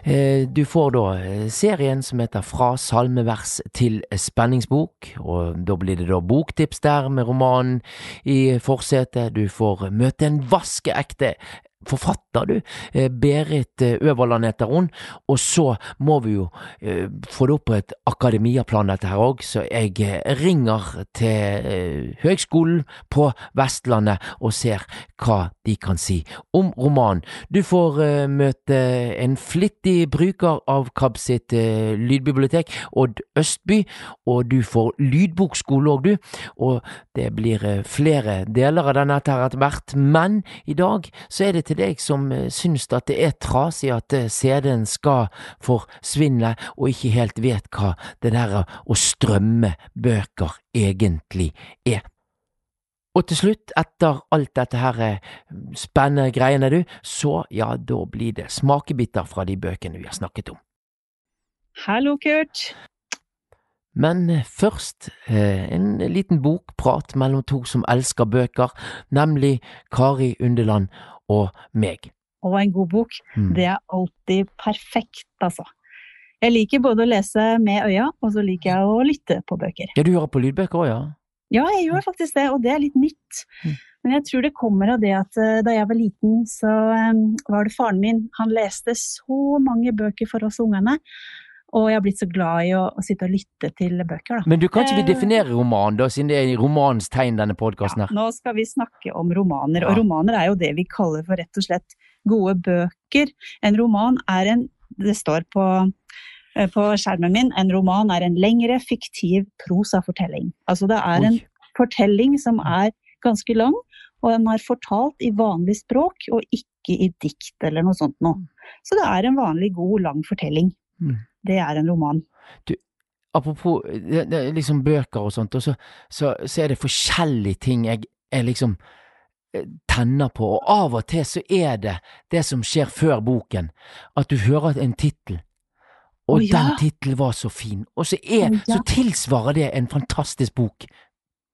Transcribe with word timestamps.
Eh, 0.03 0.49
du 0.50 0.65
får 0.69 0.93
da 0.97 1.04
eh, 1.20 1.47
serien 1.54 2.03
som 2.06 2.22
heter 2.22 2.44
Fra 2.47 2.72
salmevers 2.81 3.59
til 3.76 4.00
spenningsbok, 4.10 5.12
og 5.22 5.62
da 5.66 5.78
blir 5.78 6.00
det 6.00 6.10
da 6.10 6.20
boktips 6.20 6.82
der 6.84 7.10
med 7.12 7.28
romanen 7.31 7.81
i 8.25 8.59
forsetet. 8.62 9.37
Du 9.37 9.47
får 9.49 9.88
møte 9.94 10.26
en 10.26 10.43
vaskeekte 10.50 11.37
forfatter, 11.88 12.46
du. 12.46 12.60
Eh, 12.92 13.08
Berit 13.08 13.82
eh, 13.82 13.98
Øverland 14.00 14.44
heter 14.44 14.66
hun. 14.66 14.91
Og 15.28 15.38
så 15.38 15.74
må 15.98 16.20
vi 16.20 16.36
jo 16.36 16.48
eh, 16.80 17.08
få 17.30 17.46
det 17.46 17.56
opp 17.56 17.64
på 17.70 17.78
et 17.78 17.94
akademiaplan, 18.06 18.92
dette 18.92 19.08
her 19.10 19.20
òg, 19.20 19.44
så 19.44 19.64
jeg 19.68 19.94
ringer 20.40 21.04
til 21.16 22.14
Høgskolen 22.22 22.84
på 23.12 23.30
Vestlandet 23.56 24.20
og 24.40 24.54
ser 24.56 24.84
hva 25.20 25.50
de 25.70 25.76
kan 25.81 25.98
si 26.00 26.20
om 26.56 26.72
romanen. 26.78 27.22
Du 27.50 27.62
får 27.66 28.00
møte 28.31 28.78
en 29.22 29.36
flittig 29.38 30.08
bruker 30.12 30.60
av 30.70 30.91
KAB 30.98 31.19
sitt 31.20 31.54
lydbibliotek, 31.54 32.70
Odd 32.98 33.22
Østby, 33.38 33.82
og 34.31 34.50
du 34.50 34.60
får 34.66 34.92
lydbokskole 35.00 35.94
òg, 35.94 36.08
du. 36.10 36.16
Og 36.58 36.81
det 37.16 37.31
blir 37.36 37.64
flere 37.88 38.41
deler 38.50 38.91
av 38.91 38.98
denne 39.00 39.19
etter 39.20 39.56
hvert, 39.60 39.94
men 39.97 40.41
i 40.66 40.76
dag 40.78 41.08
så 41.28 41.48
er 41.48 41.58
det 41.58 41.66
til 41.70 41.81
deg 41.81 42.02
som 42.02 42.28
syns 42.52 42.88
at 42.97 43.08
det 43.10 43.19
er 43.22 43.37
trasig 43.42 43.92
at 43.94 44.14
CD-en 44.32 44.87
skal 44.88 45.28
forsvinne, 45.64 46.54
og 46.76 46.92
ikke 46.92 47.14
helt 47.14 47.42
vet 47.42 47.69
hva 47.75 47.94
det 48.22 48.34
der 48.34 48.62
å 48.62 48.97
strømme 48.98 49.75
bøker 49.94 50.58
egentlig 50.76 51.52
er. 51.87 52.02
Og 53.19 53.26
til 53.26 53.41
slutt, 53.41 53.72
etter 53.78 54.21
alt 54.31 54.53
dette 54.54 54.78
her 54.78 55.00
eh, 55.03 55.31
spennende 55.75 56.31
greiene, 56.34 56.71
du, 56.71 56.81
så 57.03 57.43
ja, 57.50 57.72
da 57.76 58.04
blir 58.06 58.37
det 58.37 58.50
smakebiter 58.54 59.26
fra 59.26 59.44
de 59.48 59.56
bøkene 59.59 59.98
vi 59.98 60.06
har 60.06 60.15
snakket 60.15 60.53
om. 60.54 60.60
Hallo, 61.87 62.16
Kurt. 62.22 62.70
Men 63.94 64.28
først 64.47 65.10
en 65.26 65.99
liten 65.99 66.38
bokprat 66.43 67.16
mellom 67.19 67.43
to 67.43 67.65
som 67.66 67.82
elsker 67.91 68.28
bøker, 68.31 68.70
nemlig 69.10 69.59
Kari 69.91 70.37
Underland 70.41 70.88
og 71.28 71.50
meg. 71.72 72.12
Og 72.47 72.56
en 72.60 72.72
god 72.72 72.88
bok, 72.88 73.19
mm. 73.37 73.50
det 73.56 73.66
er 73.72 73.78
alltid 73.93 74.49
perfekt, 74.62 75.26
altså. 75.43 75.66
Jeg 76.41 76.54
liker 76.54 76.81
både 76.81 77.04
å 77.04 77.10
lese 77.10 77.43
med 77.60 77.84
øya, 77.91 78.06
og 78.22 78.31
så 78.32 78.44
liker 78.44 78.70
jeg 78.70 78.87
å 78.88 79.03
lytte 79.04 79.41
på 79.44 79.59
bøker. 79.60 79.91
Ja, 79.99 80.04
du 80.06 80.15
hører 80.15 80.31
på 80.32 80.41
lydbøker 80.41 80.81
òg, 80.81 80.87
ja? 80.88 81.00
Ja, 81.50 81.66
jeg 81.75 81.88
gjør 81.88 82.05
faktisk 82.06 82.37
det, 82.38 82.49
og 82.55 82.62
det 82.65 82.75
er 82.75 82.83
litt 82.83 82.99
nytt. 82.99 83.44
Mm. 83.65 83.77
Men 84.00 84.16
jeg 84.16 84.27
tror 84.28 84.47
det 84.47 84.56
kommer 84.56 84.94
av 84.94 85.03
det 85.03 85.12
at 85.19 85.38
uh, 85.41 85.61
da 85.66 85.75
jeg 85.75 85.88
var 85.91 85.99
liten, 85.99 86.41
så 86.49 86.71
um, 87.11 87.22
var 87.50 87.69
det 87.69 87.75
faren 87.75 88.00
min. 88.00 88.25
Han 88.38 88.53
leste 88.55 88.94
så 88.97 89.61
mange 89.61 89.93
bøker 89.97 90.31
for 90.31 90.47
oss 90.47 90.61
ungene. 90.62 90.97
Og 91.77 91.87
jeg 91.87 92.00
har 92.00 92.03
blitt 92.03 92.19
så 92.19 92.27
glad 92.27 92.66
i 92.66 92.72
å, 92.75 92.87
å 92.91 93.03
sitte 93.05 93.28
og 93.28 93.34
lytte 93.34 93.71
til 93.78 94.00
bøker, 94.03 94.41
da. 94.41 94.50
Men 94.50 94.62
du 94.62 94.66
kan 94.72 94.87
ikke 94.87 94.97
vi 94.97 95.05
eh, 95.05 95.11
definere 95.12 95.53
roman, 95.53 95.99
da, 96.00 96.09
siden 96.11 96.33
det 96.33 96.41
er 96.41 96.55
romanens 96.59 97.06
tegn, 97.12 97.38
denne 97.38 97.55
podkasten 97.59 98.03
her? 98.03 98.11
Ja, 98.11 98.17
nå 98.19 98.27
skal 98.34 98.56
vi 98.56 98.67
snakke 98.67 99.15
om 99.15 99.31
romaner, 99.37 99.87
og 99.87 100.00
romaner 100.00 100.38
er 100.41 100.49
jo 100.50 100.59
det 100.59 100.72
vi 100.78 100.87
kaller 100.91 101.22
for 101.28 101.38
rett 101.38 101.61
og 101.61 101.67
slett 101.67 101.97
gode 102.28 102.56
bøker. 102.67 103.31
En 103.67 103.78
roman 103.78 104.19
er 104.31 104.55
en 104.56 104.69
Det 105.00 105.15
står 105.15 105.44
på, 105.55 105.62
eh, 105.62 106.19
på 106.75 106.87
skjermen 106.99 107.34
min, 107.34 107.53
en 107.59 107.70
roman 107.73 108.11
er 108.14 108.26
en 108.26 108.38
lengre, 108.41 108.81
fiktiv 108.82 109.47
prosafortelling. 109.64 110.50
Altså 110.70 110.88
det 110.91 110.99
er 110.99 111.26
en 111.29 111.38
fortelling 111.79 112.35
som 112.43 112.58
er 112.64 112.91
ganske 113.25 113.55
lang, 113.55 113.76
og 114.20 114.35
den 114.35 114.49
er 114.50 114.62
fortalt 114.64 115.23
i 115.25 115.31
vanlig 115.37 115.79
språk, 115.81 116.26
og 116.35 116.43
ikke 116.50 116.97
i 117.06 117.11
dikt 117.23 117.64
eller 117.64 117.87
noe 117.87 117.97
sånt 117.97 118.17
noe. 118.25 118.43
Så 118.85 118.99
det 118.99 119.06
er 119.06 119.29
en 119.29 119.38
vanlig, 119.38 119.73
god, 119.79 120.00
lang 120.08 120.25
fortelling. 120.26 120.73
Mm 121.00 121.19
det 121.43 121.58
er 121.58 121.76
en 121.76 121.91
roman. 121.91 122.23
Du, 122.64 122.75
apropos 123.32 123.82
det, 123.85 124.25
det, 124.25 124.53
liksom 124.55 124.85
bøker 124.85 125.20
og 125.20 125.32
sånt, 125.32 125.55
og 125.55 125.62
så, 125.62 125.75
så, 126.08 126.35
så, 126.46 126.62
er 126.62 126.69
det 126.73 126.81
forskjellige 126.81 127.61
ting 127.61 127.87
jeg, 127.87 128.05
jeg 128.32 128.44
liksom 128.44 128.76
eh, 129.55 129.67
tenner 129.88 130.29
på, 130.29 130.55
og 130.56 130.67
av 130.67 130.99
og 131.00 131.06
til 131.08 131.25
så 131.26 131.43
er 131.49 131.76
det 131.76 131.96
det 132.31 132.44
som 132.46 132.64
skjer 132.67 132.91
før 132.93 133.20
boken, 133.25 133.70
at 134.17 134.31
du 134.31 134.37
hører 134.46 134.81
en 134.81 134.93
tittel. 134.93 135.41
Og 136.31 136.44
ja. 136.47 136.56
den 136.56 136.77
tittelen 136.81 137.19
var 137.19 137.37
så 137.37 137.50
fin, 137.53 137.85
og 137.97 138.06
så, 138.06 138.19
er, 138.23 138.50
ja. 138.55 138.61
så 138.67 138.81
tilsvarer 138.88 139.59
det 139.59 139.71
en 139.77 139.88
fantastisk 139.91 140.55
bok. 140.59 140.87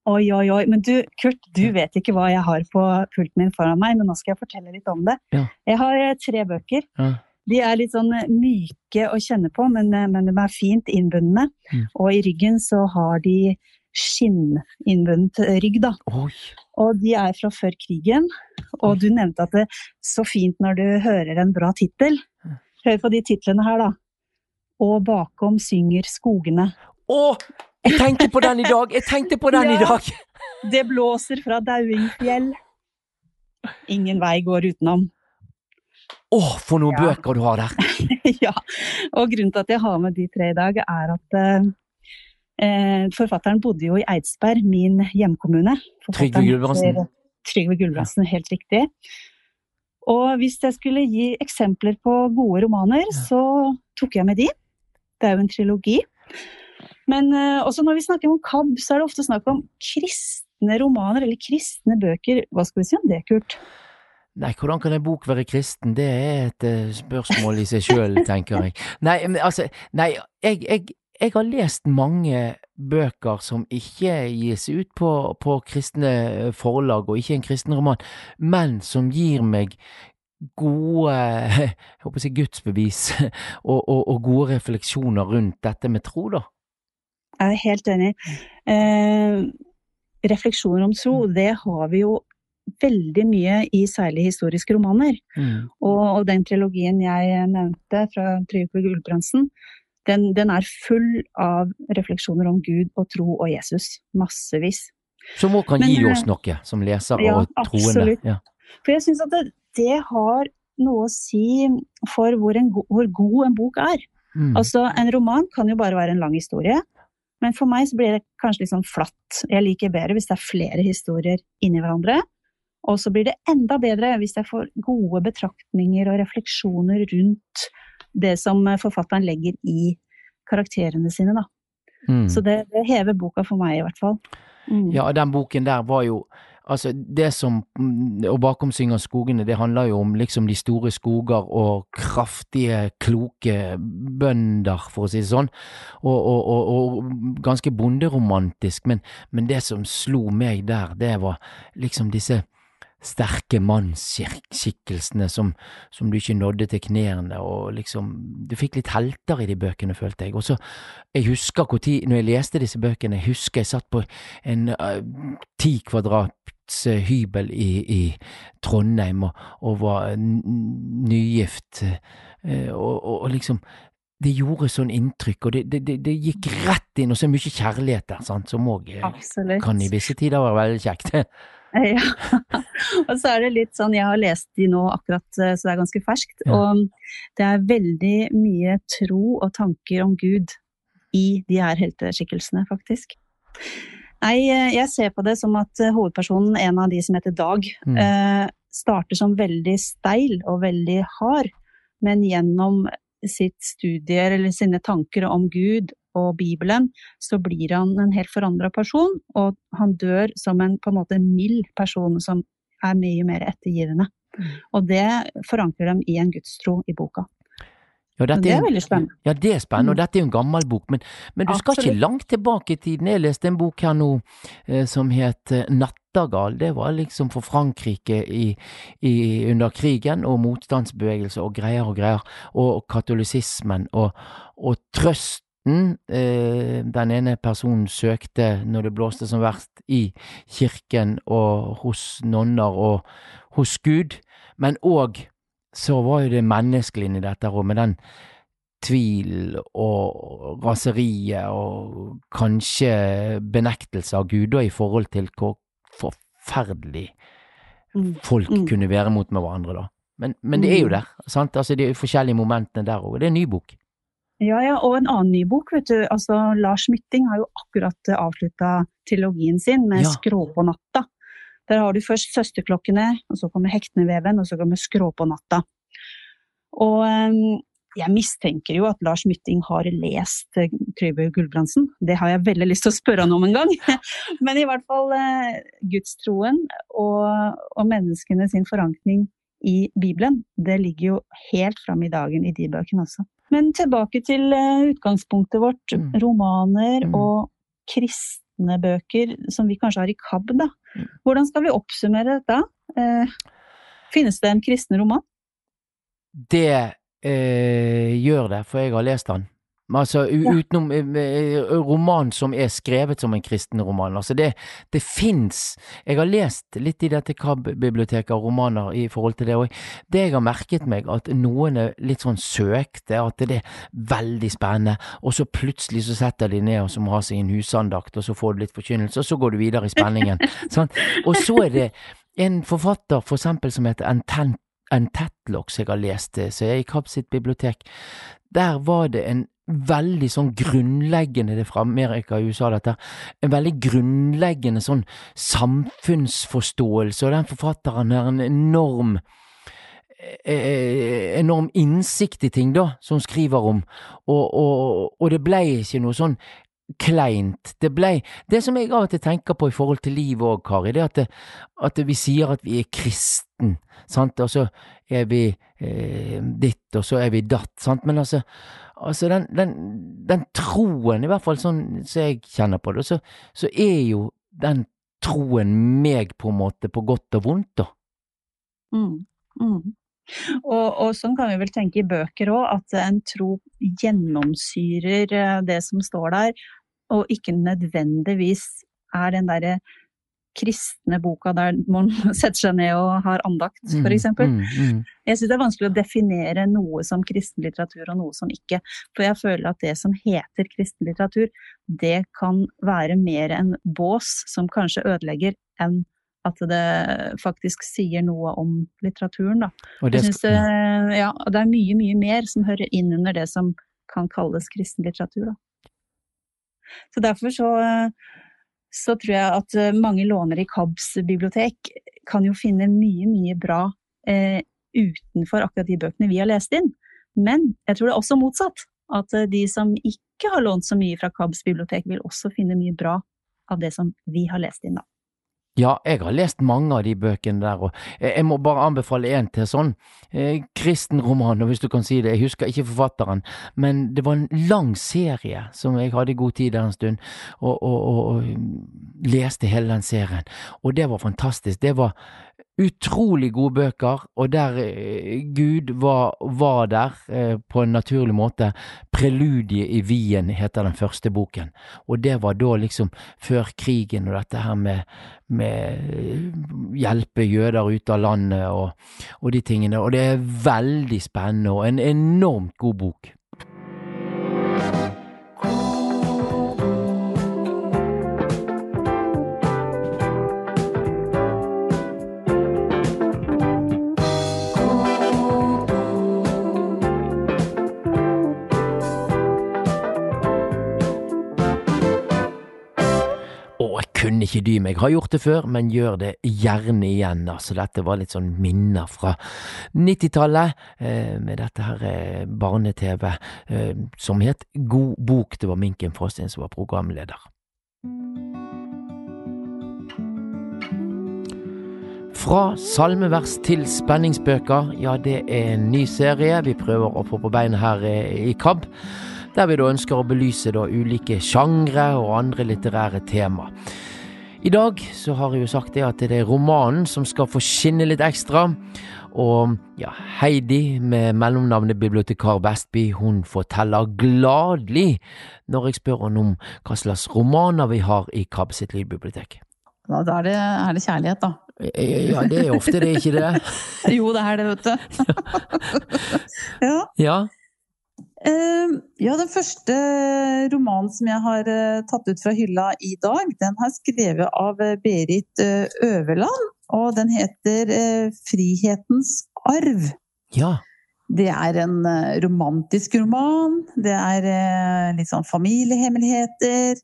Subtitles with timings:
[0.07, 0.63] Oi, oi, oi.
[0.71, 2.83] Men du, Kurt, du vet ikke hva jeg har på
[3.17, 5.17] pulten min foran meg, men nå skal jeg fortelle litt om det.
[5.35, 5.47] Ja.
[5.67, 6.85] Jeg har eh, tre bøker.
[7.51, 11.49] De er litt sånn myke å kjenne på, men, men de er fint innbundne.
[11.73, 11.83] Mm.
[11.99, 13.57] Og i ryggen så har de
[13.97, 15.93] skinninnbundet rygg, da.
[16.13, 16.31] Oi.
[16.83, 18.27] Og de er fra før krigen.
[18.83, 22.19] Og du nevnte at det er så fint når du hører en bra tittel.
[22.87, 23.93] Hør på de titlene her, da.
[24.83, 26.69] Og bakom synger skogene.
[27.09, 27.21] Å!
[27.87, 28.93] Jeg tenkte på den i dag!
[28.93, 30.09] Jeg tenkte på den i dag!
[30.73, 32.51] Det blåser fra Dauingfjell.
[33.95, 35.07] Ingen vei går utenom.
[36.35, 37.09] Å, for noen Ja.
[37.15, 37.73] bøker du har der!
[38.45, 38.53] ja.
[39.17, 41.69] Og grunnen til at jeg har med de tre i dag, er at eh,
[42.67, 45.79] eh, forfatteren bodde jo i Eidsberg, min hjemkommune.
[46.11, 47.01] Trygve Gulbrandsen.
[47.47, 48.85] Trygve Gulbrandsen, helt riktig.
[50.11, 53.41] Og hvis jeg skulle gi eksempler på gode romaner, så
[53.99, 54.51] tok jeg med de.
[55.21, 55.99] Det er jo en trilogi.
[57.11, 60.79] Men eh, også når vi snakker om KAB, så er det ofte snakk om kristne
[60.83, 62.45] romaner, eller kristne bøker.
[62.51, 63.59] Hva skal vi si om det, Kurt?
[64.37, 65.95] Nei, hvordan kan en bok være kristen?
[65.97, 68.77] Det er et eh, spørsmål i seg sjøl, tenker jeg.
[69.07, 70.13] Nei, men altså, nei,
[70.45, 72.43] jeg, jeg, jeg har lest mange
[72.77, 78.03] bøker som ikke gis ut på, på kristne eh, forlag, og ikke en kristen roman,
[78.37, 79.79] men som gir meg
[80.59, 81.15] gode
[81.61, 81.73] jeg
[82.05, 83.01] håper si gudsbevis
[83.71, 86.45] og, og, og gode refleksjoner rundt dette med tro, da.
[87.37, 88.13] Jeg er helt enig.
[88.73, 89.43] Eh,
[90.31, 92.15] refleksjoner om tro, det har vi jo
[92.83, 95.19] veldig mye i særlig historiske romaner.
[95.37, 95.69] Mm.
[95.85, 99.51] Og, og den trilogien jeg nevnte fra Trygve Gulbrandsen,
[100.07, 103.97] den, den er full av refleksjoner om Gud og tro og Jesus.
[104.17, 104.87] Massevis.
[105.41, 107.87] Som òg kan Men, gi eh, oss noe, som leser ja, og troende.
[107.91, 108.27] absolutt.
[108.27, 108.39] Ja.
[108.85, 109.43] For jeg syns at det,
[109.77, 110.51] det har
[110.83, 111.67] noe å si
[112.13, 114.05] for hvor, en, hvor god en bok er.
[114.37, 114.53] Mm.
[114.59, 116.77] Altså, en roman kan jo bare være en lang historie.
[117.45, 119.43] Men for meg så blir det kanskje litt sånn flatt.
[119.51, 122.21] Jeg liker bedre hvis det er flere historier inni hverandre.
[122.87, 127.67] Og så blir det enda bedre hvis jeg får gode betraktninger og refleksjoner rundt
[128.17, 129.93] det som forfatteren legger i
[130.49, 131.45] karakterene sine, da.
[132.07, 132.29] Mm.
[132.31, 134.15] Så det, det hever boka for meg, i hvert fall.
[134.71, 134.91] Mm.
[134.95, 136.23] Ja, den boken der var jo
[136.67, 140.91] Altså, det som mm, Og bakom synger skogene, det handler jo om liksom de store
[140.91, 143.77] skoger og kraftige, kloke
[144.21, 145.51] bønder, for å si det sånn.
[146.03, 148.87] Og, og, og, og ganske bonderomantisk.
[148.87, 151.39] Men, men det som slo meg der, det var
[151.77, 152.43] liksom disse
[153.07, 155.53] sterke mannsskikkelsene som,
[155.93, 158.15] som du ikke nådde til knærne, og liksom
[158.51, 160.35] Du fikk litt helter i de bøkene, følte jeg.
[160.35, 160.57] Og så,
[161.15, 164.03] jeg husker hvor tid, når jeg leste disse bøkene, jeg husker jeg satt på
[164.45, 165.01] en eh,
[165.59, 166.29] ti uh, eh,
[167.09, 168.03] hybel i, i
[168.65, 173.61] Trondheim og, og var nygift, eh, og, og, liksom
[174.25, 177.53] det gjorde sånn inntrykk, og det, det, det, det gikk rett inn, og så mye
[177.53, 178.95] kjærlighet der, sant, som òg
[179.61, 181.13] kan i visse tider være veldig kjekt.
[181.77, 182.01] Ja.
[183.03, 185.73] og så er det litt sånn, jeg har lest de nå akkurat, eh, så det
[185.75, 186.45] er ganske ferskt.
[186.47, 186.57] Ja.
[186.57, 186.87] Og
[187.37, 190.55] det er veldig mye tro og tanker om Gud
[191.13, 193.19] i de her helteskikkelsene, faktisk.
[194.25, 197.35] Nei, eh, jeg ser på det som at eh, hovedpersonen, en av de som heter
[197.37, 197.99] Dag, Mm.
[197.99, 201.51] eh, starter som veldig steil og veldig hard,
[202.03, 202.87] men gjennom
[203.25, 206.91] sitt studier eller sine tanker om Gud og Bibelen,
[207.21, 211.19] så blir han en helt forandra person, og han dør som en på en måte
[211.21, 212.43] mild person som
[212.85, 214.09] er mye mer ettergivende.
[214.39, 214.53] Mm.
[214.75, 215.09] Og det
[215.49, 217.25] forankrer dem i en gudstro i boka.
[218.19, 219.15] Ja, dette det er veldig spennende.
[219.27, 220.01] Ja, det er spennende, og Mm.
[220.03, 221.01] dette er jo en gammel bok, men,
[221.35, 221.87] men du skal Absolutt.
[221.93, 223.07] ikke langt tilbake i tiden.
[223.09, 224.21] Jeg leste en bok her nå
[224.69, 226.57] eh, som het eh, Nattergal.
[226.59, 228.57] Det var liksom for Frankrike i,
[229.03, 229.15] i,
[229.51, 234.13] under krigen, og motstandsbevegelse og greier og greier, og katolisismen, og,
[234.57, 240.13] og trøsten eh, den ene personen søkte når det blåste som verst i
[240.49, 243.05] kirken og hos nonner og
[243.59, 244.17] hos Gud,
[244.57, 245.27] men òg
[245.77, 247.97] så var jo det menneskelige inni dette, rommet, med den
[248.87, 255.57] tvil og raseriet og kanskje benektelse av guder i forhold til hvor
[256.01, 257.09] forferdelig
[257.97, 258.15] Mm.
[258.23, 258.67] folk Mm.
[258.69, 259.87] kunne være mot med hverandre, da.
[260.19, 260.93] Men, men det er jo Mm.
[260.93, 261.57] der, sant?
[261.57, 263.73] Altså, det jo forskjellige momentene der òg, det er en ny bok.
[264.41, 266.07] Ja, ja, og en annen ny bok, vet du.
[266.11, 270.11] Altså, Lars Mytting har jo akkurat avslutta trilogien sin med Ja.
[270.11, 271.07] Skrå på natta.
[271.69, 275.63] Der har du først Søsterklokkene, og så kommer hekteneveven, og så kommer Skrå på natta.
[276.77, 277.59] Og ehm,
[277.97, 281.89] jeg mistenker jo at Lars Mytting har lest eh, Trygve Gulbrandsen.
[282.05, 283.73] Det har jeg veldig lyst til å spørre han om en gang.
[284.45, 285.63] Men i hvert fall eh,
[285.95, 286.61] gudstroen
[286.93, 289.25] og, og menneskene sin forankring
[289.67, 293.25] i Bibelen, det ligger jo helt fram i dagen i de bøkene også.
[293.55, 296.11] Men tilbake til eh, utgangspunktet vårt, Mm.
[296.21, 297.15] romaner Mm.
[297.15, 297.49] og
[297.89, 298.43] kristne
[298.83, 300.69] bøker som vi kanskje har i KAB, da.
[300.97, 301.09] Mm.
[301.27, 302.61] Hvordan skal vi oppsummere dette?
[302.97, 303.35] Eh,
[304.15, 305.25] finnes det en kristen roman?
[306.33, 309.47] Det eh, gjør det, for jeg har lest den.
[309.95, 314.17] Altså utenom eh, eh, roman som er skrevet som en kristen roman.
[314.19, 314.53] Altså det,
[314.93, 315.77] det fins.
[316.07, 319.79] Jeg har lest litt i dette KAB-biblioteket av romaner i forhold til det, og
[320.13, 324.51] det jeg har merket meg, at noen er litt sånn søkte, at det er veldig
[324.51, 328.19] spennende, og så plutselig så setter de ned og så må ha seg en husandakt,
[328.19, 330.43] og så får du litt forkynnelse, og så går du videre i spenningen.
[330.75, 330.91] sånn.
[331.25, 331.89] Og så er det
[332.43, 334.59] en forfatter for eksempel som heter Anten-
[334.91, 337.83] en Tetlock som jeg har lest, eh, som er i KAB sitt bibliotek.
[338.55, 342.97] Der var det en veldig sånn grunnleggende, det er fra Amerika og USA dette,
[343.43, 345.03] en veldig grunnleggende sånn
[345.35, 349.17] samfunnsforståelse, og den forfatteren har en enorm
[350.45, 353.83] eh, enorm innsikt i ting, da, som hun skriver om,
[354.27, 356.39] og, og, og det ble ikke noe sånn
[357.03, 357.75] kleint.
[357.83, 360.63] Det ble Det som jeg av og til tenker på i forhold til livet òg,
[360.67, 361.27] Kari, det er at, det,
[361.83, 364.69] at vi sier at vi er kristen, sant, og så
[365.11, 368.45] er vi eh, ditt, og så er vi datt, sant, men altså
[368.97, 369.73] Altså, den, den,
[370.29, 373.19] den troen, i hvert fall sånn som jeg kjenner på det, så,
[373.57, 374.87] så er jo den
[375.25, 377.91] troen meg, på en måte, på godt og vondt, da.
[378.97, 379.27] Mm.
[379.61, 379.95] Mm.
[380.65, 383.57] Og, og sånn kan vi vel tenke i bøker òg, at en tro
[384.03, 386.65] gjennomsyrer eh, det som står der,
[387.15, 388.65] og ikke nødvendigvis
[389.15, 389.77] er den derre
[390.57, 392.09] kristne boka der man
[392.41, 394.51] setter seg ned og har andakt, for eksempel.
[394.53, 398.37] Mm, mm, Jeg syns det er vanskelig å definere noe som kristen litteratur og noe
[398.37, 398.81] som ikke.
[399.17, 401.49] For jeg føler at det som heter kristen litteratur,
[401.87, 406.05] det kan være mer en bås som kanskje ødelegger, enn
[406.47, 406.85] at det
[407.43, 409.71] faktisk sier noe om litteraturen, da.
[409.99, 410.45] Og det Jeg synes
[411.19, 413.73] ja, det er mye, mye mer som hører inn under det som
[414.13, 415.57] kan kalles kristenlitteratur, da.
[417.15, 417.69] Så derfor så,
[418.97, 421.93] så tror jeg at eh, mange lånere i KABs bibliotek
[422.29, 423.85] kan jo finne mye, mye bra
[424.29, 424.61] eh,
[424.97, 426.89] utenfor akkurat de bøkene vi har lest inn.
[427.37, 428.87] Men jeg tror det er også motsatt.
[429.15, 432.79] At eh, de som ikke har lånt så mye fra KABs bibliotek, vil også finne
[432.79, 433.19] mye bra
[433.71, 435.05] av det som vi har lest inn, da.
[435.77, 437.91] Ja, jeg har lest mange av de bøkene der, og
[438.21, 439.91] jeg må bare anbefale en til sånn
[440.33, 443.43] eh, kristen roman, hvis du kan si det, jeg husker ikke forfatteren,
[443.77, 447.21] men det var en lang serie som jeg hadde god tid der en stund,
[447.61, 450.49] og, og, og, og leste hele den serien,
[450.81, 451.83] og det var fantastisk.
[451.83, 452.17] Det var
[452.77, 458.73] utrolig gode bøker, og der eh, Gud var, var der eh, på en naturlig måte.
[459.13, 461.73] Preludiet i Wien heter den første boken,
[462.09, 465.01] og det var da liksom før krigen og dette her med,
[465.49, 466.47] med eh,
[466.99, 468.91] hjelpe jøder ut av landet og,
[469.41, 473.33] og de tingene, og det er veldig spennende og en enormt god bok.
[494.47, 495.01] Ikke dy meg.
[495.03, 497.45] Har gjort det før, men gjør det gjerne igjen.
[497.53, 499.35] Altså, dette var litt sånn minner fra
[499.97, 505.59] 90-tallet, eh, med dette her eh, barne-TV eh, som het God bok.
[505.61, 507.39] Det var Minken Frostin som var programleder.
[512.37, 517.51] Fra salmevers til spenningsbøker, ja, det er en ny serie vi prøver å få på
[517.51, 518.87] beina her eh, i KAB
[519.57, 523.71] der vi da ønsker å belyse da ulike sjangre og andre litterære tema.
[524.67, 527.61] I dag så har jeg jo sagt det at det er romanen som skal få
[527.63, 528.65] skinne litt ekstra,
[529.39, 535.21] og ja, Heidi med mellomnavnet bibliotekar Vestby, hun forteller gladelig
[535.71, 536.51] når jeg spør henne om
[536.83, 539.61] hva slags romaner vi har i KAB sitt lydbibliotek.
[540.11, 541.53] Da er det, er det kjærlighet, da.
[541.87, 543.53] Ja, det er ofte det, ikke det?
[544.17, 545.23] Jo, det er det, vet du.
[546.89, 546.99] ja.
[547.23, 547.39] Ja,
[548.45, 549.95] ja, den første
[550.73, 554.51] romanen som jeg har eh, tatt ut fra hylla i dag, den har jeg skrevet
[554.53, 556.73] av eh, Berit eh, Øverland.
[556.95, 557.91] Og den heter
[558.47, 560.13] 'Frihetens arv'.
[560.55, 560.77] ja.
[561.27, 562.07] Det er en
[562.39, 563.81] romantisk roman.
[563.99, 564.45] Det er
[565.17, 567.01] litt sånn familiehemmeligheter.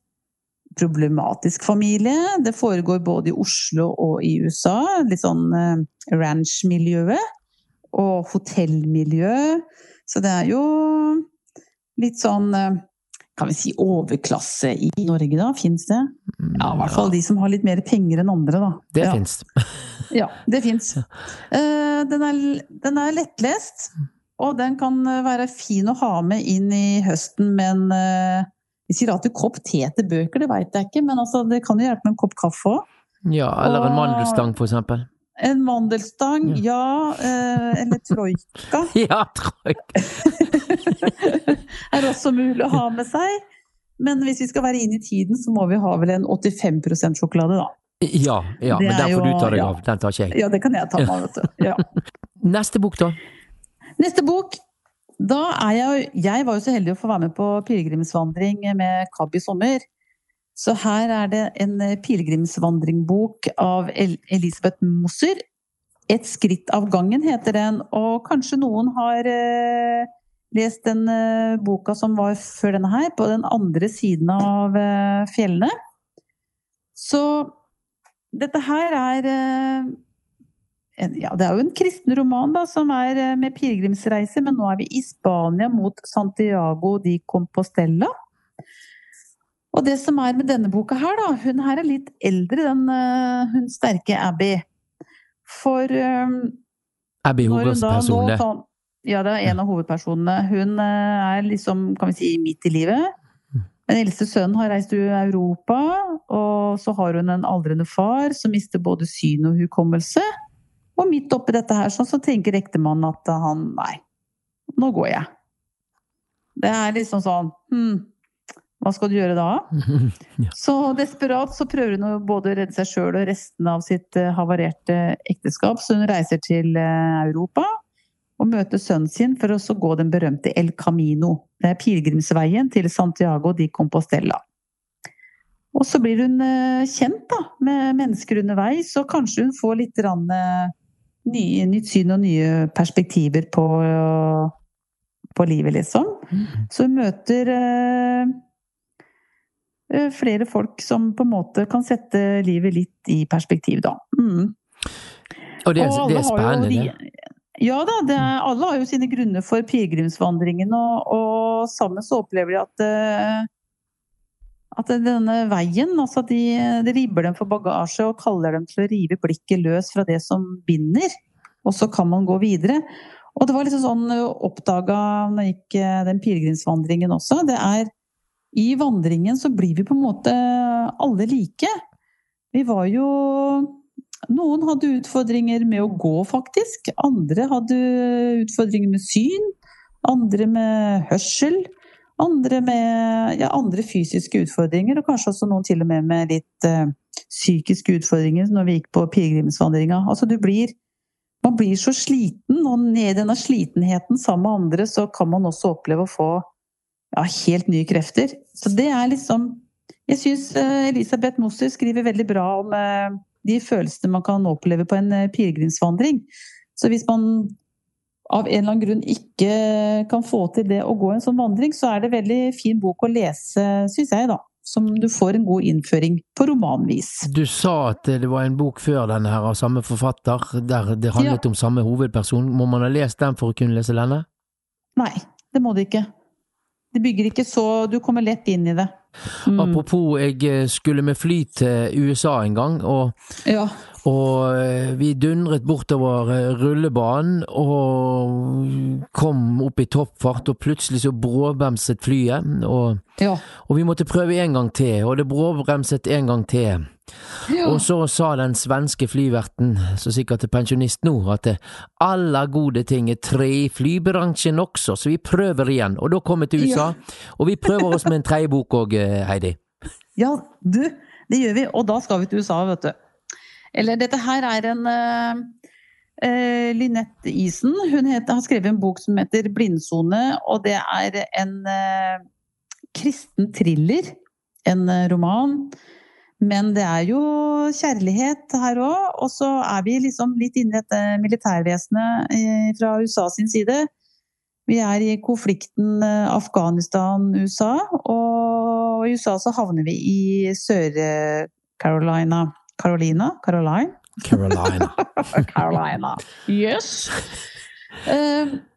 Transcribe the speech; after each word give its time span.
Problematisk 0.78 1.64
familie. 1.66 2.38
Det 2.38 2.54
foregår 2.54 3.02
både 3.02 3.32
i 3.32 3.34
Oslo 3.34 3.88
og 3.98 4.22
i 4.22 4.36
USA. 4.44 5.02
Litt 5.10 5.24
sånn 5.24 5.50
ranch-miljøet. 6.14 7.18
Og 7.98 8.30
hotellmiljø. 8.30 9.58
Så 10.08 10.20
det 10.24 10.32
er 10.32 10.48
jo 10.50 10.62
litt 12.02 12.18
sånn 12.20 12.50
eh, 12.56 12.80
kan 13.38 13.48
vi 13.48 13.54
si 13.56 13.72
overklasse 13.80 14.74
i 14.76 14.90
Norge, 15.06 15.36
da? 15.38 15.48
Fins 15.56 15.86
det? 15.88 16.00
Ja, 16.58 16.72
i 16.74 16.78
hvert 16.82 16.92
fall 16.92 17.12
de 17.14 17.22
som 17.24 17.38
har 17.40 17.52
litt 17.52 17.64
mer 17.64 17.80
penger 17.86 18.20
enn 18.20 18.32
andre, 18.32 18.60
da. 18.60 18.72
Det 18.98 19.06
ja. 19.08 19.14
fins. 19.16 19.40
Ja, 20.12 20.26
det 20.44 20.58
fins. 20.60 20.90
Den, 21.48 22.20
er- 22.26 22.64
den 22.84 22.98
er 23.00 23.14
lettlest, 23.16 23.86
og 24.42 24.58
den 24.58 24.74
kan 24.76 24.98
eh, 25.08 25.22
være 25.24 25.46
fin 25.48 25.88
å 25.88 25.94
ha 25.96 26.10
med 26.26 26.44
inn 26.44 26.66
i 26.76 27.00
høsten, 27.06 27.54
men 27.56 27.86
eh, 27.96 28.42
Vi 28.90 28.96
sier 28.98 29.12
alltid 29.14 29.32
kopp 29.32 29.56
te 29.64 29.80
til 29.96 30.04
bøker, 30.10 30.42
det 30.42 30.50
veit 30.50 30.76
jeg 30.76 30.90
ikke, 30.90 31.00
men 31.06 31.22
altså, 31.22 31.46
det 31.48 31.62
kan 31.64 31.80
jo 31.80 31.86
hjelpe 31.86 32.04
med 32.04 32.12
en 32.12 32.18
kopp 32.20 32.34
kaffe 32.36 32.74
òg. 32.74 32.82
Ja, 33.32 33.48
eller 33.64 33.86
en 33.88 33.96
mandelstang, 33.96 34.52
for 34.58 34.66
eksempel. 34.66 35.06
En 35.42 35.62
mandelstang, 35.66 36.52
Ja. 36.62 37.14
eh, 37.18 37.82
eller 37.82 37.98
troika 38.06 38.82
Ja, 39.08 39.24
troika. 39.34 40.02
er 41.96 42.06
også 42.08 42.30
mulig 42.34 42.62
å 42.62 42.70
ha 42.70 42.84
med 42.94 43.08
seg. 43.08 43.48
Men 44.02 44.22
hvis 44.26 44.40
vi 44.42 44.48
skal 44.50 44.64
være 44.66 44.80
inn 44.82 44.94
i 44.96 45.00
tiden, 45.02 45.38
så 45.38 45.52
må 45.54 45.66
vi 45.70 45.78
ha 45.82 45.92
vel 46.00 46.10
en 46.14 46.24
85% 46.26 47.20
sjokolade, 47.20 47.58
da. 47.58 47.68
Ja, 48.02 48.40
ja, 48.58 48.78
men 48.80 48.96
den 48.98 49.12
får 49.14 49.22
du 49.26 49.32
ta 49.38 49.50
deg 49.52 49.60
ja. 49.60 49.68
av. 49.70 49.82
Den 49.86 50.00
tar 50.02 50.14
ikke 50.14 50.24
jeg. 50.26 50.38
Ja, 50.40 50.48
det 50.50 50.58
kan 50.64 50.74
jeg 50.74 50.90
ta 50.90 51.02
meg 51.02 51.12
av, 51.14 51.26
vet 51.26 51.38
du. 51.38 51.66
Ja. 51.68 51.76
Neste 52.56 52.82
bok, 52.82 52.98
da? 52.98 53.12
Neste 54.02 54.24
bok. 54.26 54.56
Da 55.22 55.42
er 55.68 55.76
jeg 55.76 56.06
Jeg 56.24 56.46
var 56.48 56.56
jo 56.56 56.62
så 56.64 56.72
heldig 56.74 56.96
å 56.96 56.98
få 56.98 57.06
være 57.12 57.28
med 57.28 57.34
på 57.36 57.46
pilegrimsvandring 57.68 58.64
med 58.78 59.10
KAB 59.14 59.36
i 59.38 59.42
sommer. 59.44 59.84
Så 60.58 60.74
her 60.82 61.10
er 61.10 61.30
det 61.32 61.44
en 61.64 61.78
pilegrimsvandringbok 62.04 63.48
av 63.58 63.88
Elisabeth 63.94 64.84
Mosser. 64.84 65.40
'Et 66.10 66.26
skritt 66.26 66.68
av 66.74 66.90
gangen' 66.90 67.24
heter 67.24 67.54
den, 67.56 67.80
og 67.94 68.26
kanskje 68.26 68.58
noen 68.60 68.90
har 68.96 69.26
eh, 69.30 70.10
lest 70.52 70.84
den 70.84 71.06
eh, 71.08 71.56
boka 71.62 71.94
som 71.96 72.16
var 72.18 72.34
før 72.36 72.76
denne 72.76 72.90
her, 72.92 73.10
på 73.16 73.28
den 73.30 73.46
andre 73.48 73.88
siden 73.88 74.32
av 74.34 74.76
eh, 74.76 75.24
fjellene. 75.32 75.70
Så 76.92 77.22
dette 78.32 78.60
her 78.66 78.96
er 78.98 79.28
eh, 79.30 79.92
en, 81.02 81.14
ja, 81.16 81.32
det 81.38 81.46
er 81.46 81.56
jo 81.56 81.64
en 81.64 81.74
kristen 81.76 82.14
roman 82.18 82.52
da, 82.54 82.66
som 82.68 82.90
er 82.94 83.16
eh, 83.16 83.38
med 83.38 83.56
pilegrimsreise, 83.56 84.42
men 84.44 84.58
nå 84.58 84.68
er 84.72 84.82
vi 84.82 84.90
i 84.98 85.02
Spania 85.06 85.70
mot 85.72 86.02
Santiago 86.08 86.98
de 87.02 87.18
Compostela. 87.30 88.10
Og 89.72 89.84
det 89.86 89.96
som 90.02 90.18
er 90.20 90.36
med 90.36 90.50
denne 90.50 90.68
boka 90.72 90.98
her, 91.00 91.16
da, 91.16 91.30
hun 91.44 91.62
her 91.64 91.80
er 91.80 91.88
litt 91.88 92.10
eldre, 92.24 92.66
den 92.66 92.84
eh, 92.92 93.54
hun 93.54 93.70
sterke 93.72 94.18
Abby. 94.20 94.52
For 95.48 95.88
um, 95.88 96.36
Abby 97.28 97.48
nå 97.48 97.72
sånn- 98.38 98.62
Ja, 99.08 99.24
det 99.26 99.32
er 99.32 99.50
en 99.50 99.58
av 99.58 99.66
hovedpersonene. 99.66 100.36
Hun 100.50 100.78
eh, 100.78 101.38
er 101.38 101.42
liksom, 101.48 101.96
kan 101.98 102.12
vi 102.12 102.18
si, 102.20 102.30
midt 102.38 102.68
i 102.68 102.74
livet. 102.76 103.16
Den 103.90 103.98
eldste 104.04 104.28
sønnen 104.30 104.54
har 104.60 104.70
reist 104.70 104.92
til 104.92 105.08
Europa, 105.10 105.80
og 106.30 106.78
så 106.80 106.94
har 106.96 107.18
hun 107.18 107.32
en 107.32 107.44
aldrende 107.44 107.84
far 107.88 108.32
som 108.36 108.52
mister 108.54 108.78
både 108.78 109.08
syn 109.10 109.48
og 109.50 109.58
hukommelse. 109.58 110.22
Og 111.00 111.08
midt 111.10 111.32
oppi 111.34 111.56
dette 111.56 111.74
her 111.74 111.90
så 111.90 112.06
tenker 112.22 112.54
ektemannen 112.54 113.08
at 113.08 113.28
han 113.42 113.72
Nei, 113.74 113.96
nå 114.78 114.92
går 114.94 115.08
jeg. 115.10 115.26
Det 116.62 116.70
er 116.70 116.94
liksom 116.94 117.22
sånn 117.24 117.50
hm, 117.72 118.11
Hva 118.82 118.90
skal 118.90 119.12
du 119.12 119.14
gjøre 119.14 119.36
da? 119.38 119.60
Så 120.64 120.74
desperat 120.98 121.54
så 121.54 121.68
prøver 121.70 121.94
hun 121.94 122.08
å 122.08 122.16
både 122.26 122.56
redde 122.58 122.74
seg 122.74 122.88
sjøl 122.90 123.20
og 123.20 123.28
resten 123.28 123.70
av 123.70 123.84
sitt 123.86 124.18
eh, 124.18 124.32
havarerte 124.34 125.14
ekteskap, 125.30 125.78
så 125.78 126.00
hun 126.00 126.08
reiser 126.10 126.42
til 126.42 126.74
eh, 126.74 127.20
Europa 127.28 127.64
og 128.42 128.50
møter 128.50 128.80
sønnen 128.82 129.10
sin 129.12 129.36
for 129.38 129.54
å 129.54 129.60
så 129.62 129.76
gå 129.78 129.92
den 130.00 130.10
berømte 130.10 130.50
El 130.58 130.72
Camino. 130.74 131.44
Det 131.62 131.70
er 131.70 131.78
pilegrimsveien 131.78 132.72
til 132.74 132.90
Santiago 132.90 133.54
de 133.54 133.68
Compostela. 133.70 134.40
Og 135.78 135.86
så 135.86 136.02
blir 136.02 136.24
hun 136.24 136.40
eh, 136.42 136.82
kjent 136.90 137.22
da, 137.30 137.42
med 137.62 138.00
mennesker 138.02 138.42
underveis, 138.42 138.90
og 138.98 139.06
kanskje 139.14 139.46
hun 139.46 139.54
får 139.60 139.78
litt 139.84 140.02
rann, 140.02 140.26
nye, 141.30 141.66
nytt 141.70 141.86
syn 141.86 142.16
og 142.16 142.24
nye 142.24 142.66
perspektiver 142.74 143.46
på, 143.54 143.66
på 145.38 145.46
livet, 145.46 145.78
liksom. 145.78 146.16
Så 146.66 146.88
hun 146.88 146.98
møter 146.98 147.54
flere 150.14 150.46
folk 150.48 150.82
som 150.82 151.10
på 151.16 151.26
en 151.26 151.32
måte 151.32 151.66
kan 151.70 151.84
sette 151.84 152.42
livet 152.46 152.76
litt 152.76 153.12
i 153.12 153.22
perspektiv, 153.30 153.82
da. 153.84 153.96
Mm. 154.18 154.52
Og 155.66 155.74
det, 155.76 155.86
Og 155.86 156.10
det 156.10 156.18
er 156.20 156.26
spennende, 156.26 156.70
de-. 156.72 157.10
Ja 157.62 157.82
da, 157.86 157.98
er, 158.10 158.38
alle 158.42 158.68
har 158.70 158.78
jo 158.80 158.86
sine 158.88 159.06
grunner 159.10 159.44
for 159.46 159.62
pilegrimsvandringen, 159.68 160.72
og, 160.74 161.10
og 161.14 161.68
sammen 161.70 162.02
så 162.02 162.22
opplever 162.24 162.56
de 162.56 162.62
at 162.62 162.84
eh, 162.86 163.42
at 164.80 164.88
denne 165.04 165.34
veien, 165.50 165.90
altså 166.00 166.22
de, 166.24 166.40
de 166.86 166.94
ribber 166.96 167.26
dem 167.26 167.34
for 167.36 167.50
bagasje 167.50 168.06
og 168.08 168.20
kaller 168.22 168.56
dem 168.56 168.64
til 168.70 168.84
å 168.84 168.88
rive 168.88 169.18
blikket 169.20 169.60
løs 169.60 169.90
fra 169.92 170.04
det 170.08 170.16
som 170.24 170.46
binder. 170.66 171.12
Og 171.68 171.76
så 171.76 171.90
kan 171.92 172.08
man 172.10 172.24
gå 172.26 172.38
videre. 172.42 172.78
Og 173.36 173.46
det 173.48 173.54
var 173.54 173.68
liksom 173.68 173.82
sånn 173.84 174.06
oppdaga 174.16 174.98
når 175.32 175.44
jeg 175.44 175.54
gikk 175.54 175.76
eh, 175.80 176.00
den 176.08 176.22
pilegrimsvandringen 176.24 177.12
også. 177.14 177.42
Det 177.48 177.58
er 177.58 177.84
I 178.52 178.74
vandringen 178.76 179.36
så 179.40 179.48
blir 179.52 179.76
vi 179.76 179.84
på 179.84 179.94
en 179.94 180.04
måte 180.04 180.32
alle 181.00 181.26
like. 181.30 181.70
Vi 182.52 182.64
var 182.68 182.86
jo 182.90 183.06
Noen 184.30 184.62
hadde 184.68 184.92
utfordringer 185.00 185.64
med 185.66 185.82
å 185.82 185.88
gå, 185.98 186.20
faktisk. 186.28 186.92
Andre 187.02 187.48
hadde 187.50 187.78
utfordringer 188.44 188.92
med 188.92 189.02
syn. 189.02 189.48
Andre 190.06 190.46
med 190.46 191.08
hørsel. 191.10 191.56
Andre 192.22 192.60
med 192.62 193.40
ja, 193.40 193.48
andre 193.50 193.82
fysiske 193.82 194.44
utfordringer, 194.44 195.00
og 195.00 195.08
kanskje 195.08 195.32
også 195.32 195.48
noen 195.50 195.66
til 195.66 195.82
og 195.82 195.88
med 195.90 196.06
med 196.06 196.30
litt 196.30 196.68
uh, 196.68 196.92
psykiske 197.32 197.96
utfordringer 197.98 198.50
når 198.52 198.68
vi 198.68 198.76
gikk 198.78 198.92
på 198.94 199.06
pilegrimsvandringa. 199.16 200.04
Altså 200.06 200.28
du 200.30 200.38
blir 200.38 200.76
Man 201.42 201.56
blir 201.58 201.74
så 201.74 201.90
sliten, 201.90 202.60
og 202.62 202.78
ned 202.78 203.08
i 203.08 203.14
denne 203.18 203.34
slitenheten 203.34 204.14
sammen 204.14 204.44
med 204.44 204.52
andre, 204.60 204.84
så 204.86 205.08
kan 205.10 205.26
man 205.26 205.48
også 205.48 205.72
oppleve 205.72 206.04
å 206.04 206.10
få 206.10 206.28
ja, 207.16 207.24
helt 207.24 207.68
nye 207.72 207.86
krefter. 207.88 208.32
Så 208.56 208.72
det 208.76 208.88
er 208.92 209.10
liksom 209.12 209.52
Jeg 210.10 210.18
syns 210.18 210.48
eh, 210.58 210.88
Elisabeth 210.90 211.40
Mosser 211.40 211.70
skriver 211.70 212.04
veldig 212.04 212.24
bra 212.26 212.44
om 212.60 212.72
eh, 212.74 213.12
de 213.46 213.58
følelsene 213.62 214.10
man 214.10 214.24
kan 214.26 214.46
oppleve 214.50 214.84
på 214.88 214.96
en 214.98 215.12
eh, 215.14 215.28
pilegrimsvandring. 215.32 216.18
Så 216.74 216.90
hvis 216.90 217.04
man 217.06 217.46
av 218.32 218.48
en 218.48 218.64
eller 218.64 218.72
annen 218.72 218.82
grunn 218.82 219.02
ikke 219.06 220.06
kan 220.10 220.24
få 220.26 220.46
til 220.56 220.66
det 220.70 220.80
å 220.84 220.94
gå 220.98 221.12
en 221.12 221.22
sånn 221.22 221.38
vandring, 221.38 221.74
så 221.76 221.94
er 221.94 222.04
det 222.04 222.12
veldig 222.14 222.40
fin 222.56 222.80
bok 222.82 223.04
å 223.04 223.10
lese, 223.12 223.66
syns 223.92 224.14
jeg, 224.14 224.30
da. 224.30 224.38
Som 224.66 224.88
du 225.02 225.08
får 225.10 225.36
en 225.36 225.44
god 225.46 225.66
innføring 225.66 226.20
på 226.38 226.46
romanvis. 226.52 227.10
Du 227.34 227.42
sa 227.50 227.90
at 227.90 228.06
det 228.06 228.30
var 228.30 228.46
en 228.46 228.56
bok 228.56 228.78
før 228.80 229.08
denne 229.10 229.30
her 229.32 229.48
av 229.48 229.56
samme 229.58 229.82
forfatter, 229.86 230.44
der 230.70 230.94
det 230.94 231.14
handlet 231.16 231.48
om 231.50 231.56
samme 231.58 231.82
hovedperson. 231.82 232.46
Må 232.46 232.68
man 232.70 232.86
ha 232.86 232.90
lest 232.92 233.18
den 233.22 233.38
for 233.38 233.50
å 233.50 233.58
kunne 233.58 233.74
lese 233.74 233.96
denne? 233.96 234.22
Nei, 235.02 235.12
det 235.52 235.62
må 235.64 235.74
du 235.74 235.82
ikke. 235.82 236.04
Det 236.92 237.00
bygger 237.02 237.30
ikke 237.30 237.44
så 237.48 237.86
Du 237.90 237.98
kommer 238.04 238.24
lett 238.24 238.48
inn 238.52 238.66
i 238.68 238.74
det. 238.76 238.88
Mm. 239.46 239.60
Apropos, 239.60 240.18
jeg 240.20 240.38
eh, 240.48 240.66
skulle 240.72 241.02
med 241.04 241.16
fly 241.20 241.42
til 241.56 242.08
USA 242.08 242.38
en 242.44 242.54
gang, 242.54 242.78
og 242.84 243.12
Ja. 243.46 243.66
Og 244.04 244.56
eh, 244.58 244.98
vi 244.98 245.12
dundret 245.14 245.62
bortover 245.62 246.30
eh, 246.34 246.54
rullebanen 246.58 247.44
og 247.48 249.04
kom 249.14 249.60
opp 249.62 249.78
i 249.80 249.86
toppfart, 249.86 250.48
og 250.48 250.58
plutselig 250.58 251.04
så 251.04 251.12
bråbremset 251.12 252.00
flyet. 252.02 252.64
Og, 252.64 252.98
Ja. 253.20 253.36
og 253.68 253.76
vi 253.76 253.84
måtte 253.84 254.04
prøve 254.08 254.40
en 254.42 254.54
gang 254.54 254.72
til, 254.72 255.04
og 255.04 255.16
det 255.16 255.28
bråbremset 255.28 256.06
en 256.06 256.26
gang 256.26 256.46
til. 256.48 256.86
Ja. 257.50 257.66
Og 257.68 257.80
så 257.82 257.96
sa 258.10 258.32
den 258.38 258.54
svenske 258.58 259.08
flyverten, 259.10 259.74
som 259.98 260.14
sikkert 260.14 260.44
er 260.46 260.52
pensjonist 260.52 261.02
nå, 261.06 261.14
at 261.32 261.48
eh, 261.50 261.60
alle 262.00 262.44
gode 262.52 262.84
ting 262.88 263.10
er 263.10 263.20
tre 263.22 263.48
i 263.64 263.68
flybransjen 263.72 264.62
også, 264.62 264.96
så 264.96 265.10
vi 265.10 265.18
prøver 265.18 265.70
igjen. 265.74 265.98
Og 265.98 266.12
da 266.14 266.22
kom 266.24 266.44
vi 266.44 266.52
til 266.52 266.66
USA, 266.68 266.92
og 267.38 267.50
vi 267.50 267.56
prøver 267.56 267.96
oss 267.96 268.06
med 268.08 268.20
en 268.20 268.26
tredje 268.26 268.52
bok 268.52 268.78
òg, 268.82 268.98
Heidi. 269.28 269.56
Ja, 270.18 270.36
du, 270.60 270.82
det 271.30 271.40
gjør 271.40 271.56
vi. 271.56 271.66
Og 271.72 271.88
da 271.88 271.98
skal 272.04 272.22
vi 272.22 272.30
til 272.30 272.42
USA, 272.42 272.62
vet 272.68 272.86
du. 272.86 272.92
Eller 273.72 273.96
dette 274.00 274.18
her 274.20 274.44
er 274.44 274.68
en 274.68 274.84
uh, 274.84 276.70
Lynette 276.76 277.32
Isen. 277.32 277.72
Hun 277.72 278.10
heter, 278.10 278.36
har 278.36 278.44
skrevet 278.44 278.68
en 278.68 278.80
bok 278.82 279.00
som 279.00 279.16
heter 279.18 279.48
'Blindsone', 279.48 280.38
og 280.46 280.64
det 280.66 280.76
er 280.76 281.22
en 281.40 281.54
uh, 281.64 282.20
kristen 282.94 283.52
thriller. 283.56 284.12
En 284.68 284.86
eh, 284.88 285.08
roman. 285.10 285.56
Men 286.42 286.72
det 286.74 286.82
er 286.82 287.04
jo 287.06 287.22
kjærlighet 287.76 288.54
her 288.58 288.80
òg. 288.82 289.18
Og 289.22 289.30
så 289.30 289.48
er 289.62 289.84
vi 289.86 289.98
liksom 290.02 290.34
litt 290.40 290.58
inne 290.58 290.74
i 290.74 290.80
dette 290.80 291.02
militærvesenet 291.22 292.34
eh, 292.34 292.70
fra 292.78 292.96
USA 293.02 293.28
sin 293.30 293.50
side. 293.50 293.84
Vi 294.70 294.78
er 294.82 295.02
i 295.02 295.16
konflikten 295.22 296.02
eh, 296.06 296.26
Afghanistan-USA, 296.30 297.72
og 298.10 299.06
i 299.06 299.14
USA 299.14 299.36
så 299.42 299.54
havner 299.54 299.86
vi 299.86 299.94
i 299.94 300.22
Sør-Carolina. 300.58 302.44
Carolina? 302.82 303.30
Caroline? 303.44 303.94
Carolina. 304.26 304.90
Carolina. 305.54 306.16
Yes! 306.50 307.10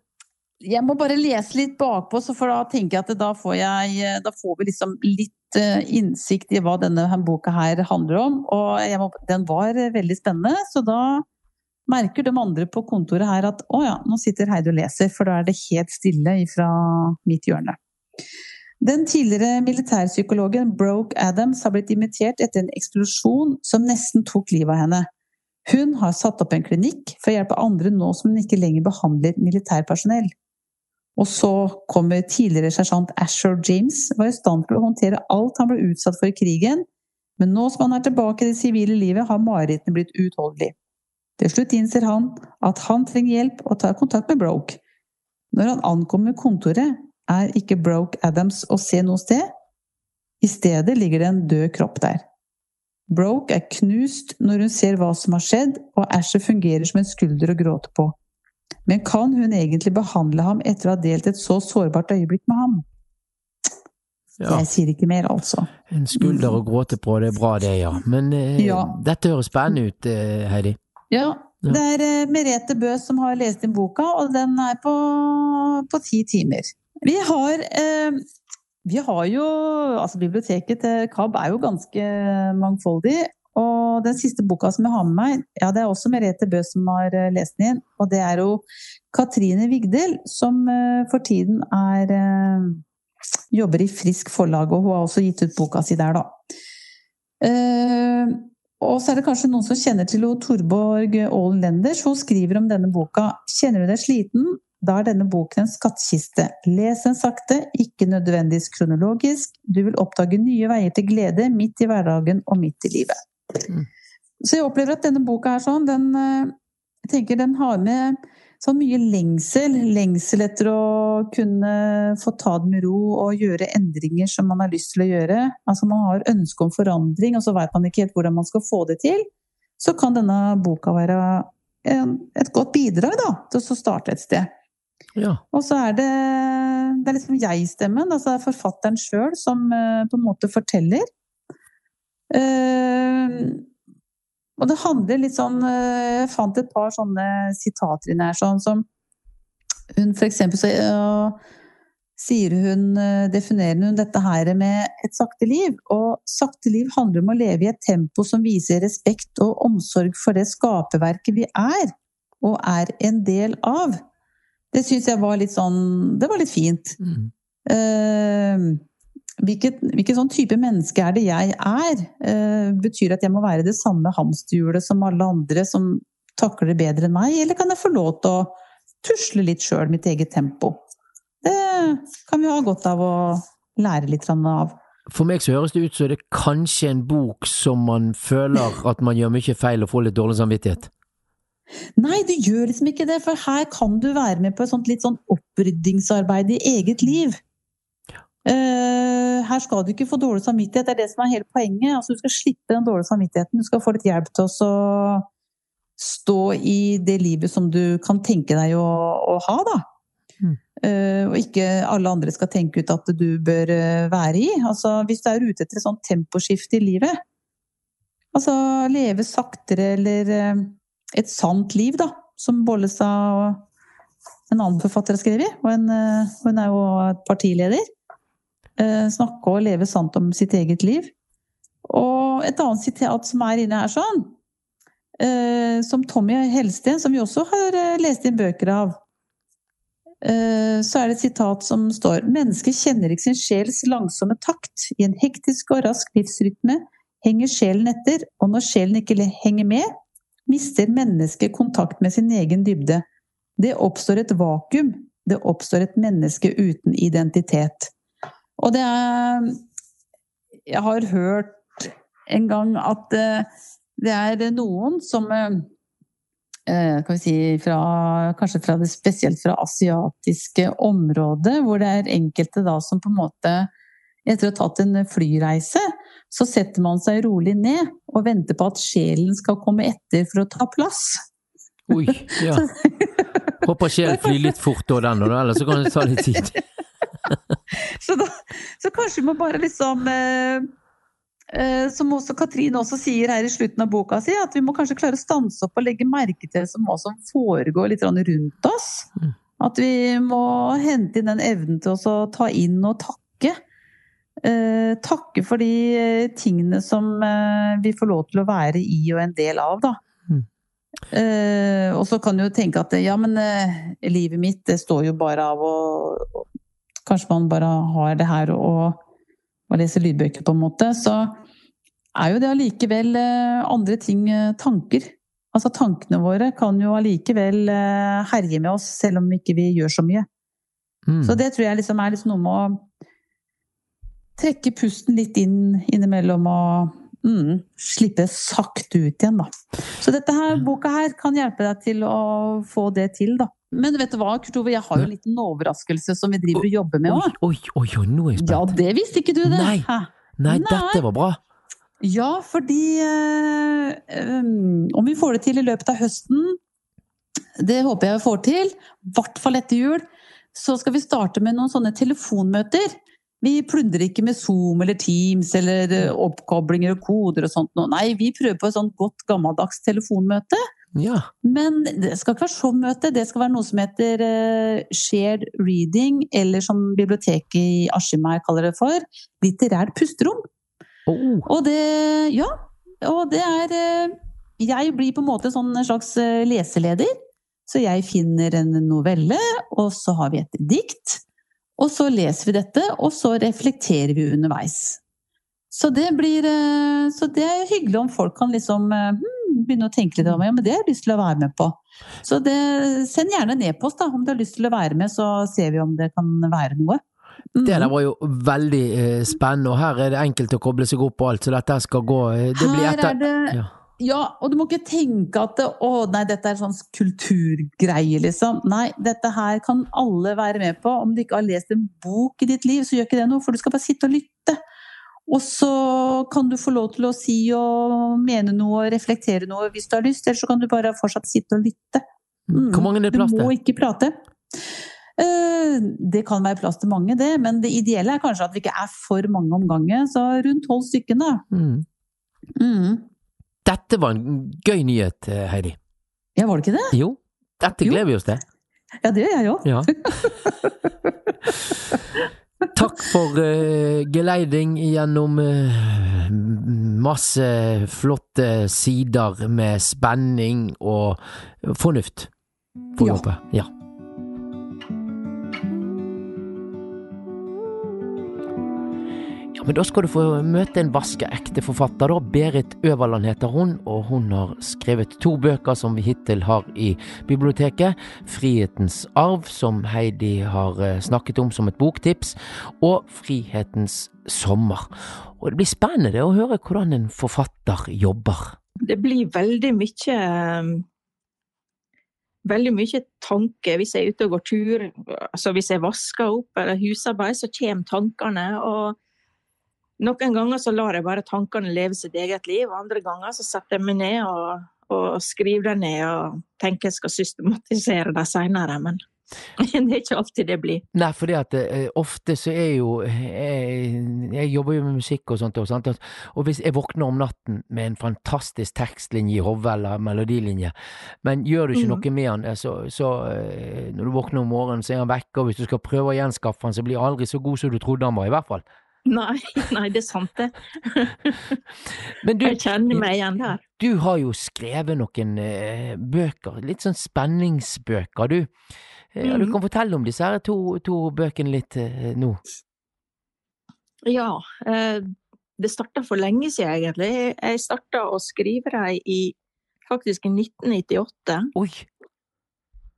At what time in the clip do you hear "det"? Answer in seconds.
15.48-15.58, 38.51-38.60, 51.23-51.28, 67.23-67.30, 67.63-67.71, 71.71-71.84, 85.72-85.84, 88.12-88.20, 99.18-99.26, 122.62-122.72, 128.89-129.00, 135.96-136.08, 137.04-137.12, 138.34-138.39, 144.72-144.80, 160.38-160.48, 164.74-164.84, 166.20-166.28, 171.15-171.26, 173.12-173.19, 173.67-173.76, 176.71-176.80, 181.45-181.54, 185.76-185.84, 186.10-186.17, 193.10-193.19, 200.86-200.93, 201.01-201.10, 207.01-207.17, 241.12-241.18, 253.62-253.76, 255.30-255.38, 258.73-258.82, 264.01-264.12, 268.82-268.89, 271.84-271.91, 285.86-285.93, 314.68-314.76, 318.20-318.28, 322.41-322.50, 331.38-331.52, 342.96-343.13, 348.69-348.91, 349.49-349.58, 355.38-355.45, 357.63-357.82, 371.84-372.13, 373.12-373.25, 378.69-378.77, 381.67-381.75, 383.29-383.43, 395.92-396.10, 397.36-397.44, 400.64-400.76, 402.44-402.56, 406.00-406.12, 407.68-407.76, 410.14-410.22, 412.56-412.70, 413.20-413.58, 415.56-415.66, 423.22-423.30, 433.08-433.14, 436.14-436.22, 437.18-437.32, 437.64-437.72, 446.62-446.68, 446.78-446.86, 449.10-449.26, 485.51-485.58, 488.88-489.01, 509.58-509.79, 510.51-510.58, 529.94-530.02, 530.39-530.48, 545.62-545.72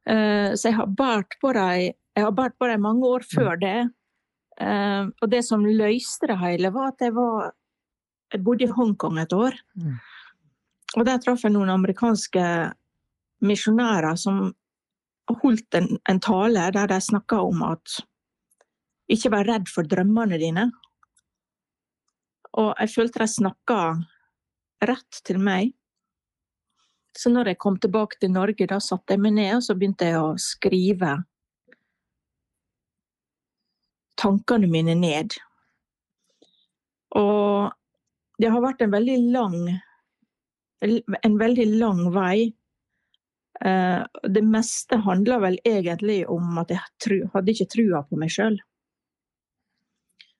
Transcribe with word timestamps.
Eh, 0.07 0.55
Så 0.55 0.69
jeg 0.71 0.77
har 0.79 0.87
båret 0.87 1.35
på 1.43 1.51
dem 1.57 1.91
jeg 2.17 2.23
har 2.25 2.31
båret 2.33 2.55
på 2.57 2.65
dem 2.71 2.81
mange 2.81 3.05
år 3.05 3.21
før 3.29 3.59
det. 3.61 3.75
Eh, 4.61 5.05
Og 5.21 5.29
det 5.29 5.43
som 5.45 5.65
løste 5.65 6.27
det 6.31 6.39
hele, 6.41 6.71
var 6.73 6.93
at 6.93 7.01
jeg 7.01 7.13
var 7.13 7.53
Jeg 8.33 8.43
bodde 8.43 8.65
i 8.65 8.67
Hongkong 8.67 9.19
et 9.21 9.31
år. 9.31 9.53
Mm. 9.79 9.95
Og 10.97 11.05
der 11.05 11.17
traff 11.17 11.45
jeg 11.45 11.53
noen 11.53 11.69
amerikanske 11.71 12.73
misjonærer 13.39 14.17
som 14.19 14.49
holdt 15.31 15.77
en, 15.79 15.87
en 16.09 16.19
tale 16.19 16.65
der 16.75 16.87
de 16.91 16.97
snakka 16.99 17.39
om 17.39 17.63
at 17.63 18.01
ikke 19.07 19.31
vær 19.31 19.47
redd 19.47 19.71
for 19.71 19.87
drømmene 19.87 20.39
dine. 20.41 20.65
Og 22.59 22.73
jeg 22.81 22.91
følte 22.97 23.23
de 23.23 23.27
snakka 23.31 23.79
rett 24.91 25.21
til 25.23 25.39
meg. 25.39 25.71
Så 27.17 27.31
når 27.31 27.53
jeg 27.53 27.61
kom 27.63 27.79
tilbake 27.79 28.19
til 28.19 28.31
Norge, 28.35 28.67
da 28.67 28.81
satte 28.83 29.15
jeg 29.15 29.23
meg 29.23 29.37
ned 29.39 29.55
og 29.55 29.63
så 29.63 29.75
begynte 29.77 30.11
jeg 30.11 30.19
å 30.19 30.35
skrive 30.41 31.15
tankene 34.19 34.69
mine 34.71 34.95
ned. 34.97 35.37
Og 37.17 37.73
det 38.41 38.51
har 38.53 38.63
vært 38.63 38.83
en 38.85 38.93
veldig 38.93 39.19
lang 39.33 39.59
en 40.81 41.37
veldig 41.37 41.65
lang 41.79 42.11
vei. 42.13 42.53
Eh, 43.65 44.03
Det 44.23 44.43
meste 44.43 44.97
handler 44.97 45.39
vel 45.39 45.59
egentlig 45.65 46.27
om 46.29 46.57
at 46.57 46.69
jeg 46.69 47.29
hadde 47.33 47.51
ikke 47.51 47.71
trua 47.73 48.03
på 48.03 48.17
meg 48.17 48.29
sjøl. 48.29 48.59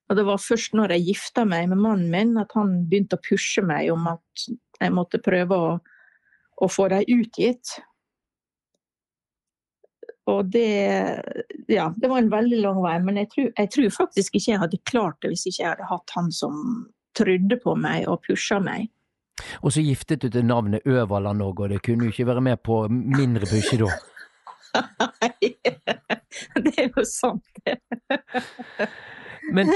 Og 0.07 0.15
det 0.15 0.23
var 0.23 0.39
først 0.39 0.73
når 0.77 0.93
jeg 0.95 1.07
gifta 1.09 1.43
meg 1.45 1.67
med 1.69 1.81
mannen 1.83 2.11
min, 2.11 2.37
at 2.37 2.53
han 2.55 2.85
begynte 2.87 3.17
å 3.17 3.23
pushe 3.25 3.63
meg 3.65 3.91
om 3.91 4.07
at 4.07 4.47
jeg 4.79 4.93
måtte 4.93 5.19
prøve 5.19 5.57
å, 5.57 5.71
å 6.63 6.67
få 6.71 6.87
dem 6.93 7.03
utgitt. 7.17 7.79
Og 10.27 10.51
det 10.51 11.23
Ja, 11.71 11.87
det 11.95 12.09
var 12.09 12.19
en 12.19 12.31
veldig 12.31 12.59
lang 12.63 12.81
vei, 12.83 12.97
men 13.03 13.17
jeg 13.21 13.29
tror, 13.33 13.49
jeg 13.57 13.71
tror 13.73 13.89
faktisk 13.95 14.35
ikke 14.35 14.51
jeg 14.51 14.61
hadde 14.61 14.83
klart 14.87 15.17
det 15.21 15.31
hvis 15.33 15.47
ikke 15.49 15.63
jeg 15.63 15.71
hadde 15.71 15.89
hatt 15.89 16.13
han 16.15 16.29
som 16.35 16.61
trodde 17.17 17.57
på 17.63 17.75
meg 17.79 18.07
og 18.07 18.21
pusha 18.27 18.59
meg. 18.63 18.91
Og 19.61 19.73
så 19.73 19.83
giftet 19.85 20.23
du 20.23 20.29
til 20.33 20.45
navnet 20.45 20.85
Øverland 20.85 21.43
òg, 21.45 21.63
og 21.63 21.73
det 21.73 21.81
kunne 21.85 22.07
jo 22.07 22.13
ikke 22.13 22.29
være 22.29 22.43
med 22.45 22.61
på 22.65 22.85
mindre 22.89 23.49
pushe 23.49 23.79
da. 23.81 23.91
Nei, 25.21 25.51
det 26.63 26.73
er 26.77 26.89
jo 26.91 27.03
sant, 27.07 27.45
det. 27.65 27.79
Men, 29.53 29.69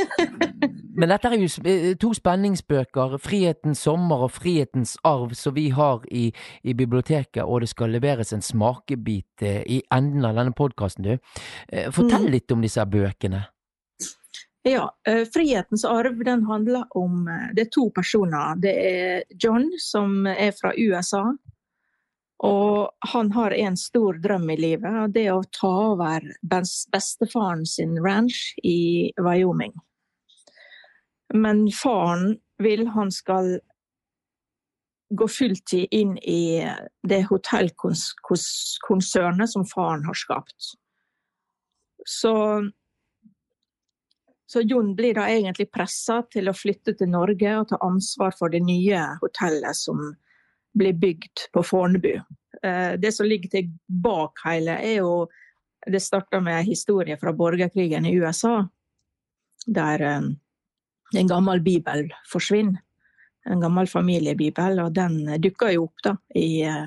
men 0.95 1.09
dette 1.09 1.29
er 1.29 1.37
jo 1.39 1.47
eh, 1.65 1.93
to 1.99 2.11
spenningsbøker, 2.17 3.17
'Frihetens 3.17 3.83
sommer' 3.85 4.25
og 4.25 4.31
'Frihetens 4.31 4.97
arv', 5.03 5.35
som 5.35 5.55
vi 5.55 5.69
har 5.69 6.03
i, 6.11 6.31
i 6.63 6.73
biblioteket, 6.73 7.43
og 7.43 7.61
det 7.61 7.69
skal 7.69 7.89
leveres 7.95 8.33
en 8.33 8.41
smakebit 8.41 9.41
eh, 9.41 9.63
i 9.65 9.81
enden 9.91 10.25
av 10.25 10.35
denne 10.35 10.53
podkasten, 10.53 11.03
du. 11.03 11.17
Eh, 11.69 11.91
Fortell 11.91 12.27
Mm. 12.27 12.31
litt 12.31 12.51
om 12.51 12.61
disse 12.61 12.85
bøkene. 12.85 13.45
Ja, 14.63 14.89
Frihetens 15.33 15.83
arv 15.85 16.19
den 16.23 16.43
handler 16.45 16.83
om 16.95 17.25
Det 17.55 17.63
er 17.65 17.69
to 17.73 17.89
personer. 17.95 18.55
Det 18.61 18.73
er 18.77 19.23
John, 19.43 19.71
som 19.79 20.27
er 20.27 20.51
fra 20.51 20.71
USA. 20.77 21.23
Og 22.41 22.89
han 23.13 23.29
har 23.35 23.53
en 23.53 23.75
stor 23.77 24.17
drøm 24.21 24.49
i 24.49 24.55
livet, 24.57 24.95
og 25.03 25.11
det 25.13 25.27
er 25.27 25.33
å 25.37 25.43
ta 25.53 25.69
over 25.91 26.21
bes- 26.41 26.87
bestefaren 26.93 27.65
sin 27.69 27.99
ranch 28.01 28.55
i 28.65 29.11
Wyoming. 29.21 29.73
Men 31.33 31.71
faren 31.71 32.39
vil 32.61 32.87
han 32.95 33.11
skal 33.13 33.59
gå 35.11 35.27
fulltid 35.27 35.87
inn 35.91 36.17
i 36.17 36.67
det 37.07 37.27
hotellkonsernet 37.29 39.49
som 39.51 39.65
faren 39.67 40.05
har 40.07 40.13
skapt. 40.17 40.75
Så 42.07 42.61
så 44.51 44.59
Jon 44.67 44.95
blir 44.95 45.13
da 45.15 45.29
egentlig 45.31 45.69
pressa 45.71 46.17
til 46.27 46.49
å 46.51 46.57
flytte 46.57 46.91
til 46.99 47.07
Norge 47.07 47.53
og 47.55 47.69
ta 47.69 47.77
ansvar 47.85 48.33
for 48.35 48.51
det 48.51 48.59
nye 48.67 48.99
hotellet 49.21 49.77
som 49.79 50.01
blir 50.73 50.93
bygd 50.93 51.47
på 51.53 51.63
Fornebu. 51.63 52.13
Eh, 52.63 52.93
Det 52.99 53.11
som 53.11 53.25
ligger 53.25 53.49
til 53.49 53.71
bak 53.87 54.31
hele, 54.45 54.71
er 54.71 54.95
jo 55.01 55.27
Det 55.91 55.99
starta 55.99 56.39
med 56.39 56.59
en 56.59 56.65
historie 56.65 57.17
fra 57.17 57.31
borgerkrigen 57.33 58.05
i 58.05 58.13
USA, 58.21 58.67
der 59.65 60.01
eh, 60.01 60.21
en 61.15 61.27
gammel 61.27 61.59
bibel 61.59 62.13
forsvinner. 62.29 62.81
En 63.45 63.61
gammel 63.61 63.87
familiebibel, 63.87 64.79
og 64.79 64.93
den 64.93 65.41
dukker 65.41 65.71
jo 65.73 65.83
opp 65.83 66.03
da 66.03 66.15
i, 66.35 66.61
eh, 66.61 66.85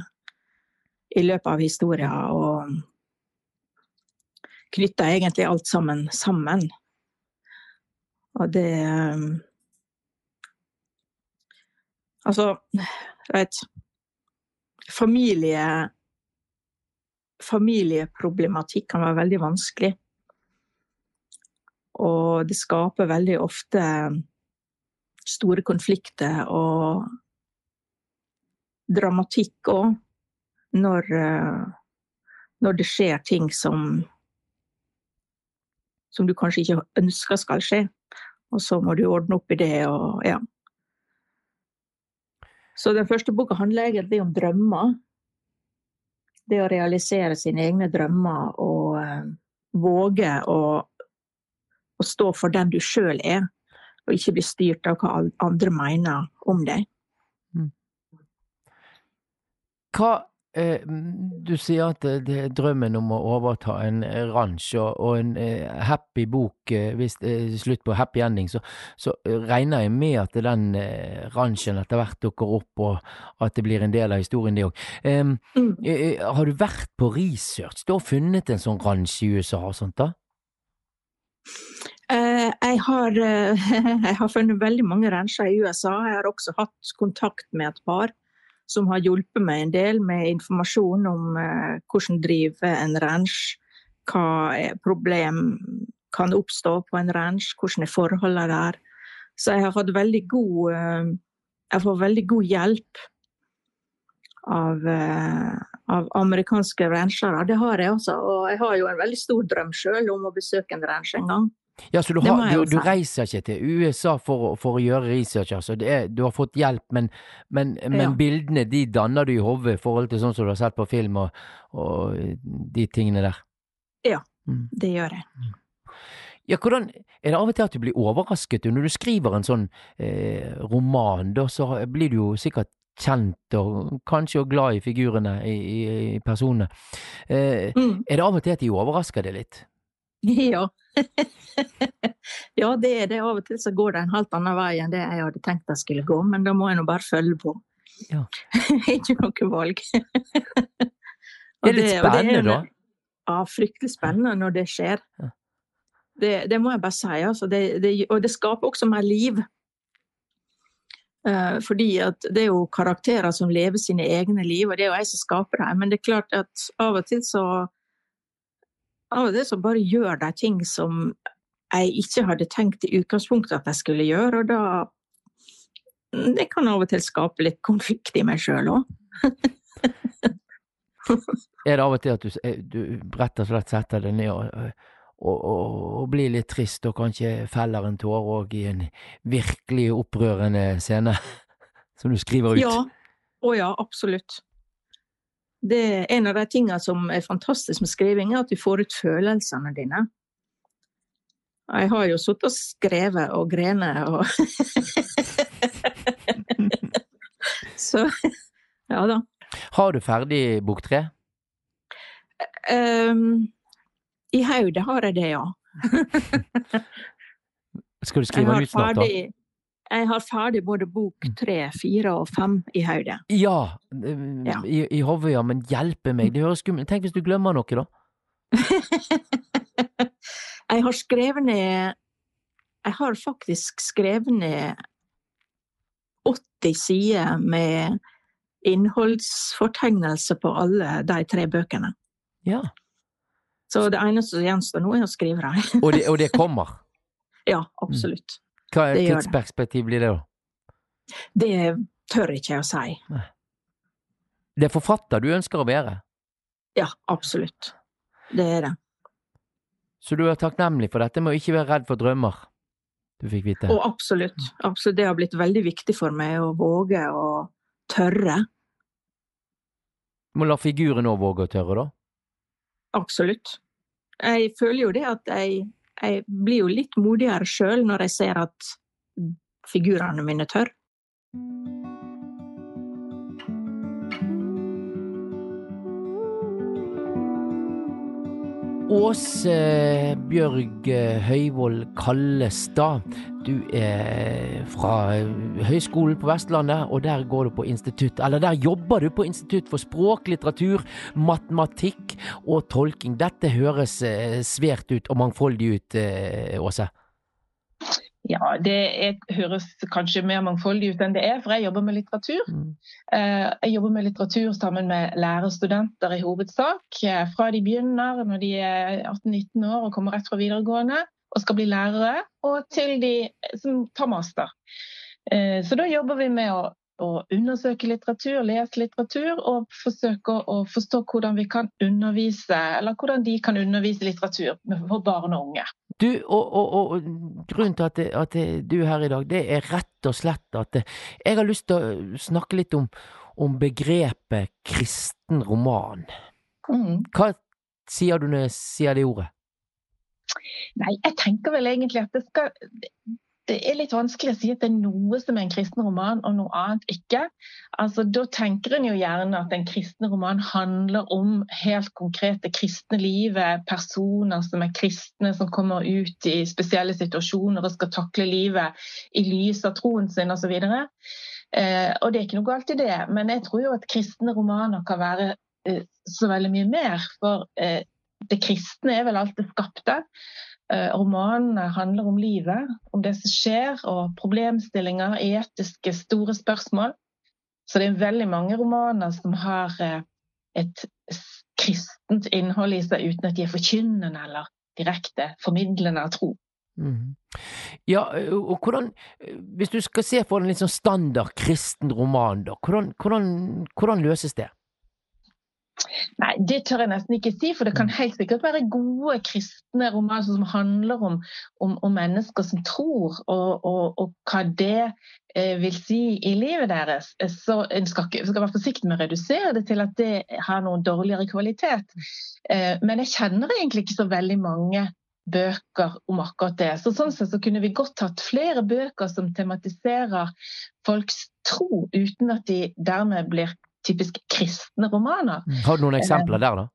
i 1.16 1.22
løpet 1.22 1.46
av 1.46 1.58
historien. 1.58 2.10
Og 2.10 2.70
knytter 4.74 5.04
egentlig 5.10 5.44
alt 5.44 5.66
sammen 5.66 6.08
sammen. 6.12 6.70
Og 8.34 8.52
det 8.52 9.42
Altså, 12.24 12.56
jeg 13.28 13.34
vet 13.34 13.56
Familie 14.94 15.66
Familieproblematikk 17.44 18.86
kan 18.92 19.02
være 19.04 19.18
veldig 19.18 19.40
vanskelig. 19.42 19.90
Og 22.04 22.46
det 22.48 22.56
skaper 22.56 23.10
veldig 23.10 23.36
ofte 23.42 23.82
store 25.24 25.64
konflikter 25.66 26.44
og 26.46 27.04
dramatikk 28.94 29.70
òg, 29.72 29.92
når, 30.78 31.12
når 32.64 32.78
det 32.78 32.88
skjer 32.88 33.22
ting 33.26 33.50
som 33.54 34.02
som 36.14 36.28
du 36.28 36.34
kanskje 36.38 36.62
ikke 36.62 36.82
ønsker 37.00 37.38
skal 37.40 37.62
skje. 37.64 37.80
Og 38.54 38.62
så 38.62 38.78
må 38.82 38.94
du 38.94 39.06
ordne 39.10 39.40
opp 39.40 39.50
i 39.50 39.58
det 39.58 39.86
og 39.88 40.22
ja. 40.26 40.38
Så 42.74 42.92
den 42.92 43.06
første 43.06 43.32
boka 43.32 43.56
handler 43.58 43.90
egentlig 43.90 44.20
om 44.22 44.32
drømmer. 44.34 44.94
Det 46.50 46.60
å 46.60 46.68
realisere 46.68 47.36
sine 47.38 47.64
egne 47.64 47.88
drømmer 47.92 48.58
og 48.60 48.98
uh, 48.98 49.28
våge 49.80 50.32
å, 50.50 50.58
å 51.96 52.04
stå 52.04 52.32
for 52.36 52.52
den 52.52 52.72
du 52.74 52.80
sjøl 52.82 53.22
er, 53.24 53.46
og 54.04 54.18
ikke 54.18 54.34
bli 54.36 54.44
styrt 54.44 54.90
av 54.90 54.98
hva 55.00 55.22
andre 55.46 55.72
mener 55.72 56.28
om 56.50 56.60
deg. 56.66 56.84
Hva 59.94 60.10
eh, 60.18 60.28
Du 60.54 61.56
sier 61.58 61.90
at 61.90 62.04
det, 62.04 62.28
det 62.28 62.36
er 62.38 62.52
drømmen 62.54 62.94
om 62.94 63.10
å 63.10 63.18
overta 63.34 63.80
en 63.82 64.04
eh, 64.06 64.22
ranch 64.30 64.68
og, 64.78 65.16
en 65.18 65.32
eh, 65.40 65.66
happy 65.88 66.28
bok, 66.30 66.70
eh, 66.70 66.92
hvis 66.94 67.18
det 67.18 67.32
er 67.34 67.56
slutt 67.58 67.82
på 67.86 67.96
happy 67.98 68.22
ending, 68.22 68.46
så, 68.52 68.62
så 69.00 69.16
eh, 69.26 69.40
regner 69.50 69.82
jeg 69.82 69.94
med 69.96 70.16
at 70.22 70.38
den 70.46 70.68
eh, 70.78 71.26
ranchen 71.34 71.80
etter 71.82 71.98
hvert 71.98 72.20
dukker 72.22 72.54
opp, 72.60 72.84
og 72.86 73.42
at 73.42 73.58
det 73.58 73.66
blir 73.66 73.82
en 73.82 73.94
del 73.94 74.14
av 74.14 74.22
historien, 74.22 74.54
det 74.54 74.68
òg. 74.68 74.84
Mm. 75.04 75.34
har 76.22 76.46
du 76.46 76.54
vært 76.58 76.90
på 76.98 77.10
research 77.16 77.82
da, 77.88 77.98
og 77.98 78.06
funnet 78.06 78.50
en 78.50 78.62
sånn 78.62 78.78
ranch 78.84 79.18
i 79.26 79.32
USA 79.34 79.64
og 79.66 79.74
sånt, 79.74 79.98
da? 79.98 80.12
Uh, 82.12 82.52
jeg, 82.52 82.78
har, 82.84 83.16
uh, 83.16 83.70
jeg 84.06 84.16
har 84.20 84.30
funnet 84.30 84.60
veldig 84.60 84.84
mange 84.86 85.10
rancher 85.10 85.48
i 85.48 85.58
USA. 85.64 85.96
Jeg 86.04 86.18
har 86.20 86.28
også 86.28 86.54
hatt 86.58 86.92
kontakt 87.00 87.48
med 87.56 87.72
et 87.72 87.80
par 87.88 88.12
som 88.70 88.88
har 88.88 89.02
hjulpet 89.04 89.42
meg 89.44 89.66
en 89.66 89.74
del 89.74 90.00
med 90.00 90.28
informasjon 90.36 91.06
om 91.10 91.36
eh, 91.40 91.82
hvordan 91.90 92.22
drive 92.24 92.70
en 92.70 92.96
ranch, 93.02 93.58
hva 94.10 94.54
problem 94.84 95.58
kan 96.14 96.34
oppstå 96.36 96.78
på 96.88 96.98
en 97.00 97.12
ranch, 97.14 97.52
hvordan 97.58 97.86
er 97.86 97.90
forholdene 97.90 98.46
der. 98.50 98.78
Så 99.40 99.56
jeg 99.56 99.66
har 99.66 99.74
fått 99.74 99.94
veldig 99.94 100.22
god, 100.30 100.72
eh, 100.72 101.12
jeg 101.74 101.98
veldig 102.04 102.26
god 102.30 102.50
hjelp 102.52 103.04
av, 104.46 104.86
eh, 104.86 105.56
av 105.88 106.08
amerikanske 106.14 106.88
ranchere. 106.90 107.44
Det 107.46 107.56
har 107.58 107.78
jeg 107.78 107.92
også, 107.96 108.14
og 108.14 108.48
jeg 108.50 108.58
har 108.58 108.76
jo 108.76 108.88
en 108.88 109.00
veldig 109.00 109.18
stor 109.18 109.42
drøm 109.42 109.72
sjøl 109.72 110.10
om 110.14 110.28
å 110.28 110.34
besøke 110.34 110.76
en 110.76 110.86
ranch 110.88 111.14
en 111.18 111.28
gang. 111.28 111.50
Ja, 111.92 112.02
så 112.06 112.14
du, 112.14 112.20
har, 112.22 112.38
du, 112.54 112.64
du 112.70 112.76
reiser 112.78 113.26
ikke 113.26 113.40
til 113.48 113.62
USA 113.82 114.12
for, 114.22 114.54
for 114.60 114.78
å 114.78 114.82
gjøre 114.82 115.08
research, 115.10 115.50
altså. 115.56 115.74
Det 115.78 115.88
er, 115.90 116.04
du 116.08 116.22
har 116.22 116.30
fått 116.30 116.54
hjelp, 116.54 116.84
men, 116.94 117.08
men, 117.50 117.72
men 117.82 118.00
Ja. 118.00 118.10
bildene 118.14 118.62
de 118.70 118.84
danner 118.86 119.26
du 119.26 119.32
i 119.34 119.42
hodet 119.42 119.74
i 119.74 119.82
forhold 119.82 120.08
til 120.12 120.20
sånn 120.22 120.34
som 120.36 120.46
du 120.46 120.52
har 120.52 120.60
sett 120.60 120.76
på 120.78 120.86
film 120.86 121.16
og, 121.24 121.34
og 121.74 122.14
de 122.78 122.86
tingene 122.86 123.24
der. 123.26 123.42
Ja, 124.06 124.22
Mm. 124.46 124.68
det 124.76 124.88
gjør 124.92 125.12
jeg. 125.16 125.24
Ja, 126.52 126.56
hvordan 126.60 126.90
Er 127.24 127.30
det 127.32 127.38
av 127.38 127.48
og 127.48 127.54
til 127.56 127.64
at 127.64 127.72
du 127.72 127.78
blir 127.80 127.94
overrasket 127.96 128.66
når 128.68 128.82
du 128.84 128.88
skriver 128.92 129.32
en 129.38 129.46
sånn 129.46 129.62
eh, 129.98 130.50
roman? 130.68 131.30
Da 131.32 131.46
så 131.48 131.86
blir 131.88 132.10
du 132.12 132.16
jo 132.18 132.26
sikkert 132.36 132.68
kjent 133.00 133.56
og 133.56 134.02
kanskje 134.06 134.42
også 134.42 134.50
glad 134.52 134.76
i 134.76 134.82
figurene, 134.84 135.38
i, 135.48 135.54
i, 135.56 135.78
i 136.16 136.20
personene. 136.20 136.68
Eh, 137.26 137.72
Mm. 137.74 138.04
er 138.06 138.16
det 138.20 138.26
av 138.26 138.36
og 138.36 138.42
til 138.44 138.52
at 138.52 138.60
de 138.60 138.68
overrasker 138.70 139.24
deg 139.24 139.32
litt? 139.40 139.64
Ja. 140.54 140.68
ja, 142.60 142.76
det 142.76 142.90
er 143.02 143.06
det. 143.10 143.20
Av 143.20 143.36
og 143.36 143.46
til 143.46 143.58
så 143.60 143.72
går 143.74 143.96
det 143.96 144.04
en 144.04 144.12
halvt 144.14 144.36
annen 144.38 144.56
vei 144.56 144.72
enn 144.80 144.92
det 144.92 145.02
jeg 145.02 145.22
hadde 145.26 145.42
tenkt 145.44 145.72
jeg 145.72 145.82
skulle 145.82 146.04
gå, 146.06 146.20
men 146.28 146.46
da 146.46 146.54
må 146.56 146.70
jeg 146.70 146.78
nå 146.80 146.84
bare 146.88 147.04
følge 147.04 147.36
på. 147.42 147.54
Ja. 148.10 148.24
Ikke 148.96 149.16
noe 149.20 149.50
valg. 149.52 149.82
Det 149.84 151.70
er 151.70 151.76
litt 151.76 151.90
det 151.90 151.98
spennende, 151.98 152.44
da. 152.46 152.60
Ja, 153.28 153.40
fryktelig 153.48 153.94
spennende 153.94 154.34
når 154.38 154.56
det 154.58 154.66
skjer. 154.70 155.02
Ja. 155.20 155.30
Det, 156.20 156.32
det 156.50 156.60
må 156.62 156.74
jeg 156.74 156.82
bare 156.82 156.94
si. 156.94 157.20
Altså. 157.26 157.48
Det, 157.50 157.62
det, 157.82 157.94
og 158.08 158.22
det 158.22 158.30
skaper 158.32 158.70
også 158.70 158.88
mer 158.90 159.04
liv. 159.04 159.40
Uh, 161.24 161.56
fordi 161.64 161.88
at 162.04 162.26
det 162.36 162.42
er 162.42 162.50
jo 162.50 162.66
karakterer 162.68 163.32
som 163.32 163.48
lever 163.48 163.80
sine 163.80 164.04
egne 164.04 164.44
liv, 164.44 164.68
og 164.68 164.76
det 164.76 164.84
er 164.84 164.90
jo 164.92 164.98
jeg 165.00 165.08
som 165.10 165.22
skaper 165.22 165.64
dem. 165.64 165.80
Men 165.80 165.90
det 165.90 165.98
er 165.98 166.10
klart 166.10 166.36
at 166.36 166.68
av 166.78 167.00
og 167.00 167.08
til 167.08 167.24
så 167.24 167.44
Av 169.14 169.28
og 169.28 169.36
til 169.36 169.46
så 169.46 169.58
bare 169.62 169.82
gjør 169.82 170.18
de 170.20 170.30
ting 170.36 170.60
som 170.66 171.14
jeg 171.74 171.92
ikke 172.02 172.26
hadde 172.28 172.46
tenkt 172.50 172.86
i 172.86 172.98
utgangspunktet 173.00 173.56
at 173.58 173.68
jeg 173.70 173.80
skulle 173.80 174.06
gjøre, 174.06 174.42
og 174.42 174.50
da 174.50 174.60
Det 176.14 176.46
kan 176.52 176.68
av 176.70 176.84
og 176.84 176.88
til 176.88 177.00
skape 177.02 177.42
litt 177.42 177.58
konflikt 177.66 178.14
i 178.14 178.22
meg 178.22 178.38
sjøl 178.38 178.68
òg. 178.70 178.84
Er 181.66 181.76
det 181.76 181.82
av 181.82 181.92
og 181.92 182.00
til 182.00 182.14
at 182.14 182.22
du, 182.22 182.30
eh, 182.46 182.60
du 182.60 183.00
rett 183.18 183.40
og 183.42 183.48
slett 183.48 183.72
setter 183.72 184.00
deg 184.04 184.14
ned 184.16 184.30
og, 184.30 184.46
og, 185.18 185.34
og, 185.34 185.74
og 186.00 186.06
blir 186.12 186.30
litt 186.32 186.48
trist, 186.48 186.86
og 186.86 186.94
kanskje 186.96 187.48
feller 187.50 187.88
en 187.88 187.98
tåre 188.00 188.38
òg 188.38 188.54
i 188.56 188.62
en 188.70 188.86
virkelig 189.26 189.90
opprørende 189.92 190.64
scene 190.84 191.16
som 192.00 192.14
du 192.14 192.18
skriver 192.20 192.56
ut? 192.56 192.62
Ja. 192.62 192.78
Å 193.44 193.52
ja, 193.52 193.74
absolutt. 193.76 194.38
Det 195.64 195.80
er 195.80 196.06
en 196.12 196.26
av 196.28 196.36
de 196.36 196.44
tingene 196.50 196.76
som 196.82 197.08
er 197.12 197.24
fantastisk 197.24 197.80
med 197.80 197.88
skriving, 197.88 198.34
er 198.34 198.42
at 198.42 198.50
du 198.52 198.56
får 198.60 198.84
ut 198.84 198.96
følelsene 199.00 199.72
dine. 199.76 200.02
Jeg 201.72 201.88
har 201.88 202.04
jo 202.10 202.18
sittet 202.20 202.44
og 202.50 202.52
skrevet 202.52 203.30
og 203.32 203.48
grenet 203.48 204.04
og 204.04 204.26
Så 207.80 208.04
ja 208.92 209.06
da. 209.08 209.22
Har 209.72 209.92
du 209.92 210.00
ferdig 210.04 210.60
bok 210.64 210.82
tre? 210.84 211.06
Um, 212.68 213.48
I 214.32 214.42
hodet 214.44 214.84
har 214.84 215.08
jeg 215.08 215.16
det, 215.16 215.28
ja. 215.32 215.44
Skal 218.04 218.22
du 218.22 218.28
skrive 218.28 218.52
den 218.52 218.62
ut 218.62 218.70
snart, 218.70 218.96
da? 218.96 219.08
Jeg 219.90 220.06
har 220.08 220.20
ferdig 220.24 220.62
både 220.64 220.86
bok 220.90 221.26
tre, 221.36 221.70
fire 221.76 222.14
og 222.16 222.28
fem 222.32 222.56
i 222.74 222.82
hodet. 222.86 223.18
Ja, 223.30 223.76
eh, 223.92 224.22
Ja. 224.48 224.60
i, 224.64 224.84
i 224.90 225.00
hodet, 225.04 225.32
ja, 225.34 225.42
men 225.42 225.60
hjelpe 225.70 226.14
meg, 226.16 226.32
det 226.34 226.42
høres 226.42 226.62
skummelt 226.64 226.88
Tenk 226.88 227.04
hvis 227.04 227.12
du 227.14 227.20
glemmer 227.22 227.52
noe, 227.54 227.64
da? 227.68 227.84
jeg 230.72 230.82
har 230.86 230.92
skrevet 230.96 231.44
ned 231.44 231.94
Jeg 232.84 232.92
har 232.98 233.14
faktisk 233.18 233.80
skrevet 233.80 234.32
ned 234.32 234.74
80 236.28 236.74
sider 236.80 237.38
med 237.40 237.98
innholdsfortegnelse 238.64 240.36
på 240.40 240.52
alle 240.56 241.02
de 241.04 241.18
tre 241.28 241.44
bøkene. 241.52 241.90
Ja. 242.48 242.62
Så 243.72 243.88
det 243.92 244.00
eneste 244.00 244.38
som 244.38 244.44
gjenstår 244.46 244.80
nå, 244.84 244.94
er 244.96 245.04
å 245.04 245.10
skrive 245.10 245.42
dem. 245.44 245.82
Og 245.82 245.92
det, 245.92 246.06
og 246.08 246.16
det 246.20 246.30
kommer. 246.40 246.78
ja, 247.48 247.62
absolutt. 247.84 248.38
Hva 248.74 248.88
det. 248.94 249.04
tidsperspektiv 249.06 249.86
blir 249.86 250.02
det, 250.02 250.10
da? 250.10 250.22
Det 251.34 251.50
tør 252.10 252.32
ikke 252.34 252.56
jeg 252.56 252.62
å 252.62 252.66
si. 252.66 252.96
Det 254.54 254.68
er 254.68 254.72
forfatter 254.72 255.22
du 255.22 255.30
ønsker 255.34 255.62
å 255.62 255.68
være, 255.68 256.00
Ja, 256.74 256.88
absolutt. 257.08 257.72
Det 258.34 258.44
er 258.44 258.60
det. 258.66 258.72
så 260.02 260.16
du 260.18 260.26
er 260.28 260.34
takknemlig 260.34 260.90
for 260.90 260.98
dette 261.04 261.20
med 261.22 261.32
å 261.32 261.38
ikke 261.38 261.54
være 261.54 261.68
redd 261.70 261.86
for 261.86 261.96
drømmer 261.96 262.34
du 263.22 263.28
fikk 263.30 263.44
vite. 263.46 263.70
Og 263.72 263.80
absolutt. 263.86 264.36
absolutt. 264.64 264.96
Det 264.98 265.06
har 265.06 265.14
blitt 265.16 265.34
veldig 265.38 265.62
viktig 265.64 265.94
for 265.96 266.12
meg 266.12 266.42
å 266.42 266.50
våge 266.58 267.00
å 267.08 267.46
tørre. 267.88 268.42
Må 270.34 270.48
la 270.48 270.56
figuren 270.58 271.06
òg 271.06 271.20
våge 271.22 271.46
å 271.46 271.50
tørre, 271.50 271.76
da. 271.78 271.86
Absolutt. 272.98 273.58
Jeg 274.20 274.52
føler 274.58 274.80
jo 274.82 274.92
det 274.94 275.04
at 275.08 275.30
jeg, 275.30 275.64
jeg 276.02 276.24
blir 276.26 276.64
jo 276.64 276.70
litt 276.70 276.96
modigere 277.00 277.46
sjøl 277.48 277.84
når 277.86 278.06
jeg 278.06 278.14
ser 278.16 278.40
at 278.44 278.72
figurene 279.70 280.24
mine 280.26 280.46
tør. 280.50 280.70
Åse 288.94 289.54
Bjørg 290.30 290.86
eh, 290.92 291.16
Høyvold 291.26 291.80
Kallestad, 291.98 293.02
du 293.42 293.56
er 293.74 294.62
fra 294.70 295.16
Høgskolen 295.66 296.14
på 296.20 296.28
Vestlandet, 296.30 296.86
og 296.94 297.02
der 297.02 297.24
går 297.26 297.48
du 297.48 297.54
på 297.56 297.66
institutt, 297.66 298.22
eller 298.22 298.42
der 298.44 298.54
jobber 298.54 299.02
du 299.02 299.10
på 299.10 299.26
Institutt 299.26 299.66
for 299.72 299.82
språk, 299.82 300.30
litteratur, 300.30 300.84
matematikk 301.18 302.14
og 302.46 302.68
tolking. 302.70 303.18
Dette 303.18 303.50
høres 303.56 303.98
eh, 304.06 304.38
svært 304.46 304.94
ut 304.94 305.10
og 305.10 305.18
mangfoldig 305.24 305.72
ut, 305.74 305.98
eh, 305.98 306.62
Åse. 306.62 306.86
Ja, 308.24 308.54
det 308.64 308.74
er, 309.04 309.16
høres 309.36 309.66
kanskje 309.92 310.22
mer 310.24 310.40
mangfoldig 310.46 310.94
ut 310.94 311.02
enn 311.04 311.12
det 311.12 311.24
er, 311.28 311.42
for 311.44 311.52
jeg 311.52 311.66
jobber 311.66 311.82
med 311.84 311.98
litteratur. 311.98 312.46
Mm. 312.48 312.70
Eh, 313.12 313.50
Jeg 313.66 313.74
jobber 313.74 313.92
med 313.92 314.06
litteratur 314.06 314.54
sammen 314.56 314.88
med 314.88 315.12
lærerstudenter 315.20 316.14
i 316.16 316.22
hovedsak. 316.24 317.02
eh, 317.04 317.26
Fra 317.36 317.50
de 317.52 317.60
begynner 317.60 318.24
når 318.24 318.40
de 318.40 318.52
er 318.56 319.02
18-19 319.12 319.66
år 319.68 319.84
og 319.84 319.92
kommer 319.92 320.16
rett 320.16 320.28
fra 320.30 320.40
videregående 320.40 321.02
og 321.34 321.42
skal 321.42 321.56
bli 321.58 321.66
lærere, 321.66 322.22
og 322.46 322.64
til 322.72 323.00
de 323.02 323.28
som 323.60 323.88
tar 323.96 324.06
master. 324.06 324.48
Eh, 325.30 325.60
Så 325.66 325.76
da 325.76 325.84
jobber 325.84 326.16
vi 326.16 326.28
med 326.30 326.52
å, 326.52 326.72
å 327.02 327.24
undersøke 327.34 327.88
litteratur, 327.90 328.42
lese 328.46 328.78
litteratur, 328.78 329.40
og 329.40 329.66
forsøke 329.82 330.36
å 330.50 330.60
forstå 330.70 331.02
hvordan 331.10 331.38
vi 331.38 331.46
kan 331.50 331.70
undervise, 331.82 332.58
eller 332.78 332.94
hvordan 332.98 333.24
de 333.26 333.38
kan 333.42 333.58
undervise 333.58 334.06
litteratur 334.06 334.58
for 334.88 335.02
barn 335.06 335.34
og 335.34 335.50
unge. 335.50 335.66
Du, 336.00 336.08
og, 336.26 336.54
og, 336.58 336.74
og 336.74 337.46
grunnen 337.50 337.76
til 337.78 337.86
at, 337.86 338.00
at 338.24 338.38
du 338.66 338.76
er 338.80 338.88
her 338.90 339.06
i 339.06 339.10
dag, 339.12 339.26
det 339.30 339.42
er 339.56 339.68
rett 339.70 340.08
og 340.10 340.16
slett 340.16 340.58
at 340.58 340.72
det, 340.74 340.84
jeg 341.24 341.38
har 341.38 341.46
lyst 341.46 341.68
til 341.70 341.78
å 341.78 342.20
snakke 342.20 342.58
litt 342.58 342.74
om, 342.78 342.88
om 343.42 343.58
begrepet 343.58 344.54
kristen 344.66 345.42
roman. 345.46 346.06
Mm. 346.70 347.04
Hva 347.14 347.32
sier 347.90 348.18
du 348.18 348.28
når 348.30 348.46
jeg 348.46 348.56
sier 348.56 348.98
det 348.98 349.06
ordet? 349.06 349.30
Nei, 350.80 350.96
jeg 350.96 351.14
tenker 351.20 351.54
vel 351.54 351.68
egentlig 351.70 352.06
at 352.06 352.14
det 352.16 352.24
skal 352.24 352.50
Det 353.44 353.58
er 353.68 353.76
litt 353.76 353.92
vanskelig 353.92 354.32
å 354.32 354.36
si 354.40 354.50
at 354.54 354.62
det 354.62 354.70
er 354.70 354.76
noe 354.78 355.18
som 355.20 355.36
er 355.36 355.44
en 355.44 355.52
kristen 355.52 355.84
roman, 355.84 356.22
og 356.24 356.36
noe 356.38 356.52
annet 356.56 356.86
ikke. 356.88 357.26
Altså, 357.76 358.06
Da 358.08 358.24
tenker 358.32 358.76
en 358.76 358.86
jo 358.88 358.94
gjerne 358.96 359.36
at 359.36 359.52
en 359.52 359.66
kristen 359.68 360.08
roman 360.08 360.40
handler 360.40 361.10
om 361.12 361.42
helt 361.64 361.92
konkrete 361.98 362.48
kristne 362.48 362.96
livet, 363.02 363.66
personer 363.68 364.40
som 364.46 364.64
er 364.64 364.72
kristne, 364.76 365.34
som 365.36 365.52
kommer 365.52 365.84
ut 365.84 366.30
i 366.30 366.38
spesielle 366.48 366.96
situasjoner 366.96 367.64
og 367.64 367.76
skal 367.76 367.92
takle 367.92 368.28
livet 368.30 368.86
i 369.12 369.26
lys 369.28 369.64
av 369.68 369.76
troen 369.76 370.08
sin 370.08 370.32
osv. 370.32 370.54
Eh, 371.54 371.92
og 372.00 372.12
det 372.12 372.20
er 372.20 372.24
ikke 372.24 372.40
noe 372.40 372.48
galt 372.48 372.72
i 372.72 372.80
det, 372.80 372.96
men 373.12 373.28
jeg 373.28 373.44
tror 373.44 373.66
jo 373.66 373.74
at 373.76 373.88
kristne 373.92 374.32
romaner 374.32 374.86
kan 374.88 375.02
være 375.02 375.34
eh, 375.68 375.84
så 376.08 376.32
veldig 376.32 376.54
mye 376.54 376.70
mer. 376.72 377.04
For 377.20 377.44
eh, 377.60 377.82
det 378.30 378.40
kristne 378.40 378.96
er 378.96 379.04
vel 379.04 379.20
alt 379.20 379.36
det 379.36 379.46
skapte. 379.52 380.00
Eh, 380.72 380.90
Romanene 380.96 381.68
handler 381.76 382.06
om 382.08 382.18
livet, 382.18 382.70
om 382.92 383.02
det 383.04 383.14
som 383.18 383.30
skjer, 383.30 383.82
og 383.84 384.14
problemstillinger, 384.20 385.18
etiske, 385.20 385.92
store 385.92 386.34
spørsmål. 386.36 386.94
Så 387.68 387.80
det 387.80 387.90
er 387.90 388.00
veldig 388.00 388.28
mange 388.28 388.56
romaner 388.60 389.12
som 389.16 389.36
har 389.44 389.74
eh, 389.84 390.00
et 390.56 390.86
kristent 391.60 392.28
innhold 392.32 392.76
i 392.76 392.82
seg, 392.84 393.04
uten 393.04 393.28
at 393.28 393.36
de 393.36 393.44
er 393.44 393.52
forkynnende 393.52 394.24
eller 394.24 394.48
direkte 394.78 395.34
formidlende 395.44 396.02
av 396.02 396.12
tro. 396.14 396.32
Mm. 396.74 397.14
Ja, 397.86 398.00
og 398.34 398.58
hvordan 398.64 398.88
Hvis 399.54 399.70
du 399.70 399.80
skal 399.80 400.02
se 400.02 400.24
for 400.26 400.40
deg 400.40 400.48
en 400.48 400.50
litt 400.50 400.58
sånn 400.58 400.72
standard 400.72 401.30
kristen 401.38 401.92
roman, 401.94 402.42
da, 402.48 402.56
hvordan, 402.66 402.90
hvordan, 402.98 403.28
hvordan 403.78 404.02
løses 404.02 404.34
det? 404.34 404.48
Nei, 406.22 406.30
det 406.38 406.60
tør 406.68 406.84
jeg 406.84 406.90
nesten 406.92 407.16
ikke 407.16 407.32
si, 407.34 407.50
for 407.56 407.66
det 407.66 407.74
kan 407.76 407.90
helt 407.90 408.14
sikkert 408.18 408.44
være 408.44 408.62
gode 408.70 409.16
kristne 409.26 409.90
romaner 409.90 410.26
som 410.28 410.46
handler 410.46 411.02
om, 411.08 411.18
om, 411.64 411.74
om 411.82 411.96
mennesker 411.98 412.46
som 412.46 412.62
tror, 412.66 413.18
og, 413.26 413.66
og, 413.66 413.98
og 414.00 414.12
hva 414.30 414.44
det 414.46 414.84
eh, 415.34 415.56
vil 415.62 415.74
si 415.74 416.00
i 416.22 416.34
livet 416.38 416.70
deres. 416.70 417.12
Så 417.18 417.64
en 417.66 417.90
skal, 417.90 418.08
ikke, 418.10 418.26
skal 418.30 418.46
være 418.46 418.54
forsiktig 418.54 418.88
med 418.88 418.98
å 418.98 419.02
redusere 419.02 419.54
det 419.56 419.66
til 419.70 419.82
at 419.84 419.96
det 419.98 420.12
har 420.48 420.62
noen 420.64 420.86
dårligere 420.86 421.26
kvalitet. 421.30 421.96
Eh, 422.50 422.78
men 422.84 423.02
jeg 423.02 423.14
kjenner 423.16 423.58
egentlig 423.58 423.88
ikke 423.88 424.02
så 424.02 424.08
veldig 424.12 424.38
mange 424.44 424.86
bøker 425.24 425.98
om 426.10 426.20
akkurat 426.20 426.56
det. 426.60 426.72
Så 426.82 426.92
sånn 426.94 427.12
sett 427.14 427.32
så 427.32 427.40
kunne 427.42 427.62
vi 427.64 427.74
godt 427.74 428.02
hatt 428.04 428.22
flere 428.22 428.62
bøker 428.62 429.08
som 429.10 429.32
tematiserer 429.34 430.32
folks 430.86 431.26
tro, 431.48 431.86
uten 431.96 432.34
at 432.34 432.44
de 432.48 432.68
dermed 432.76 433.30
blir 433.32 433.54
typisk 433.86 434.20
kristne 434.32 434.88
romaner. 434.92 435.44
Har 435.66 435.78
du 435.78 435.86
noen 435.86 435.98
eksempler 436.00 436.42
der, 436.42 436.62
da? 436.62 436.68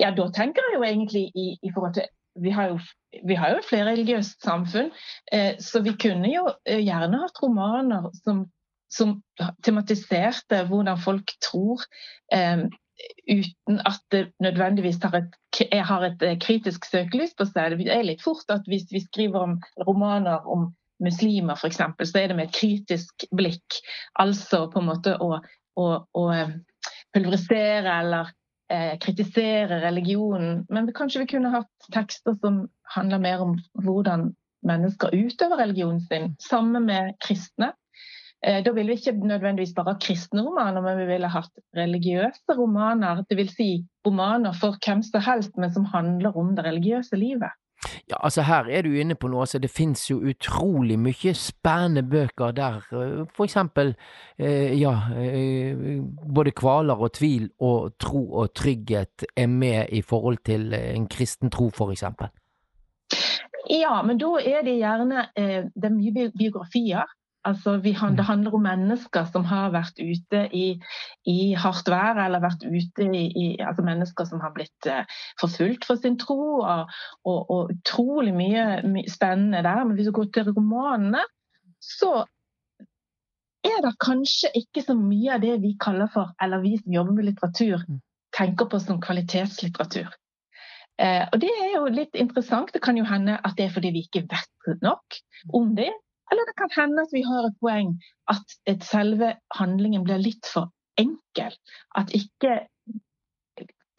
Ja, 0.00 0.10
da 0.14 0.26
tenker 0.34 0.64
jeg 0.66 0.78
jo 0.78 0.86
egentlig 0.86 1.28
i, 1.38 1.52
i 1.62 1.70
forhold 1.74 1.94
til 1.98 2.08
vi 2.40 2.50
har, 2.54 2.70
jo, 2.70 2.78
vi 3.26 3.34
har 3.34 3.50
jo 3.50 3.58
et 3.58 3.66
flerreligiøst 3.66 4.44
samfunn, 4.46 4.92
eh, 5.34 5.58
så 5.58 5.82
vi 5.82 5.96
kunne 5.98 6.30
jo 6.30 6.44
eh, 6.62 6.78
gjerne 6.78 7.18
hatt 7.24 7.40
romaner 7.42 8.06
som, 8.22 8.44
som 8.92 9.16
tematiserte 9.66 10.62
hvordan 10.70 11.00
folk 11.02 11.34
tror, 11.42 11.82
eh, 12.32 12.68
uten 13.30 13.80
at 13.86 14.00
det 14.12 14.32
nødvendigvis 14.42 15.00
har 15.02 15.16
et, 15.18 15.62
har 15.72 16.04
et 16.06 16.22
eh, 16.22 16.38
kritisk 16.38 16.84
søkelys 16.84 17.34
på 17.38 17.46
seg. 17.48 17.78
Det 17.80 17.88
er 17.92 18.06
litt 18.06 18.22
fort 18.24 18.50
at 18.52 18.68
hvis 18.70 18.88
vi 18.92 19.02
skriver 19.04 19.46
om 19.46 19.56
romaner 19.88 20.46
om 20.46 20.70
muslimer 21.00 21.56
f.eks., 21.56 21.80
så 21.80 22.20
er 22.20 22.30
det 22.30 22.36
med 22.36 22.48
et 22.48 22.56
kritisk 22.56 23.24
blikk. 23.36 23.80
Altså 24.20 24.66
på 24.72 24.82
en 24.82 24.90
måte 24.90 25.16
å, 25.16 25.38
å, 25.78 25.86
å 26.16 26.24
eh, 26.34 26.52
pulverisere 27.14 27.96
eller 28.02 28.32
eh, 28.72 28.96
kritisere 29.02 29.80
religionen. 29.84 30.64
Men 30.70 30.90
kanskje 30.96 31.24
vi 31.24 31.32
kunne 31.34 31.52
hatt 31.54 31.90
tekster 31.94 32.38
som 32.40 32.64
handler 32.94 33.22
mer 33.22 33.44
om 33.44 33.58
hvordan 33.84 34.30
mennesker 34.66 35.14
utøver 35.16 35.62
religionen 35.62 36.02
sin, 36.04 36.34
sammen 36.42 36.88
med 36.88 37.14
kristne. 37.24 37.72
Eh, 38.46 38.62
da 38.64 38.72
ville 38.72 38.94
vi 38.94 39.00
ikke 39.00 39.16
nødvendigvis 39.18 39.74
bare 39.76 39.94
ha 39.94 40.00
kristne 40.00 40.44
romaner, 40.46 40.80
men 40.84 41.00
vi 41.00 41.08
ville 41.10 41.28
hatt 41.32 41.64
religiøse 41.76 42.56
romaner. 42.56 43.24
Dvs. 43.28 43.56
Si 43.56 43.70
romaner 44.06 44.56
for 44.56 44.78
hvem 44.80 45.02
som 45.04 45.24
helst, 45.24 45.56
men 45.60 45.72
som 45.74 45.88
handler 45.92 46.36
om 46.36 46.54
det 46.56 46.64
religiøse 46.64 47.20
livet. 47.20 47.52
Ja, 48.10 48.16
altså 48.24 48.42
Her 48.42 48.64
er 48.68 48.82
du 48.82 48.90
inne 48.92 49.14
på 49.16 49.28
noe. 49.28 49.40
altså 49.46 49.58
Det 49.58 49.70
finnes 49.70 50.02
jo 50.10 50.18
utrolig 50.20 50.98
mye 51.00 51.32
spennende 51.34 52.02
bøker 52.02 52.52
der 52.52 52.76
eh, 52.92 53.22
for 53.36 53.44
eksempel 53.44 53.94
eh, 54.38 54.74
ja, 54.80 54.92
eh, 55.16 56.02
både 56.34 56.50
kvaler 56.52 57.00
og 57.00 57.12
tvil 57.16 57.48
og 57.60 57.94
tro 57.98 58.26
og 58.42 58.52
trygghet 58.54 59.24
er 59.36 59.46
med 59.46 59.86
i 59.96 60.02
forhold 60.02 60.38
til 60.44 60.72
eh, 60.74 60.90
en 60.96 61.08
kristen 61.08 61.50
tro, 61.50 61.70
for 61.70 61.90
eksempel. 61.92 62.28
Ja, 63.70 64.02
men 64.02 64.18
da 64.18 64.34
er 64.44 64.62
det 64.66 64.76
gjerne 64.80 65.24
eh, 65.36 65.64
Det 65.74 65.84
er 65.88 65.94
mye 65.94 66.12
bi- 66.12 66.32
biografier. 66.38 67.06
Altså, 67.44 67.78
vi, 67.80 67.94
det 68.16 68.24
handler 68.28 68.54
om 68.54 68.62
mennesker 68.62 69.24
som 69.32 69.46
har 69.48 69.70
vært 69.72 69.96
ute 69.96 70.42
i, 70.52 70.66
i 71.24 71.54
hardt 71.56 71.88
vær, 71.88 72.18
eller 72.20 72.42
vært 72.42 72.66
ute 72.66 73.06
i, 73.16 73.22
i 73.32 73.46
altså 73.64 73.84
Mennesker 73.86 74.28
som 74.28 74.42
har 74.44 74.52
blitt 74.52 74.88
eh, 74.90 75.08
forfulgt 75.40 75.86
for 75.88 75.96
sin 75.96 76.18
tro, 76.20 76.60
og, 76.60 76.92
og, 77.24 77.38
og 77.50 77.72
utrolig 77.72 78.34
mye, 78.36 78.66
mye 78.84 79.08
spennende 79.08 79.62
der. 79.64 79.86
Men 79.86 79.96
hvis 79.96 80.10
du 80.10 80.16
går 80.18 80.28
til 80.34 80.52
romanene, 80.52 81.24
så 81.80 82.26
er 83.64 83.80
det 83.84 83.94
kanskje 84.04 84.52
ikke 84.60 84.84
så 84.84 84.96
mye 84.96 85.34
av 85.36 85.42
det 85.44 85.56
vi 85.64 85.74
kaller 85.80 86.12
for, 86.12 86.34
eller 86.42 86.60
vi 86.64 86.76
som 86.80 86.92
jobber 86.92 87.16
med 87.16 87.30
litteratur, 87.30 87.84
Mm. 87.88 88.00
tenker 88.36 88.68
på 88.70 88.78
som 88.78 89.00
kvalitetslitteratur. 89.00 90.12
Eh, 91.00 91.24
og 91.32 91.40
det 91.40 91.50
er 91.50 91.72
jo 91.74 91.86
litt 91.88 92.14
interessant. 92.14 92.72
Det 92.72 92.82
kan 92.84 92.96
jo 92.96 93.04
hende 93.08 93.38
at 93.40 93.56
det 93.56 93.66
er 93.66 93.74
fordi 93.74 93.90
vi 93.96 94.04
ikke 94.04 94.26
vet 94.28 94.82
nok 94.84 95.18
om 95.56 95.74
det. 95.76 95.90
Eller 96.30 96.46
det 96.46 96.56
kan 96.58 96.70
hende 96.76 97.02
at 97.06 97.14
vi 97.14 97.22
har 97.26 97.48
et 97.48 97.56
poeng 97.62 97.94
at 98.30 98.58
et 98.70 98.84
selve 98.86 99.34
handlingen 99.56 100.04
blir 100.06 100.20
litt 100.22 100.46
for 100.46 100.70
enkel. 101.00 101.56
At 101.98 102.12
ikke 102.14 102.60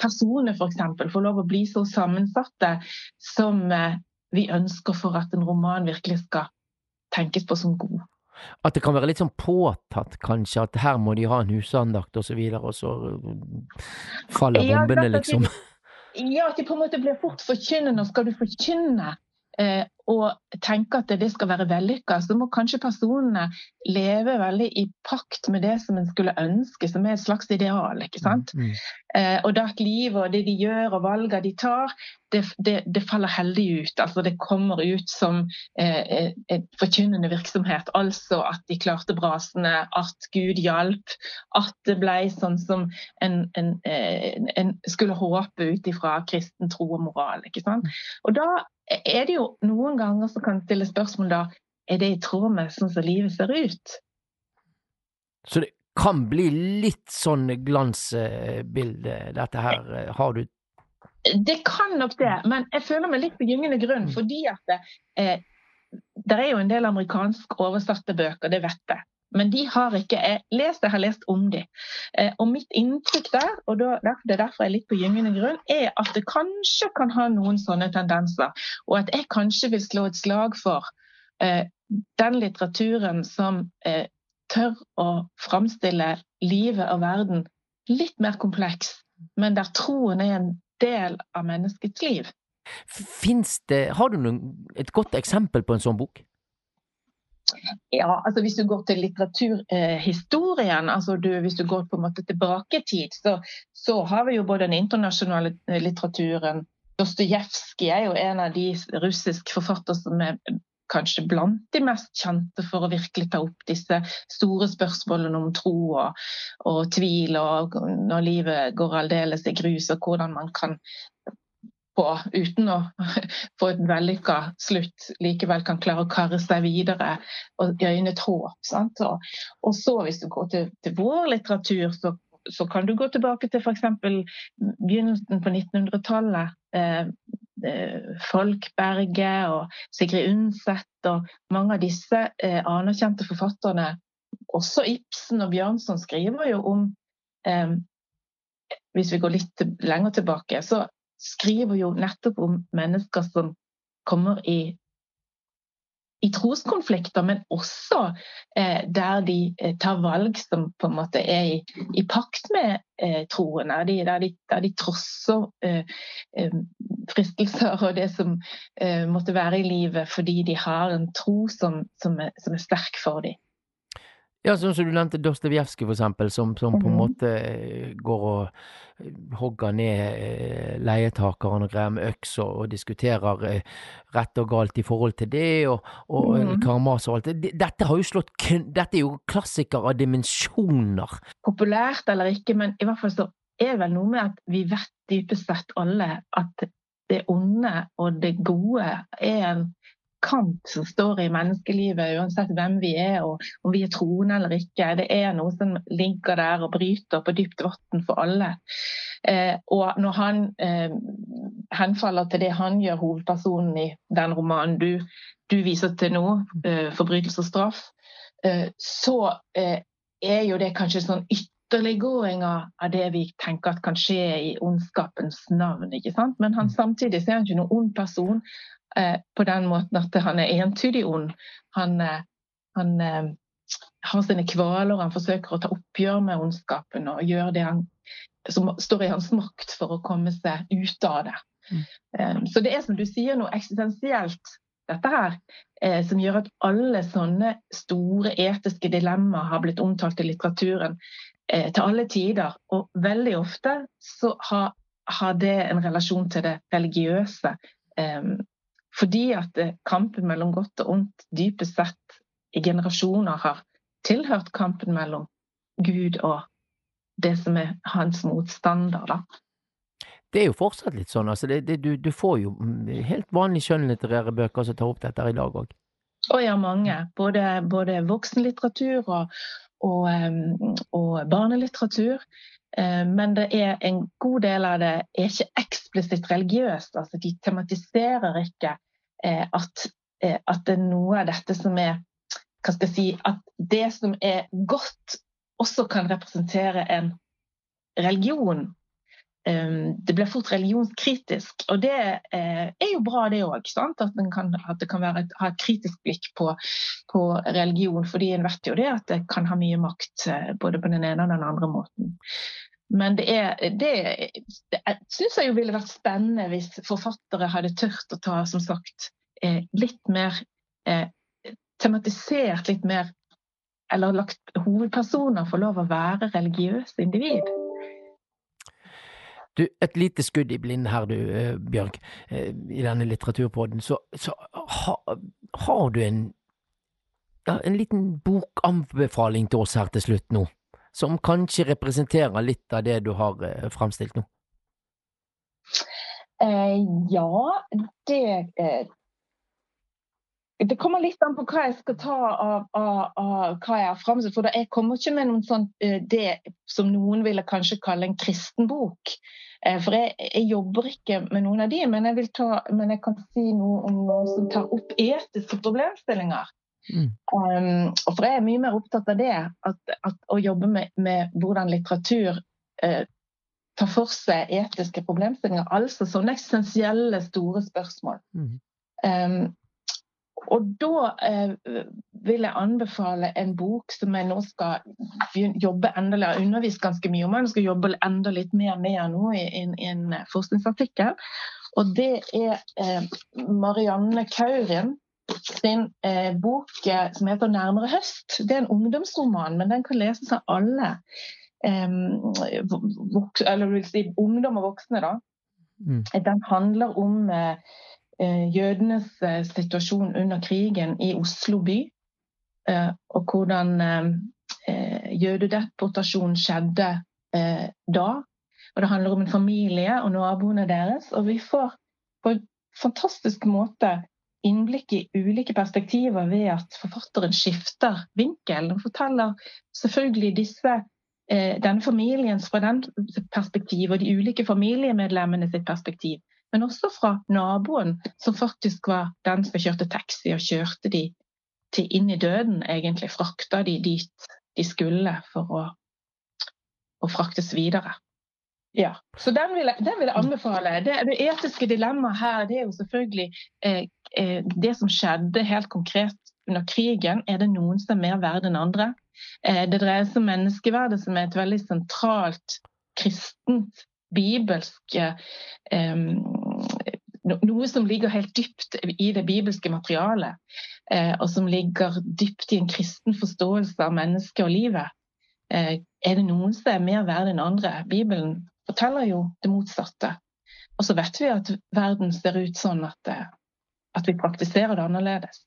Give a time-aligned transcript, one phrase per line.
[0.01, 0.79] personene f.eks.
[1.13, 2.77] får lov å bli så sammensatte
[3.21, 3.99] som eh,
[4.31, 6.49] vi ønsker for at en roman virkelig skal
[7.13, 7.99] tenkes på som god.
[8.65, 12.17] At det kan være litt sånn påtatt, kanskje, at her må de ha en husandakt
[12.17, 13.91] og så videre, og så uh,
[14.33, 15.45] faller bombene, liksom.
[16.17, 18.03] Ja, at de på en måte blir fort forkynnende.
[18.03, 19.13] Og skal du forkynne
[19.61, 23.47] eh, og tenke at det skal være vellykka, så må kanskje personene
[23.89, 28.01] leve veldig i pakt med det som en skulle ønske, som er et slags ideal.
[28.01, 28.53] ikke sant?
[28.57, 28.73] Mm.
[29.17, 31.93] Eh, og da at livet og det de gjør og valgene de tar,
[32.31, 33.99] det, det, det faller heldig ut.
[33.99, 35.43] Altså det kommer ut som
[35.79, 37.89] eh, en forkynnende virksomhet.
[37.97, 41.15] Altså at de klarte brasene, at Gud hjalp,
[41.57, 42.87] at det ble sånn som
[43.23, 47.43] en, en, en, en skulle håpe ut ifra kristen tro og moral.
[47.47, 47.89] ikke sant?
[48.27, 48.47] Og da
[48.91, 51.41] er det jo noen ganger så kan stille spørsmål da,
[51.91, 53.99] er det i tråd med sånn som livet ser ut?
[55.47, 56.47] Så det kan bli
[56.83, 60.11] litt sånn glansbilde, dette her.
[60.17, 60.45] Har du
[61.45, 64.07] Det kan nok det, men jeg føler meg litt på gyngende grunn.
[64.09, 64.13] Mm.
[64.15, 64.77] Fordi at det,
[65.21, 65.43] eh,
[66.15, 69.03] det er jo en del amerikansk oversatte bøker, det vet jeg.
[69.35, 71.63] Men de har ikke jeg lest, jeg har lest om de.
[72.19, 75.59] Eh, og mitt inntrykk der, og det er derfor jeg er litt på gyngende grunn,
[75.71, 78.51] er at det kanskje kan ha noen sånne tendenser.
[78.87, 80.89] Og at jeg kanskje vil slå et slag for
[81.43, 81.69] eh,
[82.19, 84.07] den litteraturen som eh,
[84.51, 85.07] tør å
[85.39, 87.45] framstille livet og verden
[87.89, 88.99] litt mer kompleks,
[89.39, 90.51] men der troen er en
[90.81, 92.29] del av menneskets liv.
[92.87, 96.21] Fins det Har du noen, et godt eksempel på en sånn bok?
[97.91, 102.25] Ja, altså Hvis du går til litteraturhistorien, altså du, hvis du går på en måte
[102.27, 103.37] tilbake i tid, så,
[103.73, 106.65] så har vi jo både den internasjonale eh, litteraturen.
[106.99, 108.67] Dostojevskij er jo en av de
[109.01, 110.37] russiske forfattere som er
[110.91, 115.75] kanskje blant de mest kjente for å virkelig ta opp disse store spørsmålene om tro
[116.01, 116.19] og,
[116.67, 117.77] og tvil, og
[118.09, 120.77] når livet går aldeles i grus, og hvordan man kan
[122.01, 122.79] på, uten å
[123.61, 127.17] få et vellykka slutt, likevel kan klare å karre seg videre
[127.61, 128.57] og øyne et håp.
[129.05, 129.29] Og,
[129.67, 132.15] og så hvis du går til, til vår litteratur, så,
[132.49, 133.85] så kan du gå tilbake til f.eks.
[134.57, 136.57] begynnelsen på 1900-tallet.
[136.75, 137.11] Eh,
[137.67, 143.93] eh, Folkberget og Sigrid Undset og mange av disse eh, anerkjente forfatterne,
[144.55, 146.89] også Ibsen og Bjørnson, skriver jo om
[147.47, 147.77] eh,
[148.95, 150.85] Hvis vi går litt lenger tilbake, så
[151.21, 153.53] skriver jo nettopp om mennesker som
[154.07, 154.73] kommer i,
[156.25, 158.01] i troskonflikter, men også
[158.57, 162.81] eh, der de eh, tar valg som på en måte er i, i pakt med
[163.01, 163.69] eh, troen.
[163.73, 165.85] Der de, der de, der de trosser eh,
[166.37, 166.57] eh,
[167.13, 168.39] fristelser og det som
[168.81, 172.65] eh, måtte være i livet, fordi de har en tro som, som, er, som er
[172.65, 173.37] sterk for dem.
[174.43, 176.97] Ja, sånn som du nevnte Dostojevskij, for eksempel, som, som på en Mhm.
[176.97, 178.47] måte eh, går og
[178.99, 183.61] eh, hogger ned eh, leietakeren og greier med øks og, og diskuterer
[184.15, 186.59] rett og galt i forhold til det, og, og Mhm.
[186.63, 187.53] Karmas og alt det.
[187.59, 188.31] Dette har jo slått
[188.73, 191.19] Dette er jo klassiker av dimensjoner.
[191.45, 193.29] populært eller ikke, men i hvert fall så
[193.59, 196.69] er det vel noe med at vi vet dypest sett alle at
[197.09, 199.75] det onde og det gode er en
[200.21, 204.55] kamp som står i menneskelivet, uansett hvem vi er og om vi er troende eller
[204.57, 204.93] ikke.
[205.01, 208.55] Det er noe som ligger der og bryter på dypt vann for alle.
[209.27, 210.93] Eh, og når han eh,
[211.77, 214.99] henfaller til det han gjør, hovedpersonen i den romanen du,
[215.51, 216.25] du viser til nå,
[216.65, 217.85] eh, 'Forbrytelse og straff',
[218.43, 219.17] eh, så
[219.55, 219.79] eh,
[220.21, 225.43] er jo det kanskje sånn ytterliggåinger av det vi tenker at kan skje i ondskapens
[225.49, 225.93] navn.
[225.93, 226.39] ikke sant?
[226.39, 228.41] Men han, samtidig så er han ikke noen ond person
[229.37, 231.31] på den måten at han er entydig ond.
[231.77, 232.23] Han, eh,
[232.75, 233.29] han eh,
[234.01, 237.85] har sine kvaler, han forsøker å ta oppgjør med ondskapen og gjøre det han,
[238.49, 241.37] som står i hans makt for å komme seg ut av det.
[241.71, 241.83] Mm.
[242.17, 244.57] Eh, så det er som du sier noe eksistensielt
[244.91, 245.37] dette her,
[245.81, 250.97] eh, som gjør at alle sånne store etiske dilemmaer har blitt omtalt i litteraturen
[251.47, 252.57] eh, til alle tider.
[252.75, 254.73] Og veldig ofte så har,
[255.21, 257.55] har det en relasjon til det religiøse.
[257.97, 258.33] Eh,
[259.01, 262.21] fordi at eh, kampen mellom godt og ondt dypest sett
[262.55, 263.63] i generasjoner har
[264.05, 265.27] tilhørt kampen mellom
[265.81, 266.41] Gud og
[267.21, 269.05] det som er hans motstander.
[269.07, 269.21] da.
[270.31, 271.47] Det er jo fortsatt litt sånn, altså.
[271.49, 275.27] Det, det, du, du får jo mm, helt vanlige skjønnlitterære bøker som tar opp dette
[275.27, 275.73] i dag òg.
[276.31, 276.95] Å ja, mange.
[277.17, 279.33] Både, både voksenlitteratur og,
[279.83, 280.07] og,
[280.95, 282.23] og barnelitteratur.
[282.77, 286.95] Eh, men det er en god del av det er ikke eksplisitt religiøst.
[286.95, 288.77] altså De tematiserer ikke
[289.23, 289.87] at,
[290.23, 291.99] eh, at det er noe av dette som er
[292.61, 295.17] hva skal jeg si, At det som er godt,
[295.61, 297.11] også kan representere en
[297.97, 298.67] religion.
[299.41, 301.95] Det blir fort religionskritisk, og det
[302.29, 303.65] er jo bra, det òg.
[303.81, 306.51] At, at, det kan være et, ha et kritisk blikk på,
[307.09, 310.27] på, religion, fordi en vet jo det at det kan ha mye makt
[310.61, 312.13] både på den ene og den andre måten.
[312.93, 313.91] Men det, er, det,
[314.71, 319.11] det syns jeg jo ville vært spennende hvis forfattere hadde tørt å ta, som sagt,
[319.43, 320.43] eh, litt mer
[320.89, 321.07] eh,
[321.81, 323.07] Tematisert litt mer
[323.91, 327.47] Eller lagt hovedpersoner få lov å være religiøse individ.
[329.57, 331.97] Du, et lite skudd i blinde her, du, eh, Bjørg.
[332.29, 333.81] I denne litteraturpodden.
[333.83, 334.95] Så, så ha,
[335.65, 336.21] har du en,
[337.49, 340.45] ja, en liten bokanbefaling til oss her til slutt nå?
[340.91, 344.25] Som kanskje representerer litt av det du har fremstilt framstilt nå?
[346.43, 346.77] Eh,
[347.09, 347.63] ja,
[348.07, 348.23] det
[348.55, 348.87] eh,
[350.69, 354.01] Det kommer litt an på hva jeg skal ta av, av, av hva jeg har
[354.01, 354.35] framstilt.
[354.35, 358.17] For jeg kommer ikke med noen sånn, eh, det som noen ville kanskje kalle en
[358.21, 359.15] kristen bok.
[359.65, 363.01] Eh, for jeg, jeg, jobber ikke med noen av de, men jeg, ta, men jeg
[363.05, 366.53] kan si noe om noen som tar opp etiske problemstillinger.
[366.89, 367.09] Mm.
[367.35, 369.37] Um, for jeg er mye mer opptatt av det,
[369.69, 372.41] at, at å jobbe med, med hvordan litteratur
[372.83, 373.03] uh,
[373.79, 375.69] tar for seg etiske problemstillinger.
[375.71, 378.21] Altså sånne essensielle, store spørsmål.
[378.37, 378.53] Mm.
[379.05, 379.41] Um,
[380.51, 381.81] og da uh,
[382.25, 384.81] vil jeg anbefale en bok som jeg nå skal
[385.35, 389.13] jobbe enda Jeg har undervist ganske mye om, jeg skal jobbe enda litt mer med
[389.13, 391.13] nå i, i, i en forskningsartikkel.
[391.79, 393.05] Og det er uh,
[393.47, 394.95] Marianne Kaurin
[395.39, 398.43] sin eh, bok eh, som heter 'Nærmere høst'.
[398.43, 400.97] Det er en ungdomsroman, men den kan leses av alle.
[401.65, 401.89] Eh,
[403.13, 403.37] vok
[403.85, 405.13] si ungdom og voksne, da.
[405.79, 406.03] Mm.
[406.25, 407.55] Den handler om eh,
[408.19, 409.09] eh jødenes
[409.55, 411.91] situasjon under krigen i Oslo by.
[413.09, 413.81] og hvordan
[415.21, 417.01] jødedeportasjonen skjedde
[417.95, 418.21] da.
[418.75, 421.11] Og det handler om en familie og naboene deres.
[421.11, 421.73] Og vi får
[422.23, 422.47] på en
[422.81, 424.03] fantastisk måte
[424.47, 428.69] innblikk i ulike perspektiver ved at forfatteren skifter vinkel.
[428.71, 429.33] Den forteller
[429.77, 430.75] selvfølgelig disse,
[431.31, 432.83] eh, denne familiens fra den
[433.33, 436.19] perspektiv og de ulike familiemedlemmene sitt perspektiv.
[436.51, 441.05] Men også fra naboen, som faktisk var den som kjørte taxi og kjørte de
[441.71, 443.11] til inn i døden, egentlig.
[443.11, 445.65] Frakta de dit de skulle for å,
[446.99, 447.93] å fraktes videre.
[448.75, 450.77] Ja, så den vil, jeg, den vil jeg anbefale.
[450.85, 453.25] Det, det, etiske dilemmaet her det er jo selvfølgelig
[453.67, 453.81] eh,
[454.11, 457.23] det som skjedde helt konkret under krigen.
[457.27, 458.91] Er det noen som er mer verd enn andre?
[459.45, 462.59] Eh, det dreier seg om menneskeverdet, som er et veldig sentralt
[462.99, 466.07] kristent, bibelsk eh,
[467.21, 470.39] Noe som ligger helt dypt i det bibelske materialet,
[470.91, 474.89] eh, og som ligger dypt i en kristen forståelse av mennesket og livet.
[475.53, 477.83] Eh, er det noen som er mer verd enn andre?
[477.87, 480.15] Bibelen forteller jo det motsatte.
[480.81, 483.29] Og så vet vi at verden ser ut sånn at, eh,
[483.97, 485.43] at vi praktiserer det annerledes.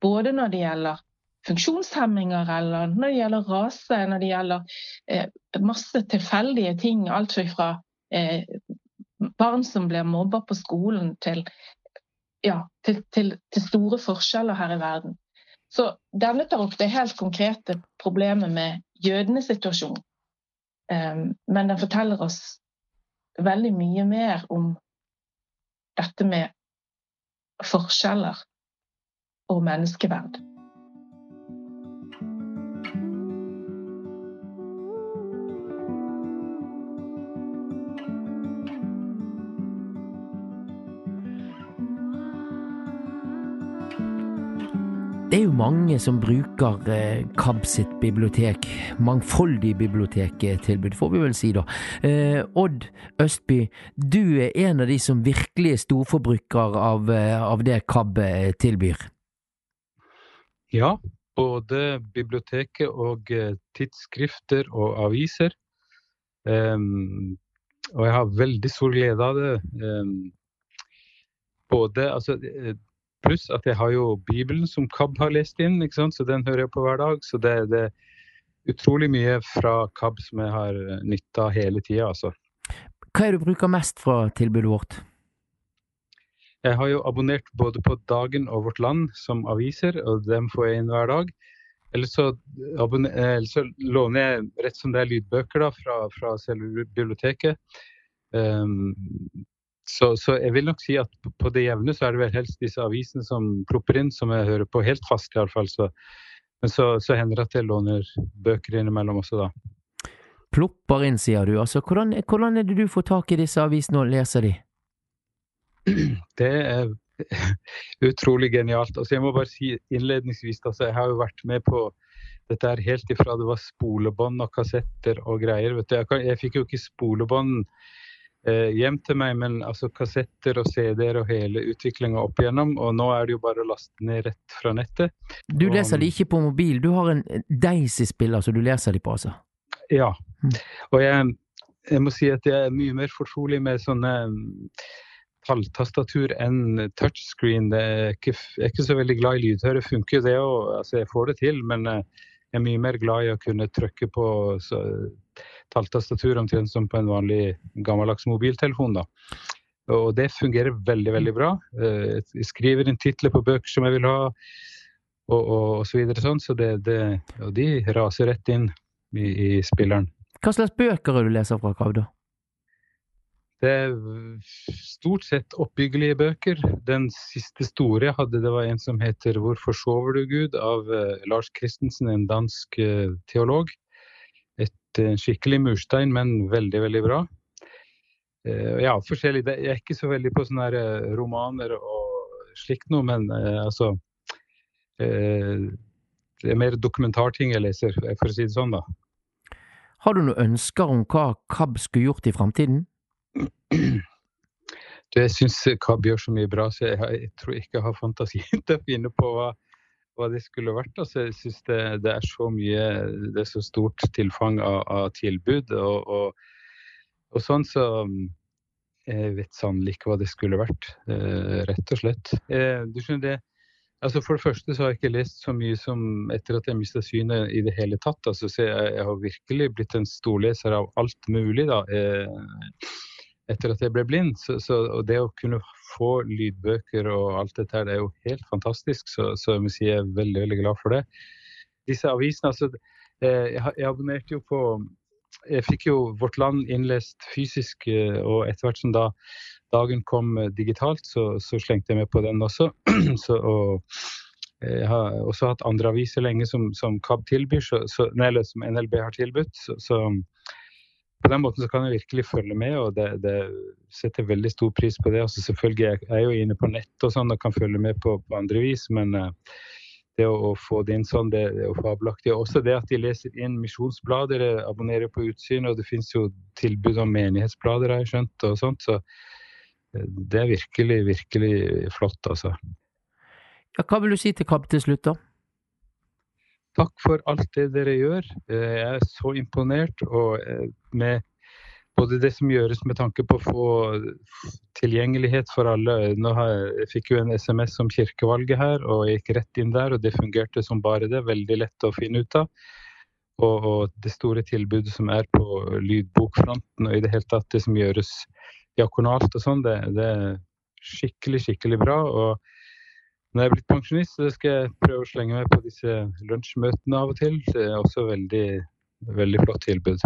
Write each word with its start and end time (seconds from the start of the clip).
Både 0.00 0.32
når 0.32 0.52
det 0.52 0.62
gjelder 0.62 1.00
funksjonshemminger, 1.46 2.50
eller 2.58 2.92
når 2.92 3.08
det 3.08 3.18
gjelder 3.18 3.50
rase, 3.50 3.98
når 4.08 4.22
det 4.22 4.30
gjelder 4.30 4.76
eh, 5.10 5.26
masse 5.60 6.04
tilfeldige 6.10 6.76
ting. 6.78 7.08
Alt 7.10 7.34
fra 7.54 7.68
eh, 8.14 8.44
barn 9.38 9.64
som 9.64 9.88
blir 9.88 10.06
mobba 10.06 10.42
på 10.46 10.54
skolen, 10.54 11.16
til, 11.22 11.44
ja, 12.44 12.62
til, 12.84 13.02
til, 13.14 13.36
til, 13.52 13.66
store 13.66 13.98
forskjeller 13.98 14.58
her 14.58 14.76
i 14.76 14.80
verden. 14.80 15.18
Så 15.72 15.88
denne 16.12 16.44
tar 16.48 16.62
opp 16.62 16.74
det 16.78 16.90
helt 16.92 17.16
konkrete 17.16 17.78
problemet 18.02 18.50
med 18.52 18.82
jødenes 19.02 19.48
situasjon. 19.48 19.96
Um, 20.92 21.30
men 21.48 21.70
den 21.70 21.78
forteller 21.80 22.20
oss 22.20 22.58
veldig 23.40 23.70
mye 23.72 24.04
mer 24.04 24.42
om 24.52 24.74
dette 25.96 26.26
med 26.28 26.52
forskjeller 27.66 28.42
og 29.52 29.62
menneskeverd. 29.66 30.40
Mange 45.62 45.98
som 46.02 46.18
bruker 46.22 46.80
eh, 46.90 47.22
KAB 47.38 47.62
sitt 47.68 47.92
bibliotek, 48.02 48.66
mangfoldig 49.02 49.76
bibliotektilbud, 49.78 50.96
får 50.98 51.12
vi 51.12 51.22
vel 51.22 51.36
si 51.36 51.52
da. 51.54 51.62
Eh, 52.06 52.40
Odd 52.58 52.88
Østby, 53.22 53.60
du 53.96 54.38
er 54.42 54.56
en 54.66 54.82
av 54.82 54.90
de 54.90 54.98
som 55.02 55.22
virkelig 55.26 55.76
er 55.76 55.82
storforbruker 55.84 56.78
av, 56.82 57.10
eh, 57.14 57.38
av 57.38 57.62
det 57.66 57.82
KAB 57.86 58.20
tilbyr? 58.62 59.06
Ja, 60.72 60.96
både 61.36 62.00
biblioteket 62.14 62.88
og 62.88 63.30
tidsskrifter 63.76 64.70
og 64.72 64.96
aviser. 65.06 65.52
Um, 66.48 67.36
og 67.92 68.06
jeg 68.06 68.14
har 68.16 68.38
veldig 68.38 68.70
stor 68.72 68.94
glede 68.94 69.26
av 69.26 69.36
det. 69.36 69.52
Um, 69.78 70.32
både 71.70 72.08
altså 72.08 72.38
Pluss 73.22 73.48
at 73.54 73.66
jeg 73.68 73.78
har 73.78 73.92
jo 73.94 74.16
Bibelen 74.28 74.66
som 74.66 74.88
KAB 74.90 75.20
har 75.22 75.34
lest 75.34 75.60
inn, 75.62 75.78
så 75.92 76.26
den 76.26 76.44
hører 76.46 76.66
jeg 76.66 76.72
på 76.74 76.82
hver 76.84 76.98
dag. 76.98 77.22
Så 77.22 77.38
det, 77.38 77.54
det 77.70 77.86
er 77.86 78.72
utrolig 78.72 79.10
mye 79.10 79.38
fra 79.52 79.86
KAB 79.98 80.20
som 80.26 80.42
jeg 80.42 80.54
har 80.56 80.80
nytta 81.06 81.46
av 81.46 81.54
hele 81.56 81.82
tida, 81.84 82.10
altså. 82.10 82.32
Hva 83.12 83.26
er 83.26 83.34
det 83.34 83.42
du 83.42 83.48
bruker 83.50 83.70
mest 83.70 84.00
fra 84.00 84.24
tilbudet 84.34 84.70
vårt? 84.72 85.00
Jeg 86.62 86.78
har 86.78 86.88
jo 86.92 87.00
abonnert 87.08 87.48
både 87.58 87.82
på 87.82 87.96
Dagen 88.10 88.46
og 88.46 88.68
Vårt 88.68 88.78
Land 88.82 89.08
som 89.18 89.42
aviser, 89.50 89.98
og 90.06 90.28
dem 90.28 90.46
får 90.52 90.68
jeg 90.68 90.82
inn 90.82 90.92
hver 90.94 91.10
dag. 91.10 91.32
Eller 91.92 92.08
så, 92.08 92.28
eller 92.78 93.48
så 93.50 93.64
låner 93.78 94.20
jeg 94.20 94.44
rett 94.64 94.78
som 94.78 94.94
det 94.94 95.02
er 95.02 95.10
lydbøker 95.10 95.60
da, 95.60 95.72
fra, 95.76 95.96
fra 96.14 96.36
selve 96.40 96.86
biblioteket. 96.94 97.58
Um, 98.32 98.94
så, 99.92 100.14
så, 100.16 100.38
jeg 100.40 100.54
vil 100.54 100.64
nok 100.70 100.80
si 100.80 100.96
at 101.00 101.10
på 101.40 101.50
det 101.52 101.66
jevne 101.66 101.92
så 101.92 102.06
er 102.06 102.14
det 102.14 102.22
vel 102.22 102.36
helst 102.38 102.62
disse 102.62 102.80
avisene 102.80 103.24
som 103.26 103.50
plopper 103.68 103.98
inn, 104.00 104.12
som 104.14 104.32
jeg 104.32 104.48
hører 104.48 104.68
på 104.72 104.80
helt 104.86 105.04
fast 105.08 105.36
iallfall. 105.36 105.68
Så, 105.68 105.90
men 106.64 106.72
så, 106.72 106.94
så 107.04 107.18
hender 107.18 107.42
det 107.42 107.48
at 107.50 107.56
jeg 107.58 107.68
låner 107.68 108.08
bøker 108.46 108.78
innimellom 108.80 109.20
også, 109.20 109.42
da. 109.44 110.12
Plopper 110.52 111.04
inn, 111.08 111.20
sier 111.20 111.48
du. 111.48 111.58
Altså, 111.60 111.82
hvordan, 111.84 112.14
hvordan 112.28 112.60
er 112.60 112.66
det 112.68 112.76
du 112.78 112.86
får 112.88 113.08
tak 113.10 113.32
i 113.32 113.40
disse 113.42 113.60
avisene 113.60 114.00
og 114.02 114.12
leser 114.12 114.48
de? 114.48 114.54
Det 116.40 116.52
er 116.62 116.92
utrolig 118.08 118.52
genialt. 118.54 118.96
Altså, 118.96 119.16
jeg 119.16 119.24
må 119.24 119.32
bare 119.36 119.50
si 119.50 119.74
innledningsvis 119.92 120.62
altså, 120.64 120.88
jeg 120.88 120.96
har 120.96 121.12
jo 121.12 121.20
vært 121.20 121.44
med 121.48 121.64
på 121.68 121.90
dette 122.50 122.68
er 122.68 122.84
helt 122.84 123.12
ifra 123.12 123.36
det 123.38 123.46
var 123.48 123.60
spolebånd 123.60 124.40
og 124.44 124.52
kassetter 124.56 125.20
og 125.24 125.40
greier. 125.44 125.76
vet 125.76 125.88
du. 125.88 125.98
Jeg, 126.00 126.08
kan, 126.08 126.24
jeg 126.24 126.40
fikk 126.40 126.58
jo 126.58 126.64
ikke 126.66 126.80
spolebånd 126.80 127.62
hjem 128.50 128.96
til 129.06 129.18
meg, 129.20 129.36
men 129.38 129.60
altså 129.62 129.86
kassetter 129.94 130.58
og 130.58 130.66
CD-er 130.72 131.20
og 131.20 131.28
hele 131.30 131.62
utviklinga 131.70 132.18
opp 132.18 132.40
igjennom. 132.42 132.72
Og 132.82 132.96
nå 132.98 133.06
er 133.14 133.28
det 133.28 133.36
jo 133.36 133.42
bare 133.44 133.62
å 133.62 133.68
laste 133.68 134.02
ned 134.02 134.26
rett 134.26 134.56
fra 134.58 134.72
nettet. 134.74 135.14
Du 135.46 135.68
leser 135.70 136.02
de 136.02 136.08
ikke 136.10 136.26
på 136.32 136.42
mobil, 136.42 136.80
du 136.82 136.90
har 136.96 137.12
en 137.12 137.22
Daisy-spiller 137.46 138.42
som 138.42 138.56
du 138.56 138.62
leser 138.64 138.96
de 138.96 139.02
på, 139.02 139.14
altså? 139.14 139.36
Ja. 139.92 140.10
Og 140.90 140.98
jeg, 141.02 141.30
jeg 141.90 142.02
må 142.02 142.12
si 142.14 142.32
at 142.34 142.46
jeg 142.48 142.66
er 142.66 142.74
mye 142.74 142.98
mer 143.02 143.14
fortrolig 143.14 143.60
med 143.62 143.82
sånne 143.82 144.12
talltastatur 145.46 146.34
enn 146.42 146.90
touchscreen. 146.98 147.70
Er 147.74 148.16
ikke, 148.16 148.34
jeg 148.34 148.66
er 148.66 148.74
ikke 148.74 148.86
så 148.86 148.98
veldig 148.98 149.18
glad 149.20 149.38
i 149.38 149.46
lydhøre. 149.46 149.84
Funker 149.86 150.22
det 150.24 150.36
òg, 150.38 150.76
altså 150.80 151.00
jeg 151.00 151.10
får 151.12 151.32
det 151.32 151.38
til, 151.42 151.62
men 151.66 151.88
eh, 151.90 152.28
jeg 152.52 152.60
er 152.60 152.66
mye 152.66 152.82
mer 152.84 152.98
glad 153.00 153.26
i 153.26 153.32
å 153.32 153.40
kunne 153.40 153.70
trykke 153.72 154.10
på 154.12 154.26
så, 154.62 154.82
talltastatur 155.72 156.40
omtrent 156.40 156.70
som 156.70 156.88
på 156.88 157.00
en 157.00 157.10
vanlig 157.10 157.56
gammeldags 157.86 158.28
mobiltelefon. 158.30 158.96
da. 159.00 159.06
Og 159.92 160.12
det 160.16 160.30
fungerer 160.36 160.76
veldig, 160.86 161.12
veldig 161.16 161.34
bra. 161.36 161.52
Eh, 161.80 162.20
jeg 162.22 162.48
skriver 162.48 162.88
inn 162.88 163.00
titler 163.02 163.32
på 163.34 163.42
bøker 163.44 163.68
som 163.68 163.88
jeg 163.88 163.98
vil 163.98 164.08
ha, 164.08 164.30
og, 165.32 165.40
og, 165.40 165.68
og 165.80 165.84
så 165.88 166.00
videre 166.00 166.22
sånn, 166.22 166.40
så 166.42 166.54
det, 166.58 166.74
det, 166.86 166.98
og 167.42 167.54
de 167.56 167.68
raser 167.96 168.30
rett 168.30 168.52
inn 168.52 168.68
i, 169.16 169.26
i 169.26 169.50
spilleren. 169.66 170.08
Hva 170.42 170.54
slags 170.54 170.74
bøker 170.78 171.18
er 171.18 171.26
du 171.28 171.34
leser 171.34 171.60
fra 171.62 171.74
Kavda? 171.78 172.08
Det 173.62 173.70
er 173.70 173.92
stort 174.74 175.22
sett 175.22 175.54
oppbyggelige 175.62 176.16
bøker. 176.18 176.62
Den 176.82 177.06
siste 177.14 177.62
store 177.68 178.08
jeg 178.08 178.16
hadde, 178.16 178.40
det 178.42 178.50
var 178.50 178.66
en 178.66 178.80
som 178.82 178.98
heter 178.98 179.38
'Hvorfor 179.38 179.76
sover 179.78 180.18
du, 180.18 180.24
Gud?' 180.26 180.58
av 180.58 180.90
uh, 180.90 181.14
Lars 181.30 181.46
Christensen, 181.54 182.10
en 182.10 182.26
dansk 182.26 182.78
uh, 182.82 183.14
teolog. 183.30 183.70
Et 184.60 185.00
uh, 185.00 185.14
skikkelig 185.20 185.60
murstein, 185.68 186.12
men 186.12 186.50
veldig, 186.52 186.82
veldig 186.88 187.06
bra. 187.06 187.22
ja, 188.42 188.96
forskjellig. 189.06 189.44
Jeg 189.46 189.70
er 189.70 189.76
ikke 189.78 189.94
så 189.94 190.08
veldig 190.10 190.32
på 190.34 190.42
sånne 190.42 190.80
romaner 191.14 191.76
og 191.76 192.56
slikt 192.58 192.88
noe, 192.90 193.04
men 193.06 193.28
altså 193.30 193.92
Det 194.98 196.50
er 196.50 196.58
mer 196.58 196.74
dokumentarting 196.74 197.54
jeg 197.54 197.62
leser, 197.62 197.94
for 197.94 198.26
å 198.26 198.34
si 198.34 198.42
det 198.42 198.56
sånn, 198.56 198.74
da. 198.74 198.82
Har 200.02 200.18
du 200.18 200.24
noen 200.26 200.50
ønsker 200.50 200.90
om 200.90 201.04
hva 201.06 201.36
KAB 201.54 201.78
skulle 201.78 202.08
gjort 202.08 202.26
i 202.26 202.34
framtiden? 202.34 202.80
Jeg 205.14 205.30
syns 205.30 205.58
KAB 205.84 206.08
gjør 206.08 206.22
så 206.24 206.32
mye 206.34 206.48
bra, 206.50 206.70
så 206.72 206.88
jeg, 206.88 206.98
jeg, 206.98 207.30
tror 207.38 207.54
ikke 207.58 207.78
jeg 207.78 207.84
har 207.84 207.98
fantasi 207.98 208.40
til 208.66 208.78
å 208.78 208.82
finne 208.88 209.12
på 209.14 209.30
hva, 209.36 209.50
hva 210.18 210.28
det 210.32 210.42
skulle 210.44 210.74
vært. 210.76 210.92
Altså, 211.00 211.26
jeg 211.26 211.36
syns 211.38 211.62
det, 211.68 211.80
det, 212.04 212.16
er 212.16 212.26
så 212.26 212.48
mye 212.52 212.84
Det 213.34 213.44
er 213.44 213.48
så 213.48 213.62
stort 213.64 214.04
tilfang 214.16 214.60
av, 214.62 214.82
av 214.92 215.10
tilbud 215.18 215.72
og, 215.78 216.08
og, 216.16 216.50
og, 217.32 217.40
sånn, 217.42 217.64
så 217.68 217.86
mm, 218.08 218.26
jeg 219.08 219.32
vet 219.38 219.56
sannelig 219.56 219.96
ikke 219.96 220.12
hva 220.12 220.18
det 220.20 220.28
skulle 220.30 220.60
vært, 220.60 220.92
eh, 221.10 221.62
rett 221.68 221.94
og 221.96 222.02
slett. 222.04 222.34
Eh, 222.52 222.84
du 222.86 223.00
skjønner 223.02 223.26
det 223.30 223.38
Altså 224.02 224.18
For 224.18 224.34
det 224.34 224.42
første 224.42 224.74
så 224.74 224.82
har 224.82 224.88
jeg 224.90 224.98
ikke 224.98 225.12
lest 225.14 225.44
så 225.44 225.52
mye 225.54 225.76
som 225.78 226.30
etter 226.34 226.56
at 226.58 226.66
jeg 226.66 226.74
mista 226.74 226.98
synet 227.06 227.52
i 227.54 227.60
det 227.62 227.70
hele 227.76 227.94
tatt. 228.02 228.18
Altså, 228.26 228.48
så 228.50 228.64
jeg, 228.64 228.88
jeg, 228.96 229.04
har 229.06 229.20
virkelig 229.22 229.68
blitt 229.78 229.94
en 229.94 230.08
storleser 230.10 230.74
av 230.74 230.88
alt 230.98 231.28
mulig. 231.30 231.68
da. 231.70 231.84
Eh, 233.52 233.56
etter 233.56 233.74
at 233.74 233.82
jeg 233.82 233.92
ble 233.94 234.04
blind. 234.08 234.38
Så, 234.40 234.58
så, 234.62 234.82
og 234.98 235.06
det 235.08 235.20
å 235.20 235.30
kunne 235.40 235.60
få 235.92 236.22
lydbøker 236.28 237.08
og 237.10 237.38
alt 237.40 237.54
dette 237.58 237.76
her, 237.76 237.86
det 237.86 237.96
er 237.96 238.02
jo 238.02 238.10
helt 238.26 238.44
fantastisk. 238.50 239.08
Så, 239.08 239.32
så 239.36 239.56
jeg 239.56 239.64
må 239.64 239.72
si 239.72 239.86
jeg 239.88 240.00
er 240.00 240.16
veldig, 240.16 240.46
veldig 240.46 240.60
glad 240.62 240.82
for 240.82 240.96
det. 240.96 241.04
Disse 241.90 242.10
avisene, 242.10 242.52
altså 242.52 242.70
eh, 243.24 243.56
jeg, 243.56 243.86
abonnerte 243.88 244.36
jo 244.36 244.42
på 244.48 244.60
Jeg 245.48 245.64
fikk 245.66 245.86
jo 245.88 245.96
Vårt 246.20 246.36
Land 246.38 246.68
innlest 246.70 247.16
fysisk, 247.34 247.88
eh, 247.88 248.20
og 248.20 248.46
etter 248.46 248.68
hvert 248.68 248.78
som 248.78 248.92
da 248.94 249.06
dagen 249.74 250.04
kom 250.06 250.36
eh, 250.38 250.52
digitalt, 250.54 251.02
så, 251.08 251.40
så 251.42 251.58
slengte 251.58 251.90
jeg 251.90 252.02
med 252.02 252.10
på 252.12 252.22
den 252.22 252.42
også. 252.44 252.68
så, 253.24 253.38
og 253.40 253.82
jeg 254.62 254.86
har 254.86 255.16
også 255.26 255.50
hatt 255.50 255.64
andre 255.66 255.90
aviser 255.90 256.22
lenge 256.22 256.46
som, 256.46 256.68
som 256.78 257.00
KAB 257.02 257.24
tilbyr, 257.26 257.64
så, 257.64 258.06
nei, 258.14 258.28
eller 258.30 258.46
som 258.46 258.62
NLB 258.62 258.94
har 259.02 259.16
tilbudt. 259.16 259.50
Så, 259.58 259.98
på 261.22 261.30
den 261.30 261.42
måten 261.44 261.62
så 261.62 261.68
kan 261.70 261.86
jeg 261.86 262.00
virkelig 262.00 262.24
følge 262.26 262.54
med, 262.58 262.74
og 262.78 262.96
det, 262.96 263.08
det 263.22 263.36
setter 263.94 264.26
veldig 264.26 264.50
stor 264.50 264.72
pris 264.78 264.98
på 265.02 265.12
det. 265.14 265.22
Altså 265.22 265.44
selvfølgelig 265.44 265.84
jeg 265.84 266.00
er 266.08 266.18
jeg 266.18 266.24
jo 266.24 266.42
inne 266.44 266.56
på 266.58 266.70
nett 266.72 267.06
og 267.06 267.14
sånn 267.14 267.30
og 267.32 267.40
kan 267.42 267.54
følge 267.54 267.78
med 267.82 268.00
på, 268.02 268.16
på 268.26 268.38
andre 268.38 268.62
vis, 268.64 268.88
men 268.90 269.14
uh, 269.14 269.30
det 270.18 270.26
å, 270.28 270.34
å, 270.50 270.52
få 270.58 270.82
det 270.86 270.98
inn 270.98 271.06
sånn, 271.08 271.30
det, 271.32 271.44
det 271.54 271.64
er 271.64 271.70
jo 271.70 271.78
fabelaktig. 271.78 272.34
Også 272.34 272.62
det 272.64 272.74
at 272.76 272.90
de 272.90 273.00
leser 273.00 273.38
inn 273.38 273.60
misjonsblader, 273.62 274.44
abonnerer 274.66 275.10
på 275.12 275.28
Utsyn, 275.30 275.68
og 275.70 275.78
det 275.78 275.86
finnes 275.88 276.10
jo 276.12 276.26
tilbud 276.60 277.00
om 277.00 277.14
menighetsblader, 277.14 277.94
har 277.94 278.02
jeg 278.02 278.12
skjønt, 278.12 278.48
og 278.50 278.58
sånt. 278.60 278.84
Så 278.84 278.98
uh, 278.98 280.06
det 280.32 280.42
er 280.42 280.54
virkelig, 280.56 281.02
virkelig 281.12 281.54
flott, 281.96 282.20
altså. 282.26 282.56
Ja, 283.78 283.86
hva 283.88 284.02
vil 284.02 284.12
du 284.12 284.20
si 284.20 284.34
til 284.36 284.48
KAB 284.48 284.66
til 284.68 284.82
slutt, 284.84 285.06
da? 285.06 285.16
Takk 286.78 286.92
for 287.04 287.20
alt 287.28 287.48
det 287.56 287.68
dere 287.74 287.94
gjør. 287.98 288.26
Eh, 288.48 288.72
jeg 288.78 288.96
er 288.96 289.06
så 289.10 289.34
imponert 289.36 290.04
og 290.08 290.40
eh, 290.40 290.68
med 290.96 291.20
både 291.98 292.16
det 292.22 292.30
som 292.32 292.50
gjøres 292.50 292.80
med 292.88 292.96
tanke 292.96 293.24
på 293.28 293.36
å 293.36 293.42
få 293.44 293.64
tilgjengelighet 294.80 295.50
for 295.52 295.68
alle. 295.68 296.14
Nå 296.16 296.32
har 296.38 296.52
jeg, 296.52 296.86
fikk 296.94 297.10
jo 297.12 297.18
en 297.20 297.34
SMS 297.36 297.76
om 297.82 297.90
kirkevalget 297.92 298.56
her, 298.58 298.86
og 298.88 299.04
jeg 299.06 299.20
gikk 299.20 299.34
rett 299.36 299.60
inn 299.60 299.74
der. 299.74 299.92
Og 299.92 300.00
det 300.00 300.14
fungerte 300.16 300.64
som 300.64 300.80
bare 300.84 301.10
det. 301.12 301.20
Veldig 301.28 301.60
lett 301.60 301.86
å 301.86 301.92
finne 301.96 302.24
ut 302.24 302.38
av. 302.40 302.48
Og, 303.42 303.68
og 303.68 303.92
det 304.04 304.14
store 304.14 304.44
tilbudet 304.46 304.92
som 304.94 305.10
er 305.12 305.28
på 305.34 305.44
lydbokfronten, 305.82 306.88
og 306.88 306.96
i 306.96 307.02
det 307.04 307.12
hele 307.12 307.28
tatt 307.28 307.48
det 307.52 307.62
som 307.64 307.76
gjøres 307.76 308.10
diakonalt 308.78 309.28
og 309.28 309.42
sånn, 309.44 309.64
det, 309.64 309.76
det, 309.96 310.08
er 310.08 310.36
skikkelig, 310.82 311.42
skikkelig 311.46 311.80
bra. 311.82 311.98
og 312.08 312.61
når 313.32 313.42
jeg 313.42 313.48
er 313.48 313.54
blitt 313.54 313.70
pensjonist, 313.70 314.16
så 314.16 314.28
skal 314.32 314.50
jeg 314.50 314.72
prøve 314.84 315.04
å 315.04 315.08
slenge 315.08 315.38
meg 315.38 315.52
på 315.52 315.62
disse 315.64 315.94
lunsjmøtene 316.28 316.98
av 316.98 317.14
og 317.14 317.16
til. 317.16 317.38
Det 317.48 317.64
er 317.64 317.78
også 317.78 318.04
veldig, 318.10 318.46
veldig 319.16 319.44
flott 319.46 319.64
tilbud. 319.64 320.04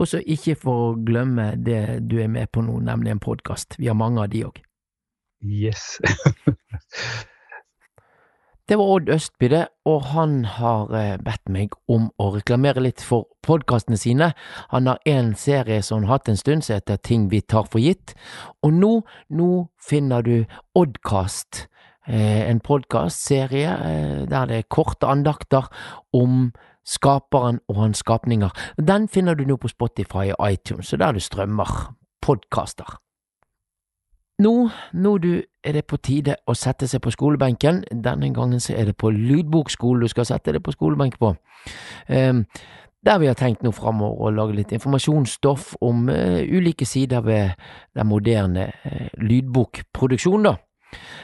Og 0.00 0.08
så 0.08 0.22
ikke 0.24 0.56
for 0.56 0.86
å 0.86 0.96
glemme 1.04 1.50
det 1.60 1.82
du 2.08 2.16
er 2.22 2.32
med 2.32 2.48
på 2.54 2.64
nå, 2.64 2.78
nemlig 2.88 3.12
en 3.12 3.20
podkast. 3.20 3.76
Vi 3.78 3.90
har 3.90 3.98
mange 3.98 4.24
av 4.24 4.32
de 4.32 4.46
òg. 4.48 4.62
Yes. 5.44 6.00
det 8.68 8.80
var 8.80 8.96
Odd 8.96 9.12
Østby, 9.12 9.52
det, 9.52 9.62
og 9.84 10.08
han 10.14 10.40
har 10.56 10.88
eh, 10.96 11.14
bedt 11.22 11.52
meg 11.52 11.76
om 11.84 12.08
å 12.16 12.32
reklamere 12.34 12.82
litt 12.82 13.04
for 13.04 13.28
podkastene 13.44 14.00
sine. 14.00 14.32
Han 14.72 14.88
har 14.88 15.04
en 15.04 15.34
serie 15.38 15.82
som 15.84 16.00
han 16.00 16.08
har 16.08 16.18
hatt 16.18 16.32
en 16.32 16.40
stund, 16.40 16.64
som 16.64 16.80
heter 16.80 16.96
Ting 16.96 17.28
vi 17.32 17.44
tar 17.44 17.68
for 17.68 17.82
gitt. 17.82 18.16
Og 18.64 18.72
nå, 18.74 18.94
nå 19.28 19.50
finner 19.84 20.24
du 20.24 20.38
Oddkast 20.78 21.66
en 22.08 22.60
podkastserie 22.60 23.74
eh, 23.74 24.22
der 24.30 24.46
det 24.48 24.58
er 24.58 24.68
korte 24.70 25.06
andakter 25.06 25.68
om 26.12 26.52
skaperen 26.88 27.60
og 27.68 27.76
hans 27.82 27.98
skapninger. 27.98 28.48
Den 28.78 29.08
finner 29.08 29.34
du 29.34 29.44
nå 29.44 29.56
på 29.56 29.68
Spotify 29.68 30.32
og 30.38 30.52
iTunes, 30.52 30.92
og 30.92 30.98
der 30.98 31.12
du 31.12 31.20
strømmer 31.20 31.92
podkaster. 32.24 32.96
Nå, 34.38 34.68
nå 34.92 35.18
du, 35.18 35.42
er 35.64 35.74
det 35.74 35.86
på 35.90 35.98
tide 35.98 36.36
å 36.46 36.54
sette 36.54 36.86
seg 36.88 37.02
på 37.02 37.10
skolebenken. 37.10 37.82
Denne 37.90 38.30
gangen 38.34 38.60
så 38.62 38.76
er 38.78 38.86
det 38.86 38.96
på 38.96 39.10
lydbokskole 39.10 40.06
du 40.06 40.12
skal 40.12 40.28
sette 40.28 40.54
deg 40.54 40.62
på 40.62 40.72
skolebenk 40.76 41.18
på. 41.18 41.32
Um, 42.06 42.44
der 43.04 43.18
vi 43.18 43.26
har 43.26 43.34
tenkt 43.38 43.64
nå 43.66 43.72
framover 43.74 44.28
å 44.28 44.30
lage 44.34 44.54
litt 44.54 44.72
informasjonsstoff 44.74 45.74
om 45.82 46.06
uh, 46.10 46.38
ulike 46.38 46.86
sider 46.86 47.26
ved 47.26 47.58
den 47.98 48.08
moderne 48.08 48.70
uh, 48.86 49.10
lydbokproduksjonen, 49.18 50.52
da. 50.52 50.54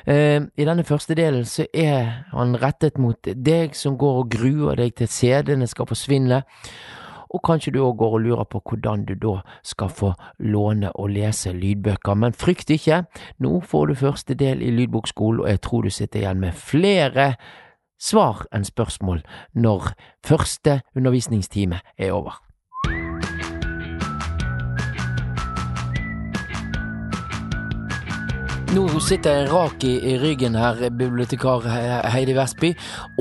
Eh, 0.06 0.40
I 0.56 0.66
denne 0.66 0.84
første 0.84 1.16
delen 1.16 1.46
så 1.48 1.66
er 1.72 2.26
han 2.32 2.56
rettet 2.60 2.98
mot 2.98 3.18
deg 3.24 3.76
som 3.76 3.98
går 3.98 4.20
og 4.24 4.30
gruer 4.34 4.76
deg 4.80 4.94
til 4.98 5.08
CD-ene 5.08 5.68
skal 5.70 5.88
forsvinne, 5.88 6.42
og 7.34 7.42
kanskje 7.42 7.72
du 7.74 7.80
òg 7.82 7.96
går 7.98 8.12
og 8.14 8.22
lurer 8.22 8.46
på 8.46 8.60
hvordan 8.62 9.04
du 9.08 9.14
da 9.18 9.40
skal 9.66 9.90
få 9.90 10.12
låne 10.38 10.92
og 10.94 11.10
lese 11.16 11.50
lydbøker. 11.52 12.14
Men 12.14 12.36
frykt 12.36 12.70
ikke, 12.70 13.02
nå 13.42 13.58
får 13.60 13.90
du 13.90 13.94
første 13.98 14.38
del 14.38 14.62
i 14.62 14.70
Lydbokskolen, 14.70 15.42
og 15.42 15.50
jeg 15.50 15.60
tror 15.66 15.82
du 15.82 15.90
sitter 15.90 16.22
igjen 16.22 16.44
med 16.44 16.54
flere 16.54 17.32
svar 17.98 18.44
enn 18.54 18.66
spørsmål 18.66 19.24
når 19.58 19.94
første 20.26 20.80
undervisningstime 20.94 21.82
er 21.98 22.14
over. 22.14 22.43
Nå 28.74 28.88
sitter 28.98 29.36
jeg 29.36 29.50
rak 29.52 29.84
i, 29.86 30.16
ryggen 30.18 30.56
her, 30.58 30.80
bibliotekar 30.98 31.62
Heidi 32.10 32.34
Vestby, 32.34 32.72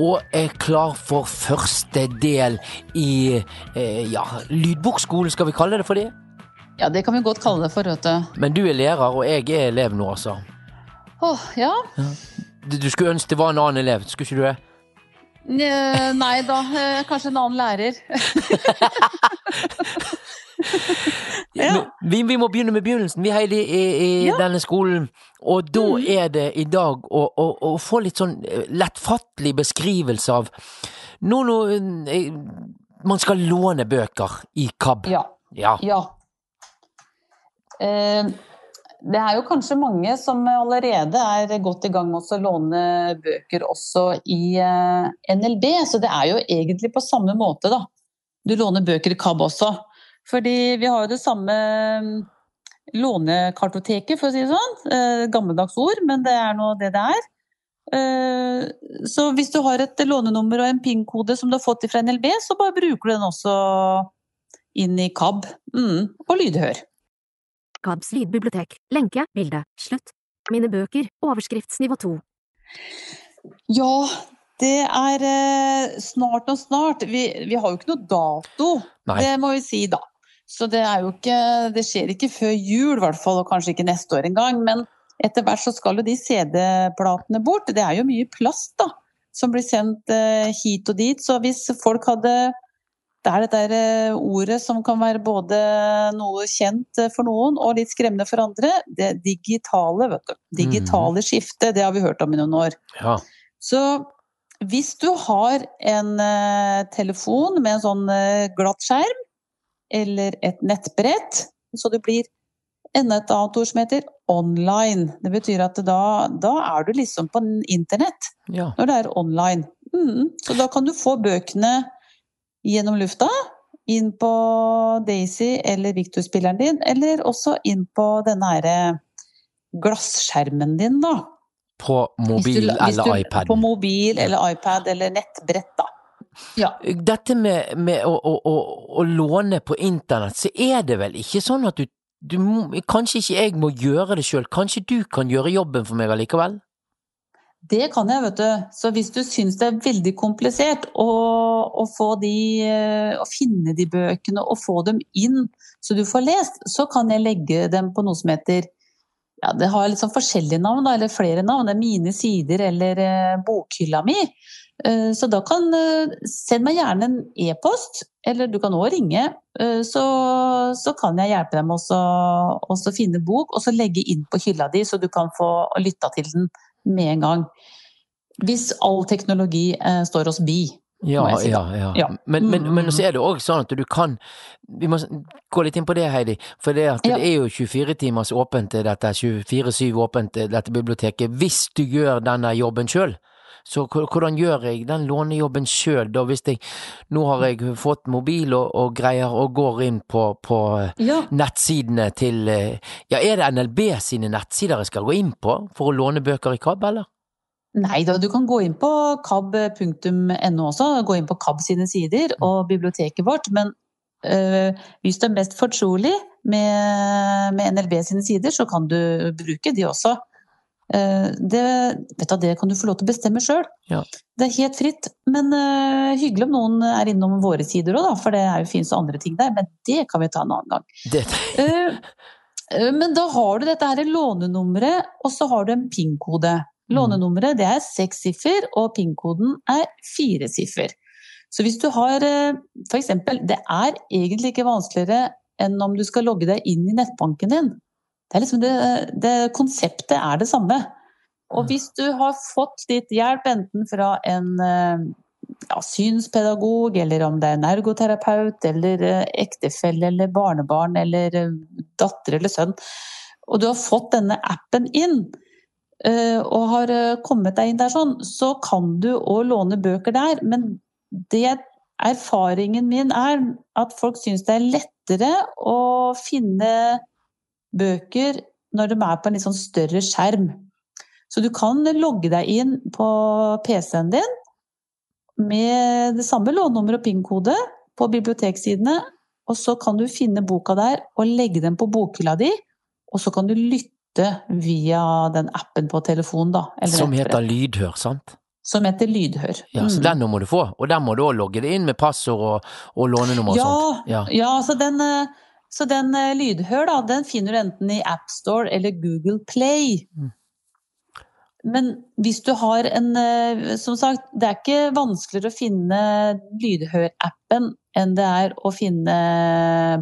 og 0.02 0.18
er 0.34 0.50
klar 0.58 0.96
for 0.98 1.30
første 1.30 2.08
del 2.22 2.56
i 2.98 3.38
eh, 3.38 4.02
ja, 4.10 4.24
lydbokskolen, 4.50 5.30
skal 5.30 5.46
vi 5.46 5.54
kalle 5.54 5.78
det 5.78 5.86
for 5.86 5.94
det? 6.00 6.08
Ja, 6.80 6.88
det 6.90 7.04
kan 7.06 7.14
vi 7.14 7.22
godt 7.22 7.38
kalle 7.44 7.62
det 7.62 7.70
for, 7.70 7.86
vet 7.86 8.02
du. 8.02 8.34
Men 8.42 8.50
du 8.56 8.66
er 8.66 8.74
lærer, 8.74 9.06
og 9.06 9.22
jeg 9.28 9.46
er 9.54 9.70
elev 9.70 9.94
nå, 9.94 10.10
altså. 10.16 10.34
Åh, 11.22 11.38
ja. 11.60 11.70
Du, 12.66 12.90
skulle 12.90 13.14
ønske 13.14 13.30
det 13.30 13.38
var 13.38 13.50
en 13.54 13.62
annen 13.62 13.78
elev, 13.84 14.02
skulle 14.10 14.26
ikke 14.26 14.40
du 14.40 14.44
det? 14.48 14.56
Nei 16.18 16.38
da, 16.48 16.58
eh, 16.66 17.06
kanskje 17.06 17.30
en 17.30 17.38
annen 17.44 17.58
lærer. 17.62 17.94
Ja. 21.54 21.84
Vi, 22.02 22.22
vi 22.26 22.36
må 22.36 22.48
begynne 22.50 22.72
med 22.74 22.82
begynnelsen, 22.82 23.22
vi 23.22 23.30
Heidi, 23.30 23.60
i, 23.62 23.82
i 24.04 24.08
Ja. 24.26 24.36
denne 24.40 24.58
skolen. 24.62 25.08
Og 25.42 25.68
da 25.72 25.84
Mm. 25.84 26.06
er 26.18 26.28
det 26.28 26.46
i 26.56 26.64
dag 26.64 27.04
å, 27.10 27.22
å, 27.36 27.46
å 27.62 27.78
få 27.78 28.00
litt 28.02 28.18
sånn 28.18 28.40
eh, 28.48 28.64
lettfattelig 28.70 29.54
beskrivelse 29.60 30.32
av 30.32 30.50
Nå 31.24 31.42
nå 31.46 31.58
eh, 32.10 32.32
man 33.04 33.18
skal 33.22 33.38
låne 33.48 33.84
bøker 33.86 34.40
i 34.56 34.66
KAB. 34.78 35.06
Ja. 35.12 35.22
Ja. 35.54 35.76
Ja. 35.82 36.00
Eh, 37.80 38.24
det 39.04 39.20
er 39.20 39.34
jo 39.36 39.42
kanskje 39.48 39.76
mange 39.76 40.14
som 40.20 40.42
allerede 40.48 41.20
er 41.20 41.58
godt 41.62 41.84
i 41.84 41.90
gang 41.92 42.08
med 42.10 42.24
å 42.32 42.38
låne 42.40 42.82
bøker 43.20 43.66
også 43.68 44.06
i 44.32 44.56
eh, 44.56 45.08
NLB, 45.36 45.66
så 45.90 46.00
det 46.00 46.08
er 46.10 46.30
jo 46.32 46.38
egentlig 46.48 46.92
på 46.94 47.02
samme 47.04 47.34
måte, 47.36 47.68
da. 47.72 47.82
Du 48.44 48.56
låner 48.60 48.84
bøker 48.84 49.12
i 49.12 49.18
KAB 49.20 49.44
også. 49.46 49.70
Fordi 50.30 50.76
vi 50.80 50.88
har 50.88 51.04
jo 51.04 51.12
det 51.12 51.20
samme 51.20 51.54
mm, 52.04 52.14
lånekartoteket, 52.96 54.18
for 54.20 54.30
å 54.30 54.34
si 54.34 54.44
det 54.44 54.52
sånn. 54.52 54.76
Eh, 54.92 55.24
gammeldags 55.32 55.76
ord, 55.80 56.00
men 56.08 56.24
det 56.24 56.34
er 56.36 56.56
nå 56.58 56.72
det 56.80 56.92
det 56.94 57.04
er. 57.14 57.28
Eh, 57.92 58.64
så 59.10 59.28
hvis 59.36 59.52
du 59.52 59.60
har 59.66 59.82
et 59.84 60.04
lånenummer 60.08 60.62
og 60.62 60.70
en 60.70 60.82
PIN-kode 60.84 61.36
som 61.36 61.50
du 61.50 61.58
har 61.58 61.64
fått 61.64 61.84
fra 61.90 62.02
NLB, 62.04 62.30
så 62.44 62.56
bare 62.60 62.76
bruker 62.76 63.10
du 63.10 63.14
den 63.14 63.28
også 63.28 63.54
inn 64.80 64.98
i 64.98 65.10
KAB. 65.14 65.44
Mm, 65.76 66.14
og 66.26 66.36
lydhør. 66.40 66.80
KABs 67.84 68.14
lydbibliotek. 68.16 68.78
Lenke. 68.94 69.26
Bilde. 69.36 69.64
Slutt. 69.80 70.14
Mine 70.52 70.70
bøker. 70.72 71.08
Overskriftsnivå 71.24 71.98
2. 72.00 72.14
Ja, 73.76 73.92
det 74.62 74.78
er 74.86 75.24
eh, 75.28 76.00
snart 76.00 76.48
og 76.48 76.58
snart. 76.60 77.04
Vi, 77.08 77.26
vi 77.44 77.60
har 77.60 77.70
jo 77.70 77.78
ikke 77.78 77.92
noe 77.92 78.08
dato, 78.08 78.70
Nei. 79.10 79.20
det 79.20 79.32
må 79.42 79.52
vi 79.56 79.62
si 79.64 79.84
da. 79.92 80.00
Så 80.44 80.68
det 80.70 80.82
er 80.84 81.00
jo 81.00 81.12
ikke 81.14 81.36
Det 81.74 81.84
skjer 81.86 82.12
ikke 82.12 82.28
før 82.32 82.52
jul, 82.52 82.98
i 82.98 83.04
hvert 83.04 83.20
fall, 83.20 83.40
og 83.40 83.48
kanskje 83.48 83.74
ikke 83.74 83.88
neste 83.88 84.18
år 84.18 84.28
engang. 84.28 84.60
Men 84.66 84.84
etter 85.22 85.44
hvert 85.46 85.62
så 85.62 85.72
skal 85.74 86.00
jo 86.00 86.06
de 86.06 86.16
CD-platene 86.18 87.40
bort. 87.44 87.70
Det 87.70 87.82
er 87.82 87.98
jo 87.98 88.08
mye 88.08 88.28
plast, 88.32 88.74
da, 88.80 88.90
som 89.34 89.54
blir 89.54 89.64
sendt 89.64 90.10
eh, 90.12 90.52
hit 90.62 90.90
og 90.90 90.98
dit. 91.00 91.22
Så 91.22 91.38
hvis 91.44 91.66
folk 91.82 92.06
hadde 92.10 92.52
det 93.24 93.32
er 93.32 93.40
dette 93.46 93.56
her, 93.62 93.72
eh, 93.72 94.16
ordet 94.36 94.58
som 94.60 94.82
kan 94.84 94.98
være 95.00 95.22
både 95.24 95.58
noe 96.12 96.44
kjent 96.50 97.00
eh, 97.00 97.08
for 97.14 97.24
noen 97.24 97.56
og 97.56 97.78
litt 97.78 97.94
skremmende 97.94 98.26
for 98.28 98.42
andre. 98.42 98.74
Det 98.84 99.14
digitale, 99.24 100.10
vet 100.12 100.26
du. 100.28 100.36
Digitale 100.60 101.24
skifte, 101.24 101.72
det 101.72 101.86
har 101.86 101.94
vi 101.96 102.04
hørt 102.04 102.20
om 102.20 102.36
i 102.36 102.42
noen 102.42 102.58
år. 102.66 102.76
ja. 103.00 103.16
Så 103.64 103.80
hvis 104.68 104.90
du 105.00 105.06
har 105.24 105.62
en 105.80 106.10
telefon 106.92 107.56
med 107.64 107.78
en 107.78 107.80
sånn 107.80 108.02
glatt 108.58 108.84
skjerm, 108.84 109.23
eller 109.94 110.34
et 110.42 110.62
nettbrett, 110.66 111.44
så 111.78 111.90
det 111.92 112.02
blir 112.04 112.26
enda 112.98 113.18
et 113.20 113.32
annet 113.34 113.56
ord 113.58 113.68
som 113.70 113.80
heter 113.82 114.04
online. 114.30 115.12
Det 115.22 115.32
betyr 115.34 115.62
at 115.64 115.78
da, 115.86 116.28
da 116.28 116.54
er 116.62 116.86
du 116.86 116.94
liksom 116.98 117.30
på 117.32 117.42
internett 117.72 118.30
ja. 118.52 118.70
når 118.78 118.90
det 118.90 118.98
er 119.00 119.10
online. 119.18 119.66
Mm. 119.94 120.30
Så 120.42 120.56
da 120.58 120.68
kan 120.70 120.86
du 120.86 120.94
få 120.96 121.16
bøkene 121.22 121.74
gjennom 122.64 122.96
lufta, 122.98 123.28
inn 123.90 124.12
på 124.16 124.32
Daisy 125.06 125.58
eller 125.60 125.92
Victor-spilleren 125.96 126.58
din, 126.60 126.80
eller 126.88 127.22
også 127.28 127.58
inn 127.68 127.84
på 127.96 128.08
denne 128.26 128.52
her 128.54 128.98
glasskjermen 129.84 130.78
din, 130.80 131.00
da. 131.02 131.18
På 131.82 132.06
mobil 132.22 132.70
du- 132.70 132.76
eller 132.78 133.16
iPad. 133.18 133.46
På 133.50 133.56
mobil 133.56 134.18
eller 134.18 134.50
iPad 134.54 134.88
eller 134.88 135.10
nettbrett, 135.10 135.74
da. 135.76 135.88
Ja. 136.60 136.74
Dette 136.82 137.36
med, 137.38 137.74
med 137.78 138.04
å, 138.06 138.14
å, 138.14 138.34
å, 138.50 138.54
å 139.00 139.06
låne 139.08 139.60
på 139.60 139.76
internett, 139.76 140.38
så 140.38 140.52
er 140.54 140.84
det 140.86 140.98
vel 141.00 141.16
ikke 141.20 141.42
sånn 141.44 141.66
at 141.70 141.80
du, 141.80 141.86
du 142.24 142.38
Kanskje 142.88 143.20
ikke 143.20 143.40
jeg 143.40 143.56
må 143.60 143.70
gjøre 143.70 144.18
det 144.18 144.26
sjøl, 144.26 144.46
kanskje 144.50 144.84
du 144.88 144.98
kan 145.04 145.30
gjøre 145.30 145.52
jobben 145.54 145.84
for 145.88 146.00
meg 146.00 146.14
allikevel? 146.14 146.60
Det 147.64 147.86
kan 147.94 148.10
jeg, 148.12 148.20
vet 148.26 148.40
du. 148.40 148.48
Så 148.76 148.90
hvis 148.92 149.08
du 149.14 149.22
syns 149.24 149.56
det 149.60 149.68
er 149.70 149.80
veldig 149.86 150.12
komplisert 150.20 150.84
å, 151.00 151.08
å, 151.80 151.86
få 151.88 152.10
de, 152.20 152.34
eh, 152.66 153.14
å 153.16 153.24
finne 153.28 153.72
de 153.76 153.86
bøkene 153.88 154.42
og 154.42 154.60
få 154.60 154.82
dem 154.84 155.00
inn 155.16 155.46
så 155.80 155.96
du 155.96 156.04
får 156.08 156.26
lest, 156.26 156.60
så 156.68 156.84
kan 156.92 157.08
jeg 157.12 157.24
legge 157.24 157.68
dem 157.72 157.92
på 157.96 158.04
noe 158.04 158.16
som 158.18 158.34
heter 158.34 158.68
ja, 159.42 159.52
Det 159.56 159.70
har 159.72 159.96
sånn 159.98 160.12
forskjellige 160.12 160.60
navn, 160.62 160.86
eller 160.88 161.12
flere 161.12 161.42
navn. 161.44 161.68
Det 161.68 161.74
er 161.74 161.80
Mine 161.80 162.12
sider 162.16 162.66
eller 162.68 163.00
eh, 163.04 163.40
Bokhylla 163.44 164.04
mi. 164.06 164.16
Eh, 164.82 165.12
så 165.12 165.26
da 165.30 165.38
kan 165.46 165.68
eh, 165.74 166.14
Send 166.26 166.66
meg 166.66 166.80
gjerne 166.80 167.06
en 167.06 167.18
e-post, 167.38 168.02
eller 168.26 168.50
du 168.50 168.58
kan 168.58 168.74
òg 168.74 168.90
ringe. 168.96 169.28
eh, 169.60 169.80
så, 169.86 170.04
så 170.74 170.94
kan 170.98 171.18
jeg 171.22 171.30
hjelpe 171.30 171.60
deg 171.60 171.68
med 171.68 171.78
også 171.78 172.94
finne 172.96 173.22
bok, 173.22 173.54
og 173.54 173.62
så 173.62 173.74
legge 173.74 174.02
inn 174.02 174.26
på 174.26 174.40
hylla 174.42 174.68
di, 174.72 174.82
så 174.84 174.98
du 174.98 175.08
kan 175.08 175.30
få 175.38 175.68
lytta 175.78 176.10
til 176.16 176.26
den 176.32 176.48
med 176.84 177.12
en 177.12 177.20
gang. 177.20 177.44
Hvis 178.42 178.72
all 178.82 179.04
teknologi 179.06 179.76
står 179.78 180.28
oss 180.28 180.40
bi. 180.42 180.66
Ja, 181.06 181.22
si 181.38 181.50
ja, 181.52 181.60
ja. 181.76 181.92
Ja. 181.94 182.08
Men, 182.26 182.48
men, 182.50 182.64
men 182.74 182.88
mm, 182.88 182.90
så 182.96 183.04
er 183.04 183.14
det 183.14 183.20
òg 183.22 183.38
sånn 183.42 183.62
at 183.62 183.72
du 183.76 183.82
kan 183.84 184.14
Vi 184.80 184.88
må 184.88 184.96
gå 185.52 185.64
litt 185.66 185.76
inn 185.76 185.84
på 185.86 185.94
det, 185.94 186.06
Heidi. 186.10 186.34
For 186.58 186.74
det, 186.74 186.86
det 187.04 187.18
er 187.18 187.34
jo 187.36 187.46
24 187.46 187.94
timers 188.00 188.32
åpent 188.32 188.74
dette, 188.74 189.12
24-7 189.12 190.00
åpent 190.00 190.40
dette 190.50 190.74
biblioteket, 190.74 191.30
hvis 191.30 191.68
du 191.76 191.84
gjør 191.84 192.24
denne 192.24 192.54
jobben 192.58 192.90
sjøl. 192.90 193.14
Så 193.64 193.86
hvordan 193.88 194.36
gjør 194.36 194.66
jeg 194.68 194.82
den 194.88 195.06
lånejobben 195.08 195.64
sjøl, 195.66 196.10
da, 196.12 196.24
hvis 196.28 196.42
jeg 196.46 196.58
Nå 197.16 197.22
har 197.30 197.46
jeg 197.46 197.76
fått 197.80 198.06
mobil 198.12 198.52
og, 198.52 198.74
og 198.76 198.92
greier, 198.96 199.32
og 199.32 199.54
går 199.56 199.80
inn 199.86 200.00
på, 200.08 200.26
på 200.44 200.58
Ja. 201.00 201.22
nettsidene 201.32 202.10
til 202.12 202.48
eh, 202.48 202.78
Ja, 203.10 203.18
er 203.22 203.40
det 203.40 203.48
NLB 203.54 203.80
sine 204.04 204.28
nettsider 204.28 204.82
jeg 204.82 204.90
skal 204.92 205.06
gå 205.08 205.16
inn 205.16 205.32
på 205.40 205.56
for 205.76 205.88
å 205.88 205.96
låne 205.96 206.20
bøker 206.24 206.54
i 206.54 206.60
KAB, 206.60 206.84
eller? 206.90 207.08
Nei 207.74 208.04
da, 208.06 208.18
du 208.22 208.28
kan 208.30 208.44
gå 208.46 208.60
inn 208.62 208.76
på 208.78 208.88
kab.no 209.26 210.68
også, 210.68 210.90
gå 211.08 211.16
inn 211.18 211.26
på 211.26 211.34
KAB 211.42 211.64
sine 211.64 211.88
sider 211.90 212.36
og 212.44 212.68
biblioteket 212.68 213.24
vårt. 213.26 213.48
Men 213.50 213.72
øh, 214.28 214.70
hvis 215.02 215.18
du 215.18 215.26
er 215.26 215.34
mest 215.34 215.56
fortrolig 215.58 216.12
med, 216.44 217.56
med 217.56 217.74
NLB 217.74 217.96
sine 218.06 218.22
sider, 218.22 218.54
så 218.54 218.68
kan 218.70 218.86
du 218.92 219.32
bruke 219.40 219.72
de 219.74 219.88
også. 219.88 220.14
Eh, 220.92 221.28
det, 221.38 221.64
vet 222.18 222.28
du, 222.28 222.36
det 222.42 222.54
kan 222.60 222.68
du 222.68 222.76
få 222.76 222.88
lov 222.90 222.98
til 223.00 223.06
å 223.06 223.12
bestemme 223.12 223.42
sjøl. 223.42 223.64
Ja. 223.90 224.02
Det 224.38 224.48
er 224.48 224.56
helt 224.58 224.78
fritt. 224.78 225.08
Men 225.30 225.50
uh, 225.54 226.12
hyggelig 226.20 226.48
om 226.48 226.54
noen 226.54 226.86
er 226.90 227.10
innom 227.12 227.38
våre 227.42 227.64
sider 227.66 227.96
òg, 228.00 228.16
for 228.20 228.34
det 228.34 228.42
er 228.44 228.64
jo 228.64 228.70
fins 228.72 228.92
andre 228.96 229.20
ting 229.22 229.38
der. 229.40 229.54
Men 229.56 229.70
det 229.88 230.04
kan 230.10 230.22
vi 230.22 230.30
ta 230.32 230.44
en 230.44 230.56
annen 230.58 230.72
gang. 230.76 230.88
Det, 231.12 231.26
Uh, 232.74 232.80
Men 232.90 233.12
da 233.14 233.26
har 233.28 233.60
du 233.60 233.66
dette 233.68 233.86
her 233.86 234.00
lånenummeret, 234.08 235.10
og 235.22 235.30
så 235.30 235.46
har 235.50 235.66
du 235.66 235.74
en 235.74 235.88
PIN-kode. 235.92 236.54
Lånenummeret 236.90 237.58
det 237.60 237.66
er 237.68 237.82
seks 237.84 238.22
siffer, 238.24 238.64
og 238.80 238.94
PIN-koden 238.96 239.52
er 239.70 239.84
fire 240.16 240.48
siffer. 240.50 240.94
Så 241.52 241.62
hvis 241.62 241.76
du 241.78 241.86
har 241.92 242.24
eksempel, 242.96 243.42
det 243.46 243.60
er 243.70 243.92
egentlig 244.08 244.54
ikke 244.54 244.66
vanskeligere 244.66 245.28
enn 245.62 245.76
om 245.84 245.94
du 245.94 246.02
skal 246.08 246.26
logge 246.26 246.48
deg 246.48 246.64
inn 246.66 246.88
i 246.88 246.96
nettbanken 246.96 247.52
din. 247.52 247.70
Det 248.34 248.40
liksom 248.42 248.60
det, 248.64 248.74
det 249.22 249.34
konseptet 249.54 250.16
er 250.18 250.40
det 250.40 250.48
samme. 250.50 250.80
Og 251.54 251.68
hvis 251.70 251.86
du 251.94 252.08
har 252.18 252.34
fått 252.34 252.82
litt 252.90 253.12
hjelp 253.14 253.46
enten 253.46 253.86
fra 253.86 254.16
en 254.26 254.48
eh, 254.58 255.04
ja, 255.68 255.78
synspedagog, 255.86 256.96
eller 256.98 257.22
om 257.28 257.38
det 257.38 257.52
er 257.52 257.60
en 257.60 257.68
ergoterapeut, 257.68 258.66
eller 258.66 259.04
eh, 259.06 259.22
ektefelle 259.44 260.10
eller 260.10 260.32
barnebarn 260.34 260.98
eller 260.98 261.36
eh, 261.38 261.54
datter 262.00 262.40
eller 262.40 262.50
sønn, 262.50 262.74
og 263.46 263.62
du 263.62 263.68
har 263.68 263.78
fått 263.78 264.10
denne 264.16 264.40
appen 264.50 264.90
inn, 264.96 265.26
og 266.04 266.62
har 266.68 266.90
kommet 267.24 267.54
deg 267.56 267.70
inn 267.70 267.78
der 267.78 267.92
sånn, 267.92 268.16
så 268.24 268.50
kan 268.64 268.96
du 269.00 269.12
òg 269.14 269.46
låne 269.46 269.76
bøker 269.80 270.12
der. 270.12 270.40
Men 270.44 270.64
det 271.32 271.54
erfaringen 272.02 272.88
min 272.90 273.12
er 273.14 273.40
at 273.80 273.94
folk 273.96 274.18
syns 274.20 274.42
det 274.48 274.56
er 274.56 274.66
lettere 274.74 275.30
å 275.60 275.76
finne 276.18 276.72
bøker 277.76 278.40
når 278.74 278.90
de 278.90 278.96
er 279.06 279.18
på 279.22 279.30
en 279.30 279.36
litt 279.36 279.44
sånn 279.44 279.56
større 279.56 280.00
skjerm. 280.02 280.48
Så 281.30 281.42
du 281.42 281.48
kan 281.54 281.82
logge 281.98 282.30
deg 282.30 282.46
inn 282.50 282.76
på 282.94 283.06
PC-en 283.66 284.10
din 284.14 284.34
med 285.40 286.14
det 286.18 286.24
samme 286.26 286.52
lånnummer 286.54 286.98
og 286.98 287.02
PIN-kode 287.06 287.54
på 287.98 288.08
biblioteksidene, 288.12 289.00
og 289.50 289.58
så 289.58 289.74
kan 289.80 289.98
du 289.98 290.06
finne 290.10 290.42
boka 290.46 290.76
der 290.78 291.02
og 291.18 291.26
legge 291.28 291.60
den 291.62 291.76
på 291.78 291.88
bokhylla 291.90 292.36
di, 292.40 292.50
og 293.12 293.20
så 293.22 293.32
kan 293.34 293.46
du 293.50 293.54
lytte 293.58 294.28
via 294.62 295.02
den 295.34 295.50
appen 295.58 295.88
på 295.90 296.00
telefonen, 296.06 296.52
da. 296.54 296.64
eller 296.78 296.94
Som 297.02 297.12
heter 297.12 297.42
Lydhør, 297.42 297.96
sant? 297.98 298.36
Som 298.64 298.86
heter 298.88 299.10
Lydhør. 299.10 299.58
Ja, 299.74 299.88
så 299.90 299.98
Mm. 300.00 300.02
den 300.20 300.30
må 300.30 300.38
du 300.40 300.46
få, 300.46 300.72
og 300.78 300.88
der 300.88 301.00
må 301.00 301.16
du 301.16 301.22
òg 301.26 301.34
logge 301.36 301.60
det 301.60 301.74
inn 301.74 301.84
med 301.84 301.98
passord 301.98 302.40
og, 302.40 302.64
og 302.96 303.08
lånenummer 303.10 303.50
og 303.52 303.56
Ja, 303.56 303.64
sånt. 303.64 304.06
Ja. 304.08 304.24
ja 304.30 304.52
så 304.62 304.78
den, 304.78 305.00
eh, 305.00 305.26
så 305.74 305.86
den 305.90 306.14
eh, 306.14 306.32
lydhør, 306.38 306.86
da, 306.86 307.00
den 307.08 307.26
finner 307.26 307.56
du 307.56 307.58
enten 307.64 307.90
i 307.90 308.00
AppStore 308.06 308.70
eller 308.70 308.94
Google 309.02 309.40
Play. 309.50 310.04
Mm. 310.14 310.30
Men 311.64 311.86
hvis 312.20 312.42
du 312.44 312.50
har 312.60 312.84
en 312.92 313.06
eh, 313.16 313.76
Som 313.80 313.96
sagt, 313.96 314.26
det 314.36 314.50
er 314.50 314.58
ikke 314.58 314.80
vanskeligere 314.98 315.48
å 315.48 315.56
finne 315.56 316.00
lydhør-appen 316.60 317.70
enn 317.96 318.14
det 318.18 318.26
er 318.26 318.54
å 318.60 318.72
finne 318.74 319.14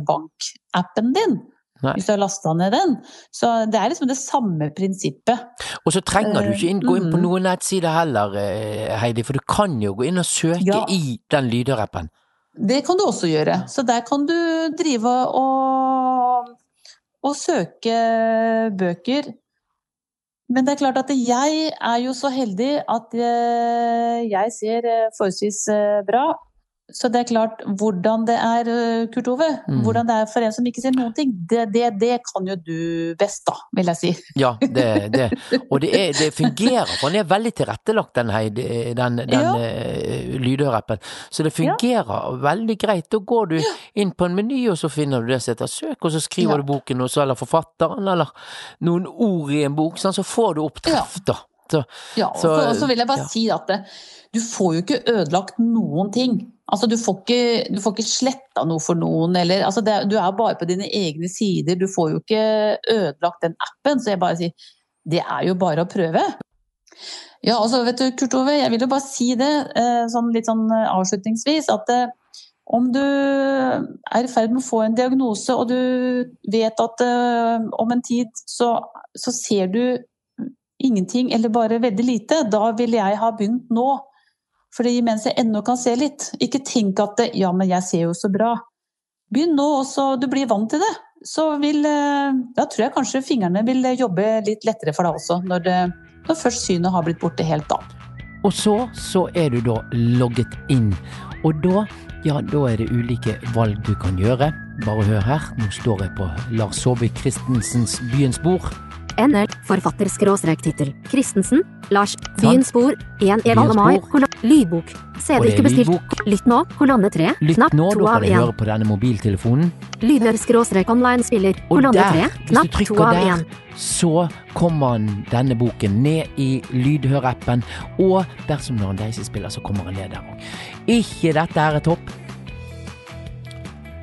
bankappen 0.08 1.12
din. 1.16 1.34
Nei. 1.82 1.96
Hvis 1.96 2.06
du 2.06 2.12
har 2.14 2.20
lasta 2.22 2.52
ned 2.54 2.70
den. 2.74 2.92
Så 3.34 3.48
det 3.70 3.78
er 3.78 3.90
liksom 3.90 4.08
det 4.10 4.16
samme 4.18 4.68
prinsippet. 4.74 5.64
Og 5.82 5.94
så 5.94 6.02
trenger 6.06 6.46
du 6.46 6.52
ikke 6.54 6.70
inn, 6.70 6.82
gå 6.82 6.94
inn 7.00 7.08
på 7.10 7.18
Mm. 7.18 7.24
noen 7.26 7.42
nettsider 7.48 7.90
heller, 7.90 8.36
eh, 8.38 8.96
Heidi, 9.02 9.24
for 9.26 9.32
du 9.34 9.40
kan 9.46 9.80
jo 9.82 9.94
gå 9.94 10.06
inn 10.06 10.18
og 10.18 10.24
søke 10.24 10.62
Ja. 10.64 10.84
i 10.88 11.18
den 11.28 11.50
Lydhør-appen. 11.50 12.08
Det 12.53 12.82
kan 12.84 12.98
du 12.98 13.07
også 13.09 13.30
gjøre. 13.30 13.62
Så 13.68 13.84
der 13.86 14.03
kan 14.05 14.26
du 14.28 14.36
drive 14.76 15.12
og, 15.32 16.50
og 17.22 17.36
søke 17.36 17.96
bøker. 18.78 19.32
Men 20.53 20.66
det 20.66 20.74
er 20.74 20.82
klart 20.82 20.98
at 21.00 21.12
jeg 21.16 21.70
er 21.72 21.98
jo 22.05 22.12
så 22.12 22.28
heldig 22.28 22.72
at 22.84 23.14
eh, 23.16 24.18
jeg 24.28 24.53
ser 24.53 24.84
eh, 24.84 25.09
forholdsvis 25.16 25.61
eh, 25.72 26.00
bra. 26.09 26.26
Så 26.92 27.08
det 27.08 27.20
er 27.22 27.24
klart, 27.30 27.62
hvordan 27.78 28.24
det 28.26 28.34
er, 28.36 28.68
eh, 28.68 29.06
Kurt 29.14 29.28
Ove, 29.28 29.46
Mm. 29.68 29.82
hvordan 29.84 30.06
det 30.06 30.14
er 30.14 30.26
for 30.26 30.40
en 30.44 30.52
som 30.52 30.64
ikke 30.66 30.82
ser 30.82 30.90
noen 30.92 31.14
ting, 31.14 31.30
det, 31.48 31.72
det, 31.72 31.98
det 32.00 32.18
kan 32.26 32.44
jo 32.46 32.56
du 32.56 33.14
best, 33.16 33.44
da, 33.46 33.54
vil 33.76 33.86
jeg 33.86 33.96
si. 33.96 34.10
Ja, 34.42 34.50
det, 34.60 35.12
det. 35.14 35.28
Og 35.70 35.80
det, 35.80 35.92
er, 35.94 36.12
det 36.12 36.34
fungerer, 36.34 36.84
for 37.00 37.08
den 37.08 37.20
er 37.22 37.28
veldig 37.30 37.52
tilrettelagt, 37.54 38.14
den, 38.18 38.28
Heidi, 38.34 38.66
den, 38.98 39.16
den 39.22 39.30
Ja. 39.30 39.54
lydhørappen. 40.42 40.98
Så 41.30 41.42
det 41.46 41.52
fungerer 41.56 42.36
veldig 42.42 42.76
greit. 42.78 43.08
Da 43.10 43.18
går 43.18 43.46
du 43.54 43.56
inn 43.94 44.12
på 44.12 44.26
en 44.28 44.34
meny, 44.36 44.68
og 44.72 44.76
så 44.76 44.90
finner 44.92 45.22
du 45.22 45.32
det 45.32 45.40
som 45.42 45.54
heter 45.54 45.66
søk, 45.70 45.96
og 46.04 46.12
så 46.12 46.20
skriver 46.20 46.56
Ja. 46.56 46.60
du 46.60 46.62
boken, 46.74 47.00
og 47.00 47.08
så 47.10 47.22
eller 47.22 47.34
forfatteren, 47.38 48.06
eller 48.08 48.28
noen 48.80 49.06
ord 49.06 49.50
i 49.50 49.62
en 49.64 49.74
bok, 49.76 49.96
sånn, 49.96 50.12
så 50.12 50.22
får 50.26 50.54
du 50.56 50.64
opp 50.64 50.82
treff, 50.82 51.20
da. 51.24 51.38
Så, 51.72 51.82
Ja, 52.20 52.30
og 52.30 52.40
Så, 52.40 52.48
så, 52.48 52.66
og 52.68 52.76
så 52.80 52.88
vil 52.90 53.02
jeg 53.02 53.10
bare 53.10 53.24
ja. 53.24 53.30
si 53.32 53.46
at 53.52 53.70
det, 53.70 53.78
du 54.32 54.40
får 54.40 54.74
jo 54.74 54.82
ikke 54.84 55.00
ødelagt 55.12 55.58
noen 55.60 56.12
ting. 56.14 56.38
Altså, 56.72 56.88
du 56.88 56.96
får 56.96 57.18
ikke, 57.20 57.42
du 57.74 57.82
får 57.84 57.96
ikke 57.96 58.08
sletta 58.08 58.62
noe 58.68 58.80
for 58.80 58.96
noen, 58.96 59.36
eller 59.36 59.66
altså, 59.66 59.82
det, 59.84 59.98
Du 60.08 60.16
er 60.16 60.30
bare 60.38 60.56
på 60.60 60.68
dine 60.70 60.88
egne 60.88 61.28
sider, 61.28 61.76
du 61.76 61.84
får 61.90 62.14
jo 62.14 62.22
ikke 62.22 62.46
ødelagt 62.94 63.44
den 63.44 63.58
appen. 63.60 64.00
Så 64.00 64.14
jeg 64.14 64.22
bare 64.22 64.38
sier 64.40 64.70
det 65.12 65.20
er 65.20 65.48
jo 65.48 65.58
bare 65.58 65.84
å 65.84 65.90
prøve. 65.90 66.22
Ja, 67.42 67.56
altså, 67.58 67.82
vet 67.84 67.98
du, 67.98 68.06
Kurt 68.16 68.34
Ove, 68.38 68.54
jeg 68.54 68.70
vil 68.70 68.84
jo 68.84 68.90
bare 68.92 69.04
si 69.04 69.32
det 69.38 69.50
eh, 69.76 70.04
sånn 70.12 70.30
litt 70.34 70.46
sånn 70.46 70.68
eh, 70.70 70.86
avslutningsvis, 70.94 71.68
at 71.74 71.90
eh, 71.90 72.12
om 72.72 72.86
du 72.94 73.02
er 73.02 74.22
i 74.22 74.30
ferd 74.30 74.54
med 74.54 74.62
å 74.62 74.68
få 74.68 74.84
en 74.84 74.94
diagnose, 74.96 75.50
og 75.50 75.72
du 75.72 76.30
vet 76.54 76.84
at 76.84 77.02
eh, 77.04 77.66
om 77.82 77.92
en 77.92 78.04
tid 78.06 78.30
så, 78.46 78.76
så 79.18 79.34
ser 79.34 79.72
du 79.74 79.82
ingenting 80.84 81.32
eller 81.32 81.52
bare 81.52 81.80
veldig 81.82 82.06
lite, 82.06 82.42
da 82.50 82.72
ville 82.78 82.98
jeg 82.98 83.20
ha 83.20 83.30
begynt 83.36 83.70
nå. 83.70 83.86
Fordi 84.76 84.98
mens 85.04 85.26
jeg 85.28 85.36
ennå 85.40 85.60
kan 85.66 85.76
se 85.76 85.94
litt. 85.98 86.30
Ikke 86.40 86.62
tenk 86.64 87.00
at 87.02 87.18
det, 87.20 87.32
ja, 87.36 87.52
men 87.52 87.68
jeg 87.68 87.84
ser 87.84 88.06
jo 88.06 88.14
så 88.16 88.30
bra. 88.32 88.54
Begynn 89.32 89.56
nå, 89.56 89.66
og 89.80 89.88
så 89.88 90.14
du 90.20 90.28
blir 90.32 90.48
vant 90.48 90.70
til 90.72 90.80
det. 90.80 90.92
Så 91.28 91.44
vil 91.62 91.84
eh, 91.86 92.38
Da 92.56 92.66
tror 92.66 92.88
jeg 92.88 92.94
kanskje 92.96 93.22
fingrene 93.24 93.62
vil 93.66 93.84
jobbe 93.94 94.40
litt 94.48 94.64
lettere 94.66 94.94
for 94.96 95.06
deg 95.06 95.20
også, 95.20 95.38
når, 95.46 95.66
det, 95.66 95.76
når 96.26 96.40
først 96.40 96.66
synet 96.66 96.92
har 96.92 97.04
blitt 97.06 97.20
borte 97.22 97.46
helt, 97.46 97.68
da. 97.70 97.78
Og 98.42 98.50
så, 98.52 98.74
så 98.98 99.28
er 99.38 99.52
du 99.54 99.60
da 99.62 99.78
logget 99.92 100.56
inn. 100.72 100.90
Og 101.46 101.58
da, 101.62 101.84
ja, 102.26 102.40
da 102.42 102.64
er 102.70 102.82
det 102.82 102.90
ulike 102.90 103.36
valg 103.54 103.78
du 103.86 103.94
kan 104.02 104.18
gjøre. 104.18 104.50
Bare 104.82 105.06
hør 105.06 105.22
her, 105.26 105.46
nå 105.60 105.70
står 105.74 106.06
jeg 106.06 106.16
på 106.18 106.26
Lars 106.58 106.82
Saabye 106.82 107.12
Christensens 107.20 108.00
Byens 108.10 108.40
bord. 108.42 108.66
NL, 109.20 109.48
forfatter-tittel. 109.68 110.92
Christensen, 111.10 111.62
Lars, 111.90 112.16
Byens 112.40 112.68
spor, 112.72 112.94
1 113.20 113.46
Evald 113.46 113.70
og 113.70 113.76
Mai, 113.76 114.00
lydbok. 114.42 114.92
Og 115.14 115.20
CD 115.20 115.38
er 115.38 115.48
ikke 115.52 115.62
bestilt. 115.66 115.88
lydbok. 115.88 116.26
Lytt 116.26 116.46
nå, 116.46 116.64
kolonne 116.78 117.10
3, 117.12 117.34
Lytt 117.40 117.56
knapp 117.58 117.74
nå, 117.74 117.90
2 117.92 117.98
da 117.98 117.98
lytt 117.98 118.02
nå, 118.02 118.04
du 118.04 118.26
kan 118.26 118.42
høre 118.42 118.52
på 118.60 118.68
denne 118.70 118.86
mobiltelefonen. 118.88 119.72
Lydnør-online-spiller, 120.02 121.54
kolonne 121.68 122.06
3, 122.12 122.30
knapp 122.50 122.70
2 122.70 122.76
trykker 122.78 123.04
av 123.04 123.12
der, 123.14 123.26
1. 123.36 123.60
så 123.76 124.28
kommer 124.54 124.98
denne 125.30 125.54
boken 125.58 126.02
ned 126.02 126.24
i 126.36 126.62
lydhørappen, 126.72 127.62
og 127.98 128.24
dersom 128.48 128.76
du 128.78 128.84
har 128.84 128.90
en 128.96 129.02
Daisy-spiller, 129.02 129.48
så 129.48 129.60
kommer 129.60 129.84
han 129.84 129.94
ned 129.94 130.10
der 130.10 130.22
òg. 130.22 130.36
Ikke 130.86 131.32
dette 131.36 131.60
er 131.60 131.80
topp. 131.80 132.10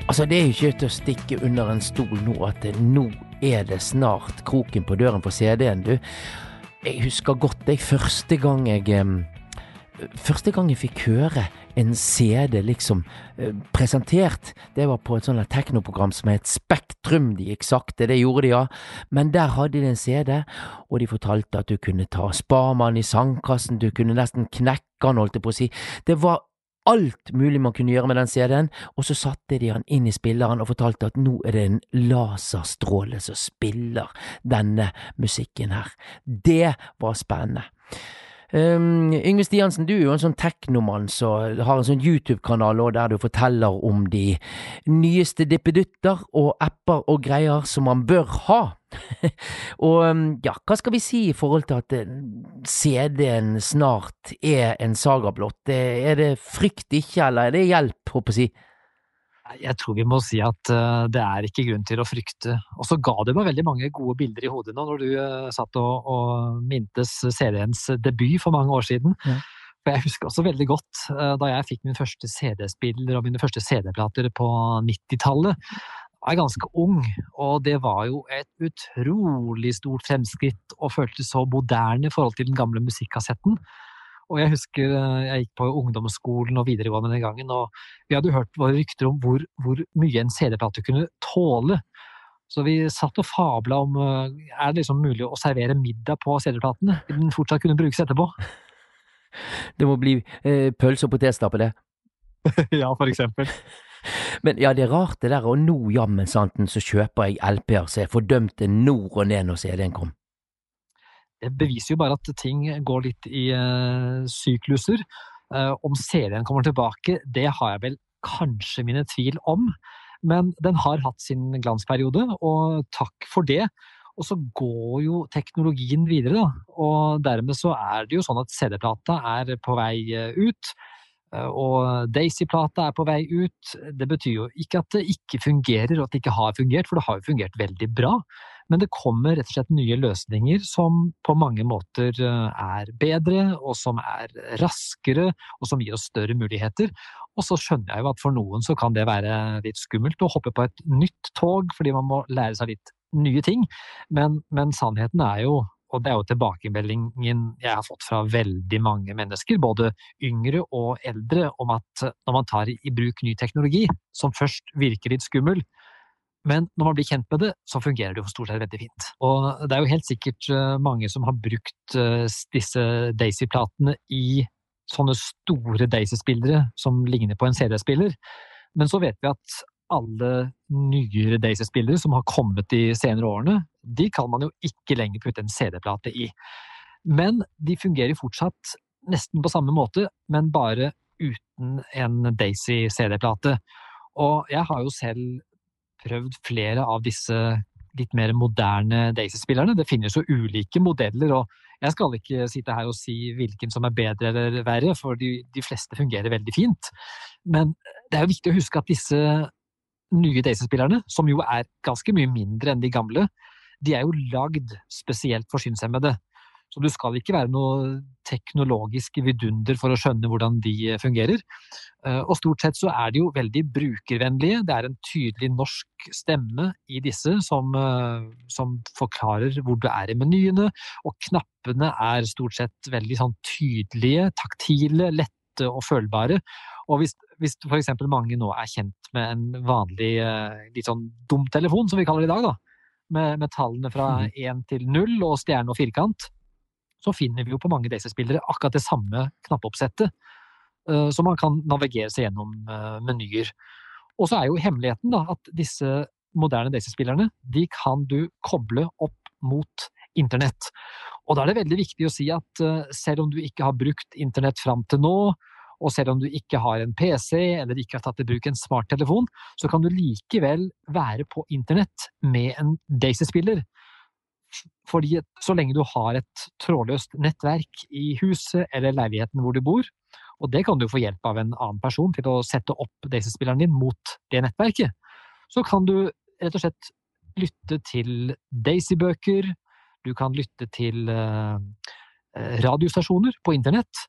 Altså, 0.09 0.25
det 0.25 0.37
er 0.39 0.45
jo 0.47 0.53
ikke 0.55 0.79
til 0.79 0.87
å 0.87 0.93
stikke 0.93 1.41
under 1.45 1.69
en 1.69 1.81
stol 1.81 2.09
nå 2.25 2.33
at 2.47 2.57
det, 2.63 2.73
nå 2.81 3.11
er 3.41 3.63
det 3.67 3.81
snart 3.81 4.43
kroken 4.47 4.83
på 4.83 4.97
døren 4.99 5.23
for 5.23 5.33
CD-en, 5.33 5.83
du. 5.85 5.97
Jeg 6.85 7.03
husker 7.03 7.35
godt 7.35 7.67
jeg 7.67 7.79
første 7.79 8.37
gang 8.37 8.67
jeg 8.67 9.25
Første 10.15 10.51
gang 10.55 10.69
jeg 10.71 10.79
fikk 10.79 11.01
høre 11.09 11.49
en 11.75 11.95
CD 11.95 12.61
liksom 12.63 13.03
eh, 13.37 13.53
presentert, 13.75 14.53
det 14.75 14.87
var 14.87 15.01
på 15.03 15.17
et 15.17 15.27
sånt 15.27 15.43
teknoprogram 15.51 16.13
som 16.15 16.31
het 16.31 16.47
Spektrum. 16.47 17.33
De 17.35 17.49
gikk 17.51 17.65
sakte, 17.67 18.07
det 18.07 18.19
gjorde 18.19 18.45
de, 18.45 18.51
ja. 18.53 18.61
Men 19.11 19.33
der 19.35 19.55
hadde 19.55 19.79
de 19.79 19.91
en 19.91 19.99
CD, 19.99 20.41
og 20.89 20.99
de 21.01 21.09
fortalte 21.11 21.59
at 21.59 21.69
du 21.69 21.77
kunne 21.77 22.07
ta 22.11 22.31
Sparmann 22.35 22.99
i 22.99 23.03
sandkassen, 23.03 23.79
du 23.79 23.89
kunne 23.91 24.15
nesten 24.17 24.47
knekke 24.51 24.85
han, 25.03 25.19
holdt 25.19 25.35
jeg 25.39 25.45
på 25.45 25.53
å 25.53 25.59
si. 25.59 25.69
Det 26.07 26.19
var 26.23 26.45
alt 26.89 27.33
mulig 27.33 27.61
man 27.61 27.73
kunne 27.75 27.93
gjøre 27.93 28.09
med 28.09 28.19
den 28.19 28.31
CD-en, 28.31 28.71
og 28.97 29.05
så 29.07 29.17
satte 29.17 29.59
de 29.61 29.71
han 29.73 29.85
inn 29.87 30.07
i 30.09 30.15
spilleren 30.15 30.61
og 30.63 30.71
fortalte 30.71 31.11
at 31.11 31.19
nå 31.19 31.37
er 31.45 31.55
det 31.55 31.65
en 31.67 31.81
laserstråle 32.09 33.21
som 33.23 33.37
spiller 33.37 34.09
denne 34.41 34.89
musikken 35.21 35.75
her. 35.75 35.93
Det 36.25 36.73
var 37.01 37.19
spennende. 37.19 37.67
Um, 38.51 39.13
Yngve 39.13 39.43
Stiansen, 39.45 39.85
du 39.85 39.93
er 39.93 40.07
jo 40.07 40.13
en 40.15 40.21
sånn 40.23 40.37
teknomann 40.39 41.05
som 41.13 41.59
har 41.61 41.77
en 41.77 41.85
sånn 41.85 42.01
YouTube-kanal 42.01 42.81
der 42.95 43.11
du 43.11 43.19
forteller 43.21 43.77
om 43.85 44.07
de 44.09 44.39
nyeste 44.89 45.45
dippedutter 45.45 46.23
og 46.33 46.55
apper 46.57 47.03
og 47.05 47.21
greier 47.27 47.67
som 47.69 47.85
man 47.85 48.07
bør 48.09 48.25
ha. 48.47 48.61
og 49.85 49.99
um, 50.01 50.23
ja, 50.41 50.55
hva 50.65 50.79
skal 50.79 50.95
vi 50.95 51.03
si 51.03 51.21
i 51.29 51.35
forhold 51.37 51.67
til 51.69 51.83
at 51.83 51.93
eh, 51.93 52.15
CD-en 52.65 53.59
snart 53.61 54.33
er 54.41 54.73
en 54.81 54.97
saga 54.97 55.29
blott? 55.35 55.69
Er 55.69 56.17
det 56.17 56.31
frykt 56.41 56.89
ikke, 56.97 57.27
eller 57.27 57.51
er 57.51 57.57
det 57.59 57.67
hjelp, 57.69 58.15
håper 58.15 58.33
jeg 58.33 58.33
å 58.33 58.39
si? 58.39 58.68
Jeg 59.57 59.75
tror 59.81 59.95
vi 59.97 60.05
må 60.05 60.19
si 60.21 60.39
at 60.45 60.69
eh, 60.73 61.05
det 61.09 61.21
er 61.23 61.47
ikke 61.47 61.65
grunn 61.71 61.85
til 61.87 62.01
å 62.01 62.07
frykte. 62.07 62.57
Og 62.77 62.85
så 62.85 62.99
ga 63.01 63.15
det 63.25 63.33
meg 63.37 63.47
veldig 63.49 63.65
mange 63.65 63.89
gode 63.95 64.17
bilder 64.19 64.45
i 64.45 64.51
hodet 64.53 64.75
nå 64.77 64.85
når 64.85 65.01
du 65.01 65.07
eh, 65.13 65.47
satt 65.55 65.79
og, 65.81 66.09
og 66.13 66.59
mintes 66.69 67.15
CD-ens 67.25 67.87
debut 68.03 68.37
for 68.43 68.53
mange 68.55 68.75
år 68.75 68.85
siden. 68.91 69.17
Ja. 69.25 69.39
For 69.79 69.95
jeg 69.95 70.05
husker 70.05 70.29
også 70.29 70.45
veldig 70.45 70.67
godt 70.69 71.01
eh, 71.15 71.33
da 71.41 71.49
jeg 71.53 71.67
fikk 71.71 71.81
min 71.87 71.97
første 71.97 72.29
CD-spiller 72.29 73.17
og 73.17 73.25
mine 73.25 73.41
første 73.41 73.63
CD-plater 73.63 74.29
på 74.37 74.49
90-tallet. 74.85 75.57
Jeg 76.19 76.35
var 76.35 76.41
ganske 76.41 76.67
ung, 76.75 76.97
og 77.39 77.61
det 77.63 77.77
var 77.81 78.03
jo 78.09 78.25
et 78.35 78.49
utrolig 78.59 79.71
stort 79.77 80.03
fremskritt 80.05 80.75
og 80.77 80.91
føltes 80.91 81.31
så 81.31 81.45
moderne 81.47 82.09
i 82.09 82.13
forhold 82.13 82.35
til 82.35 82.49
den 82.49 82.57
gamle 82.59 82.83
musikkassetten. 82.83 83.55
Og 84.29 84.39
jeg 84.41 84.53
husker 84.53 84.93
eh, 84.93 85.25
jeg 85.25 85.45
gikk 85.45 85.53
på 85.61 85.69
ungdomsskolen 85.81 86.61
og 86.61 86.67
videregående 86.69 87.11
den 87.15 87.23
gangen, 87.23 87.49
og 87.53 87.73
vi 88.09 88.17
hadde 88.17 88.33
hørt 88.35 88.61
våre 88.61 88.77
rykter 88.77 89.09
om 89.09 89.17
hvor, 89.23 89.43
hvor 89.63 89.81
mye 89.99 90.23
en 90.23 90.33
CD-plate 90.33 90.85
kunne 90.85 91.07
tåle. 91.23 91.79
Så 92.49 92.63
vi 92.65 92.79
satt 92.89 93.19
og 93.21 93.27
fabla 93.29 93.81
om 93.85 93.99
eh, 94.01 94.53
er 94.55 94.71
det 94.71 94.83
liksom 94.83 95.01
mulig 95.01 95.25
å 95.25 95.37
servere 95.39 95.77
middag 95.77 96.21
på 96.23 96.37
CD-platene? 96.41 97.01
Vil 97.09 97.21
den 97.23 97.35
fortsatt 97.35 97.61
kunne 97.65 97.77
brukes 97.79 98.01
etterpå? 98.05 98.29
Det 99.77 99.85
må 99.85 99.93
bli 100.01 100.15
eh, 100.41 100.71
pølse 100.73 101.05
og 101.05 101.13
potetstappe, 101.13 101.59
det. 101.61 101.67
ja, 102.81 102.89
for 102.97 103.05
eksempel. 103.05 103.49
Men 104.45 104.57
ja, 104.57 104.71
det 104.73 104.87
er 104.87 104.93
rart 104.93 105.19
det 105.21 105.29
der, 105.29 105.45
og 105.45 105.59
nå 105.61 105.91
jammen 105.93 106.29
santen 106.29 106.69
så 106.71 106.81
kjøper 106.81 107.29
jeg 107.29 107.37
LP-er 107.59 107.85
så 107.85 108.05
jeg 108.05 108.11
fordømte 108.13 108.69
nord 108.71 109.11
og 109.11 109.29
ned 109.29 109.49
når 109.51 109.61
CD-en 109.61 109.93
kom. 109.93 110.13
Det 111.39 111.51
beviser 111.55 111.93
jo 111.95 112.01
bare 112.01 112.17
at 112.19 112.31
ting 112.39 112.65
går 112.85 113.05
litt 113.05 113.29
i 113.29 113.49
eh, 113.55 114.25
sykluser. 114.29 115.03
Eh, 115.55 115.73
om 115.83 115.95
CD-en 115.97 116.45
kommer 116.45 116.65
tilbake, 116.65 117.19
det 117.25 117.47
har 117.57 117.75
jeg 117.75 117.83
vel 117.87 117.97
kanskje 118.25 118.85
mine 118.85 119.05
tvil 119.09 119.39
om. 119.49 119.69
Men 120.21 120.51
den 120.63 120.75
har 120.83 120.99
hatt 121.05 121.23
sin 121.23 121.53
glansperiode, 121.63 122.25
og 122.43 122.83
takk 122.95 123.29
for 123.31 123.47
det. 123.47 123.65
Og 124.19 124.27
så 124.27 124.35
går 124.35 125.03
jo 125.05 125.23
teknologien 125.31 126.03
videre, 126.09 126.41
da. 126.41 126.75
Og 126.75 127.23
dermed 127.23 127.55
så 127.55 127.71
er 127.77 128.07
det 128.07 128.19
jo 128.19 128.25
sånn 128.25 128.41
at 128.41 128.51
CD-plata 128.51 129.19
er 129.39 129.55
på 129.63 129.77
vei 129.79 129.93
eh, 130.11 130.35
ut. 130.35 130.73
Eh, 131.33 131.47
og 131.47 132.11
Daisy-plata 132.13 132.89
er 132.89 132.97
på 132.97 133.07
vei 133.07 133.21
ut. 133.29 133.75
Det 133.95 134.09
betyr 134.11 134.35
jo 134.35 134.49
ikke 134.59 134.83
at 134.83 134.97
det 134.97 135.05
ikke 135.15 135.41
fungerer, 135.47 135.95
og 135.97 136.07
at 136.07 136.13
det 136.13 136.23
ikke 136.23 136.35
har 136.35 136.57
fungert, 136.57 136.89
for 136.89 136.99
det 136.99 137.07
har 137.07 137.21
jo 137.21 137.29
fungert 137.31 137.59
veldig 137.63 137.89
bra. 137.95 138.13
Men 138.69 138.81
det 138.83 138.91
kommer 138.93 139.37
rett 139.37 139.49
og 139.49 139.55
slett 139.55 139.71
nye 139.73 139.97
løsninger 139.99 140.61
som 140.65 141.07
på 141.25 141.35
mange 141.37 141.65
måter 141.67 142.13
eh, 142.13 142.65
er 142.79 142.91
bedre, 143.01 143.47
og 143.57 143.77
som 143.77 144.01
er 144.01 144.29
raskere, 144.61 145.31
og 145.59 145.71
som 145.71 145.81
gir 145.81 145.97
oss 145.97 146.07
større 146.11 146.37
muligheter. 146.37 146.93
Og 147.39 147.45
så 147.45 147.57
skjønner 147.59 147.95
jeg 147.95 148.05
jo 148.05 148.11
at 148.11 148.21
for 148.21 148.35
noen 148.35 148.63
så 148.65 148.75
kan 148.77 148.95
det 148.95 149.07
være 149.09 149.33
litt 149.65 149.79
skummelt 149.79 150.21
å 150.21 150.31
hoppe 150.31 150.53
på 150.55 150.67
et 150.67 150.85
nytt 150.91 151.33
tog, 151.39 151.73
fordi 151.77 151.95
man 151.95 152.07
må 152.09 152.23
lære 152.29 152.59
seg 152.59 152.73
litt 152.73 152.93
nye 153.17 153.41
ting. 153.45 153.65
Men, 154.13 154.41
men 154.53 154.73
sannheten 154.75 155.23
er 155.25 155.45
jo, 155.45 155.61
og 155.89 156.03
det 156.05 156.11
er 156.11 156.19
jo 156.19 156.27
tilbakemeldingen 156.29 157.45
jeg 157.63 157.71
har 157.73 157.85
fått 157.85 158.05
fra 158.05 158.21
veldig 158.29 158.81
mange 158.85 159.15
mennesker, 159.17 159.57
både 159.61 159.93
yngre 160.25 160.61
og 160.75 161.01
eldre, 161.07 161.49
om 161.63 161.73
at 161.79 162.05
når 162.05 162.35
man 162.35 162.49
tar 162.49 162.69
i 162.69 162.93
bruk 162.93 163.23
ny 163.25 163.33
teknologi, 163.39 163.87
som 164.13 164.35
først 164.35 164.75
virker 164.77 165.15
litt 165.15 165.25
skummel, 165.25 165.63
men 166.47 166.69
når 166.79 166.87
man 166.87 166.95
blir 166.95 167.07
kjent 167.07 167.25
med 167.33 167.41
det, 167.43 167.49
så 167.67 167.81
fungerer 167.83 168.15
det 168.15 168.21
jo 168.23 168.31
stort 168.31 168.49
sett 168.49 168.61
veldig 168.61 168.79
fint. 168.79 169.07
Og 169.25 169.65
det 169.67 169.75
er 169.75 169.83
jo 169.83 169.91
helt 169.91 170.07
sikkert 170.07 170.47
eh, 170.53 170.77
mange 170.81 171.09
som 171.11 171.25
har 171.27 171.35
brukt 171.35 171.97
eh, 171.99 172.23
disse 172.55 172.85
Daisy-platene 173.19 173.97
i 174.15 174.45
sånne 174.89 175.15
store 175.19 175.89
Daisy-spillere 175.91 176.69
som 176.79 177.03
ligner 177.05 177.37
på 177.37 177.49
en 177.49 177.57
CD-spiller. 177.57 178.15
Men 178.79 178.89
så 178.89 179.01
vet 179.03 179.19
vi 179.21 179.29
at 179.29 179.59
alle 179.93 180.31
nyere 180.71 181.41
Daisy-spillere 181.41 181.99
som 181.99 182.15
har 182.15 182.25
kommet 182.29 182.69
de 182.71 182.93
senere 182.97 183.27
årene, 183.27 183.57
de 183.83 184.07
kan 184.13 184.29
man 184.31 184.45
jo 184.45 184.51
ikke 184.65 184.97
lenger 184.97 185.21
putte 185.23 185.43
en 185.43 185.51
CD-plate 185.51 186.13
i. 186.13 186.29
Men 187.09 187.43
de 187.57 187.77
fungerer 187.79 188.17
fortsatt 188.17 188.77
nesten 189.09 189.43
på 189.43 189.51
samme 189.51 189.73
måte, 189.75 190.07
men 190.31 190.51
bare 190.53 190.93
uten 191.19 191.79
en 191.99 192.35
Daisy 192.39 192.85
CD-plate. 192.93 193.57
Og 194.19 194.49
jeg 194.51 194.63
har 194.67 194.83
jo 194.83 194.93
selv 194.93 195.41
prøvd 196.03 196.39
flere 196.47 196.85
av 196.85 197.03
disse 197.05 197.35
litt 197.97 198.13
mer 198.15 198.33
moderne 198.37 199.09
Daisy-spillerne. 199.17 199.75
Det 199.77 199.87
finnes 199.89 200.15
jo 200.15 200.25
ulike 200.29 200.81
modeller, 200.83 201.33
og 201.39 201.83
jeg 201.83 201.95
skal 201.95 202.15
ikke 202.17 202.47
sitte 202.51 202.75
her 202.75 202.89
og 202.89 202.97
si 202.97 203.31
hvilken 203.37 203.71
som 203.73 203.87
er 203.87 203.95
bedre 203.95 204.31
eller 204.31 204.63
verre, 204.67 204.95
for 204.99 205.19
de, 205.19 205.39
de 205.55 205.63
fleste 205.65 205.97
fungerer 205.97 206.31
veldig 206.31 206.55
fint. 206.55 206.91
Men 207.45 207.73
det 208.11 208.19
er 208.19 208.25
jo 208.25 208.33
viktig 208.33 208.53
å 208.53 208.57
huske 208.59 208.81
at 208.81 208.91
disse 208.91 209.21
nye 210.15 210.43
Daisy-spillerne, 210.45 211.03
som 211.09 211.29
jo 211.29 211.43
er 211.45 211.69
ganske 211.85 212.13
mye 212.15 212.29
mindre 212.31 212.73
enn 212.73 212.83
de 212.83 212.91
gamle, 212.93 213.27
de 213.85 213.95
er 213.95 214.03
jo 214.03 214.15
lagd 214.33 214.73
spesielt 214.91 215.47
for 215.51 215.61
synshemmede. 215.63 216.15
Så 216.69 216.81
du 216.83 216.89
skal 216.93 217.17
ikke 217.17 217.33
være 217.33 217.49
noe 217.49 217.99
teknologisk 218.29 219.17
vidunder 219.25 219.77
for 219.79 219.93
å 219.93 219.97
skjønne 219.97 220.29
hvordan 220.29 220.59
de 220.61 220.73
eh, 220.91 220.99
fungerer. 221.01 221.41
Eh, 222.05 222.19
og 222.21 222.37
stort 222.37 222.61
sett 222.61 222.77
så 222.77 222.91
er 222.93 223.13
de 223.13 223.23
jo 223.23 223.31
veldig 223.33 223.63
brukervennlige. 223.73 224.61
Det 224.67 224.75
er 224.75 224.89
en 224.89 224.99
tydelig 225.07 225.49
norsk 225.55 226.09
stemme 226.13 226.69
i 226.85 227.01
disse 227.05 227.39
som, 227.45 227.73
eh, 227.79 228.29
som 228.53 228.77
forklarer 228.99 229.57
hvor 229.65 229.81
du 229.81 229.89
er 229.89 230.13
i 230.13 230.17
menyene. 230.19 230.69
Og 231.09 231.17
knappene 231.29 231.91
er 232.11 232.29
stort 232.29 232.59
sett 232.59 232.93
veldig 232.93 233.19
sånn 233.23 233.35
tydelige, 233.55 234.29
taktile, 234.37 235.09
lette 235.15 235.65
og 235.65 235.81
følbare. 235.83 236.37
Og 236.89 237.01
hvis, 237.01 237.17
hvis 237.41 237.57
f.eks. 237.65 237.91
mange 238.07 238.37
nå 238.39 238.53
er 238.53 238.69
kjent 238.69 239.13
med 239.17 239.33
en 239.33 239.65
vanlig 239.65 240.15
litt 240.73 240.87
sånn 240.87 241.03
dum 241.29 241.43
telefon, 241.51 241.89
som 241.89 241.99
vi 241.99 242.05
kaller 242.07 242.23
det 242.23 242.29
i 242.29 242.31
dag, 242.31 242.45
da, 242.47 242.85
med, 243.13 243.41
med 243.41 243.51
tallene 243.53 243.91
fra 243.93 244.07
én 244.29 244.61
mm. 244.61 244.67
til 244.71 244.85
null 244.87 245.17
og 245.27 245.35
stjerne 245.41 245.73
og 245.73 245.77
firkant, 245.77 246.29
så 247.03 247.13
finner 247.15 247.47
vi 247.47 247.53
jo 247.53 247.61
på 247.61 247.71
mange 247.71 247.91
Daisy-spillere 247.91 248.41
akkurat 248.51 248.75
det 248.75 248.83
samme 248.83 249.27
knappeoppsettet. 249.47 250.11
Eh, 250.89 251.09
så 251.15 251.25
man 251.25 251.37
kan 251.39 251.61
navigere 251.69 252.11
seg 252.13 252.27
gjennom 252.27 252.55
eh, 252.69 252.97
menyer. 253.05 253.51
Og 254.19 254.29
så 254.29 254.39
er 254.39 254.49
jo 254.49 254.59
hemmeligheten 254.59 255.13
da, 255.13 255.23
at 255.31 255.53
disse 255.55 256.03
moderne 256.37 256.71
Daisy-spillerne 256.73 257.29
de 257.53 257.65
kan 257.73 258.03
du 258.09 258.27
koble 258.45 258.87
opp 258.99 259.15
mot 259.45 259.89
internett. 260.19 260.71
Og 261.29 261.37
da 261.37 261.43
er 261.43 261.51
det 261.51 261.61
veldig 261.61 261.77
viktig 261.79 262.07
å 262.07 262.11
si 262.13 262.27
at 262.33 262.63
eh, 262.63 262.89
selv 262.95 263.25
om 263.25 263.31
du 263.33 263.39
ikke 263.43 263.67
har 263.67 263.77
brukt 263.77 264.19
internett 264.19 264.59
fram 264.61 264.83
til 264.89 265.01
nå, 265.05 265.15
og 265.79 265.93
selv 265.95 266.11
om 266.11 266.19
du 266.19 266.27
ikke 266.27 266.59
har 266.59 266.81
en 266.83 266.91
PC 266.97 267.37
eller 267.61 267.77
ikke 267.79 267.95
har 267.97 268.03
tatt 268.03 268.19
i 268.19 268.27
bruk 268.27 268.49
en 268.49 268.57
smarttelefon, 268.59 269.29
så 269.55 269.69
kan 269.71 269.83
du 269.83 269.87
likevel 269.93 270.67
være 270.91 271.23
på 271.31 271.45
internett 271.55 272.09
med 272.19 272.51
en 272.59 272.73
Daisy-spiller. 272.91 273.63
Fordi 274.89 275.19
så 275.43 275.53
lenge 275.53 275.75
du 275.77 275.83
har 275.85 276.17
et 276.17 276.45
trådløst 276.63 277.13
nettverk 277.21 277.83
i 277.93 278.15
huset 278.21 278.65
eller 278.73 278.95
leiligheten 278.97 279.43
hvor 279.43 279.53
du 279.53 279.61
bor, 279.61 279.85
og 280.39 280.51
det 280.53 280.63
kan 280.65 280.79
du 280.79 280.87
få 280.89 281.01
hjelp 281.03 281.25
av 281.27 281.37
en 281.37 281.53
annen 281.53 281.81
person 281.83 282.13
til 282.15 282.27
å 282.31 282.39
sette 282.47 282.73
opp 282.73 283.09
Daisy-spilleren 283.11 283.61
din 283.61 283.73
mot 283.75 284.15
det 284.31 284.41
nettverket, 284.45 284.95
så 285.51 285.63
kan 285.67 285.85
du 285.85 286.09
rett 286.39 286.55
og 286.55 286.63
slett 286.63 286.91
lytte 287.39 287.79
til 287.87 288.33
Daisy-bøker, 288.49 289.49
du 290.07 290.13
kan 290.17 290.35
lytte 290.35 290.67
til 290.73 291.09
uh, 291.11 291.59
radiostasjoner 292.63 293.35
på 293.43 293.55
internett, 293.57 294.05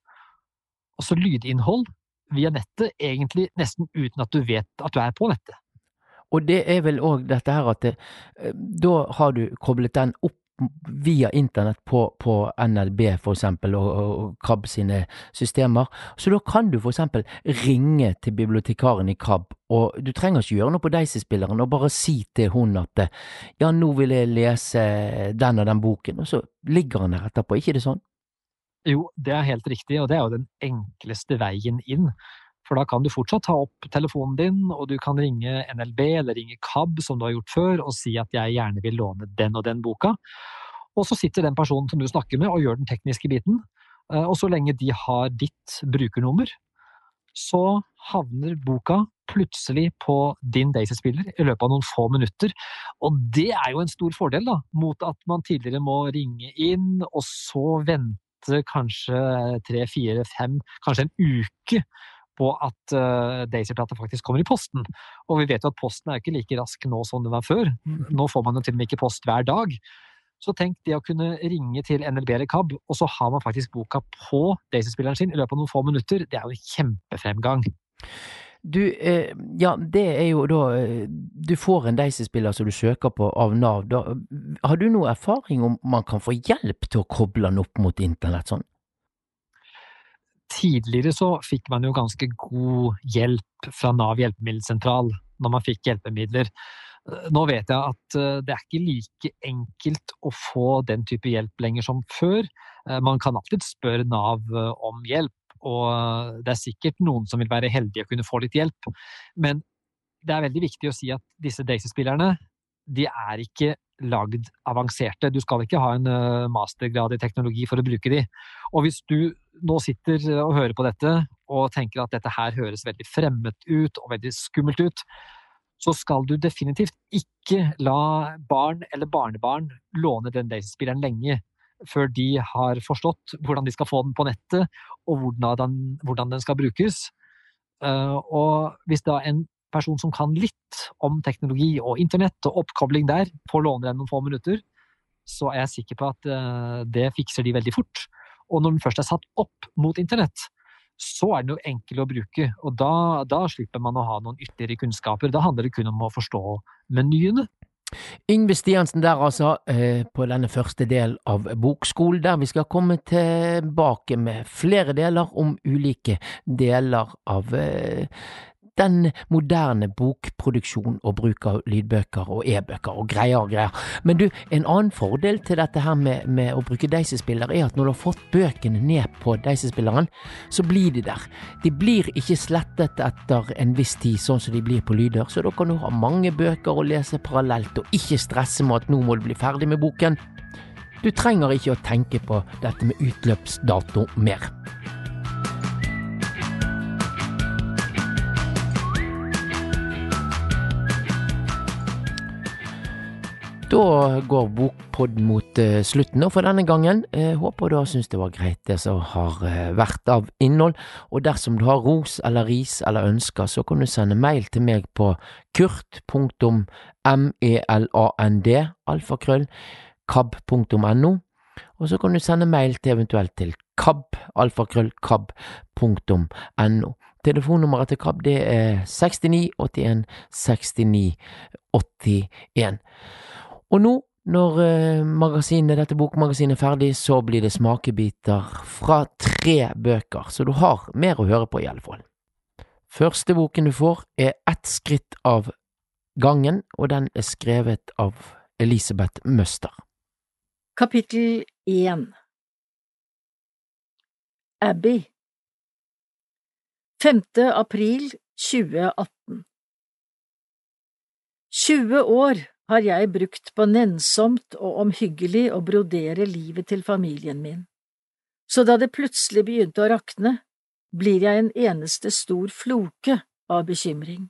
altså 1.01 1.17
lydinnhold 1.19 1.89
via 2.35 2.53
nettet, 2.55 2.95
egentlig 3.03 3.49
nesten 3.59 3.89
uten 3.97 4.23
at 4.23 4.31
du 4.33 4.45
vet 4.47 4.85
at 4.85 4.95
du 4.95 5.01
er 5.03 5.15
på 5.17 5.31
nettet. 5.31 5.57
Og 6.31 6.47
det 6.47 6.63
er 6.71 6.85
vel 6.87 7.01
òg 7.03 7.27
dette 7.31 7.55
her 7.55 7.73
at 7.73 7.83
det, 7.83 7.97
eh, 8.39 8.55
da 8.55 9.05
har 9.19 9.35
du 9.37 9.49
koblet 9.61 9.95
den 9.95 10.15
opp 10.23 10.37
via 10.89 11.31
internett 11.31 11.85
på, 11.85 12.17
på 12.19 12.53
NLB 12.69 13.01
eksempel, 13.33 13.75
og, 13.75 13.89
og 13.97 14.35
KAB 14.45 14.67
sine 14.69 14.99
systemer. 15.33 15.89
Så 16.17 16.31
da 16.31 16.41
kan 16.45 16.71
du 16.71 16.79
eksempel 16.79 17.25
ringe 17.65 18.15
til 18.23 18.37
bibliotekaren 18.37 19.09
i 19.09 19.17
KAB, 19.21 19.55
og 19.73 19.97
du 20.05 20.13
trenger 20.13 20.45
ikke 20.45 20.59
gjøre 20.59 20.75
noe 20.75 20.85
på 20.85 20.93
Daisy-spilleren, 20.93 21.61
og 21.61 21.71
bare 21.73 21.91
si 21.95 22.19
til 22.37 22.53
hun 22.55 22.77
at 22.81 23.07
ja, 23.61 23.71
nå 23.73 23.93
vil 23.99 24.15
jeg 24.15 24.31
lese 24.31 24.85
den 25.33 25.63
og 25.63 25.67
den 25.71 25.81
boken, 25.81 26.21
og 26.21 26.29
så 26.29 26.43
ligger 26.69 27.07
han 27.07 27.17
der 27.17 27.31
etterpå. 27.31 27.57
Ikke 27.61 27.77
det 27.77 27.85
sånn? 27.87 28.03
Jo, 28.89 29.11
det 29.17 29.35
er 29.37 29.49
helt 29.49 29.67
riktig, 29.69 30.01
og 30.01 30.09
det 30.09 30.17
er 30.17 30.25
jo 30.25 30.37
den 30.39 30.47
enkleste 30.65 31.37
veien 31.41 31.83
inn. 31.85 32.09
For 32.71 32.79
da 32.79 32.85
kan 32.87 33.03
du 33.03 33.11
fortsatt 33.11 33.49
ta 33.49 33.57
opp 33.65 33.89
telefonen 33.91 34.37
din, 34.39 34.59
og 34.71 34.85
du 34.93 34.95
kan 35.03 35.19
ringe 35.19 35.65
NLB 35.75 36.01
eller 36.21 36.37
ringe 36.39 36.55
KAB, 36.63 37.01
som 37.03 37.19
du 37.19 37.25
har 37.27 37.33
gjort 37.35 37.51
før, 37.51 37.81
og 37.83 37.97
si 37.97 38.13
at 38.23 38.31
jeg 38.31 38.55
gjerne 38.55 38.85
vil 38.85 38.95
låne 38.95 39.27
den 39.41 39.59
og 39.59 39.65
den 39.67 39.81
boka. 39.83 40.13
Og 40.95 41.09
så 41.09 41.19
sitter 41.19 41.43
den 41.43 41.59
personen 41.59 41.91
som 41.91 41.99
du 41.99 42.07
snakker 42.07 42.39
med 42.39 42.47
og 42.47 42.63
gjør 42.63 42.79
den 42.79 42.87
tekniske 42.87 43.27
biten. 43.33 43.59
Eh, 44.15 44.23
og 44.23 44.37
så 44.39 44.47
lenge 44.53 44.77
de 44.79 44.93
har 44.95 45.33
ditt 45.35 45.81
brukernummer, 45.83 46.53
så 47.35 47.81
havner 48.11 48.55
boka 48.63 49.01
plutselig 49.31 49.89
på 50.03 50.17
din 50.55 50.71
Daisy-spiller 50.75 51.33
i 51.35 51.47
løpet 51.47 51.67
av 51.67 51.75
noen 51.75 51.87
få 51.91 52.07
minutter. 52.15 52.55
Og 53.03 53.19
det 53.35 53.49
er 53.51 53.75
jo 53.75 53.83
en 53.83 53.91
stor 53.91 54.15
fordel, 54.15 54.47
da, 54.47 54.61
mot 54.79 55.03
at 55.07 55.19
man 55.31 55.43
tidligere 55.47 55.83
må 55.83 56.05
ringe 56.15 56.55
inn, 56.55 57.03
og 57.11 57.27
så 57.27 57.81
vente 57.87 58.63
kanskje 58.71 59.19
tre, 59.67 59.85
fire, 59.91 60.23
fem, 60.39 60.59
kanskje 60.87 61.09
en 61.09 61.15
uke 61.19 61.85
på 62.41 62.51
at 62.57 62.95
uh, 62.97 63.47
Daisy-plata 63.53 63.99
faktisk 63.99 64.27
kommer 64.27 64.43
i 64.43 64.49
posten. 64.49 64.87
Og 65.29 65.43
vi 65.43 65.49
vet 65.53 65.67
jo 65.67 65.73
at 65.73 65.81
posten 65.81 66.13
er 66.13 66.23
ikke 66.23 66.35
like 66.39 66.61
rask 66.61 66.89
nå 66.89 67.03
som 67.09 67.27
den 67.27 67.35
var 67.35 67.45
før. 67.47 67.69
Mm. 67.85 68.07
Nå 68.17 68.29
får 68.33 68.47
man 68.47 68.59
jo 68.59 68.65
til 68.65 68.77
og 68.77 68.81
med 68.81 68.89
ikke 68.89 69.03
post 69.05 69.29
hver 69.29 69.45
dag. 69.49 69.77
Så 70.41 70.55
tenk 70.57 70.79
det 70.89 70.97
å 70.97 71.03
kunne 71.05 71.35
ringe 71.37 71.83
til 71.85 72.01
NLB 72.01 72.31
eller 72.39 72.49
KAB, 72.49 72.73
og 72.73 72.97
så 72.97 73.09
har 73.19 73.33
man 73.35 73.43
faktisk 73.45 73.75
boka 73.77 74.01
på 74.17 74.55
Daisy-spilleren 74.73 75.19
sin 75.19 75.35
i 75.35 75.37
løpet 75.37 75.53
av 75.53 75.61
noen 75.61 75.71
få 75.71 75.83
minutter. 75.85 76.25
Det 76.25 76.39
er 76.39 76.47
jo 76.47 76.57
en 76.57 76.71
kjempefremgang. 76.71 77.67
Du, 78.63 78.81
eh, 78.93 79.33
ja, 79.61 79.75
det 79.77 80.05
er 80.21 80.27
jo 80.35 80.43
da 80.45 80.59
eh, 80.77 81.07
Du 81.09 81.55
får 81.57 81.87
en 81.89 81.97
Daisy-spiller 81.97 82.53
som 82.53 82.69
du 82.69 82.73
søker 82.77 83.13
på 83.17 83.31
av 83.33 83.55
Nav. 83.57 83.87
Da, 83.89 84.03
har 84.65 84.81
du 84.81 84.89
noe 84.93 85.09
erfaring 85.13 85.65
om 85.65 85.79
man 85.81 86.05
kan 86.09 86.21
få 86.21 86.37
hjelp 86.37 86.89
til 86.89 87.01
å 87.01 87.09
koble 87.09 87.49
den 87.49 87.63
opp 87.63 87.81
mot 87.81 88.05
internett 88.05 88.53
sånn? 88.53 88.65
Tidligere 90.51 91.13
så 91.15 91.33
fikk 91.47 91.71
man 91.71 91.85
jo 91.87 91.95
ganske 91.95 92.27
god 92.35 93.01
hjelp 93.15 93.71
fra 93.77 93.93
Nav 93.95 94.21
hjelpemiddelsentral 94.21 95.13
når 95.41 95.53
man 95.55 95.65
fikk 95.65 95.87
hjelpemidler. 95.89 96.51
Nå 97.33 97.45
vet 97.49 97.71
jeg 97.73 97.79
at 97.81 98.17
eh, 98.19 98.41
det 98.45 98.55
er 98.55 98.65
ikke 98.65 98.83
like 98.85 99.31
enkelt 99.49 100.15
å 100.27 100.33
få 100.37 100.69
den 100.87 101.05
type 101.09 101.31
hjelp 101.33 101.65
lenger 101.65 101.87
som 101.87 102.03
før. 102.13 102.45
Eh, 102.87 103.01
man 103.05 103.21
kan 103.23 103.39
alltid 103.41 103.65
spørre 103.65 104.07
Nav 104.09 104.45
eh, 104.53 104.73
om 104.87 105.01
hjelp, 105.09 105.37
og 105.67 106.41
det 106.45 106.55
er 106.55 106.61
sikkert 106.61 107.01
noen 107.05 107.27
som 107.29 107.41
vil 107.41 107.51
være 107.51 107.73
heldige 107.73 108.07
å 108.07 108.11
kunne 108.11 108.27
få 108.27 108.43
litt 108.45 108.57
hjelp. 108.57 108.91
Men 109.41 109.63
det 110.25 110.37
er 110.37 110.47
veldig 110.47 110.65
viktig 110.67 110.91
å 110.91 110.97
si 110.97 111.11
at 111.13 111.25
disse 111.41 111.65
Daisy-spillerne 111.69 112.35
de 112.91 113.07
er 113.09 113.43
ikke 113.43 113.75
lagd 114.11 114.49
avanserte. 114.69 115.29
Du 115.33 115.41
skal 115.45 115.65
ikke 115.65 115.81
ha 115.81 115.93
en 115.97 116.09
mastergrad 116.53 117.13
i 117.13 117.21
teknologi 117.21 117.67
for 117.69 117.81
å 117.81 117.85
bruke 117.85 118.13
de. 118.13 118.23
Og 118.73 118.87
hvis 118.87 119.03
du 119.13 119.35
nå 119.67 119.77
sitter 119.83 120.23
og 120.43 120.55
hører 120.57 120.75
på 120.77 120.87
dette 120.87 121.13
og 121.51 121.71
tenker 121.75 122.03
at 122.03 122.15
dette 122.15 122.33
her 122.37 122.57
høres 122.57 122.87
veldig 122.87 123.07
fremmed 123.09 123.69
ut 123.69 124.01
og 124.03 124.11
veldig 124.15 124.33
skummelt 124.35 124.81
ut, 124.83 125.05
så 125.81 125.95
skal 125.97 126.27
du 126.29 126.37
definitivt 126.37 126.95
ikke 127.17 127.71
la 127.81 128.37
barn 128.51 128.85
eller 128.93 129.09
barnebarn 129.11 129.71
låne 129.97 130.33
den 130.35 130.51
Daisy-spilleren 130.51 131.03
lenge 131.03 131.41
før 131.89 132.11
de 132.13 132.35
har 132.45 132.81
forstått 132.85 133.39
hvordan 133.41 133.65
de 133.65 133.73
skal 133.73 133.89
få 133.89 134.03
den 134.05 134.13
på 134.17 134.27
nettet, 134.29 134.69
og 135.09 135.23
hvordan, 135.41 135.79
hvordan 136.05 136.35
den 136.35 136.43
skal 136.45 136.59
brukes. 136.59 137.07
Eh, 137.81 138.17
og 138.29 138.77
hvis 138.91 139.05
da 139.07 139.23
en 139.25 139.47
person 139.73 139.99
som 140.03 140.13
kan 140.13 140.35
litt 140.37 140.83
om 141.07 141.21
teknologi 141.25 141.79
og 141.81 142.01
internett 142.03 142.49
og 142.51 142.65
oppkobling 142.65 143.09
der, 143.09 143.31
får 143.51 143.65
låne 143.65 143.89
den 143.89 144.01
noen 144.01 144.11
få 144.11 144.21
minutter, 144.25 144.61
så 145.29 145.53
er 145.55 145.65
jeg 145.65 145.75
sikker 145.77 146.01
på 146.01 146.11
at 146.13 146.29
eh, 146.29 146.81
det 146.91 147.11
fikser 147.17 147.47
de 147.47 147.57
veldig 147.57 147.75
fort. 147.77 148.05
Og 148.51 148.63
når 148.63 148.77
den 148.77 148.83
først 148.85 149.03
er 149.03 149.09
satt 149.09 149.27
opp 149.41 149.71
mot 149.81 149.99
internett, 149.99 150.49
så 151.01 151.31
er 151.37 151.45
den 151.45 151.55
jo 151.55 151.63
enkel 151.65 152.03
å 152.03 152.09
bruke. 152.09 152.51
Og 152.67 152.77
da, 152.77 152.93
da 153.29 153.45
slipper 153.49 153.81
man 153.83 153.97
å 153.97 154.05
ha 154.05 154.21
noen 154.21 154.39
ytterligere 154.41 154.83
kunnskaper. 154.85 155.33
Da 155.33 155.43
handler 155.47 155.69
det 155.69 155.75
kun 155.79 155.89
om 155.89 156.05
å 156.05 156.13
forstå 156.13 156.43
menyene. 156.97 157.47
Yngve 158.31 158.55
Stiansen 158.55 159.03
der, 159.03 159.19
altså, 159.19 159.57
eh, 159.67 160.05
på 160.15 160.27
denne 160.31 160.49
første 160.49 160.87
del 160.87 161.17
av 161.27 161.49
Bokskolen, 161.59 162.23
der 162.23 162.37
vi 162.39 162.47
skal 162.47 162.69
komme 162.71 163.01
tilbake 163.03 164.19
med 164.21 164.47
flere 164.47 164.95
deler 164.95 165.33
om 165.39 165.57
ulike 165.67 166.21
deler 166.47 167.11
av 167.27 167.55
eh, 167.55 168.07
den 168.81 169.11
moderne 169.33 169.91
bokproduksjon 169.97 170.99
og 171.05 171.17
bruk 171.21 171.47
av 171.51 171.61
lydbøker 171.71 172.31
og 172.33 172.47
e-bøker 172.49 172.97
og 172.97 173.09
greier 173.11 173.45
og 173.45 173.53
greier. 173.53 173.75
Men 174.05 174.21
du, 174.21 174.27
en 174.51 174.65
annen 174.65 174.93
fordel 174.95 175.41
til 175.45 175.61
dette 175.61 175.83
her 175.85 175.99
med, 175.99 176.27
med 176.29 176.55
å 176.57 176.65
bruke 176.67 176.91
Daisy-spiller, 176.91 177.53
er 177.53 177.69
at 177.69 177.77
når 177.77 177.91
du 177.91 177.93
har 177.93 178.01
fått 178.01 178.23
bøkene 178.33 178.81
ned 178.81 179.21
på 179.23 179.37
Daisy-spilleren, 179.45 180.09
så 180.51 180.65
blir 180.67 180.95
de 180.95 181.05
der. 181.07 181.27
De 181.65 181.73
blir 181.73 182.09
ikke 182.15 182.39
slettet 182.39 183.01
etter 183.05 183.53
en 183.61 183.77
viss 183.77 183.97
tid, 184.01 184.19
sånn 184.21 184.43
som 184.43 184.57
de 184.57 184.65
blir 184.65 184.85
på 184.87 184.97
lyder, 184.97 185.29
så 185.29 185.45
da 185.45 185.53
kan 185.55 185.71
du 185.71 185.79
ha 185.81 185.93
mange 185.93 186.33
bøker 186.35 186.77
å 186.77 186.87
lese 186.87 187.21
parallelt, 187.23 187.79
og 187.79 187.97
ikke 187.97 188.21
stresse 188.21 188.67
med 188.67 188.83
at 188.83 188.93
nå 188.93 189.03
må 189.05 189.19
du 189.19 189.27
bli 189.29 189.39
ferdig 189.39 189.69
med 189.71 189.83
boken. 189.83 190.19
Du 191.01 191.09
trenger 191.17 191.55
ikke 191.55 191.73
å 191.73 191.83
tenke 191.85 192.21
på 192.29 192.43
dette 192.61 192.89
med 192.89 193.01
utløpsdato 193.01 194.05
mer. 194.21 194.51
Da 203.71 204.19
går 204.27 204.49
Bokpod 204.51 205.21
mot 205.23 205.59
uh, 205.63 205.83
slutten 205.87 206.25
for 206.35 206.43
denne 206.43 206.65
gangen. 206.67 207.05
Jeg 207.15 207.37
håper 207.39 207.71
du 207.71 207.77
har 207.79 207.85
syntes 207.87 208.11
det 208.11 208.19
var 208.19 208.33
greit 208.35 208.59
det 208.67 208.81
som 208.83 208.99
har 209.13 209.37
uh, 209.45 209.71
vært 209.79 210.11
av 210.11 210.27
innhold. 210.43 210.75
Og 211.15 211.23
dersom 211.23 211.55
du 211.61 211.65
har 211.69 211.79
ros 211.85 212.19
eller 212.27 212.51
ris 212.51 212.83
eller 212.83 213.07
ønsker, 213.07 213.47
så 213.47 213.63
kan 213.63 213.79
du 213.79 213.87
sende 213.87 214.19
mail 214.19 214.45
til 214.51 214.67
meg 214.67 214.91
på 214.99 215.15
kurt.meland, 215.55 216.67
alfakrøll, 218.91 219.47
kab.no. 220.11 221.13
Og 221.79 221.89
så 221.89 221.99
kan 222.03 222.13
du 222.13 222.19
sende 222.19 222.47
mail 222.51 222.75
til 222.83 222.93
eventuelt 222.97 223.37
til 223.39 223.55
kab, 223.79 224.17
alfakrøll, 224.35 224.91
kab.no. 224.99 226.27
Telefonnummeret 227.25 227.89
til 227.89 227.99
KAB 228.01 228.23
det 228.25 228.37
er 228.49 228.79
69 228.89 229.51
81 229.61 230.05
69 230.33 231.17
81. 231.75 232.79
Og 233.71 233.83
nå, 233.83 233.93
når 234.31 234.61
eh, 234.65 235.05
magasinet, 235.07 235.79
dette 235.79 235.97
bokmagasinet 235.99 236.57
er 236.57 236.61
ferdig, 236.61 236.91
så 236.99 237.21
blir 237.23 237.45
det 237.45 237.53
smakebiter 237.55 238.49
fra 238.67 239.05
tre 239.23 239.71
bøker, 239.79 240.31
så 240.31 240.45
du 240.45 240.53
har 240.59 240.89
mer 240.95 241.21
å 241.21 241.29
høre 241.29 241.47
på 241.47 241.63
i 241.63 241.69
alle 241.71 241.85
fall. 241.85 242.03
Første 242.91 243.37
boken 243.39 243.71
du 243.71 243.73
får, 243.73 244.03
er 244.19 244.35
Ett 244.51 244.67
skritt 244.67 245.15
av 245.25 245.53
gangen, 246.21 246.65
og 246.79 246.91
den 246.91 247.07
er 247.15 247.23
skrevet 247.23 247.95
av 247.99 248.35
Elisabeth 248.59 249.23
Møster. 249.25 249.73
Kapittel 250.77 251.45
1 251.67 252.09
Abbey 254.61 255.05
5. 257.03 257.23
april 257.55 258.11
2018 258.37 259.45
20 261.51 262.03
år 262.05 262.43
har 262.71 262.85
jeg 262.87 263.11
brukt 263.11 263.53
på 263.55 263.67
nennsomt 263.67 264.55
og 264.59 264.79
omhyggelig 264.85 265.49
å 265.55 265.61
brodere 265.67 266.27
livet 266.29 266.71
til 266.71 266.85
familien 266.87 267.43
min, 267.43 267.65
så 268.51 268.65
da 268.67 268.77
det 268.79 268.93
plutselig 268.95 269.45
begynte 269.47 269.83
å 269.83 269.91
rakne, 269.91 270.41
blir 270.91 271.23
jeg 271.23 271.39
en 271.39 271.51
eneste 271.55 272.11
stor 272.15 272.51
floke 272.51 273.21
av 273.51 273.67
bekymring. 273.67 274.29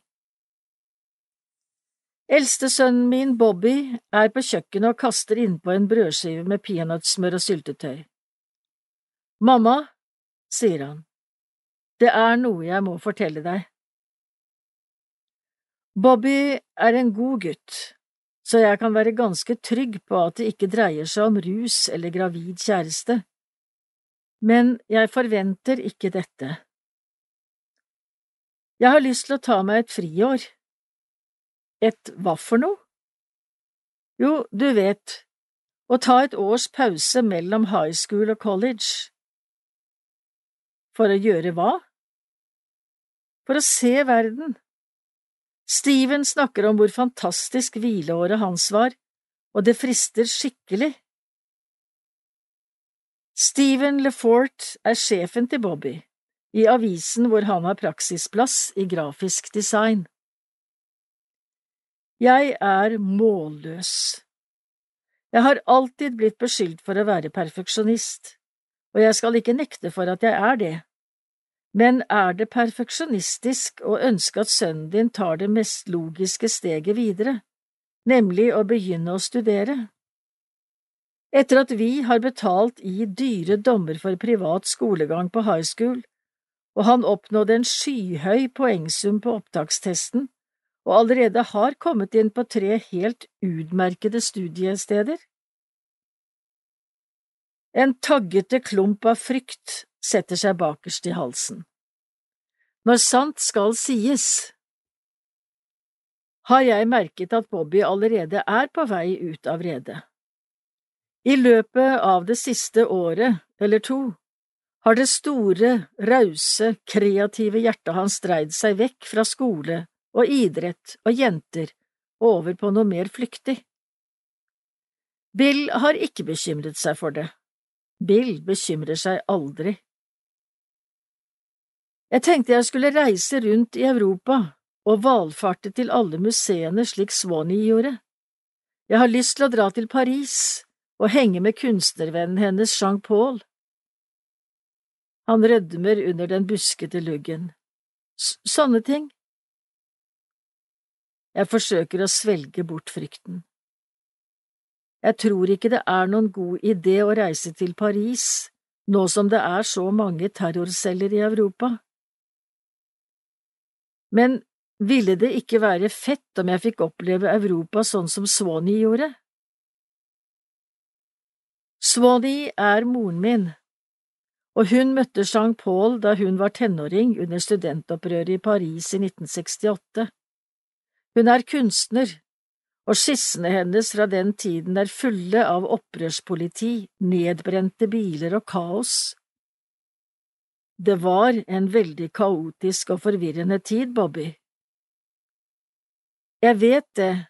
Eldstesønnen 2.31 3.09
min, 3.11 3.37
Bobby, 3.37 3.99
er 4.15 4.29
på 4.31 4.43
kjøkkenet 4.45 4.93
og 4.93 4.99
kaster 5.01 5.41
innpå 5.41 5.73
en 5.75 5.89
brødskive 5.91 6.45
med 6.47 6.63
peanøttsmør 6.63 7.37
og 7.41 7.43
syltetøy. 7.43 8.05
Mamma, 9.43 9.77
sier 10.53 10.85
han, 10.85 11.01
det 12.01 12.13
er 12.13 12.37
noe 12.39 12.69
jeg 12.69 12.85
må 12.87 12.95
fortelle 13.03 13.43
deg. 13.45 13.65
Bobby 15.99 16.55
er 16.57 17.01
en 17.01 17.11
god 17.17 17.43
gutt, 17.49 17.81
så 18.51 18.59
jeg 18.65 18.81
kan 18.81 18.95
være 18.95 19.15
ganske 19.15 19.55
trygg 19.63 20.01
på 20.11 20.19
at 20.27 20.41
det 20.41 20.49
ikke 20.51 20.69
dreier 20.73 21.07
seg 21.07 21.29
om 21.29 21.37
rus 21.45 21.85
eller 21.93 22.11
gravid 22.11 22.57
kjæreste. 22.59 23.21
Men 24.43 24.73
jeg 24.91 25.11
forventer 25.15 25.79
ikke 25.79 26.11
dette. 26.11 26.49
Jeg 28.81 28.91
har 28.91 29.05
lyst 29.05 29.29
til 29.29 29.37
å 29.37 29.45
ta 29.45 29.59
meg 29.63 29.85
et 29.85 29.93
friår. 29.95 30.47
Et 31.85 32.13
hva 32.17 32.35
for 32.41 32.59
noe? 32.63 32.81
Jo, 34.21 34.33
du 34.51 34.67
vet, 34.77 35.21
å 35.87 36.01
ta 36.01 36.19
et 36.25 36.35
års 36.35 36.67
pause 36.75 37.23
mellom 37.23 37.69
high 37.71 37.95
school 37.95 38.33
og 38.35 38.41
college. 38.43 39.13
For 40.97 41.13
å 41.13 41.21
gjøre 41.21 41.55
hva? 41.55 41.77
For 43.47 43.61
å 43.61 43.65
se 43.65 43.95
verden. 44.09 44.59
Steven 45.71 46.25
snakker 46.27 46.67
om 46.67 46.81
hvor 46.81 46.91
fantastisk 46.91 47.77
hvileåret 47.79 48.41
hans 48.43 48.71
var, 48.75 48.97
og 49.55 49.67
det 49.67 49.77
frister 49.79 50.27
skikkelig. 50.27 50.91
Steven 53.39 54.01
LeFort 54.03 54.75
er 54.85 54.99
sjefen 54.99 55.47
til 55.49 55.63
Bobby, 55.63 55.95
i 56.59 56.67
avisen 56.67 57.31
hvor 57.31 57.47
han 57.47 57.69
har 57.69 57.79
praksisplass 57.79 58.73
i 58.77 58.89
grafisk 58.91 59.53
design. 59.55 60.09
Jeg 62.21 62.57
er 62.61 62.99
målløs. 62.99 63.95
Jeg 65.33 65.43
har 65.47 65.63
alltid 65.71 66.19
blitt 66.19 66.37
beskyldt 66.43 66.83
for 66.85 66.99
å 66.99 67.07
være 67.07 67.31
perfeksjonist, 67.31 68.35
og 68.93 69.07
jeg 69.07 69.15
skal 69.17 69.39
ikke 69.39 69.55
nekte 69.55 69.95
for 69.95 70.11
at 70.11 70.27
jeg 70.27 70.35
er 70.35 70.59
det. 70.61 70.77
Men 71.73 72.03
er 72.11 72.35
det 72.35 72.49
perfeksjonistisk 72.51 73.85
å 73.87 73.99
ønske 74.03 74.43
at 74.43 74.51
sønnen 74.51 74.89
din 74.91 75.11
tar 75.11 75.39
det 75.39 75.51
mest 75.51 75.89
logiske 75.89 76.49
steget 76.51 76.97
videre, 76.97 77.41
nemlig 78.11 78.51
å 78.55 78.65
begynne 78.67 79.15
å 79.15 79.23
studere? 79.23 79.77
Etter 81.31 81.61
at 81.63 81.71
vi 81.79 82.03
har 82.03 82.19
betalt 82.19 82.81
i 82.83 83.07
dyre 83.07 83.57
dommer 83.57 84.01
for 84.03 84.19
privat 84.19 84.67
skolegang 84.67 85.31
på 85.31 85.45
high 85.47 85.63
school, 85.63 86.01
og 86.75 86.85
han 86.89 87.07
oppnådde 87.07 87.61
en 87.61 87.67
skyhøy 87.67 88.49
poengsum 88.55 89.21
på 89.23 89.37
opptakstesten 89.39 90.29
og 90.89 90.95
allerede 90.97 91.43
har 91.53 91.77
kommet 91.79 92.17
inn 92.19 92.33
på 92.35 92.43
tre 92.51 92.81
helt 92.91 93.27
utmerkede 93.45 94.21
studiesteder? 94.25 95.19
En 97.77 97.95
taggete 98.03 98.59
klump 98.65 99.07
av 99.07 99.21
frykt 99.21 99.85
setter 100.05 100.37
seg 100.37 100.57
bakerst 100.61 101.07
i 101.07 101.15
halsen. 101.17 101.65
Når 102.89 103.03
sant 103.05 103.43
skal 103.43 103.75
sies, 103.77 104.53
har 106.49 106.65
jeg 106.65 106.89
merket 106.89 107.35
at 107.37 107.51
Bobby 107.53 107.83
allerede 107.87 108.43
er 108.47 108.71
på 108.75 108.87
vei 108.89 109.15
ut 109.21 109.47
av 109.47 109.63
redet. 109.63 110.01
I 111.29 111.37
løpet 111.37 112.01
av 112.01 112.25
det 112.27 112.39
siste 112.41 112.87
året 112.89 113.45
eller 113.61 113.83
to 113.85 114.01
har 114.81 114.97
det 114.97 115.07
store, 115.13 115.73
rause, 116.09 116.75
kreative 116.89 117.61
hjertet 117.61 117.93
hans 117.95 118.17
dreid 118.25 118.55
seg 118.57 118.79
vekk 118.81 119.05
fra 119.05 119.25
skole 119.29 119.83
og 120.17 120.33
idrett 120.33 120.97
og 121.05 121.13
jenter 121.13 121.75
og 122.21 122.29
over 122.31 122.57
på 122.57 122.71
noe 122.73 122.89
mer 122.89 123.11
flyktig. 123.13 123.59
Bill 125.37 125.69
har 125.71 125.95
ikke 125.95 126.25
bekymret 126.33 126.81
seg 126.81 126.97
for 126.99 127.15
det. 127.15 127.29
Bill 128.01 128.41
bekymrer 128.45 128.99
seg 128.99 129.21
aldri. 129.29 129.77
Jeg 132.11 132.23
tenkte 132.27 132.57
jeg 132.57 132.67
skulle 132.67 132.91
reise 132.91 133.39
rundt 133.39 133.77
i 133.79 133.85
Europa 133.87 134.41
og 134.91 135.03
valfarte 135.05 135.71
til 135.71 135.93
alle 135.95 136.19
museene 136.19 136.83
slik 136.85 137.13
Swanee 137.15 137.69
gjorde. 137.69 137.93
Jeg 138.91 138.99
har 138.99 139.11
lyst 139.11 139.37
til 139.39 139.47
å 139.47 139.53
dra 139.53 139.69
til 139.71 139.87
Paris 139.87 140.35
og 140.99 141.13
henge 141.15 141.41
med 141.41 141.55
kunstnervennen 141.61 142.41
hennes 142.43 142.75
Jean 142.75 142.99
Paul. 143.01 143.39
Han 145.31 145.47
rødmer 145.47 146.01
under 146.11 146.27
den 146.27 146.47
buskete 146.51 147.01
luggen. 147.01 147.53
S 148.19 148.41
sånne 148.43 148.81
ting. 148.83 149.07
Jeg 151.39 151.47
forsøker 151.47 152.03
å 152.03 152.09
svelge 152.11 152.65
bort 152.67 152.91
frykten. 152.91 153.45
Jeg 155.07 155.17
tror 155.23 155.53
ikke 155.55 155.71
det 155.73 155.85
er 155.87 156.11
noen 156.11 156.33
god 156.35 156.67
idé 156.67 156.99
å 157.05 157.15
reise 157.15 157.55
til 157.55 157.77
Paris, 157.79 158.51
nå 158.91 159.07
som 159.09 159.31
det 159.31 159.39
er 159.39 159.63
så 159.63 159.87
mange 159.95 160.29
terrorceller 160.29 161.15
i 161.15 161.23
Europa. 161.31 161.79
Men 164.11 164.41
ville 164.81 165.17
det 165.21 165.31
ikke 165.39 165.61
være 165.63 165.91
fett 165.93 166.41
om 166.41 166.51
jeg 166.51 166.65
fikk 166.67 166.85
oppleve 166.87 167.31
Europa 167.33 167.85
sånn 167.87 168.09
som 168.11 168.27
Swanee 168.27 168.83
gjorde? 168.83 169.13
Swanee 171.81 172.53
er 172.61 172.85
moren 172.85 173.21
min, 173.21 173.45
og 174.59 174.73
hun 174.73 174.95
møtte 174.97 175.25
Jean 175.25 175.55
Paul 175.57 176.01
da 176.03 176.17
hun 176.19 176.41
var 176.41 176.53
tenåring 176.57 177.15
under 177.23 177.41
studentopprøret 177.41 178.35
i 178.35 178.41
Paris 178.43 178.91
i 178.97 179.01
1968. 179.01 180.09
Hun 181.17 181.31
er 181.31 181.47
kunstner, 181.47 182.13
og 182.91 182.99
skissene 182.99 183.53
hennes 183.55 183.93
fra 183.95 184.07
den 184.11 184.35
tiden 184.35 184.77
er 184.81 184.91
fulle 184.91 185.45
av 185.47 185.67
opprørspoliti, 185.77 186.89
nedbrente 187.07 187.89
biler 187.91 188.37
og 188.41 188.47
kaos. 188.51 189.15
Det 190.81 190.97
var 190.97 191.45
en 191.47 191.67
veldig 191.69 192.07
kaotisk 192.17 192.95
og 192.95 193.03
forvirrende 193.05 193.59
tid, 193.61 193.91
Bobby. 193.93 194.31
Jeg 196.41 196.57
vet 196.61 196.87
det, 196.97 197.27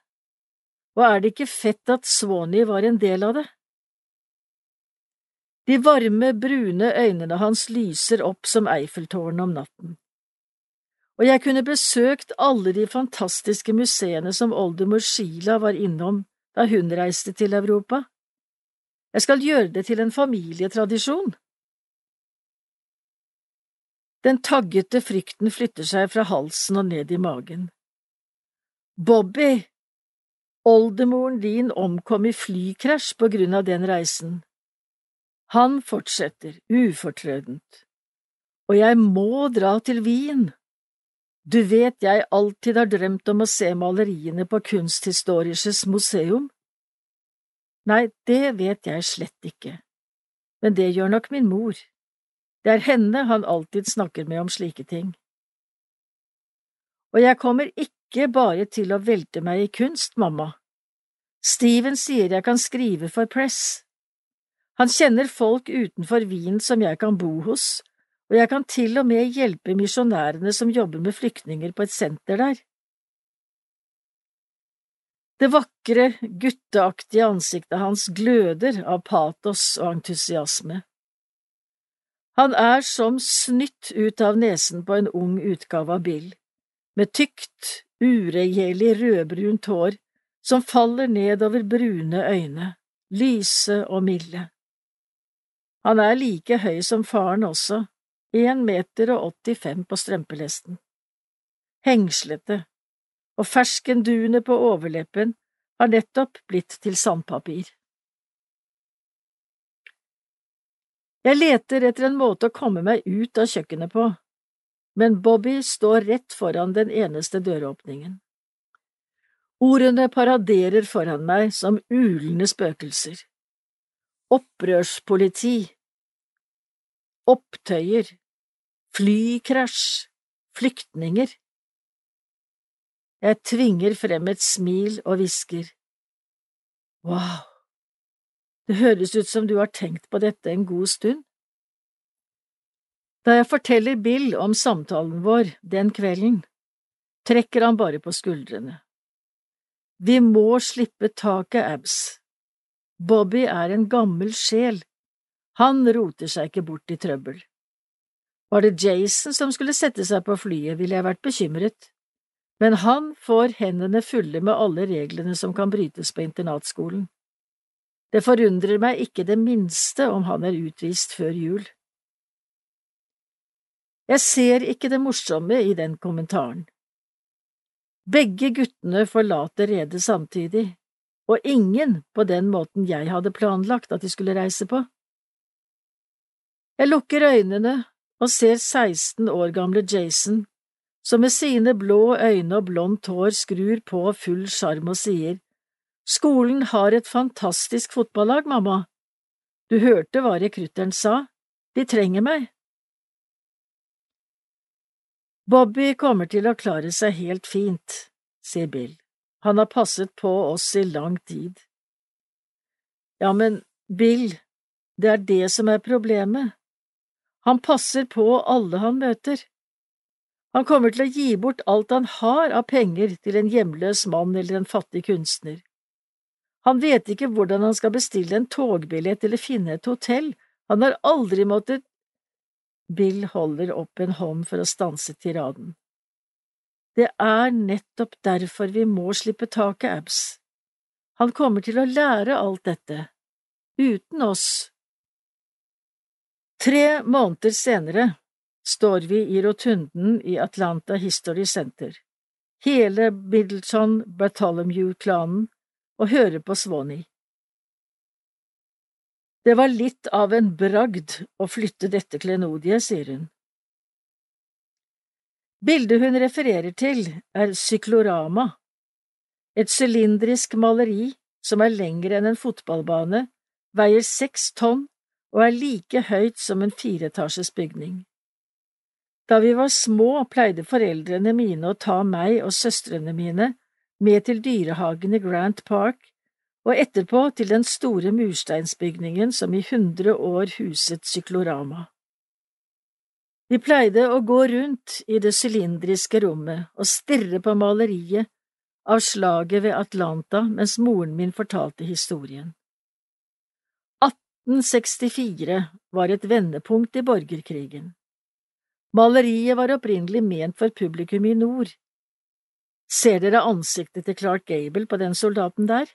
og 0.95 1.03
er 1.07 1.17
det 1.19 1.33
ikke 1.33 1.49
fett 1.51 1.91
at 1.91 2.07
Swanee 2.07 2.69
var 2.69 2.87
en 2.87 3.01
del 3.03 3.27
av 3.27 3.35
det? 3.41 3.45
De 5.67 5.81
varme, 5.83 6.31
brune 6.45 6.93
øynene 6.95 7.41
hans 7.43 7.67
lyser 7.75 8.23
opp 8.23 8.47
som 8.47 8.71
Eiffeltårnet 8.71 9.43
om 9.43 9.59
natten. 9.59 9.99
Og 11.19 11.27
jeg 11.27 11.43
kunne 11.43 11.67
besøkt 11.67 12.33
alle 12.39 12.71
de 12.79 12.87
fantastiske 12.87 13.75
museene 13.75 14.31
som 14.33 14.55
oldemor 14.55 15.03
Sheila 15.03 15.59
var 15.59 15.75
innom 15.75 16.23
da 16.55 16.71
hun 16.71 16.95
reiste 16.95 17.35
til 17.35 17.59
Europa. 17.59 18.05
Jeg 19.11 19.27
skal 19.27 19.43
gjøre 19.43 19.69
det 19.75 19.89
til 19.91 20.01
en 20.01 20.15
familietradisjon. 20.15 21.35
Den 24.25 24.43
taggete 24.45 25.01
frykten 25.01 25.49
flytter 25.51 25.87
seg 25.89 26.11
fra 26.13 26.27
halsen 26.29 26.77
og 26.83 26.91
ned 26.91 27.13
i 27.13 27.19
magen. 27.21 27.69
Bobby, 29.01 29.65
oldemoren 30.69 31.41
din 31.41 31.71
omkom 31.73 32.27
i 32.29 32.35
flykrasj 32.37 33.15
på 33.17 33.31
grunn 33.33 33.57
av 33.57 33.65
den 33.65 33.87
reisen. 33.89 34.43
Han 35.57 35.81
fortsetter, 35.83 36.59
ufortrødent. 36.69 37.85
Og 38.69 38.77
jeg 38.77 38.99
må 39.01 39.49
dra 39.49 39.79
til 39.81 40.05
Wien. 40.05 40.51
Du 41.43 41.63
vet 41.67 41.97
jeg 42.05 42.27
alltid 42.31 42.77
har 42.77 42.91
drømt 42.93 43.33
om 43.33 43.41
å 43.43 43.49
se 43.49 43.73
maleriene 43.75 44.45
på 44.47 44.61
Kunsthistorisches 44.69 45.87
museum. 45.89 46.51
Nei, 47.89 48.11
det 48.29 48.53
vet 48.61 48.87
jeg 48.87 49.07
slett 49.09 49.49
ikke, 49.49 49.81
men 50.63 50.77
det 50.77 50.93
gjør 50.93 51.09
nok 51.17 51.31
min 51.33 51.49
mor. 51.49 51.75
Det 52.65 52.73
er 52.75 52.85
henne 52.85 53.25
han 53.31 53.45
alltid 53.45 53.89
snakker 53.89 54.29
med 54.29 54.43
om 54.45 54.49
slike 54.53 54.85
ting. 54.85 55.15
Og 57.15 57.23
jeg 57.25 57.39
kommer 57.41 57.71
ikke 57.75 58.29
bare 58.31 58.67
til 58.71 58.93
å 58.93 59.01
velte 59.03 59.43
meg 59.43 59.65
i 59.65 59.71
kunst, 59.81 60.17
mamma. 60.21 60.53
Steven 61.41 61.97
sier 61.97 62.31
jeg 62.31 62.45
kan 62.45 62.61
skrive 62.61 63.09
for 63.09 63.31
Press. 63.31 63.85
Han 64.81 64.93
kjenner 64.93 65.29
folk 65.29 65.69
utenfor 65.69 66.27
Wien 66.29 66.61
som 66.61 66.83
jeg 66.85 67.01
kan 67.01 67.17
bo 67.21 67.41
hos, 67.49 67.81
og 68.31 68.37
jeg 68.39 68.49
kan 68.53 68.65
til 68.65 69.01
og 69.01 69.09
med 69.09 69.33
hjelpe 69.35 69.75
misjonærene 69.77 70.53
som 70.57 70.71
jobber 70.71 71.03
med 71.03 71.17
flyktninger 71.17 71.73
på 71.77 71.87
et 71.87 71.95
senter 71.95 72.39
der. 72.41 72.61
Det 75.41 75.49
vakre, 75.49 76.07
gutteaktige 76.21 77.25
ansiktet 77.25 77.81
hans 77.81 78.07
gløder 78.13 78.83
av 78.85 79.01
patos 79.09 79.79
og 79.81 79.95
entusiasme. 79.97 80.83
Han 82.39 82.55
er 82.55 82.81
som 82.87 83.19
snytt 83.19 83.93
ut 83.95 84.21
av 84.21 84.39
nesen 84.39 84.85
på 84.85 84.95
en 84.95 85.09
ung 85.09 85.39
utgave 85.41 85.95
av 85.95 86.05
Bill, 86.07 86.35
med 86.97 87.13
tykt, 87.13 87.85
uregjerlig 88.01 88.95
rødbrunt 89.01 89.67
hår 89.67 89.99
som 90.43 90.63
faller 90.63 91.09
ned 91.09 91.43
over 91.43 91.63
brune 91.63 92.23
øyne, 92.25 92.75
lyse 93.11 93.83
og 93.87 94.03
milde. 94.05 94.49
Han 95.85 96.01
er 96.01 96.15
like 96.15 96.59
høy 96.61 96.81
som 96.85 97.05
faren 97.05 97.45
også, 97.45 97.85
én 98.37 98.65
meter 98.65 99.13
og 99.17 99.35
85 99.45 99.85
på 99.89 99.97
strømpelesten. 99.97 100.79
Hengslete, 101.85 102.65
og 103.41 103.47
ferskenduene 103.49 104.43
på 104.45 104.57
overleppen 104.57 105.35
har 105.81 105.89
nettopp 105.89 106.43
blitt 106.49 106.77
til 106.85 106.97
sandpapir. 106.97 107.65
Jeg 111.25 111.37
leter 111.37 111.85
etter 111.91 112.09
en 112.09 112.17
måte 112.17 112.49
å 112.49 112.55
komme 112.55 112.83
meg 112.83 113.05
ut 113.05 113.39
av 113.39 113.49
kjøkkenet 113.51 113.93
på, 113.93 114.07
men 114.97 115.21
Bobby 115.23 115.59
står 115.65 116.07
rett 116.09 116.37
foran 116.37 116.73
den 116.77 116.91
eneste 116.91 117.43
døråpningen. 117.45 118.19
Ordene 119.61 120.09
paraderer 120.09 120.87
foran 120.89 121.27
meg 121.29 121.53
som 121.53 121.77
ulende 121.93 122.49
spøkelser 122.49 123.21
opprørspoliti, 124.31 125.57
opptøyer, 127.31 128.13
flykrasj, 128.95 129.83
flyktninger. 130.59 131.35
Jeg 133.21 133.39
tvinger 133.45 133.97
frem 133.99 134.31
et 134.33 134.43
smil 134.45 135.01
og 135.05 135.21
hvisker. 135.21 135.67
Wow, 137.05 137.50
det 138.71 138.79
høres 138.79 139.17
ut 139.17 139.27
som 139.27 139.49
du 139.51 139.57
har 139.59 139.73
tenkt 139.75 140.07
på 140.13 140.21
dette 140.23 140.53
en 140.53 140.63
god 140.63 140.87
stund. 140.93 141.25
Da 143.27 143.41
jeg 143.41 143.49
forteller 143.51 143.99
Bill 143.99 144.37
om 144.39 144.55
samtalen 144.55 145.25
vår 145.25 145.57
den 145.75 145.91
kvelden, 145.91 146.39
trekker 147.27 147.67
han 147.67 147.81
bare 147.81 147.99
på 147.99 148.15
skuldrene. 148.15 148.79
Vi 149.99 150.21
må 150.23 150.61
slippe 150.63 151.11
taket, 151.11 151.67
Abs. 151.67 151.99
Bobby 152.97 153.43
er 153.51 153.75
en 153.75 153.89
gammel 153.91 154.31
sjel. 154.39 154.81
Han 155.59 155.83
roter 155.91 156.31
seg 156.31 156.49
ikke 156.49 156.65
bort 156.71 156.95
i 156.95 156.97
trøbbel. 157.01 157.43
Var 158.55 158.65
det 158.65 158.77
Jason 158.81 159.35
som 159.35 159.51
skulle 159.53 159.75
sette 159.75 160.07
seg 160.07 160.23
på 160.25 160.39
flyet, 160.39 160.79
ville 160.79 160.95
jeg 160.95 161.11
vært 161.11 161.27
bekymret, 161.27 161.91
men 162.63 162.79
han 162.87 163.17
får 163.19 163.59
hendene 163.59 164.03
fulle 164.03 164.41
med 164.41 164.55
alle 164.55 164.87
reglene 164.87 165.35
som 165.35 165.53
kan 165.57 165.75
brytes 165.75 166.15
på 166.15 166.23
internatskolen. 166.23 167.09
Det 168.11 168.25
forundrer 168.27 168.81
meg 168.83 169.01
ikke 169.05 169.25
det 169.27 169.39
minste 169.39 170.09
om 170.11 170.27
han 170.27 170.45
er 170.45 170.57
utvist 170.59 171.15
før 171.15 171.31
jul. 171.31 171.63
Jeg 174.11 174.21
ser 174.25 174.65
ikke 174.67 174.91
det 174.91 174.99
morsomme 174.99 175.61
i 175.63 175.75
den 175.79 175.95
kommentaren. 176.03 176.65
Begge 178.11 178.51
guttene 178.51 179.05
forlater 179.07 179.71
redet 179.71 180.03
samtidig, 180.03 180.65
og 181.31 181.39
ingen 181.45 182.01
på 182.15 182.25
den 182.27 182.49
måten 182.51 182.89
jeg 182.89 183.07
hadde 183.07 183.31
planlagt 183.31 183.93
at 183.93 184.03
de 184.03 184.11
skulle 184.11 184.35
reise 184.35 184.67
på. 184.67 184.83
Jeg 186.81 186.89
lukker 186.89 187.29
øynene 187.29 187.85
og 188.21 188.31
ser 188.31 188.57
16 188.57 189.29
år 189.29 189.53
gamle 189.55 189.85
Jason, 189.93 190.47
som 191.05 191.21
med 191.21 191.31
sine 191.31 191.75
blå 191.79 192.17
øyne 192.17 192.57
og 192.57 192.67
blondt 192.67 193.07
hår 193.07 193.31
skrur 193.31 193.79
på 193.87 194.13
full 194.13 194.49
sjarm 194.49 194.91
og 194.91 194.99
sier, 194.99 195.39
Skolen 196.09 196.63
har 196.63 196.93
et 196.93 197.07
fantastisk 197.07 197.93
fotballag, 197.93 198.47
mamma. 198.47 198.85
Du 199.71 199.79
hørte 199.79 200.23
hva 200.25 200.39
rekrutteren 200.43 200.93
sa, 200.93 201.27
de 201.75 201.85
trenger 201.87 202.25
meg. 202.27 202.49
Bobby 205.51 205.95
kommer 205.99 206.31
til 206.31 206.47
å 206.47 206.57
klare 206.59 206.93
seg 206.95 207.17
helt 207.19 207.47
fint, 207.47 207.97
sier 208.43 208.71
Bill. 208.71 208.95
Han 209.43 209.59
har 209.59 209.71
passet 209.71 210.13
på 210.21 210.31
oss 210.51 210.69
i 210.77 210.85
lang 210.85 211.17
tid. 211.27 211.59
Ja, 213.19 213.33
men 213.33 213.63
Bill, 213.89 214.37
det 215.01 215.11
er 215.15 215.25
det 215.31 215.49
som 215.55 215.69
er 215.69 215.83
problemet. 215.83 216.55
Han 217.49 217.59
passer 217.59 218.05
på 218.07 218.27
alle 218.43 218.83
han 218.83 219.01
møter. 219.01 219.41
Han 220.53 220.67
kommer 220.69 220.93
til 220.93 221.07
å 221.07 221.11
gi 221.15 221.29
bort 221.41 221.63
alt 221.71 221.95
han 221.95 222.07
har 222.21 222.53
av 222.53 222.67
penger 222.71 223.17
til 223.25 223.39
en 223.41 223.51
hjemløs 223.51 224.07
mann 224.11 224.35
eller 224.37 224.61
en 224.61 224.69
fattig 224.69 225.07
kunstner. 225.09 225.61
Han 226.69 226.81
vet 226.81 227.09
ikke 227.09 227.31
hvordan 227.33 227.65
han 227.65 227.77
skal 227.77 227.95
bestille 227.95 228.37
en 228.37 228.49
togbillett 228.51 229.25
eller 229.25 229.41
finne 229.41 229.79
et 229.79 229.89
hotell, 229.89 230.35
han 230.69 230.83
har 230.85 230.99
aldri 231.03 231.47
måttet… 231.49 231.87
Bill 232.91 233.25
holder 233.31 233.71
opp 233.73 234.03
en 234.03 234.17
hånd 234.19 234.49
for 234.51 234.61
å 234.61 234.67
stanse 234.67 235.15
tiraden. 235.15 235.77
Det 236.99 237.07
er 237.23 237.53
nettopp 237.55 238.17
derfor 238.27 238.73
vi 238.75 238.83
må 238.85 239.13
slippe 239.15 239.47
taket, 239.47 239.91
Abs. 240.03 240.19
Han 241.23 241.31
kommer 241.37 241.63
til 241.63 241.79
å 241.79 241.87
lære 241.87 242.35
alt 242.35 242.65
dette, 242.67 243.07
uten 243.79 244.25
oss. 244.27 244.47
Tre 246.61 247.03
måneder 247.07 247.55
senere 247.57 248.07
står 248.67 249.07
vi 249.09 249.23
i 249.37 249.43
rotunden 249.45 250.19
i 250.27 250.37
Atlanta 250.39 250.99
History 251.01 251.47
Center, 251.47 251.95
hele 252.67 253.11
Middleton 253.11 254.01
Bartholomew-klanen, 254.19 255.47
og 256.01 256.09
hører 256.09 256.41
på 256.41 256.57
Svoni. 256.57 257.03
Det 259.45 259.55
var 259.57 259.73
litt 259.73 260.09
av 260.13 260.33
en 260.37 260.51
bragd 260.57 261.23
å 261.41 261.49
flytte 261.49 261.89
dette 261.93 262.21
klenodiet, 262.21 262.85
sier 262.85 263.09
hun. 263.09 263.29
Bildet 265.65 266.01
hun 266.01 266.17
refererer 266.21 266.73
til, 266.73 267.05
er 267.37 267.53
syklorama, 267.57 268.47
et 269.57 269.69
sylindrisk 269.73 270.57
maleri 270.57 271.11
som 271.45 271.61
er 271.65 271.73
lengre 271.73 272.17
enn 272.21 272.31
en 272.31 272.39
fotballbane, 272.39 273.27
veier 273.77 274.05
seks 274.05 274.53
tonn 274.57 274.87
og 275.35 275.43
er 275.45 275.57
like 275.57 276.05
høyt 276.09 276.41
som 276.41 276.63
en 276.65 276.73
fireetasjes 276.73 277.53
bygning. 277.57 278.05
Da 279.29 279.39
vi 279.39 279.53
var 279.55 279.69
små, 279.71 280.25
pleide 280.33 280.65
foreldrene 280.67 281.33
mine 281.37 281.71
å 281.71 281.79
ta 281.79 282.01
meg 282.03 282.41
og 282.43 282.53
søstrene 282.57 283.15
mine 283.15 283.53
med 284.01 284.25
til 284.27 284.41
dyrehagen 284.45 285.15
i 285.15 285.21
Grant 285.23 285.65
Park 285.69 286.11
og 286.65 286.77
etterpå 286.77 287.23
til 287.37 287.49
den 287.53 287.65
store 287.65 288.13
mursteinsbygningen 288.13 289.33
som 289.33 289.55
i 289.55 289.63
hundre 289.71 290.15
år 290.17 290.57
huset 290.59 291.05
Syklorama. 291.09 291.87
Vi 293.51 293.59
pleide 293.59 294.05
å 294.13 294.21
gå 294.23 294.45
rundt 294.47 295.01
i 295.11 295.19
det 295.19 295.33
sylindriske 295.35 296.21
rommet 296.23 296.69
og 296.79 296.87
stirre 296.87 297.41
på 297.43 297.57
maleriet 297.59 298.31
av 298.87 299.03
slaget 299.03 299.65
ved 299.65 299.75
Atlanta 299.75 300.45
mens 300.47 300.77
moren 300.79 301.17
min 301.19 301.33
fortalte 301.35 301.85
historien. 301.89 302.53
1864 304.07 305.59
var 305.91 306.15
et 306.15 306.25
vendepunkt 306.31 306.97
i 306.97 307.03
borgerkrigen. 307.03 307.91
Maleriet 308.97 309.59
var 309.59 309.75
opprinnelig 309.75 310.23
ment 310.23 310.59
for 310.59 310.71
publikum 310.71 311.27
i 311.27 311.35
nord. 311.35 311.75
Ser 312.91 313.21
dere 313.23 313.45
ansiktet 313.47 314.09
til 314.09 314.17
Clark 314.19 314.49
Gable 314.51 314.87
på 314.91 314.99
den 314.99 315.15
soldaten 315.15 315.69
der? 315.71 315.87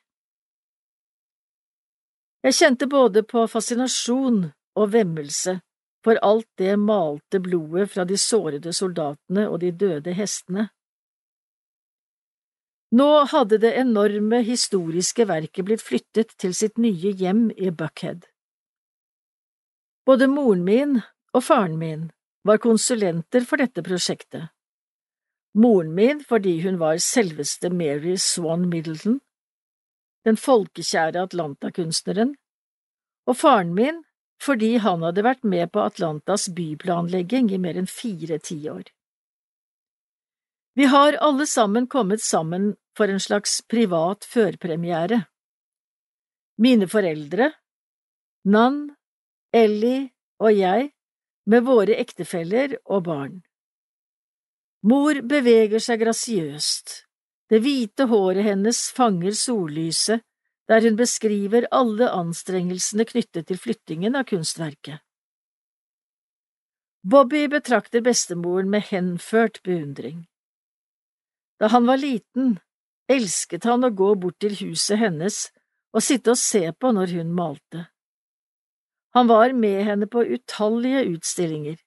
Jeg 2.45 2.55
kjente 2.55 2.87
både 2.87 3.23
på 3.27 3.43
fascinasjon 3.51 4.45
og 4.79 4.91
vemmelse 4.93 5.57
for 6.05 6.21
alt 6.21 6.47
det 6.61 6.75
malte 6.79 7.41
blodet 7.41 7.89
fra 7.91 8.05
de 8.05 8.17
sårede 8.21 8.73
soldatene 8.73 9.47
og 9.49 9.59
de 9.63 9.71
døde 9.73 10.13
hestene. 10.13 10.69
Nå 12.95 13.09
hadde 13.31 13.57
det 13.59 13.73
enorme 13.81 14.39
historiske 14.45 15.25
verket 15.27 15.65
blitt 15.67 15.83
flyttet 15.83 16.35
til 16.39 16.53
sitt 16.55 16.77
nye 16.77 17.11
hjem 17.11 17.49
i 17.57 17.73
Buckhead. 17.73 18.29
Både 20.05 20.29
moren 20.31 20.63
min 20.63 20.99
og 21.33 21.43
faren 21.43 21.79
min 21.81 22.11
var 22.45 22.61
konsulenter 22.61 23.43
for 23.49 23.59
dette 23.59 23.83
prosjektet. 23.83 24.54
Moren 25.55 25.93
min 25.95 26.19
fordi 26.23 26.57
hun 26.65 26.79
var 26.79 26.99
selveste 26.99 27.69
Mary 27.71 28.17
Swan 28.19 28.67
Middleton, 28.69 29.21
den 30.27 30.35
folkekjære 30.37 31.21
Atlanta-kunstneren, 31.29 32.35
og 33.25 33.37
faren 33.39 33.71
min 33.77 34.03
fordi 34.43 34.75
han 34.83 35.05
hadde 35.05 35.23
vært 35.23 35.45
med 35.47 35.71
på 35.71 35.85
Atlantas 35.87 36.49
byplanlegging 36.51 37.53
i 37.55 37.59
mer 37.61 37.79
enn 37.79 37.87
fire 37.87 38.37
tiår. 38.43 38.89
Vi 40.75 40.89
har 40.91 41.15
alle 41.23 41.47
sammen 41.47 41.87
kommet 41.87 42.21
sammen 42.21 42.73
for 42.97 43.07
en 43.07 43.21
slags 43.23 43.61
privat 43.71 44.27
førpremiere. 44.27 45.21
Mine 46.59 46.87
foreldre, 46.91 47.53
Nan, 48.45 48.89
Ellie 49.55 50.09
og 50.39 50.51
jeg, 50.51 50.91
med 51.47 51.63
våre 51.63 51.95
ektefeller 51.95 52.75
og 52.85 53.05
barn. 53.07 53.39
Mor 54.85 55.17
beveger 55.25 55.81
seg 55.81 56.03
grasiøst, 56.03 56.91
det 57.49 57.59
hvite 57.65 58.05
håret 58.11 58.45
hennes 58.45 58.83
fanger 58.93 59.33
sollyset 59.33 60.21
der 60.69 60.85
hun 60.85 60.97
beskriver 60.97 61.65
alle 61.73 62.09
anstrengelsene 62.13 63.05
knyttet 63.09 63.47
til 63.49 63.57
flyttingen 63.61 64.17
av 64.17 64.27
kunstverket. 64.29 65.01
Bobby 67.05 67.45
betrakter 67.49 68.01
bestemoren 68.01 68.69
med 68.69 68.87
henført 68.89 69.59
beundring. 69.65 70.23
Da 71.61 71.69
han 71.73 71.85
var 71.85 72.01
liten, 72.01 72.59
elsket 73.09 73.65
han 73.69 73.85
å 73.85 73.93
gå 73.93 74.11
bort 74.21 74.39
til 74.41 74.57
huset 74.57 75.01
hennes 75.01 75.47
og 75.93 76.01
sitte 76.05 76.33
og 76.33 76.41
se 76.41 76.63
på 76.73 76.93
når 76.93 77.13
hun 77.19 77.33
malte. 77.33 77.87
Han 79.17 79.29
var 79.29 79.53
med 79.53 79.81
henne 79.85 80.09
på 80.09 80.25
utallige 80.25 81.05
utstillinger, 81.13 81.77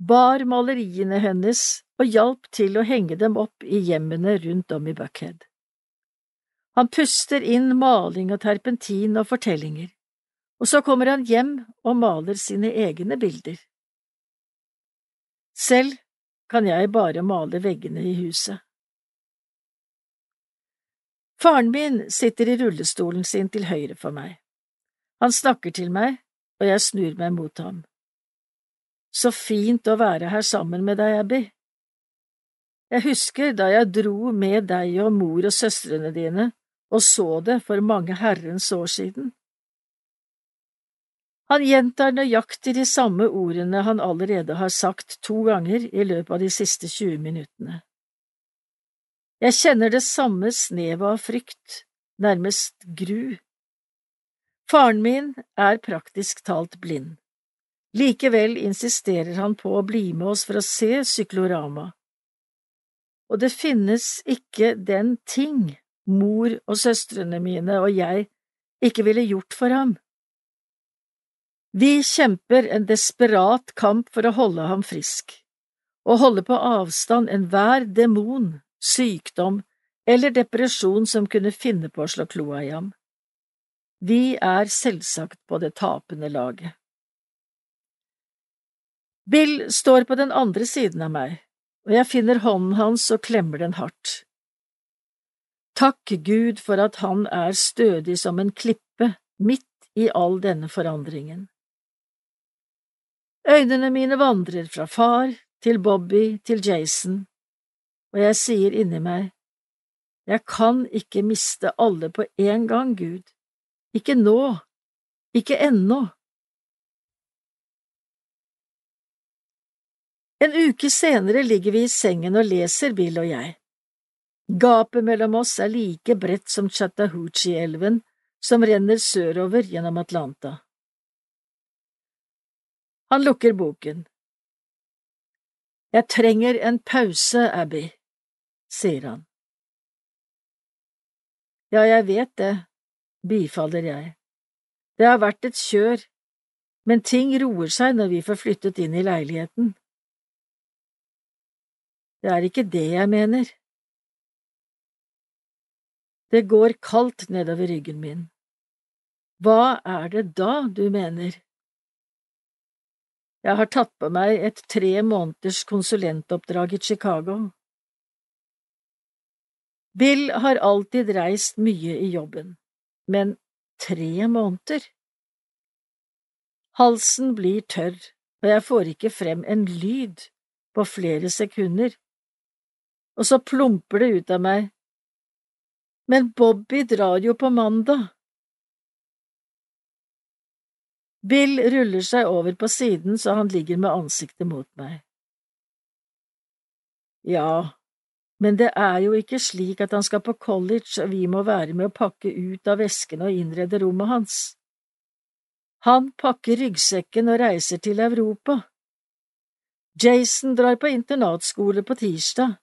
bar 0.00 0.44
maleriene 0.48 1.20
hennes 1.22 1.85
og 2.00 2.08
hjalp 2.12 2.48
til 2.52 2.76
å 2.76 2.84
henge 2.86 3.16
dem 3.20 3.36
opp 3.40 3.64
i 3.64 3.80
hjemmene 3.88 4.36
rundt 4.42 4.72
om 4.72 4.88
i 4.88 4.94
Buckhead. 4.96 5.44
Han 6.76 6.90
puster 6.92 7.40
inn 7.40 7.70
maling 7.80 8.32
og 8.34 8.42
terpentin 8.44 9.16
og 9.16 9.30
fortellinger, 9.30 9.88
og 10.60 10.68
så 10.68 10.82
kommer 10.84 11.08
han 11.12 11.24
hjem 11.24 11.54
og 11.84 11.96
maler 11.96 12.36
sine 12.40 12.72
egne 12.72 13.16
bilder. 13.20 13.56
Selv 15.56 15.96
kan 16.52 16.68
jeg 16.68 16.92
bare 16.92 17.24
male 17.24 17.62
veggene 17.64 18.04
i 18.04 18.12
huset. 18.20 18.60
Faren 21.40 21.70
min 21.72 22.10
sitter 22.10 22.48
i 22.48 22.56
rullestolen 22.60 23.24
sin 23.24 23.48
til 23.52 23.66
høyre 23.68 23.96
for 23.96 24.12
meg. 24.12 24.38
Han 25.20 25.32
snakker 25.32 25.72
til 25.72 25.90
meg, 25.92 26.20
og 26.60 26.68
jeg 26.68 26.80
snur 26.80 27.16
meg 27.16 27.32
mot 27.36 27.60
ham. 27.60 27.84
Så 29.12 29.32
fint 29.32 29.88
å 29.88 29.96
være 30.00 30.28
her 30.32 30.44
sammen 30.44 30.84
med 30.84 31.00
deg, 31.00 31.20
Abby. 31.20 31.40
Jeg 32.90 33.02
husker 33.08 33.52
da 33.56 33.70
jeg 33.72 33.90
dro 33.94 34.30
med 34.32 34.68
deg 34.70 35.00
og 35.02 35.12
mor 35.12 35.48
og 35.48 35.54
søstrene 35.54 36.12
dine 36.14 36.52
og 36.90 37.02
så 37.02 37.40
det 37.40 37.60
for 37.66 37.80
mange 37.80 38.14
herrens 38.14 38.72
år 38.72 38.86
siden. 38.86 39.32
Han 41.50 41.62
gjentar 41.62 42.14
nøyaktig 42.14 42.74
de 42.74 42.84
samme 42.86 43.28
ordene 43.28 43.82
han 43.86 44.00
allerede 44.02 44.56
har 44.58 44.70
sagt 44.74 45.20
to 45.22 45.42
ganger 45.46 45.86
i 45.94 46.04
løpet 46.04 46.32
av 46.34 46.42
de 46.42 46.50
siste 46.50 46.90
20 46.90 47.18
minuttene. 47.22 47.82
Jeg 49.40 49.54
kjenner 49.54 49.92
det 49.92 50.02
samme 50.02 50.50
snevet 50.50 51.06
av 51.06 51.20
frykt, 51.22 51.84
nærmest 52.18 52.74
gru. 52.98 53.36
Faren 54.70 55.02
min 55.02 55.34
er 55.54 55.78
praktisk 55.78 56.42
talt 56.42 56.80
blind. 56.82 57.14
Likevel 57.96 58.56
insisterer 58.58 59.36
han 59.38 59.54
på 59.54 59.76
å 59.78 59.84
bli 59.86 60.10
med 60.14 60.34
oss 60.34 60.42
for 60.48 60.58
å 60.58 60.64
se 60.64 61.04
Syklorama. 61.06 61.92
Og 63.30 63.40
det 63.42 63.50
finnes 63.52 64.20
ikke 64.26 64.74
den 64.78 65.16
ting 65.26 65.76
mor 66.06 66.52
og 66.66 66.78
søstrene 66.78 67.40
mine 67.42 67.80
og 67.82 67.90
jeg 67.94 68.28
ikke 68.84 69.04
ville 69.06 69.26
gjort 69.26 69.56
for 69.56 69.74
ham. 69.74 69.96
Vi 71.76 72.00
kjemper 72.06 72.68
en 72.72 72.86
desperat 72.88 73.74
kamp 73.76 74.08
for 74.14 74.24
å 74.24 74.32
holde 74.36 74.68
ham 74.70 74.84
frisk, 74.86 75.34
og 76.08 76.22
holde 76.22 76.44
på 76.46 76.56
avstand 76.56 77.28
enhver 77.28 77.84
demon, 77.84 78.62
sykdom 78.80 79.60
eller 80.06 80.30
depresjon 80.30 81.04
som 81.10 81.26
kunne 81.26 81.52
finne 81.52 81.90
på 81.90 82.04
å 82.04 82.08
slå 82.08 82.24
kloa 82.30 82.62
i 82.64 82.70
ham. 82.70 82.92
Vi 83.98 84.36
er 84.36 84.70
selvsagt 84.70 85.40
på 85.48 85.58
det 85.58 85.74
tapende 85.80 86.30
laget. 86.30 86.76
Bill 89.26 89.66
står 89.72 90.06
på 90.06 90.14
den 90.14 90.30
andre 90.32 90.66
siden 90.70 91.02
av 91.02 91.10
meg, 91.10 91.40
og 91.86 91.92
jeg 91.94 92.06
finner 92.10 92.42
hånden 92.42 92.74
hans 92.80 93.06
og 93.14 93.22
klemmer 93.22 93.62
den 93.62 93.76
hardt. 93.78 94.22
Takk 95.76 96.14
Gud 96.24 96.58
for 96.64 96.80
at 96.82 96.98
han 97.02 97.26
er 97.30 97.52
stødig 97.52 98.18
som 98.18 98.40
en 98.40 98.50
klippe 98.50 99.12
midt 99.38 99.90
i 99.94 100.08
all 100.14 100.40
denne 100.42 100.68
forandringen. 100.72 101.46
Øynene 103.46 103.90
mine 103.90 104.18
vandrer 104.18 104.66
fra 104.66 104.86
far 104.90 105.30
til 105.62 105.78
Bobby 105.78 106.40
til 106.44 106.64
Jason, 106.66 107.26
og 108.12 108.20
jeg 108.20 108.36
sier 108.36 108.74
inni 108.74 108.98
meg, 108.98 109.30
jeg 110.26 110.42
kan 110.48 110.86
ikke 110.90 111.22
miste 111.22 111.70
alle 111.78 112.10
på 112.10 112.24
en 112.38 112.66
gang, 112.66 112.96
Gud, 112.98 113.22
ikke 113.94 114.16
nå, 114.18 114.56
ikke 115.34 115.60
ennå. 115.68 116.00
En 120.40 120.52
uke 120.52 120.90
senere 120.90 121.42
ligger 121.42 121.72
vi 121.72 121.82
i 121.86 121.88
sengen 121.88 122.36
og 122.36 122.44
leser, 122.44 122.92
Bill 122.92 123.16
og 123.22 123.28
jeg. 123.28 123.54
Gapet 124.46 125.04
mellom 125.04 125.38
oss 125.40 125.56
er 125.58 125.72
like 125.72 126.14
bredt 126.20 126.50
som 126.52 126.68
Chattahoochee-elven, 126.68 128.02
som 128.44 128.62
renner 128.62 129.00
sørover 129.00 129.64
gjennom 129.66 129.96
Atlanta. 129.98 130.58
Han 133.10 133.24
lukker 133.24 133.56
boken. 133.56 134.04
Jeg 135.94 136.08
trenger 136.12 136.58
en 136.68 136.78
pause, 136.78 137.46
Abby, 137.48 137.86
sier 138.68 139.06
han. 139.08 139.24
Ja, 141.72 141.86
jeg 141.86 142.06
vet 142.06 142.32
det, 142.38 142.52
bifaller 143.26 143.88
jeg. 143.88 144.12
Det 144.98 145.08
har 145.08 145.18
vært 145.22 145.48
et 145.48 145.56
kjør, 145.56 146.04
men 146.86 147.02
ting 147.02 147.32
roer 147.40 147.72
seg 147.72 147.96
når 147.96 148.12
vi 148.12 148.22
får 148.26 148.40
flyttet 148.42 148.78
inn 148.84 148.94
i 148.94 149.04
leiligheten. 149.06 149.74
Det 152.26 152.32
er 152.34 152.42
ikke 152.42 152.62
det 152.66 152.88
jeg 152.90 153.06
mener. 153.06 153.46
Det 156.34 156.40
går 156.50 156.72
kaldt 156.82 157.28
nedover 157.30 157.68
ryggen 157.70 158.00
min. 158.02 158.22
Hva 159.38 159.78
er 159.86 160.08
det 160.10 160.22
da 160.34 160.64
du 160.66 160.88
mener? 160.90 161.36
Jeg 163.46 163.54
har 163.60 163.68
tatt 163.70 163.92
på 164.02 164.10
meg 164.10 164.42
et 164.48 164.58
tre 164.66 164.90
måneders 165.06 165.60
konsulentoppdrag 165.70 166.74
i 166.74 166.80
Chicago. 166.82 167.36
Bill 169.94 170.32
har 170.34 170.58
alltid 170.70 171.12
reist 171.14 171.60
mye 171.62 171.94
i 171.94 172.08
jobben, 172.10 172.56
men 173.06 173.36
tre 173.78 174.26
måneder? 174.26 174.82
Halsen 176.82 177.36
blir 177.38 177.62
tørr, 177.70 178.00
og 178.42 178.50
jeg 178.50 178.66
får 178.70 178.90
ikke 178.96 179.14
frem 179.14 179.46
en 179.46 179.62
lyd 179.64 180.26
på 180.74 180.88
flere 180.96 181.30
sekunder, 181.30 181.94
og 183.16 183.26
så 183.26 183.38
plumper 183.40 184.02
det 184.02 184.08
ut 184.18 184.30
av 184.30 184.42
meg. 184.44 184.68
Men 186.06 186.30
Bobby 186.36 186.84
drar 186.86 187.18
jo 187.24 187.34
på 187.34 187.50
mandag. 187.50 188.06
Bill 191.26 191.58
ruller 191.72 192.04
seg 192.06 192.28
over 192.30 192.54
på 192.54 192.68
siden 192.70 193.18
så 193.18 193.34
han 193.40 193.48
ligger 193.50 193.80
med 193.82 193.90
ansiktet 193.90 194.46
mot 194.46 194.68
meg. 194.78 195.00
Ja, 197.26 197.74
men 198.38 198.58
det 198.60 198.68
er 198.78 199.00
jo 199.02 199.16
ikke 199.18 199.40
slik 199.42 199.80
at 199.82 199.96
han 199.96 200.04
skal 200.06 200.22
på 200.22 200.36
college 200.38 201.02
og 201.02 201.10
vi 201.10 201.24
må 201.26 201.42
være 201.42 201.74
med 201.74 201.88
å 201.88 201.96
pakke 201.96 202.30
ut 202.30 202.68
av 202.70 202.78
veskene 202.78 203.26
og 203.26 203.40
innrede 203.40 203.80
rommet 203.82 204.12
hans. 204.12 204.36
Han 205.88 206.12
pakker 206.18 206.60
ryggsekken 206.62 207.32
og 207.32 207.40
reiser 207.42 207.82
til 207.82 208.00
Europa. 208.02 208.60
Jason 210.02 210.54
drar 210.54 210.76
på 210.76 210.90
internatskole 210.92 211.82
på 211.82 211.96
tirsdag. 211.98 212.56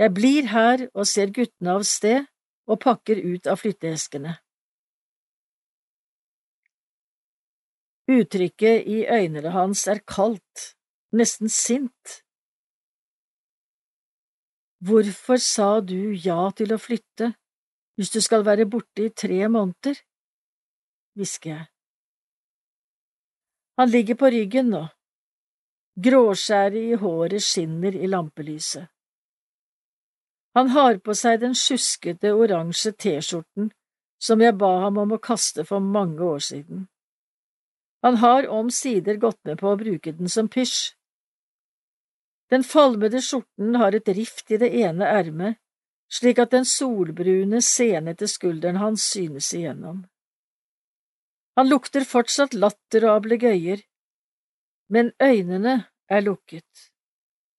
Jeg 0.00 0.14
blir 0.16 0.46
her 0.48 0.86
og 0.94 1.04
ser 1.08 1.28
guttene 1.36 1.74
av 1.76 1.82
sted 1.84 2.24
og 2.70 2.78
pakker 2.80 3.18
ut 3.20 3.48
av 3.50 3.58
flytteeskene. 3.60 4.32
Uttrykket 8.10 8.86
i 8.88 9.02
øynene 9.04 9.52
hans 9.54 9.84
er 9.92 10.00
kaldt, 10.08 10.70
nesten 11.12 11.52
sint. 11.52 12.22
Hvorfor 14.80 15.36
sa 15.44 15.68
du 15.84 16.14
ja 16.16 16.48
til 16.56 16.72
å 16.72 16.80
flytte 16.80 17.34
hvis 18.00 18.12
du 18.14 18.22
skal 18.24 18.46
være 18.46 18.64
borte 18.72 19.04
i 19.04 19.12
tre 19.12 19.42
måneder? 19.52 19.98
hvisker 21.18 21.50
jeg. 21.50 21.66
Han 23.76 23.92
ligger 23.92 24.16
på 24.16 24.30
ryggen 24.32 24.72
nå. 24.72 24.80
Gråskjæret 26.00 26.80
i 26.80 26.96
håret 27.02 27.44
skinner 27.44 27.92
i 27.92 28.08
lampelyset. 28.08 28.88
Han 30.54 30.72
har 30.74 30.98
på 30.98 31.14
seg 31.14 31.40
den 31.44 31.54
sjuskete 31.54 32.32
oransje 32.34 32.92
T-skjorten 32.92 33.70
som 34.20 34.42
jeg 34.44 34.56
ba 34.60 34.70
ham 34.84 34.98
om 35.00 35.14
å 35.14 35.22
kaste 35.22 35.64
for 35.64 35.80
mange 35.80 36.20
år 36.20 36.42
siden. 36.44 36.86
Han 38.04 38.16
har 38.20 38.48
omsider 38.48 39.16
gått 39.20 39.38
med 39.44 39.60
på 39.60 39.72
å 39.72 39.78
bruke 39.80 40.12
den 40.16 40.28
som 40.28 40.48
pysj. 40.48 40.94
Den 42.50 42.64
falmede 42.66 43.20
skjorten 43.22 43.76
har 43.80 43.94
et 43.94 44.08
rift 44.08 44.50
i 44.50 44.58
det 44.60 44.72
ene 44.82 45.06
ermet, 45.06 45.60
slik 46.10 46.40
at 46.42 46.50
den 46.50 46.66
solbrune, 46.66 47.60
senete 47.62 48.26
skulderen 48.28 48.80
hans 48.82 49.04
synes 49.12 49.52
igjennom. 49.54 50.02
Han 51.56 51.70
lukter 51.70 52.04
fortsatt 52.08 52.56
latter 52.56 53.06
og 53.06 53.20
ablegøyer, 53.20 53.84
men 54.90 55.12
øynene 55.22 55.76
er 56.10 56.26
lukket, 56.26 56.90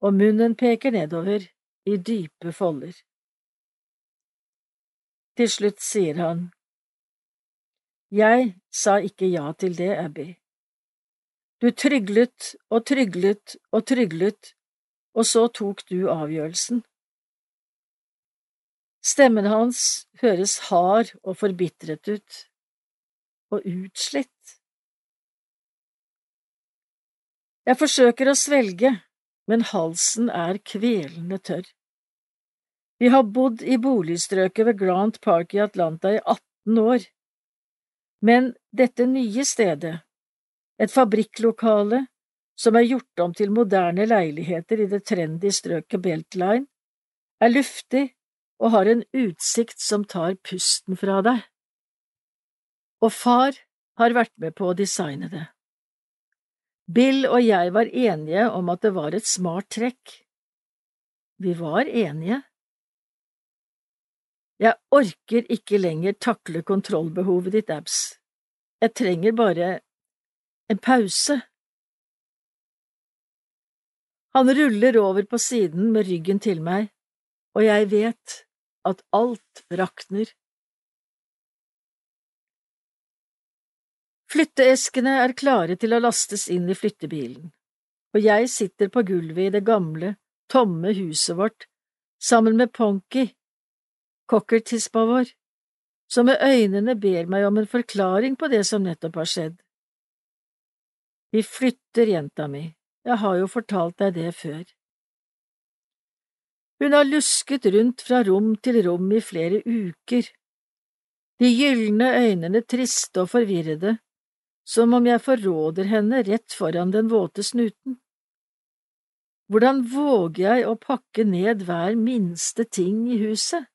og 0.03 0.17
munnen 0.17 0.57
peker 0.59 0.91
nedover 0.91 1.47
i 1.85 1.97
dype 1.97 2.53
folder. 2.53 2.93
Til 5.37 5.49
slutt 5.49 5.81
sier 5.81 6.19
han, 6.21 6.49
Jeg 8.11 8.55
sa 8.69 8.97
ikke 8.99 9.29
ja 9.31 9.51
til 9.57 9.77
det, 9.77 9.91
Abby. 9.95 10.27
Du 11.61 11.71
tryglet 11.71 12.55
og 12.69 12.85
tryglet 12.85 13.55
og 13.71 13.85
tryglet, 13.87 14.55
og 15.13 15.25
så 15.25 15.47
tok 15.47 15.83
du 15.89 16.09
avgjørelsen. 16.11 16.81
Stemmen 19.01 19.47
hans 19.49 20.07
høres 20.21 20.57
hard 20.67 21.13
og 21.23 21.37
forbitret 21.37 22.07
ut, 22.07 22.41
og 23.51 23.63
utslitt. 23.65 24.57
Jeg 27.65 27.77
forsøker 27.77 28.29
å 28.29 28.37
svelge, 28.37 28.91
men 29.51 29.65
halsen 29.67 30.29
er 30.31 30.61
kvelende 30.63 31.37
tørr. 31.43 31.65
Vi 33.01 33.09
har 33.11 33.25
bodd 33.35 33.63
i 33.65 33.75
boligstrøket 33.81 34.67
ved 34.69 34.77
Grant 34.79 35.19
Park 35.25 35.55
i 35.57 35.59
Atlanta 35.63 36.13
i 36.15 36.21
18 36.21 36.79
år, 36.79 37.07
men 38.21 38.51
dette 38.71 39.07
nye 39.09 39.45
stedet, 39.49 39.95
et 40.79 40.93
fabrikklokale 40.93 42.05
som 42.61 42.77
er 42.77 42.85
gjort 42.85 43.23
om 43.25 43.33
til 43.33 43.51
moderne 43.51 44.05
leiligheter 44.05 44.83
i 44.83 44.89
det 44.89 45.01
trendy 45.09 45.49
strøket 45.51 46.03
Beltline, 46.05 46.67
er 47.41 47.51
luftig 47.51 48.05
og 48.61 48.75
har 48.75 48.89
en 48.91 49.01
utsikt 49.17 49.81
som 49.81 50.05
tar 50.05 50.37
pusten 50.45 50.99
fra 51.01 51.19
deg. 51.25 51.41
Og 53.01 53.09
far 53.11 53.57
har 53.97 54.13
vært 54.13 54.35
med 54.37 54.53
på 54.55 54.69
å 54.69 54.77
designe 54.77 55.31
det. 55.31 55.47
Bill 56.91 57.27
og 57.29 57.39
jeg 57.45 57.71
var 57.75 57.87
enige 57.87 58.47
om 58.51 58.69
at 58.73 58.81
det 58.83 58.91
var 58.95 59.15
et 59.15 59.27
smart 59.27 59.69
trekk. 59.71 60.15
Vi 61.41 61.53
var 61.59 61.87
enige. 61.87 62.41
Jeg 64.61 64.77
orker 64.93 65.47
ikke 65.49 65.79
lenger 65.79 66.17
takle 66.21 66.61
kontrollbehovet 66.61 67.55
ditt, 67.55 67.71
Abs. 67.73 68.19
Jeg 68.81 68.93
trenger 68.97 69.33
bare 69.37 69.69
en 70.69 70.81
pause. 70.81 71.39
Han 74.35 74.51
ruller 74.57 74.99
over 75.01 75.25
på 75.31 75.39
siden 75.41 75.91
med 75.95 76.07
ryggen 76.07 76.39
til 76.39 76.61
meg, 76.63 76.91
og 77.55 77.65
jeg 77.65 77.89
vet 77.91 78.37
at 78.87 79.01
alt 79.13 79.63
rakner. 79.79 80.29
Flytteeskene 84.31 85.17
er 85.25 85.33
klare 85.35 85.75
til 85.75 85.91
å 85.91 85.99
lastes 85.99 86.45
inn 86.53 86.69
i 86.71 86.75
flyttebilen, 86.77 87.49
og 88.15 88.23
jeg 88.23 88.47
sitter 88.51 88.87
på 88.93 89.03
gulvet 89.07 89.49
i 89.49 89.53
det 89.57 89.63
gamle, 89.67 90.13
tomme 90.51 90.93
huset 90.95 91.35
vårt 91.35 91.67
sammen 92.21 92.55
med 92.55 92.71
Ponky, 92.71 93.25
cockertispa 94.31 95.03
vår, 95.09 95.33
som 96.11 96.29
med 96.29 96.39
øynene 96.43 96.95
ber 96.95 97.27
meg 97.31 97.47
om 97.47 97.57
en 97.59 97.67
forklaring 97.67 98.37
på 98.39 98.47
det 98.51 98.61
som 98.67 98.83
nettopp 98.85 99.17
har 99.19 99.29
skjedd. 99.31 99.57
Vi 101.31 101.43
flytter, 101.43 102.11
jenta 102.11 102.47
mi, 102.51 102.69
jeg 103.07 103.17
har 103.23 103.39
jo 103.39 103.49
fortalt 103.51 103.97
deg 103.99 104.13
det 104.19 104.31
før. 104.35 104.63
Hun 106.81 106.95
har 106.97 107.07
lusket 107.07 107.67
rundt 107.73 108.03
fra 108.05 108.21
rom 108.27 108.53
til 108.63 108.79
rom 108.85 109.11
i 109.11 109.21
flere 109.23 109.59
uker, 109.65 110.29
de 111.41 111.49
gylne 111.49 112.07
øynene 112.21 112.61
triste 112.61 113.23
og 113.23 113.31
forvirrede, 113.31 113.97
som 114.63 114.93
om 114.93 115.07
jeg 115.07 115.21
forråder 115.21 115.89
henne 115.89 116.21
rett 116.23 116.53
foran 116.53 116.93
den 116.93 117.09
våte 117.11 117.43
snuten. 117.43 117.97
Hvordan 119.51 119.81
våger 119.91 120.43
jeg 120.45 120.67
å 120.69 120.77
pakke 120.79 121.25
ned 121.27 121.65
hver 121.67 121.97
minste 121.99 122.63
ting 122.63 123.03
i 123.11 123.17
huset? 123.19 123.67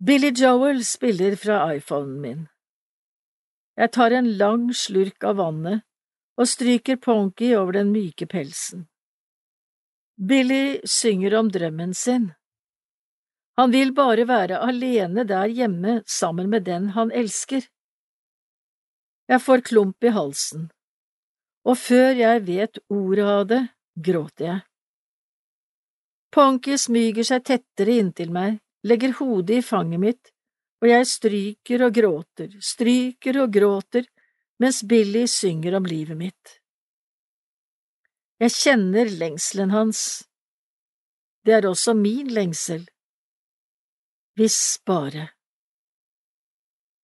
Billy 0.00 0.30
Joel 0.36 0.84
spiller 0.84 1.36
fra 1.36 1.62
iPhonen 1.74 2.20
min. 2.20 2.42
Jeg 3.76 3.92
tar 3.96 4.12
en 4.16 4.28
lang 4.36 4.68
slurk 4.76 5.24
av 5.24 5.38
vannet 5.40 5.84
og 6.40 6.48
stryker 6.48 6.96
Ponky 6.96 7.54
over 7.56 7.76
den 7.76 7.92
myke 7.92 8.28
pelsen. 8.28 8.86
Billy 10.16 10.80
synger 10.84 11.38
om 11.38 11.48
drømmen 11.52 11.94
sin. 11.96 12.30
Han 13.60 13.74
vil 13.74 13.90
bare 13.92 14.24
være 14.24 14.62
alene 14.64 15.26
der 15.28 15.50
hjemme 15.52 15.98
sammen 16.08 16.46
med 16.48 16.64
den 16.64 16.86
han 16.94 17.10
elsker. 17.12 17.66
Jeg 19.28 19.42
får 19.44 19.60
klump 19.68 20.04
i 20.04 20.12
halsen, 20.16 20.62
og 21.68 21.76
før 21.76 22.14
jeg 22.16 22.40
vet 22.46 22.78
ordet 22.88 23.26
av 23.28 23.42
det, 23.50 23.58
gråter 24.06 24.46
jeg. 24.46 24.62
Ponky 26.32 26.78
smyger 26.80 27.26
seg 27.28 27.44
tettere 27.50 27.98
inntil 28.00 28.32
meg, 28.32 28.56
legger 28.88 29.12
hodet 29.18 29.58
i 29.60 29.66
fanget 29.66 30.02
mitt, 30.06 30.30
og 30.80 30.88
jeg 30.88 31.08
stryker 31.10 31.84
og 31.84 31.98
gråter, 31.98 32.54
stryker 32.64 33.42
og 33.42 33.52
gråter, 33.52 34.06
mens 34.62 34.80
Billy 34.88 35.26
synger 35.28 35.76
om 35.76 35.90
livet 35.90 36.16
mitt. 36.16 36.54
Jeg 38.40 38.56
kjenner 38.56 39.12
lengselen 39.20 39.76
hans. 39.76 40.22
Det 41.44 41.58
er 41.58 41.68
også 41.68 41.92
min 41.98 42.32
lengsel. 42.32 42.88
Hvis 44.40 44.80
bare. 44.86 45.26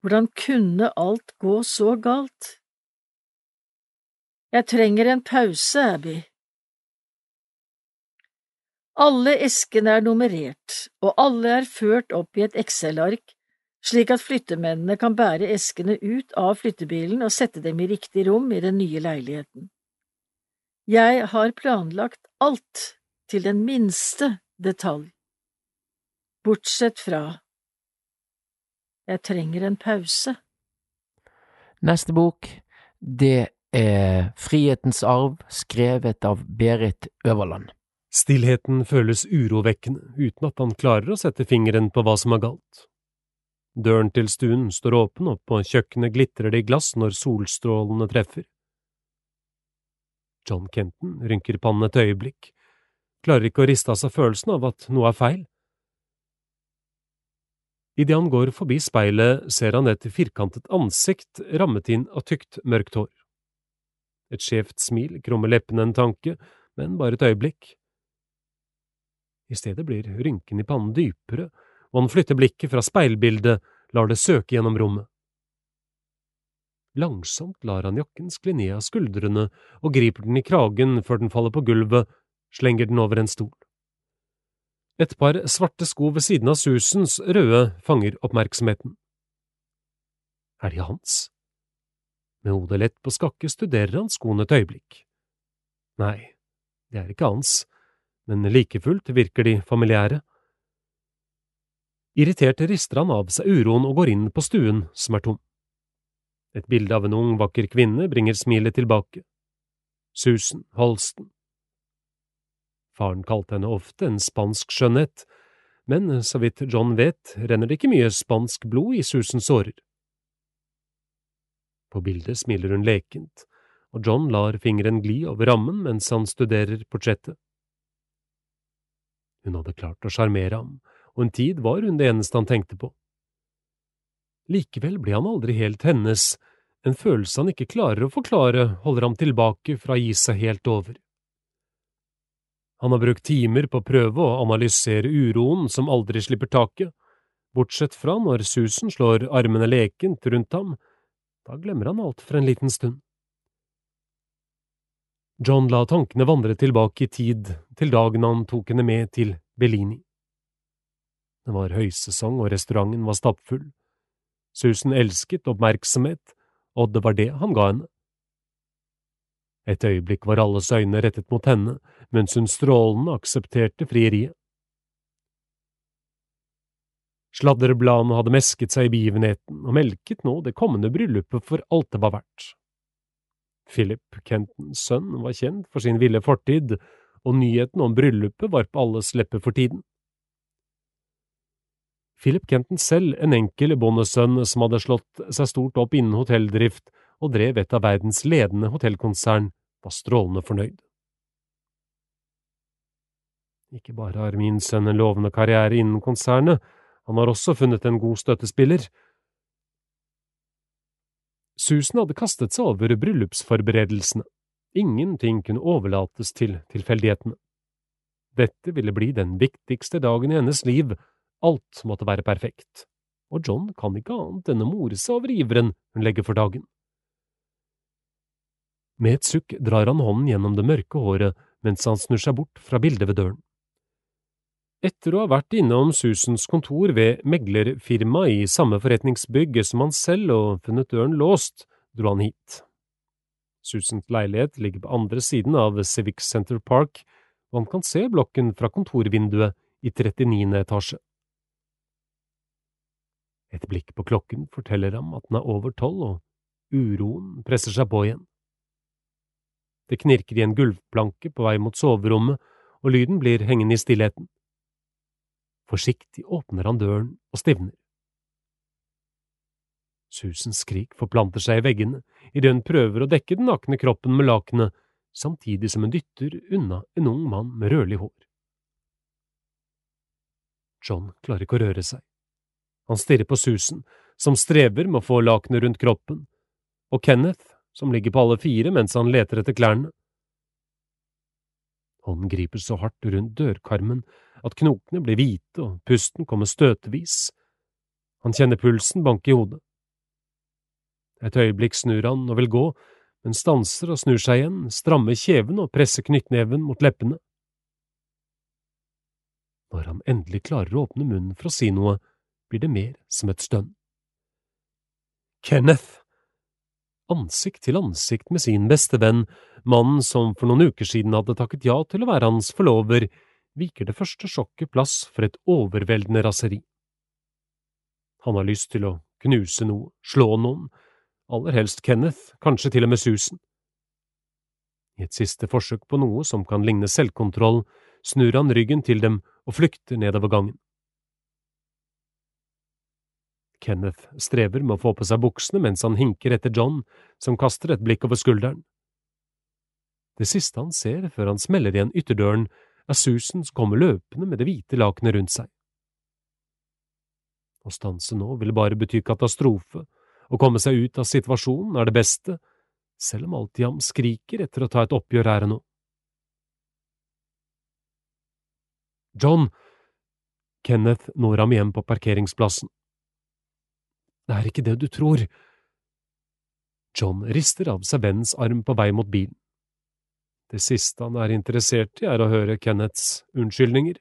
Hvordan 0.00 0.26
kunne 0.44 0.86
alt 0.96 1.34
gå 1.38 1.62
så 1.62 1.90
galt? 2.00 2.46
Jeg 4.56 4.64
trenger 4.72 5.10
en 5.12 5.20
pause, 5.20 5.82
Abby. 5.94 6.14
Alle 8.96 9.34
eskene 9.44 9.98
er 9.98 10.06
nummerert, 10.06 10.76
og 11.04 11.12
alle 11.20 11.50
er 11.58 11.68
ført 11.68 12.14
opp 12.16 12.40
i 12.40 12.46
et 12.46 12.56
Excel-ark, 12.56 13.34
slik 13.84 14.14
at 14.16 14.24
flyttemennene 14.24 14.96
kan 14.96 15.18
bære 15.18 15.50
eskene 15.58 15.98
ut 16.00 16.32
av 16.40 16.54
flyttebilen 16.62 17.26
og 17.26 17.34
sette 17.36 17.60
dem 17.60 17.84
i 17.84 17.90
riktig 17.90 18.24
rom 18.30 18.48
i 18.48 18.62
den 18.64 18.80
nye 18.80 19.02
leiligheten. 19.10 19.68
Jeg 20.88 21.28
har 21.34 21.52
planlagt 21.60 22.32
alt 22.40 22.86
til 23.28 23.44
den 23.44 23.60
minste 23.68 24.38
detalj, 24.56 25.10
bortsett 26.46 27.02
fra… 27.02 27.22
Jeg 29.06 29.22
trenger 29.22 29.66
en 29.66 29.76
pause. 29.78 30.34
Neste 31.86 32.14
bok, 32.14 32.48
det 32.98 33.52
er 33.76 34.32
Frihetens 34.40 35.04
arv, 35.06 35.36
skrevet 35.52 36.26
av 36.26 36.42
Berit 36.58 37.06
Øverland. 37.26 37.70
Stillheten 38.10 38.84
føles 38.88 39.26
urovekkende 39.28 40.16
uten 40.16 40.48
at 40.48 40.62
han 40.62 40.74
klarer 40.78 41.12
å 41.12 41.20
sette 41.20 41.46
fingeren 41.46 41.90
på 41.94 42.02
hva 42.06 42.16
som 42.18 42.34
er 42.34 42.42
galt. 42.46 42.86
Døren 43.76 44.08
til 44.10 44.30
stuen 44.32 44.70
står 44.72 44.96
åpen, 44.96 45.28
og 45.28 45.42
på 45.46 45.60
kjøkkenet 45.60 46.14
glitrer 46.14 46.50
det 46.50 46.62
i 46.62 46.66
glass 46.66 46.94
når 46.96 47.12
solstrålene 47.18 48.08
treffer. 48.08 48.46
John 50.48 50.70
Kenton 50.72 51.18
rynker 51.26 51.58
pannen 51.60 51.90
et 51.90 51.98
øyeblikk, 52.00 52.54
klarer 53.26 53.50
ikke 53.50 53.66
å 53.66 53.68
riste 53.68 53.92
av 53.92 54.00
seg 54.00 54.14
følelsen 54.14 54.54
av 54.56 54.64
at 54.70 54.88
noe 54.88 55.10
er 55.12 55.18
feil. 55.18 55.44
Idet 57.96 58.16
han 58.16 58.28
går 58.28 58.50
forbi 58.52 58.76
speilet, 58.82 59.46
ser 59.52 59.72
han 59.72 59.88
et 59.88 60.04
firkantet 60.12 60.68
ansikt 60.68 61.40
rammet 61.56 61.88
inn 61.88 62.04
av 62.12 62.26
tykt, 62.28 62.58
mørkt 62.64 62.98
hår. 63.00 63.08
Et 64.34 64.42
skjevt 64.42 64.76
smil 64.82 65.20
krummer 65.24 65.48
leppene 65.48 65.86
en 65.86 65.94
tanke, 65.96 66.36
men 66.76 66.98
bare 67.00 67.16
et 67.16 67.24
øyeblikk. 67.24 67.72
I 69.48 69.56
stedet 69.56 69.86
blir 69.86 70.04
rynken 70.04 70.60
i 70.60 70.66
pannen 70.66 70.92
dypere, 70.92 71.48
og 71.94 72.02
han 72.02 72.12
flytter 72.12 72.36
blikket 72.36 72.72
fra 72.72 72.82
speilbildet, 72.84 73.62
lar 73.94 74.10
det 74.10 74.18
søke 74.20 74.56
gjennom 74.56 74.76
rommet. 74.76 75.06
Langsomt 76.96 77.64
lar 77.64 77.84
han 77.84 77.96
jakken 78.00 78.28
skli 78.32 78.54
ned 78.56 78.74
av 78.78 78.84
skuldrene 78.84 79.48
og 79.82 79.92
griper 79.94 80.24
den 80.24 80.40
i 80.40 80.44
kragen 80.44 81.02
før 81.04 81.20
den 81.22 81.32
faller 81.32 81.52
på 81.52 81.62
gulvet, 81.64 82.08
slenger 82.52 82.88
den 82.88 83.00
over 83.00 83.20
en 83.20 83.28
stol. 83.30 83.52
Et 84.98 85.18
par 85.18 85.36
svarte 85.44 85.84
sko 85.84 86.08
ved 86.16 86.24
siden 86.24 86.48
av 86.48 86.56
Susans 86.56 87.18
røde 87.20 87.66
fanger 87.84 88.14
oppmerksomheten. 88.24 88.94
Er 90.64 90.72
de 90.72 90.80
hans? 90.80 91.28
Med 92.40 92.54
hodet 92.54 92.78
lett 92.80 92.96
på 93.04 93.12
skakke 93.12 93.50
studerer 93.52 93.98
han 93.98 94.08
skoene 94.08 94.46
et 94.46 94.54
øyeblikk. 94.56 95.02
Nei, 96.00 96.32
det 96.88 97.02
er 97.02 97.12
ikke 97.12 97.28
hans, 97.28 97.66
men 98.24 98.48
like 98.48 98.80
fullt 98.80 99.12
virker 99.12 99.44
de 99.44 99.58
familiære. 99.68 100.22
Irritert 102.16 102.64
rister 102.64 103.02
han 103.02 103.12
av 103.12 103.28
seg 103.34 103.52
uroen 103.52 103.84
og 103.84 104.00
går 104.00 104.14
inn 104.14 104.26
på 104.32 104.44
stuen, 104.44 104.86
som 104.96 105.18
er 105.18 105.26
tom. 105.28 105.40
Et 106.56 106.64
bilde 106.72 106.96
av 106.96 107.04
en 107.04 107.12
ung, 107.12 107.36
vakker 107.36 107.68
kvinne 107.68 108.08
bringer 108.08 108.38
smilet 108.38 108.78
tilbake. 108.78 109.26
Susan 110.16 110.64
Holsten. 110.72 111.28
Faren 112.96 113.24
kalte 113.28 113.56
henne 113.56 113.68
ofte 113.68 114.08
en 114.08 114.20
spansk 114.22 114.72
skjønnhet, 114.72 115.26
men 115.86 116.22
så 116.24 116.40
vidt 116.42 116.64
John 116.72 116.96
vet, 116.96 117.34
renner 117.36 117.68
det 117.68 117.78
ikke 117.78 117.92
mye 117.92 118.08
spansk 118.10 118.64
blod 118.72 118.96
i 118.96 119.04
Susans 119.06 119.50
årer. 119.52 119.76
På 121.92 122.00
bildet 122.02 122.40
smiler 122.40 122.72
hun 122.74 122.86
lekent, 122.86 123.46
og 123.94 124.06
John 124.06 124.30
lar 124.32 124.58
fingeren 124.60 125.02
gli 125.04 125.20
over 125.28 125.52
rammen 125.52 125.84
mens 125.84 126.08
han 126.12 126.26
studerer 126.28 126.82
portrettet. 126.90 127.36
Hun 129.46 129.60
hadde 129.60 129.76
klart 129.78 130.04
å 130.04 130.10
sjarmere 130.10 130.58
ham, 130.58 130.78
og 131.14 131.26
en 131.26 131.32
tid 131.32 131.60
var 131.62 131.84
hun 131.86 132.00
det 132.00 132.10
eneste 132.10 132.36
han 132.36 132.48
tenkte 132.48 132.76
på. 132.80 132.90
Likevel 134.50 134.98
ble 135.02 135.14
han 135.14 135.28
aldri 135.30 135.54
helt 135.58 135.86
hennes, 135.86 136.34
en 136.86 136.94
følelse 136.98 137.40
han 137.40 137.50
ikke 137.52 137.68
klarer 137.70 138.06
å 138.06 138.12
forklare 138.12 138.66
holder 138.84 139.06
ham 139.06 139.16
tilbake 139.18 139.78
fra 139.82 139.94
å 139.94 140.00
gi 140.00 140.12
seg 140.18 140.42
helt 140.42 140.70
over. 140.70 140.98
Han 142.82 142.92
har 142.92 143.00
brukt 143.00 143.24
timer 143.24 143.66
på 143.70 143.80
å 143.80 143.86
prøve 143.86 144.20
å 144.20 144.42
analysere 144.42 145.08
uroen 145.08 145.70
som 145.72 145.88
aldri 145.88 146.20
slipper 146.20 146.50
taket, 146.52 146.92
bortsett 147.56 147.96
fra 147.96 148.18
når 148.20 148.44
Susan 148.44 148.92
slår 148.92 149.28
armene 149.32 149.68
lekent 149.70 150.26
rundt 150.28 150.52
ham, 150.52 150.76
da 151.48 151.56
glemmer 151.56 151.92
han 151.92 152.02
alt 152.04 152.20
for 152.20 152.36
en 152.36 152.48
liten 152.48 152.72
stund. 152.72 153.00
John 155.46 155.68
la 155.68 155.82
tankene 155.88 156.24
vandre 156.28 156.56
tilbake 156.56 157.04
i 157.04 157.12
tid, 157.12 157.48
til 157.76 157.90
dagen 157.92 158.24
han 158.24 158.44
tok 158.48 158.72
henne 158.72 158.84
med 158.84 159.12
til 159.12 159.34
Bellini. 159.56 159.98
Det 161.44 161.52
var 161.54 161.74
høysesong 161.76 162.40
og 162.40 162.50
restauranten 162.52 163.04
var 163.06 163.16
stappfull. 163.18 163.66
Susan 164.56 164.94
elsket 164.96 165.48
oppmerksomhet, 165.48 166.32
og 166.76 166.94
det 166.94 167.04
var 167.04 167.16
det 167.16 167.28
han 167.36 167.52
ga 167.56 167.68
henne. 167.70 167.88
Et 169.66 169.84
øyeblikk 169.84 170.26
var 170.26 170.38
alles 170.38 170.70
øyne 170.72 171.00
rettet 171.02 171.30
mot 171.30 171.46
henne, 171.46 171.78
mens 172.14 172.36
hun 172.38 172.46
strålende 172.46 173.16
aksepterte 173.18 173.86
frieriet. 173.90 174.34
Sladrebladene 177.36 178.16
hadde 178.16 178.32
mesket 178.32 178.72
seg 178.72 178.86
i 178.88 178.92
begivenheten 178.94 179.66
og 179.66 179.74
melket 179.76 180.22
nå 180.24 180.38
det 180.46 180.54
kommende 180.56 180.88
bryllupet 180.94 181.44
for 181.44 181.64
alt 181.74 181.90
det 181.92 182.00
var 182.00 182.14
verdt. 182.14 182.52
Philip 183.68 184.22
Kentons 184.24 184.86
sønn 184.86 185.10
var 185.24 185.34
kjent 185.36 185.66
for 185.68 185.84
sin 185.84 185.98
ville 186.00 186.22
fortid, 186.22 186.78
og 187.26 187.34
nyheten 187.34 187.82
om 187.82 187.94
bryllupet 187.98 188.52
var 188.52 188.70
på 188.70 188.86
alles 188.86 189.12
lepper 189.18 189.42
for 189.42 189.52
tiden. 189.52 189.82
Philip 192.22 192.46
Kenton 192.48 192.78
selv, 192.80 193.12
en 193.20 193.34
enkel 193.36 193.74
bondesønn 193.76 194.40
som 194.48 194.64
hadde 194.64 194.80
slått 194.80 195.26
seg 195.36 195.50
stort 195.50 195.76
opp 195.82 195.92
innen 195.94 196.16
hotelldrift 196.16 196.88
og 197.22 197.32
drev 197.32 197.58
et 197.58 197.72
av 197.74 197.84
verdens 197.84 198.24
ledende 198.28 198.70
hotellkonsern, 198.72 199.50
var 199.84 199.94
strålende 199.94 200.42
fornøyd. 200.44 200.76
Ikke 203.74 203.94
bare 203.96 204.22
har 204.22 204.36
min 204.38 204.60
sønn 204.62 204.88
en 204.88 204.98
lovende 204.98 205.32
karriere 205.34 205.76
innen 205.76 206.00
konsernet, 206.00 206.62
han 207.06 207.18
har 207.20 207.30
også 207.30 207.54
funnet 207.54 207.84
en 207.86 207.98
god 208.02 208.18
støttespiller. 208.18 208.86
Susan 211.56 212.02
hadde 212.02 212.16
kastet 212.18 212.54
seg 212.54 212.66
over 212.66 212.96
bryllupsforberedelsene. 213.00 214.26
Ingenting 214.76 215.40
kunne 215.46 215.62
overlates 215.62 216.34
til 216.36 216.58
tilfeldighetene. 216.72 217.36
Dette 218.36 218.74
ville 218.76 218.92
bli 218.92 219.12
den 219.16 219.38
viktigste 219.40 220.02
dagen 220.04 220.34
i 220.34 220.36
hennes 220.36 220.60
liv, 220.68 220.92
alt 221.46 221.84
måtte 221.88 222.08
være 222.08 222.26
perfekt, 222.26 222.84
og 223.32 223.46
John 223.48 223.70
kan 223.78 223.96
ikke 223.96 224.12
annet 224.12 224.50
enn 224.52 224.64
å 224.64 224.68
more 224.68 224.98
seg 225.00 225.16
over 225.16 225.32
iveren 225.32 225.72
hun 225.94 226.04
legger 226.04 226.26
for 226.26 226.36
dagen. 226.36 226.66
Med 228.98 229.18
et 229.18 229.28
sukk 229.28 229.54
drar 229.60 229.88
han 229.90 230.00
hånden 230.00 230.30
gjennom 230.30 230.54
det 230.56 230.64
mørke 230.64 231.00
håret 231.02 231.36
mens 231.66 231.84
han 231.88 231.98
snur 232.00 232.20
seg 232.22 232.36
bort 232.38 232.60
fra 232.62 232.80
bildet 232.80 233.08
ved 233.08 233.18
døren. 233.18 233.40
Etter 234.84 235.16
å 235.16 235.24
ha 235.24 235.30
vært 235.32 235.56
innom 235.56 235.90
Susans 235.96 236.44
kontor 236.50 236.92
ved 236.96 237.24
meglerfirmaet 237.24 238.44
i 238.44 238.50
samme 238.50 238.78
forretningsbygg 238.80 239.56
som 239.64 239.82
han 239.86 239.94
selv 239.96 240.32
og 240.34 240.68
funnet 240.68 240.92
døren 240.92 241.16
låst, 241.18 241.64
dro 241.96 242.12
han 242.12 242.22
hit. 242.26 242.60
Susans 243.66 244.04
leilighet 244.12 244.60
ligger 244.62 244.84
på 244.84 244.92
andre 244.94 245.24
siden 245.24 245.56
av 245.58 245.80
Civic 245.82 246.22
Center 246.22 246.60
Park, 246.60 247.02
og 247.50 247.62
han 247.62 247.68
kan 247.72 247.82
se 247.86 248.04
blokken 248.12 248.52
fra 248.54 248.70
kontorvinduet 248.70 249.56
i 249.82 249.90
39. 249.90 250.54
etasje. 250.60 251.00
Et 253.54 253.66
blikk 253.70 253.94
på 253.96 254.04
klokken 254.06 254.46
forteller 254.54 254.94
ham 254.94 255.14
at 255.16 255.24
den 255.26 255.40
er 255.40 255.50
over 255.50 255.74
tolv, 255.74 256.02
og 256.04 256.76
uroen 256.76 257.42
presser 257.46 257.74
seg 257.74 257.88
på 257.90 258.04
igjen. 258.06 258.22
Det 259.88 260.00
knirker 260.02 260.38
i 260.38 260.44
en 260.44 260.54
gulvplanke 260.54 261.30
på 261.30 261.46
vei 261.46 261.56
mot 261.62 261.76
soverommet, 261.76 262.40
og 262.82 262.92
lyden 262.94 263.20
blir 263.22 263.44
hengende 263.46 263.74
i 263.74 263.80
stillheten. 263.80 264.28
Forsiktig 265.70 266.24
åpner 266.26 266.68
han 266.68 266.78
døren 266.78 267.08
og 267.34 267.40
stivner. 267.40 267.74
Susens 270.12 270.62
skrik 270.62 270.94
forplanter 270.96 271.42
seg 271.42 271.60
i 271.60 271.64
veggene 271.66 272.02
idet 272.32 272.52
hun 272.52 272.62
prøver 272.66 273.04
å 273.04 273.10
dekke 273.10 273.38
den 273.38 273.50
nakne 273.50 273.78
kroppen 273.80 274.14
med 274.16 274.28
lakenet, 274.28 274.74
samtidig 275.16 275.70
som 275.72 275.84
hun 275.86 275.92
dytter 275.94 276.38
unna 276.54 276.82
en 276.96 277.10
ung 277.10 277.24
mann 277.30 277.50
med 277.58 277.72
rødlig 277.72 277.98
hår. 278.00 278.14
John 280.86 281.10
klarer 281.24 281.46
ikke 281.46 281.58
å 281.58 281.64
røre 281.64 281.82
seg. 281.82 282.02
Han 282.86 283.00
stirrer 283.00 283.26
på 283.26 283.38
Susan, 283.40 283.82
som 284.16 284.36
strever 284.38 284.86
med 284.86 285.00
å 285.02 285.04
få 285.04 285.18
lakenet 285.24 285.64
rundt 285.64 285.80
kroppen, 285.82 286.26
og 286.94 287.02
Kenneth, 287.02 287.55
som 287.76 287.92
ligger 287.92 288.14
på 288.14 288.24
alle 288.24 288.38
fire 288.40 288.72
mens 288.72 288.96
han 288.96 289.12
leter 289.12 289.42
etter 289.42 289.56
klærne. 289.56 289.92
Hånden 292.06 292.30
griper 292.30 292.62
så 292.62 292.78
hardt 292.80 293.08
rundt 293.12 293.34
dørkarmen 293.36 294.04
at 294.46 294.54
knokene 294.56 295.02
blir 295.02 295.18
hvite 295.18 295.62
og 295.64 295.80
pusten 295.88 296.26
kommer 296.28 296.48
støtevis. 296.48 297.32
Han 298.24 298.34
kjenner 298.36 298.60
pulsen 298.60 299.04
banke 299.04 299.32
i 299.32 299.36
hodet. 299.36 299.60
Et 301.24 301.36
øyeblikk 301.36 301.74
snur 301.74 302.04
han 302.06 302.28
og 302.30 302.36
vil 302.38 302.50
gå, 302.52 302.64
men 303.24 303.34
stanser 303.34 303.90
og 303.90 303.98
snur 303.98 304.20
seg 304.22 304.42
igjen, 304.42 304.58
strammer 304.70 305.16
kjeven 305.18 305.58
og 305.58 305.72
presser 305.74 306.04
knyttneven 306.06 306.62
mot 306.62 306.82
leppene. 306.84 307.18
Når 309.74 309.88
han 309.90 310.02
endelig 310.06 310.44
klarer 310.46 310.76
å 310.76 310.86
åpne 310.86 311.08
munnen 311.08 311.34
for 311.34 311.50
å 311.50 311.56
si 311.56 311.72
noe, 311.74 311.98
blir 312.46 312.62
det 312.62 312.70
mer 312.70 312.94
som 313.10 313.32
et 313.32 313.42
stønn. 313.42 313.72
Kenneth! 315.42 316.05
Ansikt 317.12 317.62
til 317.62 317.78
ansikt 317.78 318.32
med 318.34 318.42
sin 318.42 318.66
beste 318.66 318.98
venn, 318.98 319.26
mannen 319.62 320.02
som 320.02 320.32
for 320.34 320.50
noen 320.50 320.72
uker 320.72 320.88
siden 320.88 321.14
hadde 321.14 321.36
takket 321.38 321.66
ja 321.68 321.76
til 321.86 322.02
å 322.02 322.08
være 322.10 322.26
hans 322.26 322.50
forlover, 322.56 323.06
viker 323.54 323.86
det 323.86 323.94
første 323.94 324.26
sjokket 324.28 324.72
plass 324.74 325.04
for 325.14 325.28
et 325.28 325.38
overveldende 325.46 326.24
raseri. 326.26 326.60
Han 328.26 328.34
har 328.34 328.48
lyst 328.48 328.72
til 328.74 328.88
å 328.88 328.96
knuse 329.22 329.68
noe, 329.68 329.92
slå 330.02 330.34
noen, 330.42 330.66
aller 331.30 331.54
helst 331.54 331.82
Kenneth, 331.86 332.34
kanskje 332.42 332.74
til 332.74 332.86
og 332.86 332.90
med 332.90 333.00
Susan. 333.00 333.38
I 334.98 335.06
et 335.06 335.14
siste 335.14 335.46
forsøk 335.46 335.86
på 335.86 336.00
noe 336.02 336.24
som 336.24 336.44
kan 336.48 336.66
ligne 336.66 336.88
selvkontroll, 336.90 337.62
snur 338.02 338.34
han 338.34 338.50
ryggen 338.50 338.82
til 338.82 339.02
dem 339.02 339.20
og 339.46 339.58
flykter 339.58 339.98
nedover 340.00 340.32
gangen. 340.32 340.56
Kenneth 343.60 344.08
strever 344.20 344.62
med 344.62 344.76
å 344.76 344.82
få 344.82 344.92
på 344.96 345.06
seg 345.08 345.22
buksene 345.22 345.62
mens 345.64 345.84
han 345.86 345.96
hinker 345.96 346.36
etter 346.36 346.52
John, 346.54 346.82
som 347.22 347.38
kaster 347.40 347.72
et 347.72 347.84
blikk 347.84 348.04
over 348.04 348.18
skulderen. 348.20 348.62
Det 350.16 350.28
siste 350.28 350.60
han 350.60 350.72
ser 350.72 351.08
før 351.12 351.32
han 351.32 351.40
smeller 351.40 351.74
igjen 351.76 351.92
ytterdøren, 351.96 352.46
er 352.86 352.94
Susan 352.94 353.42
som 353.44 353.56
kommer 353.56 353.80
løpende 353.80 354.28
med 354.28 354.38
det 354.40 354.46
hvite 354.46 354.78
lakenet 354.78 355.16
rundt 355.16 355.34
seg. 355.34 355.48
Å 357.66 357.72
stanse 357.74 358.14
nå 358.14 358.36
ville 358.38 358.54
bare 358.54 358.78
bety 358.78 359.02
katastrofe, 359.02 359.82
å 360.30 360.38
komme 360.38 360.60
seg 360.62 360.78
ut 360.86 361.00
av 361.02 361.08
situasjonen 361.08 361.78
er 361.80 361.88
det 361.88 361.96
beste, 361.96 362.38
selv 362.96 363.26
om 363.26 363.36
Altiam 363.40 363.80
skriker 363.82 364.44
etter 364.46 364.64
å 364.64 364.70
ta 364.70 364.86
et 364.86 364.94
oppgjør 364.94 365.30
her 365.30 365.46
og 365.46 365.52
nå. 365.52 365.58
John! 369.16 369.48
Kenneth 370.66 371.12
når 371.14 371.44
ham 371.44 371.52
igjen 371.54 371.72
på 371.74 371.84
parkeringsplassen. 371.86 372.68
Det 374.26 374.34
er 374.34 374.48
ikke 374.48 374.64
det 374.66 374.76
du 374.82 374.88
tror. 374.90 375.22
John 376.96 377.22
rister 377.30 377.68
av 377.70 377.84
seg 377.86 378.02
vennens 378.02 378.34
arm 378.34 378.62
på 378.66 378.74
vei 378.78 378.90
mot 378.92 379.08
bilen. 379.10 379.36
Det 380.50 380.60
siste 380.62 381.02
han 381.02 381.18
er 381.18 381.34
interessert 381.34 382.02
i, 382.02 382.06
er 382.06 382.22
å 382.22 382.30
høre 382.30 382.58
Kenneths 382.62 383.24
unnskyldninger. 383.34 383.98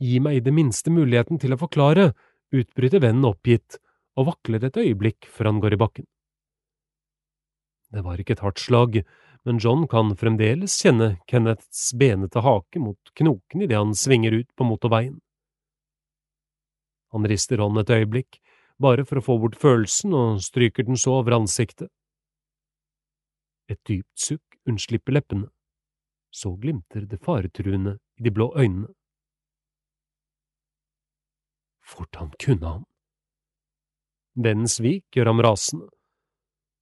Gi 0.00 0.20
meg 0.22 0.38
i 0.38 0.44
det 0.46 0.54
minste 0.56 0.92
muligheten 0.94 1.40
til 1.42 1.54
å 1.54 1.60
forklare, 1.60 2.12
utbryter 2.54 3.02
vennen 3.02 3.26
oppgitt 3.28 3.78
og 4.18 4.30
vakler 4.30 4.64
et 4.66 4.78
øyeblikk 4.80 5.26
før 5.30 5.50
han 5.50 5.60
går 5.62 5.76
i 5.76 5.80
bakken. 5.80 6.06
Det 7.90 8.04
var 8.06 8.22
ikke 8.22 8.38
et 8.38 8.44
hardt 8.44 8.62
slag, 8.62 9.00
men 9.44 9.58
John 9.58 9.86
kan 9.90 10.14
fremdeles 10.16 10.76
kjenne 10.82 11.16
Kenneths 11.30 11.90
benete 11.98 12.42
hake 12.44 12.82
mot 12.82 13.12
knoken 13.18 13.66
idet 13.66 13.78
han 13.78 13.96
svinger 13.96 14.38
ut 14.38 14.50
på 14.54 14.66
motorveien. 14.68 15.18
Han 17.10 17.26
rister 17.26 17.58
hånden 17.58 17.82
et 17.82 17.90
øyeblikk, 17.90 18.39
bare 18.80 19.04
for 19.04 19.20
å 19.20 19.24
få 19.24 19.36
bort 19.42 19.58
følelsen, 19.60 20.14
og 20.16 20.42
stryker 20.44 20.86
den 20.88 20.98
så 20.98 21.20
over 21.20 21.36
ansiktet. 21.36 21.90
Et 23.70 23.80
dypt 23.86 24.18
sukk 24.18 24.58
unnslipper 24.68 25.14
leppene, 25.14 25.50
så 26.34 26.54
glimter 26.56 27.06
det 27.10 27.20
faretruende 27.22 27.98
i 28.18 28.26
de 28.26 28.32
blå 28.34 28.50
øynene. 28.56 28.88
Hvordan 31.90 32.30
kunne 32.38 32.66
han? 32.66 32.84
Vennens 34.38 34.78
svik 34.78 35.04
gjør 35.16 35.32
ham 35.32 35.42
rasende. 35.42 35.88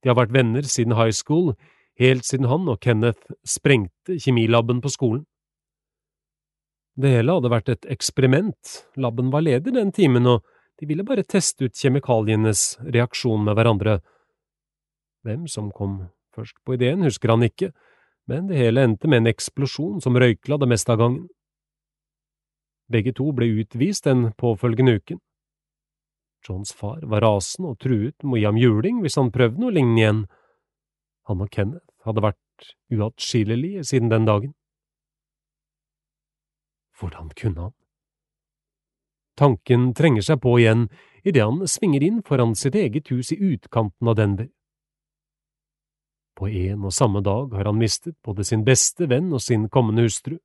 De 0.02 0.10
har 0.10 0.18
vært 0.18 0.34
venner 0.36 0.68
siden 0.68 0.94
high 0.98 1.14
school, 1.16 1.54
helt 1.98 2.26
siden 2.28 2.46
han 2.50 2.68
og 2.70 2.78
Kenneth 2.84 3.32
sprengte 3.42 4.18
kjemilaben 4.20 4.82
på 4.84 4.92
skolen. 4.92 5.24
Det 6.98 7.10
hele 7.14 7.34
hadde 7.38 7.50
vært 7.50 7.72
et 7.72 7.88
eksperiment, 7.94 8.74
laben 8.98 9.32
var 9.32 9.44
ledig 9.46 9.74
den 9.74 9.92
timen, 9.94 10.26
og 10.26 10.44
de 10.78 10.86
ville 10.86 11.05
bare 11.05 11.26
teste 11.26 11.66
ut 11.66 11.76
kjemikalienes 11.76 12.78
reaksjon 12.86 13.42
med 13.44 13.59
hverandre. 13.59 13.98
Hvem 15.26 15.48
som 15.50 15.72
kom 15.74 16.05
først 16.36 16.59
på 16.64 16.76
ideen, 16.76 17.02
husker 17.02 17.32
han 17.34 17.42
ikke, 17.42 17.72
men 18.30 18.46
det 18.46 18.60
hele 18.60 18.84
endte 18.86 19.10
med 19.10 19.24
en 19.24 19.32
eksplosjon 19.32 20.02
som 20.05 20.16
røykla 20.16 20.60
det 20.60 20.68
meste 20.70 20.94
av 20.94 21.00
gangen. 21.02 21.26
Begge 22.88 23.12
to 23.16 23.32
ble 23.36 23.48
utvist 23.60 24.06
den 24.06 24.30
påfølgende 24.38 24.94
uken. 25.00 25.20
Johns 26.46 26.72
far 26.72 27.02
var 27.02 27.24
rasende 27.26 27.72
og 27.74 27.80
truet 27.82 28.22
med 28.22 28.38
å 28.38 28.40
gi 28.40 28.46
ham 28.46 28.60
juling 28.60 29.00
hvis 29.02 29.18
han 29.18 29.32
prøvde 29.34 29.60
noe 29.60 29.74
lignende 29.74 30.00
igjen. 30.05 30.22
Han 31.28 31.42
og 31.44 31.50
Kenneth 31.52 32.06
hadde 32.06 32.24
vært 32.24 32.70
uatskillelige 32.94 33.82
siden 33.84 34.12
den 34.12 34.28
dagen. 34.28 34.55
Hvordan 36.98 37.34
kunne 37.36 37.68
han? 37.68 37.77
Tanken 39.39 39.93
trenger 39.94 40.24
seg 40.27 40.40
på 40.43 40.56
igjen 40.59 40.89
idet 41.23 41.44
han 41.44 41.62
svinger 41.70 42.02
inn 42.02 42.23
foran 42.27 42.56
sitt 42.59 42.74
eget 42.74 43.12
hus 43.12 43.31
i 43.32 43.39
utkanten 43.39 44.10
av 44.10 44.16
Denver. 44.19 44.48
På 46.39 46.48
en 46.48 46.85
og 46.86 46.94
samme 46.94 47.23
dag 47.23 47.55
har 47.55 47.70
han 47.70 47.78
mistet 47.78 48.16
både 48.27 48.44
sin 48.47 48.65
beste 48.66 49.06
venn 49.10 49.31
og 49.35 49.43
sin 49.43 49.69
kommende 49.70 50.06
hustru. 50.06 50.36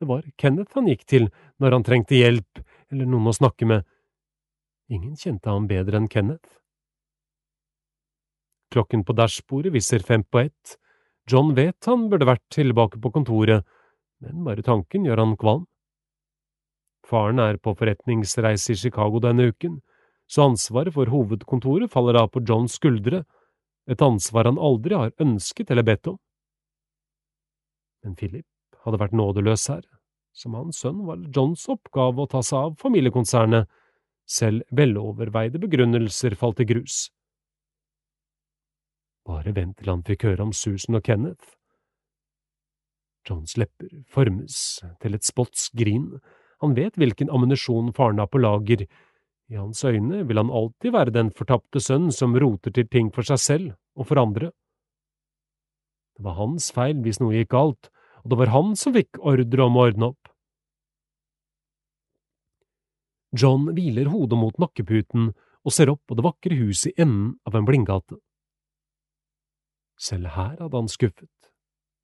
Det 0.00 0.08
var 0.08 0.24
Kenneth 0.40 0.76
han 0.76 0.88
gikk 0.90 1.04
til 1.08 1.28
når 1.62 1.76
han 1.76 1.84
trengte 1.86 2.18
hjelp 2.18 2.60
eller 2.92 3.08
noen 3.08 3.30
å 3.30 3.36
snakke 3.36 3.68
med. 3.68 3.84
Ingen 4.92 5.16
kjente 5.16 5.48
ham 5.48 5.68
bedre 5.70 6.00
enn 6.00 6.08
Kenneth. 6.12 6.58
Klokken 8.72 9.04
på 9.04 9.16
dashbordet 9.16 9.72
viser 9.72 10.04
fem 10.04 10.24
på 10.24 10.46
ett. 10.46 10.76
John 11.30 11.52
vet 11.54 11.84
han 11.86 12.08
burde 12.10 12.28
vært 12.28 12.44
tilbake 12.52 13.00
på 13.00 13.12
kontoret, 13.12 13.68
men 14.24 14.40
bare 14.44 14.64
tanken 14.64 15.04
gjør 15.06 15.20
han 15.22 15.36
kvalm. 15.36 15.66
Faren 17.06 17.40
er 17.42 17.58
på 17.58 17.74
forretningsreise 17.78 18.72
i 18.72 18.78
Chicago 18.78 19.20
denne 19.22 19.50
uken, 19.50 19.80
så 20.30 20.46
ansvaret 20.48 20.94
for 20.94 21.10
hovedkontoret 21.12 21.90
faller 21.92 22.18
av 22.20 22.30
på 22.32 22.42
Johns 22.48 22.78
skuldre, 22.78 23.24
et 23.90 24.02
ansvar 24.02 24.46
han 24.46 24.60
aldri 24.62 24.94
har 24.94 25.14
ønsket 25.20 25.70
eller 25.70 25.86
bedt 25.86 26.12
om. 26.12 26.18
Men 28.02 28.14
Philip 28.18 28.46
hadde 28.84 29.00
vært 29.02 29.16
nådeløs 29.18 29.66
her. 29.70 29.82
Som 30.32 30.54
hans 30.56 30.78
sønn 30.80 31.02
var 31.04 31.20
Johns 31.34 31.66
oppgave 31.68 32.24
å 32.24 32.30
ta 32.30 32.40
seg 32.46 32.70
av 32.70 32.76
familiekonsernet, 32.80 33.68
selv 34.24 34.62
veloverveide 34.72 35.60
begrunnelser 35.60 36.38
falt 36.38 36.62
i 36.62 36.66
grus. 36.70 37.10
Bare 39.28 39.52
vent 39.54 39.76
til 39.78 39.90
han 39.90 40.04
fikk 40.06 40.24
høre 40.30 40.46
om 40.46 40.54
Susan 40.56 40.96
og 40.98 41.04
Kenneth. 41.06 41.58
Johns 43.28 43.58
lepper 43.60 43.90
formes 44.10 44.56
til 45.02 45.14
et 45.14 45.26
spotsk 45.26 45.76
grin, 45.78 46.08
han 46.62 46.76
vet 46.78 46.98
hvilken 46.98 47.30
ammunisjon 47.30 47.90
faren 47.96 48.22
har 48.22 48.30
på 48.30 48.40
lager, 48.40 48.86
i 49.52 49.58
hans 49.58 49.84
øyne 49.84 50.22
vil 50.28 50.38
han 50.40 50.50
alltid 50.50 50.94
være 50.94 51.12
den 51.12 51.30
fortapte 51.36 51.80
sønn 51.82 52.08
som 52.14 52.36
roter 52.38 52.72
til 52.72 52.86
ting 52.88 53.10
for 53.12 53.26
seg 53.26 53.40
selv 53.42 53.74
og 53.98 54.08
for 54.08 54.20
andre. 54.22 54.52
Det 56.16 56.24
var 56.24 56.38
hans 56.38 56.70
feil 56.72 57.02
hvis 57.04 57.20
noe 57.20 57.34
gikk 57.36 57.50
galt, 57.52 57.90
og 58.22 58.32
det 58.32 58.38
var 58.40 58.52
han 58.54 58.76
som 58.78 58.94
fikk 58.96 59.18
ordre 59.18 59.66
om 59.66 59.76
å 59.76 59.86
ordne 59.88 60.10
opp. 60.12 60.30
John 63.32 63.68
hviler 63.76 64.10
hodet 64.12 64.38
mot 64.38 64.58
nakkeputen 64.60 65.32
og 65.62 65.74
ser 65.74 65.92
opp 65.92 66.02
på 66.08 66.16
det 66.16 66.24
vakre 66.24 66.56
huset 66.56 66.92
i 66.92 67.02
enden 67.04 67.34
av 67.48 67.56
en 67.56 67.68
blindgate. 67.68 68.18
Selv 70.00 70.32
her 70.36 70.56
hadde 70.58 70.76
han 70.76 70.90
skuffet. 70.90 71.30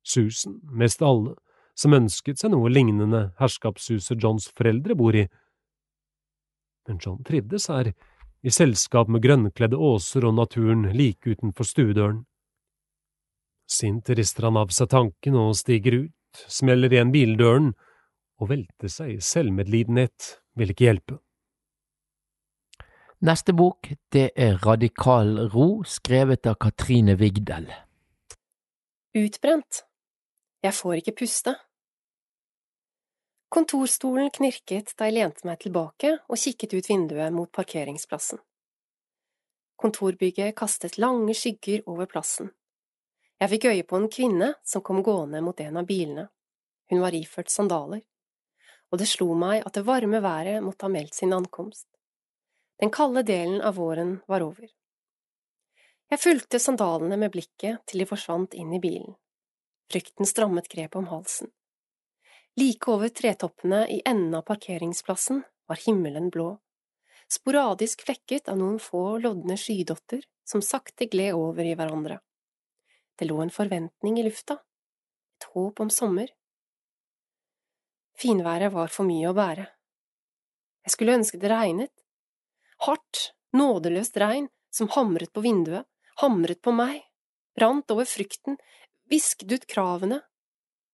Susan, 0.05 0.61
mest 0.69 1.03
alle, 1.05 1.35
som 1.79 1.95
ønsket 1.95 2.41
seg 2.41 2.53
noe 2.53 2.71
lignende 2.73 3.29
herskapshuset 3.39 4.23
Johns 4.23 4.49
foreldre 4.59 4.97
bor 4.99 5.17
i. 5.17 5.29
Men 6.89 6.99
John 7.05 7.21
trivdes 7.27 7.69
her, 7.71 7.93
i 8.43 8.51
selskap 8.55 9.11
med 9.11 9.23
grønnkledde 9.23 9.79
åser 9.79 10.27
og 10.29 10.37
naturen 10.39 10.87
like 10.95 11.35
utenfor 11.35 11.67
stuedøren. 11.67 12.23
Sint 13.69 14.09
rister 14.17 14.49
han 14.49 14.57
av 14.57 14.73
seg 14.73 14.91
tanken 14.95 15.37
og 15.37 15.57
stiger 15.59 16.05
ut, 16.05 16.45
smeller 16.49 16.93
igjen 16.95 17.13
bildøren, 17.13 17.73
og 18.39 18.53
velter 18.53 18.91
seg 18.93 19.17
i 19.17 19.23
selvmedlidenhet 19.25 20.39
vil 20.59 20.73
ikke 20.73 20.87
hjelpe. 20.87 21.19
Neste 23.27 23.53
bok, 23.53 23.91
det 24.15 24.31
er 24.39 24.61
Radikal 24.63 25.51
ro, 25.51 25.83
skrevet 25.83 26.47
av 26.47 26.55
Katrine 26.63 27.17
Vigdel. 27.19 27.67
Utbrent. 29.19 29.83
Jeg 30.63 30.75
får 30.75 31.01
ikke 31.01 31.17
puste. 31.25 31.57
Kontorstolen 33.49 34.29
knirket 34.31 34.93
da 34.99 35.07
jeg 35.09 35.17
lente 35.17 35.47
meg 35.49 35.63
tilbake 35.63 36.11
og 36.29 36.37
kikket 36.37 36.75
ut 36.77 36.89
vinduet 36.91 37.33
mot 37.33 37.49
parkeringsplassen. 37.49 38.41
Kontorbygget 39.79 40.57
kastet 40.59 40.99
lange 40.99 41.33
skygger 41.39 41.87
over 41.89 42.11
plassen. 42.11 42.51
Jeg 43.41 43.53
fikk 43.55 43.69
øye 43.71 43.87
på 43.89 43.97
en 43.97 44.09
kvinne 44.13 44.51
som 44.67 44.83
kom 44.85 45.01
gående 45.07 45.41
mot 45.41 45.61
en 45.65 45.81
av 45.81 45.87
bilene. 45.89 46.27
Hun 46.91 47.01
var 47.01 47.15
iført 47.17 47.53
sandaler, 47.53 48.03
og 48.91 49.01
det 49.01 49.09
slo 49.09 49.31
meg 49.39 49.63
at 49.63 49.79
det 49.79 49.87
varme 49.87 50.21
været 50.25 50.65
måtte 50.65 50.85
ha 50.85 50.93
meldt 50.93 51.15
sin 51.15 51.33
ankomst. 51.33 51.87
Den 52.81 52.93
kalde 52.95 53.25
delen 53.25 53.63
av 53.63 53.79
våren 53.79 54.19
var 54.29 54.45
over. 54.45 54.69
Jeg 56.09 56.21
fulgte 56.21 56.61
sandalene 56.61 57.17
med 57.21 57.33
blikket 57.33 57.85
til 57.87 58.03
de 58.03 58.09
forsvant 58.09 58.55
inn 58.57 58.75
i 58.77 58.81
bilen. 58.83 59.17
Frykten 59.93 60.29
strammet 60.29 60.69
grepet 60.69 61.01
om 61.01 61.09
halsen. 61.09 61.53
Like 62.57 62.91
over 62.91 63.09
tretoppene 63.09 63.85
i 63.89 64.01
enden 64.05 64.35
av 64.35 64.43
parkeringsplassen 64.49 65.43
var 65.67 65.77
himmelen 65.85 66.31
blå, 66.31 66.59
sporadisk 67.29 68.03
flekket 68.07 68.49
av 68.49 68.59
noen 68.59 68.79
få 68.83 69.19
lodne 69.23 69.57
skydotter 69.61 70.25
som 70.49 70.65
sakte 70.65 71.07
gled 71.07 71.37
over 71.37 71.65
i 71.65 71.75
hverandre. 71.77 72.19
Det 73.19 73.29
lå 73.29 73.41
en 73.43 73.53
forventning 73.53 74.19
i 74.19 74.25
lufta, 74.27 74.59
et 75.39 75.49
håp 75.53 75.81
om 75.81 75.91
sommer. 75.91 76.31
Finværet 78.19 78.73
var 78.73 78.91
for 78.91 79.07
mye 79.07 79.29
å 79.31 79.37
bære. 79.37 79.67
Jeg 80.87 80.95
skulle 80.95 81.19
ønske 81.19 81.39
det 81.39 81.51
regnet. 81.53 81.93
Hardt, 82.87 83.33
nådeløst 83.55 84.17
regn 84.19 84.49
som 84.75 84.89
hamret 84.95 85.33
på 85.35 85.43
vinduet, 85.45 85.87
hamret 86.23 86.63
på 86.65 86.73
meg, 86.75 87.03
rant 87.61 87.91
over 87.95 88.09
frykten, 88.09 88.57
visket 89.11 89.53
ut 89.53 89.67
kravene, 89.71 90.23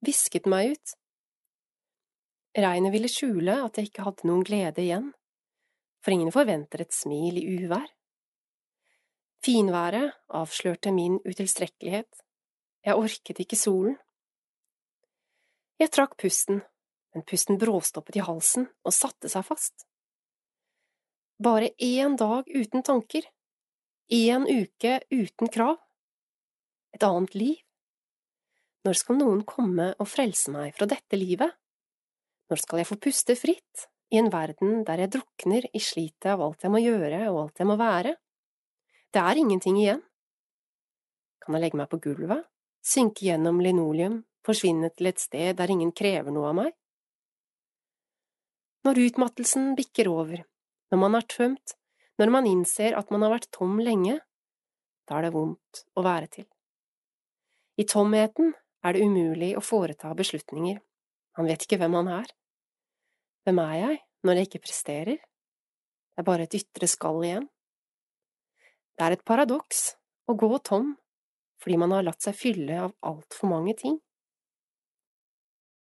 visket 0.04 0.48
meg 0.50 0.74
ut. 0.74 0.94
Regnet 2.54 2.92
ville 2.94 3.10
skjule 3.10 3.56
at 3.64 3.78
jeg 3.78 3.88
ikke 3.88 4.04
hadde 4.06 4.28
noen 4.28 4.44
glede 4.46 4.82
igjen, 4.82 5.08
for 6.04 6.14
ingen 6.14 6.30
forventer 6.34 6.84
et 6.84 6.94
smil 6.94 7.40
i 7.40 7.46
uvær. 7.58 7.88
Finværet 9.44 10.14
avslørte 10.32 10.92
min 10.94 11.18
utilstrekkelighet, 11.26 12.22
jeg 12.84 13.00
orket 13.00 13.40
ikke 13.42 13.58
solen. 13.58 13.96
Jeg 15.80 15.90
trakk 15.90 16.14
pusten, 16.20 16.62
men 17.14 17.26
pusten 17.26 17.58
bråstoppet 17.58 18.20
i 18.20 18.24
halsen 18.24 18.68
og 18.84 18.94
satte 18.94 19.30
seg 19.32 19.44
fast. 19.48 19.86
Bare 21.42 21.72
én 21.82 22.14
dag 22.20 22.46
uten 22.46 22.86
tanker, 22.86 23.26
én 24.12 24.46
uke 24.46 25.00
uten 25.10 25.50
krav, 25.50 25.80
et 26.94 27.02
annet 27.02 27.34
liv. 27.34 27.58
Når 28.86 29.00
skal 29.00 29.18
noen 29.18 29.42
komme 29.48 29.90
og 29.98 30.06
frelse 30.06 30.52
meg 30.54 30.76
fra 30.76 30.86
dette 30.86 31.18
livet? 31.18 31.50
Når 32.50 32.60
skal 32.60 32.80
jeg 32.80 32.88
få 32.90 32.98
puste 33.00 33.36
fritt 33.38 33.86
i 34.12 34.20
en 34.20 34.30
verden 34.32 34.82
der 34.86 35.04
jeg 35.04 35.14
drukner 35.16 35.64
i 35.72 35.80
slitet 35.80 36.28
av 36.34 36.42
alt 36.44 36.64
jeg 36.64 36.72
må 36.74 36.82
gjøre 36.82 37.22
og 37.30 37.40
alt 37.46 37.62
jeg 37.62 37.68
må 37.70 37.76
være? 37.80 38.14
Det 39.14 39.22
er 39.22 39.40
ingenting 39.40 39.78
igjen. 39.80 40.02
Kan 41.40 41.56
jeg 41.56 41.64
legge 41.64 41.78
meg 41.80 41.90
på 41.92 42.00
gulvet, 42.04 42.44
synke 42.84 43.26
gjennom 43.28 43.60
linoleum, 43.64 44.22
forsvinne 44.44 44.90
til 44.92 45.08
et 45.10 45.22
sted 45.22 45.56
der 45.56 45.72
ingen 45.72 45.92
krever 45.96 46.34
noe 46.34 46.50
av 46.50 46.58
meg? 46.60 46.72
Når 48.84 49.00
utmattelsen 49.06 49.72
bikker 49.78 50.10
over, 50.12 50.42
når 50.92 51.00
man 51.00 51.16
er 51.16 51.28
tømt, 51.28 51.76
når 52.20 52.32
man 52.32 52.48
innser 52.48 52.96
at 52.98 53.08
man 53.10 53.24
har 53.24 53.32
vært 53.38 53.52
tom 53.56 53.78
lenge, 53.80 54.18
da 55.08 55.18
er 55.18 55.26
det 55.26 55.34
vondt 55.34 55.84
å 55.96 56.04
være 56.04 56.28
til. 56.36 56.46
I 57.80 57.86
tomheten 57.88 58.52
er 58.84 58.94
det 58.94 59.06
umulig 59.08 59.54
å 59.56 59.64
foreta 59.64 60.12
beslutninger, 60.16 60.78
han 61.34 61.48
vet 61.48 61.64
ikke 61.66 61.78
hvem 61.82 61.96
han 61.98 62.10
er. 62.20 62.30
Hvem 63.44 63.60
er 63.64 63.74
jeg 63.80 64.00
når 64.24 64.38
jeg 64.38 64.48
ikke 64.48 64.64
presterer? 64.66 65.18
Det 66.14 66.22
er 66.22 66.28
bare 66.28 66.46
et 66.46 66.56
ytre 66.56 66.88
skall 66.88 67.24
igjen. 67.26 67.48
Det 68.94 69.06
er 69.06 69.16
et 69.16 69.24
paradoks 69.26 69.94
å 70.30 70.36
gå 70.38 70.50
tom 70.62 70.94
fordi 71.64 71.78
man 71.80 71.94
har 71.96 72.04
latt 72.04 72.20
seg 72.20 72.36
fylle 72.36 72.76
av 72.86 72.92
altfor 73.08 73.48
mange 73.48 73.72
ting. 73.78 73.94